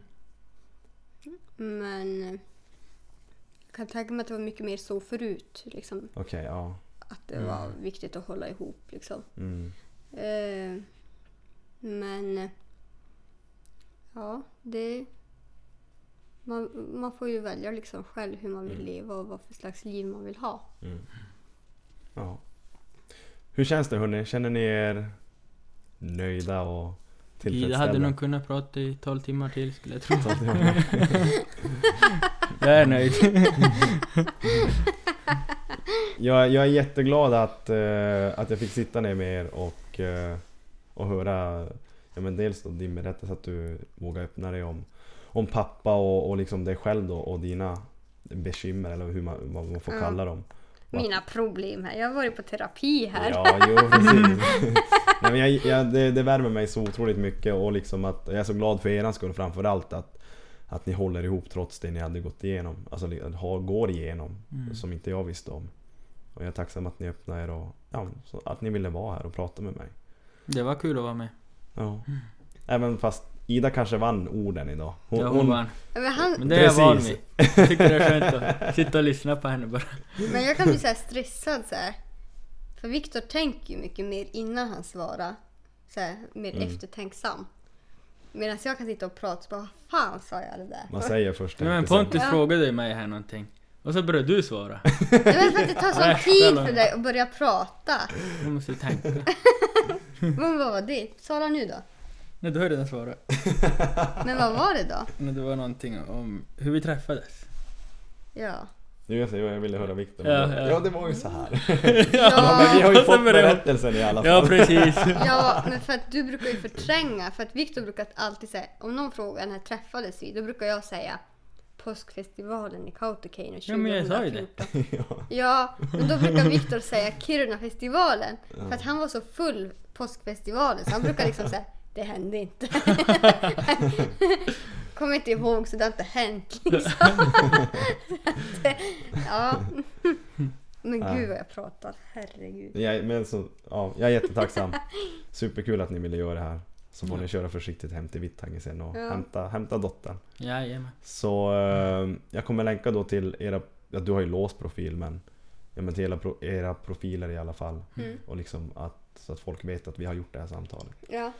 Men 1.57 2.21
eh, 2.23 2.31
jag 3.65 3.71
kan 3.71 3.87
tänka 3.87 4.13
mig 4.13 4.21
att 4.21 4.27
det 4.27 4.33
var 4.33 4.41
mycket 4.41 4.65
mer 4.65 4.77
så 4.77 4.99
förut. 4.99 5.63
Liksom, 5.65 6.09
Okej, 6.13 6.43
ja. 6.43 6.77
att 6.99 7.21
det 7.27 7.35
Mm. 7.35 7.47
var 7.47 7.71
viktigt 7.81 8.15
att 8.15 8.25
hålla 8.27 8.49
ihop. 8.49 8.81
Liksom. 8.89 9.21
Mm. 9.37 9.71
Eh, 10.11 10.81
men 11.79 12.49
ja, 14.13 14.41
det... 14.61 15.05
Man, 16.47 16.69
man 16.99 17.11
får 17.11 17.29
ju 17.29 17.39
välja 17.39 17.71
liksom 17.71 18.03
själv 18.03 18.35
hur 18.39 18.49
man 18.49 18.63
vill 18.63 18.73
Mm. 18.73 18.85
leva 18.85 19.15
och 19.15 19.27
vad 19.27 19.41
för 19.41 19.53
slags 19.53 19.85
liv 19.85 20.05
man 20.05 20.25
vill 20.25 20.35
ha. 20.35 20.65
Mm. 20.81 20.99
Ja. 22.15 22.37
Hur 23.51 23.63
känns 23.63 23.87
det 23.89 23.97
hörni? 23.97 24.25
Känner 24.25 24.49
ni 24.49 24.59
er 24.59 25.09
nöjda 25.97 26.61
och 26.61 26.93
tillfredsställda? 27.39 27.77
hade 27.77 27.99
nog 27.99 28.17
kunnat 28.17 28.47
prata 28.47 28.79
i 28.79 28.97
12 29.01 29.19
timmar 29.19 29.49
till 29.49 29.73
skulle 29.73 29.95
jag 29.95 30.01
tro. 30.01 30.17
jag 32.59 32.69
är 32.81 32.85
nöjd. 32.85 33.13
jag, 36.17 36.49
jag 36.49 36.63
är 36.63 36.69
jätteglad 36.69 37.33
att, 37.33 37.69
eh, 37.69 38.39
att 38.39 38.49
jag 38.49 38.59
fick 38.59 38.71
sitta 38.71 39.01
ner 39.01 39.15
med 39.15 39.41
er 39.45 39.53
och, 39.53 39.99
eh, 39.99 40.37
och 40.93 41.07
höra 41.07 41.67
ja, 42.13 42.21
men 42.21 42.37
dels 42.37 42.63
då 42.63 42.69
din 42.69 42.95
berättelse 42.95 43.33
att 43.33 43.43
du 43.43 43.77
vågar 43.95 44.23
öppna 44.23 44.51
dig 44.51 44.63
om, 44.63 44.85
om 45.25 45.47
pappa 45.47 45.95
och, 45.95 46.29
och 46.29 46.37
liksom 46.37 46.65
dig 46.65 46.75
själv 46.75 47.07
då 47.07 47.17
och 47.17 47.39
dina 47.39 47.81
bekymmer 48.23 48.91
eller 48.91 49.05
hur 49.05 49.21
man, 49.21 49.37
vad 49.53 49.65
man 49.65 49.79
får 49.79 49.93
Ja. 49.93 49.99
kalla 49.99 50.25
dem. 50.25 50.43
Mina 50.89 51.21
problem 51.21 51.83
här. 51.83 51.99
Jag 51.99 52.07
har 52.07 52.15
varit 52.15 52.35
på 52.35 52.41
terapi 52.41 53.05
här. 53.05 53.29
Ja, 53.29 53.57
jo 53.69 53.75
precis. 53.91 54.39
Nej, 55.21 55.31
men 55.31 55.37
jag, 55.39 55.49
jag, 55.49 55.93
det, 55.93 56.11
det 56.11 56.23
värmer 56.23 56.49
mig 56.49 56.67
så 56.67 56.81
otroligt 56.81 57.17
mycket 57.17 57.53
och 57.53 57.71
liksom 57.71 58.05
att 58.05 58.23
jag 58.25 58.35
är 58.35 58.43
så 58.43 58.53
glad 58.53 58.81
för 58.81 58.89
er 58.89 59.11
skull 59.11 59.33
framförallt 59.33 59.93
att, 59.93 60.17
att 60.67 60.85
ni 60.85 60.93
håller 60.93 61.23
ihop 61.23 61.49
trots 61.49 61.79
det 61.79 61.91
ni 61.91 61.99
hade 61.99 62.19
gått 62.19 62.43
igenom. 62.43 62.75
Alltså 62.91 63.07
har, 63.35 63.59
går 63.59 63.89
igenom 63.91 64.37
Mm. 64.51 64.75
som 64.75 64.93
inte 64.93 65.09
jag 65.09 65.23
visste 65.23 65.51
om. 65.51 65.69
Och 66.33 66.41
jag 66.41 66.47
är 66.47 66.51
tacksam 66.51 66.85
att 66.87 66.99
ni 66.99 67.09
öppnade 67.09 67.43
er 67.43 67.49
och 67.49 67.75
ja, 67.89 68.07
så 68.25 68.41
att 68.45 68.61
ni 68.61 68.69
ville 68.69 68.89
vara 68.89 69.15
här 69.15 69.25
och 69.25 69.33
prata 69.33 69.61
med 69.61 69.75
mig. 69.75 69.87
Det 70.45 70.63
var 70.63 70.75
kul 70.75 70.97
att 70.97 71.03
vara 71.03 71.13
med. 71.13 71.27
Ja. 71.73 72.01
Även 72.67 72.97
fast 72.97 73.23
Ida 73.47 73.69
kanske 73.69 73.97
vann 73.97 74.27
orden 74.27 74.69
idag. 74.69 74.93
Hon, 75.07 75.19
ja, 75.19 75.27
hon 75.27 75.49
vann. 75.49 75.65
Men, 75.93 76.05
han, 76.05 76.35
Men 76.39 76.47
det 76.47 76.55
är 76.55 76.63
jag 76.63 76.73
van 76.73 76.97
Precis. 76.97 77.11
vid. 77.11 77.19
Jag 77.57 77.69
tycker 77.69 77.89
det 77.89 77.95
är 77.95 78.09
skönt 78.19 78.43
att 78.61 78.75
sitta 78.75 78.97
och 78.97 79.03
lyssna 79.03 79.35
på 79.35 79.47
henne 79.47 79.67
bara. 79.67 79.81
men 80.31 80.43
jag 80.43 80.57
kan 80.57 80.67
bli 80.67 80.77
så 80.79 80.87
här 80.87 80.95
stressad 80.95 81.61
så 81.69 81.75
här. 81.75 81.93
För 82.81 82.87
Viktor 82.87 83.19
tänker 83.19 83.73
ju 83.73 83.79
mycket 83.79 84.05
mer 84.05 84.27
innan 84.31 84.69
han 84.69 84.83
svarar. 84.83 85.35
Så 85.89 85.99
här, 85.99 86.15
mer 86.33 86.55
Mm. 86.55 86.67
eftertänksam. 86.67 87.45
Medan 88.31 88.57
jag 88.63 88.77
kan 88.77 88.87
sitta 88.87 89.05
och 89.05 89.15
prata 89.15 89.55
och 89.55 89.61
bara, 89.61 89.67
vad 89.89 90.01
fan 90.01 90.19
sa 90.29 90.35
jag 90.41 90.59
det 90.59 90.65
där? 90.69 90.83
Man 90.91 91.01
säger 91.01 91.33
först 91.33 91.59
Nej, 91.59 91.69
men 91.69 91.87
sen. 91.87 91.97
Pontus 91.97 92.21
Ja. 92.23 92.29
frågade 92.29 92.65
ju 92.65 92.71
mig 92.71 92.93
här 92.93 93.07
någonting. 93.07 93.47
Och 93.83 93.93
så 93.93 94.03
började 94.03 94.27
du 94.27 94.43
svara. 94.43 94.79
Nej, 95.11 95.21
men 95.23 95.51
för 95.51 95.61
att 95.61 95.67
det 95.67 95.73
tar 95.73 95.91
sån 95.91 96.23
tid 96.23 96.55
för 96.67 96.73
dig 96.75 96.91
att 96.91 96.99
börja 97.03 97.25
prata. 97.25 97.93
Jag 98.43 98.51
måste 98.51 98.75
tänka. 98.75 99.09
Men 100.19 100.57
vad 100.59 100.71
var 100.71 100.81
det? 100.81 101.07
Svara 101.17 101.47
nu 101.47 101.65
då. 101.65 101.75
Nej, 102.45 102.51
du 102.51 102.59
har 102.59 102.69
redan 102.69 102.87
svarat. 102.87 103.31
Men 104.25 104.37
vad 104.37 104.53
var 104.53 104.73
det 104.73 104.83
då? 104.83 105.05
Men 105.17 105.35
det 105.35 105.41
var 105.41 105.55
någonting 105.55 105.99
om 106.07 106.45
hur 106.57 106.71
vi 106.71 106.81
träffades. 106.81 107.45
Ja. 108.33 108.53
Nu 109.05 109.19
vet 109.19 109.31
jag, 109.31 109.41
jag 109.41 109.59
ville 109.59 109.77
höra 109.77 109.93
Viktor. 109.93 110.27
Ja, 110.27 110.53
ja. 110.53 110.67
ja, 110.67 110.79
det 110.79 110.89
var 110.89 111.07
ju 111.07 111.15
så 111.15 111.29
här. 111.29 111.47
Ja, 112.13 112.57
men 112.59 112.77
vi 112.77 112.81
har 112.81 112.93
ju 112.93 113.03
fått 113.03 113.23
berättelsen 113.23 113.95
i 113.95 114.03
alla 114.03 114.23
fall. 114.23 114.31
Ja, 114.31 114.45
precis. 114.47 114.95
Ja, 115.25 115.63
men 115.69 115.81
för 115.81 115.93
att 115.93 116.11
du 116.11 116.23
brukar 116.23 116.45
ju 116.45 116.57
förtränga. 116.57 117.31
För 117.31 117.43
att 117.43 117.55
Viktor 117.55 117.81
brukar 117.81 118.05
alltid 118.15 118.49
säga, 118.49 118.65
om 118.79 118.95
någon 118.95 119.11
frågar 119.11 119.47
när 119.47 119.59
träffades 119.59 120.23
vi? 120.23 120.31
Då 120.31 120.41
brukar 120.41 120.65
jag 120.65 120.83
säga 120.83 121.19
påskfestivalen 121.77 122.87
i 122.87 122.91
Kautokeino 122.91 123.59
2014. 123.59 123.71
Ja, 123.71 123.77
men 123.77 123.91
jag 123.91 124.07
sa 124.07 124.25
ju 124.25 124.31
det. 124.31 124.97
ja. 124.97 125.25
Ja, 125.29 125.77
men 125.93 126.07
då 126.07 126.17
brukar 126.17 126.49
Viktor 126.49 126.79
säga 126.79 127.11
Kirunafestivalen. 127.19 128.37
För 128.49 128.75
att 128.75 128.81
han 128.81 128.97
var 128.97 129.07
så 129.07 129.21
full 129.21 129.71
påskfestivalen 129.93 130.85
så 130.85 130.91
han 130.91 131.01
brukar 131.01 131.25
liksom 131.25 131.49
säga 131.49 131.65
det 131.95 132.03
hände 132.03 132.37
inte. 132.37 132.67
Kommer 134.93 135.15
inte 135.15 135.31
ihåg 135.31 135.67
så 135.67 135.77
det 135.77 135.83
har 135.83 135.91
inte 135.91 136.03
hänt 136.03 136.61
liksom. 136.65 136.91
ja. 139.27 139.55
Men 140.81 140.99
gud 141.15 141.29
vad 141.29 141.37
jag 141.37 141.49
pratar, 141.49 141.95
herregud. 142.13 142.75
Jag, 142.75 143.05
men 143.05 143.25
så, 143.25 143.43
ja, 143.69 143.93
jag 143.97 144.09
är 144.09 144.13
jättetacksam. 144.13 144.73
Superkul 145.31 145.81
att 145.81 145.89
ni 145.89 145.99
ville 145.99 146.17
göra 146.17 146.33
det 146.33 146.39
här. 146.39 146.59
Så 146.91 147.07
får 147.07 147.17
ni 147.17 147.27
köra 147.27 147.49
försiktigt 147.49 147.91
hem 147.91 148.07
till 148.07 148.21
Vittangi 148.21 148.59
sen 148.59 148.81
och 148.81 148.97
Ja. 148.97 149.09
hämta, 149.09 149.47
hämta 149.47 149.77
dottern. 149.77 150.17
Jajamän. 150.37 150.89
Så 151.01 151.53
eh, 151.53 152.09
jag 152.29 152.45
kommer 152.45 152.63
länka 152.63 152.91
då 152.91 153.03
till 153.03 153.35
era, 153.39 153.61
ja, 153.89 153.99
du 153.99 154.11
har 154.11 154.19
ju 154.19 154.25
låst 154.25 154.59
profil 154.59 154.95
men, 154.95 155.21
ja, 155.73 155.81
men 155.81 155.93
till 155.93 156.03
era, 156.03 156.17
pro, 156.17 156.37
era 156.41 156.73
profiler 156.73 157.29
i 157.29 157.37
alla 157.37 157.53
fall. 157.53 157.83
Mm. 157.97 158.17
Och 158.25 158.37
liksom 158.37 158.71
att, 158.75 158.97
så 159.15 159.33
att 159.33 159.39
folk 159.39 159.65
vet 159.65 159.87
att 159.87 159.99
vi 159.99 160.05
har 160.05 160.13
gjort 160.13 160.33
det 160.33 160.39
här 160.39 160.47
samtalet. 160.47 160.95
Ja. 161.09 161.31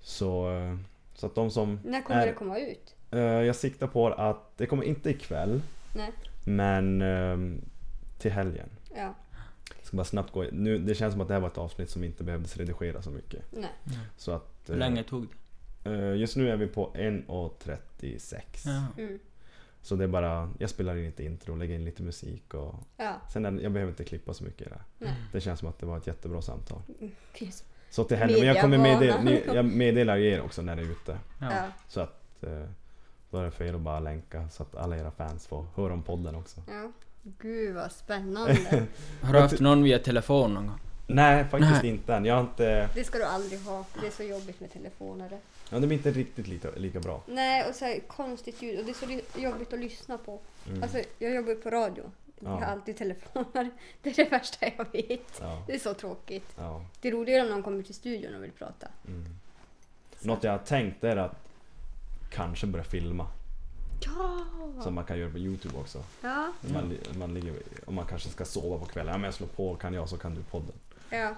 Så, 0.00 0.50
eh, 0.56 0.76
så 1.14 1.26
att 1.26 1.34
de 1.34 1.50
som... 1.50 1.80
När 1.84 2.02
kommer 2.02 2.20
är, 2.22 2.26
det 2.26 2.32
komma 2.32 2.58
ut? 2.58 2.94
eh, 3.10 3.18
jag 3.20 3.56
siktar 3.56 3.86
på 3.86 4.08
att 4.08 4.56
det 4.58 4.66
kommer 4.66 4.82
inte 4.84 5.10
ikväll 5.10 5.60
Nej. 5.96 6.12
men 6.44 7.02
eh, 7.02 7.60
till 8.18 8.30
helgen. 8.32 8.68
Ja. 8.96 9.14
Jag 9.78 9.86
ska 9.86 9.96
bara 9.96 10.04
snabbt 10.04 10.32
gå 10.32 10.44
nu, 10.52 10.78
Det 10.78 10.94
känns 10.94 11.12
som 11.12 11.20
att 11.20 11.28
det 11.28 11.34
här 11.34 11.40
var 11.40 11.48
ett 11.48 11.58
avsnitt 11.58 11.90
som 11.90 12.04
inte 12.04 12.24
behövdes 12.24 12.56
redigera 12.56 13.02
så 13.02 13.10
mycket. 13.10 13.42
Nej. 13.52 13.70
Så 14.16 14.32
att... 14.32 14.54
Hur 14.66 14.74
eh, 14.74 14.78
länge 14.78 15.02
tog 15.02 15.26
det? 15.26 16.14
just 16.14 16.36
nu 16.36 16.50
är 16.50 16.56
vi 16.56 16.66
på 16.66 16.92
1.36. 16.94 18.40
Ja. 18.64 19.02
Mm. 19.02 19.18
Så 19.82 19.96
det 19.96 20.04
är 20.04 20.08
bara, 20.08 20.50
jag 20.58 20.70
spelar 20.70 20.96
in 20.96 21.04
lite 21.04 21.24
intro, 21.24 21.54
lägger 21.56 21.74
in 21.74 21.84
lite 21.84 22.02
musik 22.02 22.54
och 22.54 22.74
Ja. 22.96 23.20
sen 23.32 23.44
är, 23.46 23.50
det- 23.50 23.62
jag 23.62 23.72
behöver 23.72 23.90
inte 23.92 24.04
klippa 24.04 24.34
så 24.34 24.44
mycket 24.44 24.66
i 24.66 24.70
det. 24.70 24.80
Nej. 24.98 25.14
Det 25.32 25.40
känns 25.40 25.58
som 25.60 25.68
att 25.68 25.78
det 25.78 25.86
var 25.86 25.96
ett 25.98 26.06
jättebra 26.06 26.42
samtal. 26.42 26.80
Precis. 27.32 27.64
Så 27.90 28.04
till 28.04 28.16
helgen, 28.16 28.38
men 28.38 28.48
jag 28.48 28.60
kommer 28.60 28.78
meddela, 28.78 29.30
jag 29.54 29.64
meddelar 29.84 30.16
er 30.16 30.40
också 30.40 30.62
när 30.62 30.76
det 30.76 30.82
är 30.82 30.90
ute. 30.90 31.18
Ja. 31.40 31.62
Så 31.88 32.00
att 32.00 32.42
eh, 32.42 32.50
då 33.30 33.38
är 33.38 33.44
det 33.44 33.50
för 33.50 33.64
er 33.64 33.74
att 33.74 33.80
bara 33.80 34.00
länka 34.00 34.48
så 34.48 34.62
att 34.62 34.76
alla 34.76 34.96
era 34.96 35.10
fans 35.10 35.46
får 35.46 35.66
höra 35.76 35.92
om 35.92 36.02
podden 36.02 36.34
också. 36.34 36.62
ja. 36.68 36.92
Gud 37.38 37.74
vad 37.74 37.92
spännande. 37.92 38.58
Har 39.22 39.32
du 39.32 39.40
haft 39.40 39.60
någon 39.60 39.82
via 39.82 39.98
telefon 39.98 40.54
någon 40.54 40.66
gång? 40.66 40.78
Nej, 41.06 41.44
faktiskt 41.44 41.82
Nej. 41.82 41.90
inte 41.90 42.14
än. 42.14 42.24
Jag 42.24 42.34
har 42.34 42.40
inte... 42.40 42.88
Det 42.94 43.04
ska 43.04 43.18
du 43.18 43.24
aldrig 43.24 43.60
ha. 43.60 43.84
Det 44.00 44.06
är 44.06 44.10
så 44.10 44.22
jobbigt 44.22 44.60
med 44.60 44.72
telefoner. 44.72 45.38
Ja, 45.70 45.78
det 45.78 45.86
blir 45.86 45.96
inte 45.96 46.10
riktigt 46.10 46.48
lika, 46.48 46.68
lika 46.76 47.00
bra. 47.00 47.22
Nej, 47.26 47.68
och 47.68 47.74
så 47.74 47.84
här, 47.84 48.00
konstigt 48.06 48.62
ljud. 48.62 48.78
Och 48.78 48.84
det 48.84 48.90
är 48.90 49.22
så 49.34 49.40
jobbigt 49.40 49.72
att 49.72 49.78
lyssna 49.78 50.18
på. 50.18 50.40
Mm. 50.66 50.82
Alltså, 50.82 50.98
jag 51.18 51.34
jobbar 51.34 51.50
ju 51.50 51.56
på 51.56 51.70
radio. 51.70 52.10
Jag 52.40 52.50
har 52.50 52.60
alltid 52.62 52.96
telefoner. 52.96 53.70
Det 54.02 54.10
är 54.10 54.24
det 54.24 54.30
värsta 54.30 54.66
jag 54.76 54.92
vet. 54.92 55.42
Det 55.66 55.74
är 55.74 55.78
så 55.78 55.94
tråkigt. 55.94 56.56
Det 57.00 57.08
är 57.08 57.12
roligare 57.12 57.42
om 57.42 57.48
någon 57.48 57.62
kommer 57.62 57.82
till 57.82 57.94
studion 57.94 58.34
och 58.34 58.42
vill 58.42 58.52
prata. 58.52 58.88
Mm. 59.06 59.24
Något 60.20 60.44
jag 60.44 60.50
har 60.52 60.58
tänkt 60.58 61.04
är 61.04 61.16
att 61.16 61.48
kanske 62.30 62.66
börja 62.66 62.84
filma. 62.84 63.26
Ja! 64.04 64.44
Som 64.82 64.94
man 64.94 65.04
kan 65.04 65.18
göra 65.18 65.30
på 65.30 65.38
Youtube 65.38 65.76
också. 65.78 66.02
Ja, 66.22 66.52
Man, 66.72 66.96
man 67.18 67.34
ligger, 67.34 67.54
om 67.86 67.94
man 67.94 68.06
kanske 68.06 68.28
ska 68.28 68.44
sova 68.44 68.78
på 68.78 68.84
kvällen. 68.84 69.12
Ja 69.12 69.18
men 69.18 69.24
jag 69.24 69.34
slår 69.34 69.46
på, 69.48 69.74
kan 69.76 69.94
jag 69.94 70.08
så 70.08 70.16
kan 70.16 70.34
du 70.34 70.42
podden. 70.42 70.74
ja. 71.10 71.34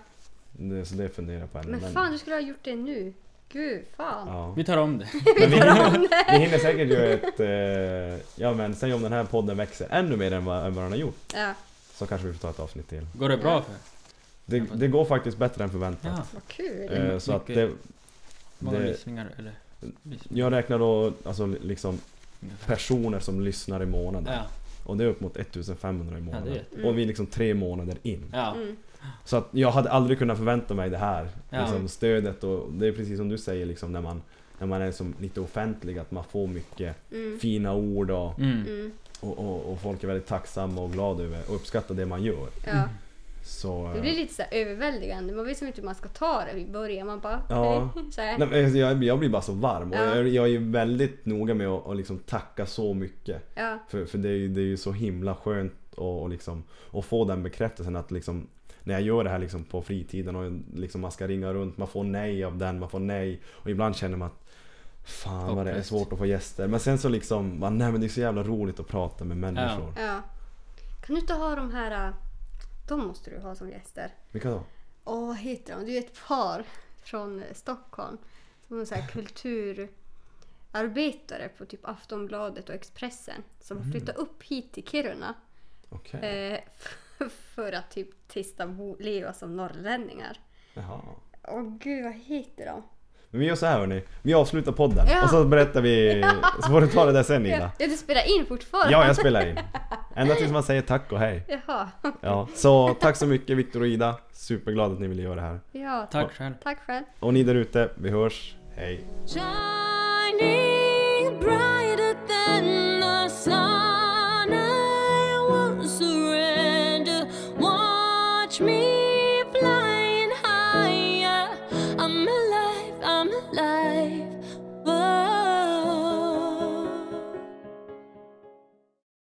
Det, 0.52 0.85
så 0.86 0.94
det 0.94 1.09
funderar 1.09 1.40
jag 1.40 1.52
på 1.52 1.59
ännu. 1.59 1.70
Men 1.70 1.93
fan, 1.93 2.12
du 2.12 2.18
skulle 2.18 2.36
ha 2.36 2.40
gjort 2.40 2.62
det 2.64 2.77
nu. 2.77 3.12
Gud, 3.52 3.82
fan. 3.97 4.28
Ja. 4.28 4.52
Vi 4.56 4.64
tar 4.64 4.77
om 4.77 4.98
det. 4.98 5.09
Men 5.40 5.51
vi, 5.51 5.56
hinner, 5.56 6.32
vi 6.32 6.39
hinner 6.44 6.59
säkert 6.59 6.89
göra 6.89 7.06
ett... 7.06 7.40
Eh, 7.40 8.27
ja 8.36 8.55
men 8.55 8.74
säg 8.74 8.94
om 8.94 9.02
den 9.02 9.12
här 9.12 9.24
podden 9.24 9.56
växer 9.56 9.86
ännu 9.90 10.16
mer 10.16 10.32
än 10.32 10.44
vad, 10.44 10.66
än 10.66 10.74
vad 10.74 10.85
den 10.85 10.93
har 10.93 10.98
gjort. 10.98 11.32
Ja, 11.35 11.55
Så 11.94 12.06
kanske 12.06 12.27
vi 12.27 12.32
får 12.32 12.40
ta 12.40 12.51
ett 12.51 12.60
avsnitt 12.60 12.89
till. 12.89 13.06
Går 13.14 13.28
det 13.28 13.36
bra 13.36 13.62
för? 13.62 13.74
Det, 14.47 14.60
det 14.74 14.89
går 14.89 15.05
faktiskt 15.05 15.39
bättre 15.39 15.64
än 15.64 15.70
förväntat. 15.70 16.12
Ja. 16.16 16.24
vad 16.35 16.47
kul. 16.47 17.10
Eh, 17.10 17.18
så 17.18 17.32
att 17.32 17.47
det, 17.47 17.70
Många 18.59 18.78
det, 18.78 18.85
lyssningar 18.86 19.27
eller? 19.39 19.52
lyssningar. 20.02 20.44
jag 20.44 20.52
räknar 20.52 20.78
då 20.78 21.12
alltså 21.24 21.47
liksom 21.47 21.98
personer 22.66 23.20
som 23.20 23.40
lyssnar 23.40 23.82
i 23.82 23.86
månaden. 23.86 24.35
Ja. 24.35 24.43
Och 24.85 24.97
det 24.97 25.05
är 25.05 25.09
upp 25.09 25.20
mot 25.20 25.36
1500 25.36 26.18
i 26.18 26.20
månaden. 26.20 26.48
Ja, 26.55 26.60
det 26.77 26.82
är- 26.82 26.86
Och 26.89 26.98
vi 26.98 27.02
är 27.02 27.06
liksom 27.06 27.27
tre 27.27 27.55
månader 27.55 27.97
in. 28.02 28.24
Ja. 28.32 28.55
Mm. 28.55 28.77
Så 29.24 29.36
att 29.36 29.48
jag 29.51 29.70
hade 29.70 29.90
aldrig 29.90 30.18
kunnat 30.18 30.39
förvänta 30.39 30.74
mig 30.74 30.90
det 30.90 30.98
här. 30.98 31.28
Ja. 31.51 31.60
Liksom 31.60 31.89
stödet 31.89 32.44
och 32.44 32.72
det 32.72 32.86
är 32.86 32.93
precis 32.93 33.18
som 33.18 33.28
du 33.28 33.39
säger 33.39 33.66
liksom 33.66 33.93
när 33.93 34.01
man, 34.01 34.22
när 34.59 34.66
man 34.66 34.82
är 34.82 34.93
som 34.93 35.14
lite 35.20 35.40
offentlig 35.40 35.98
att 35.98 36.10
man 36.10 36.24
får 36.24 36.47
mycket 36.47 36.97
Mm. 37.12 37.39
fina 37.39 37.74
ord 37.74 38.10
och, 38.10 38.39
Mm. 38.39 38.66
Mm. 38.66 38.93
och, 39.20 39.39
och, 39.39 39.72
och 39.72 39.81
folk 39.81 40.02
är 40.02 40.09
väldigt 40.09 40.27
tacksamma 40.27 40.81
och 40.81 40.93
glada 40.93 41.24
över 41.24 41.40
och 41.48 41.55
uppskattar 41.55 41.94
det 41.94 42.06
man 42.06 42.22
gör. 42.22 42.48
Ja. 42.66 42.82
Så... 43.44 43.93
Det 43.94 44.01
blir 44.01 44.12
lite 44.16 44.35
så 44.35 44.43
överväldigande. 44.51 45.32
Man 45.35 45.44
vet 45.47 45.59
som 45.59 45.66
inte 45.66 45.81
hur 45.81 45.86
man 45.86 45.94
ska 45.94 46.09
ta 46.09 46.44
det 46.52 46.60
i 46.60 46.66
början. 46.66 47.06
Man 47.06 47.20
bara... 47.20 47.43
Ja. 47.48 47.90
hej, 47.94 48.05
Så 48.12 48.20
här. 48.20 48.39
Nej, 48.39 48.78
jag, 48.78 49.05
jag 49.05 49.18
blir 49.18 49.28
bara 49.28 49.43
så 49.43 49.52
varm 49.52 49.90
och 49.93 49.97
Ja. 49.98 50.16
jag, 50.16 50.28
jag 50.28 50.51
är 50.51 50.59
väldigt 50.59 51.27
noga 51.27 51.55
med 51.55 51.68
att, 51.68 51.97
liksom 51.97 52.18
tacka 52.18 52.66
så 52.66 52.94
mycket. 52.94 53.51
Ja. 53.55 53.78
För, 53.89 54.05
för 54.05 54.18
det, 54.18 54.28
är 54.28 54.32
ju, 54.32 54.48
det 54.48 54.60
är 54.60 54.64
ju 54.64 54.77
så 54.77 54.93
himla 54.93 55.35
skönt 55.35 55.72
att 55.93 55.98
och 55.98 56.28
liksom, 56.31 56.62
och 56.90 57.05
få 57.05 57.24
den 57.24 57.43
bekräftelsen 57.43 57.97
att 57.97 58.10
liksom 58.10 58.47
när 58.90 58.96
jag 58.98 59.06
gör 59.06 59.24
det 59.24 59.30
här 59.30 59.38
liksom 59.38 59.64
på 59.64 59.82
fritiden 59.82 60.36
och 60.36 60.52
liksom 60.74 61.00
man 61.00 61.12
ska 61.12 61.28
ringa 61.28 61.52
runt, 61.52 61.76
man 61.78 61.88
får 61.88 62.04
nej 62.04 62.44
av 62.44 62.58
den, 62.58 62.78
man 62.78 62.90
får 62.90 62.98
nej. 62.98 63.40
Och 63.46 63.70
ibland 63.70 63.96
känner 63.96 64.16
man 64.16 64.26
att 64.28 64.46
Fan 65.04 65.56
vad 65.56 65.66
det 65.66 65.72
är 65.72 65.82
svårt 65.82 66.12
att 66.12 66.18
få 66.18 66.26
gäster. 66.26 66.68
Men 66.68 66.80
sen 66.80 66.98
så 66.98 67.08
liksom, 67.08 67.60
man, 67.60 67.78
nej 67.78 67.92
men 67.92 68.00
det 68.00 68.06
är 68.06 68.08
så 68.08 68.20
jävla 68.20 68.42
roligt 68.42 68.80
att 68.80 68.88
prata 68.88 69.24
med 69.24 69.36
människor. 69.36 69.94
ja. 69.96 70.20
Kan 71.06 71.14
du 71.14 71.20
inte 71.20 71.34
ha 71.34 71.54
de 71.54 71.72
här... 71.72 72.06
äh, 72.08 72.14
De 72.88 73.00
måste 73.06 73.30
du 73.30 73.38
ha 73.38 73.54
som 73.54 73.70
gäster. 73.70 74.14
Vilka 74.30 74.50
då? 74.50 74.62
Åh, 75.04 75.26
vad 75.26 75.36
heter 75.36 75.76
de? 75.76 75.84
Det 75.86 75.96
är 75.96 76.00
ett 76.00 76.26
par 76.28 76.64
från 77.02 77.38
eh, 77.42 77.54
Stockholm. 77.54 78.18
Som 78.68 78.80
är 78.80 78.84
så 78.84 78.94
här 78.94 79.06
kulturarbetare 79.06 81.48
på 81.58 81.64
typ 81.64 81.80
Aftonbladet 81.88 82.68
och 82.68 82.74
Expressen. 82.74 83.42
Som 83.60 83.76
har 83.78 83.84
flyttat 83.90 84.16
upp 84.16 84.42
hit 84.42 84.72
till 84.72 84.86
Kiruna. 84.86 85.34
Okej. 85.88 86.50
Eh, 86.52 86.58
för 87.55 87.72
att 87.72 87.90
typ 87.90 88.28
testa 88.28 88.68
leva 88.98 89.32
som 89.32 89.56
norrlänningar. 89.56 90.36
Jaha. 90.74 91.01
Åh 91.48 91.78
gud, 91.80 92.05
vad 92.05 92.12
heter 92.14 92.66
de? 92.66 92.82
Men 93.32 93.40
vi 93.40 93.47
gör 93.47 93.55
så 93.55 93.66
här 93.66 93.78
hörni. 93.78 94.02
Vi 94.22 94.34
avslutar 94.34 94.72
podden 94.72 95.06
Ja. 95.10 95.22
och 95.24 95.30
så 95.30 95.44
berättar 95.44 95.80
vi, 95.80 96.24
så 96.62 96.70
får 96.70 96.80
du 96.80 96.86
ta 96.86 97.05
det 97.06 97.12
där 97.12 97.22
sen 97.22 97.47
Ja, 97.47 97.56
Ida. 97.56 97.70
ja, 97.78 97.86
du 97.86 97.97
spelar 97.97 98.36
in 98.38 98.47
fortfarande? 98.47 98.92
Ja, 98.92 99.06
jag 99.06 99.16
spelar 99.16 99.47
in. 99.47 99.59
Ända 100.16 100.34
tills 100.34 100.51
man 100.52 100.62
säger 100.62 100.82
tack 100.82 101.12
och 101.12 101.18
hej. 101.18 101.44
Jaha. 101.48 101.88
Ja, 102.20 102.48
så 102.55 102.94
tack 103.01 103.16
så 103.16 103.26
mycket 103.26 103.56
Viktor 103.56 103.80
och 103.80 103.86
Ida. 103.86 104.16
Superglad 104.32 104.92
att 104.92 105.01
ni 105.01 105.09
ville 105.09 105.22
göra 105.22 105.34
det 105.34 105.40
här. 105.40 105.60
Ja, 105.72 106.09
Tack 106.12 106.32
själv. 106.32 106.55
tack 106.62 106.78
själv. 106.86 107.05
Och 107.20 107.34
ni 107.34 107.42
där 107.42 107.55
ute, 107.55 107.90
vi 107.97 108.10
hörs. 108.10 108.55
Hej. 108.76 109.05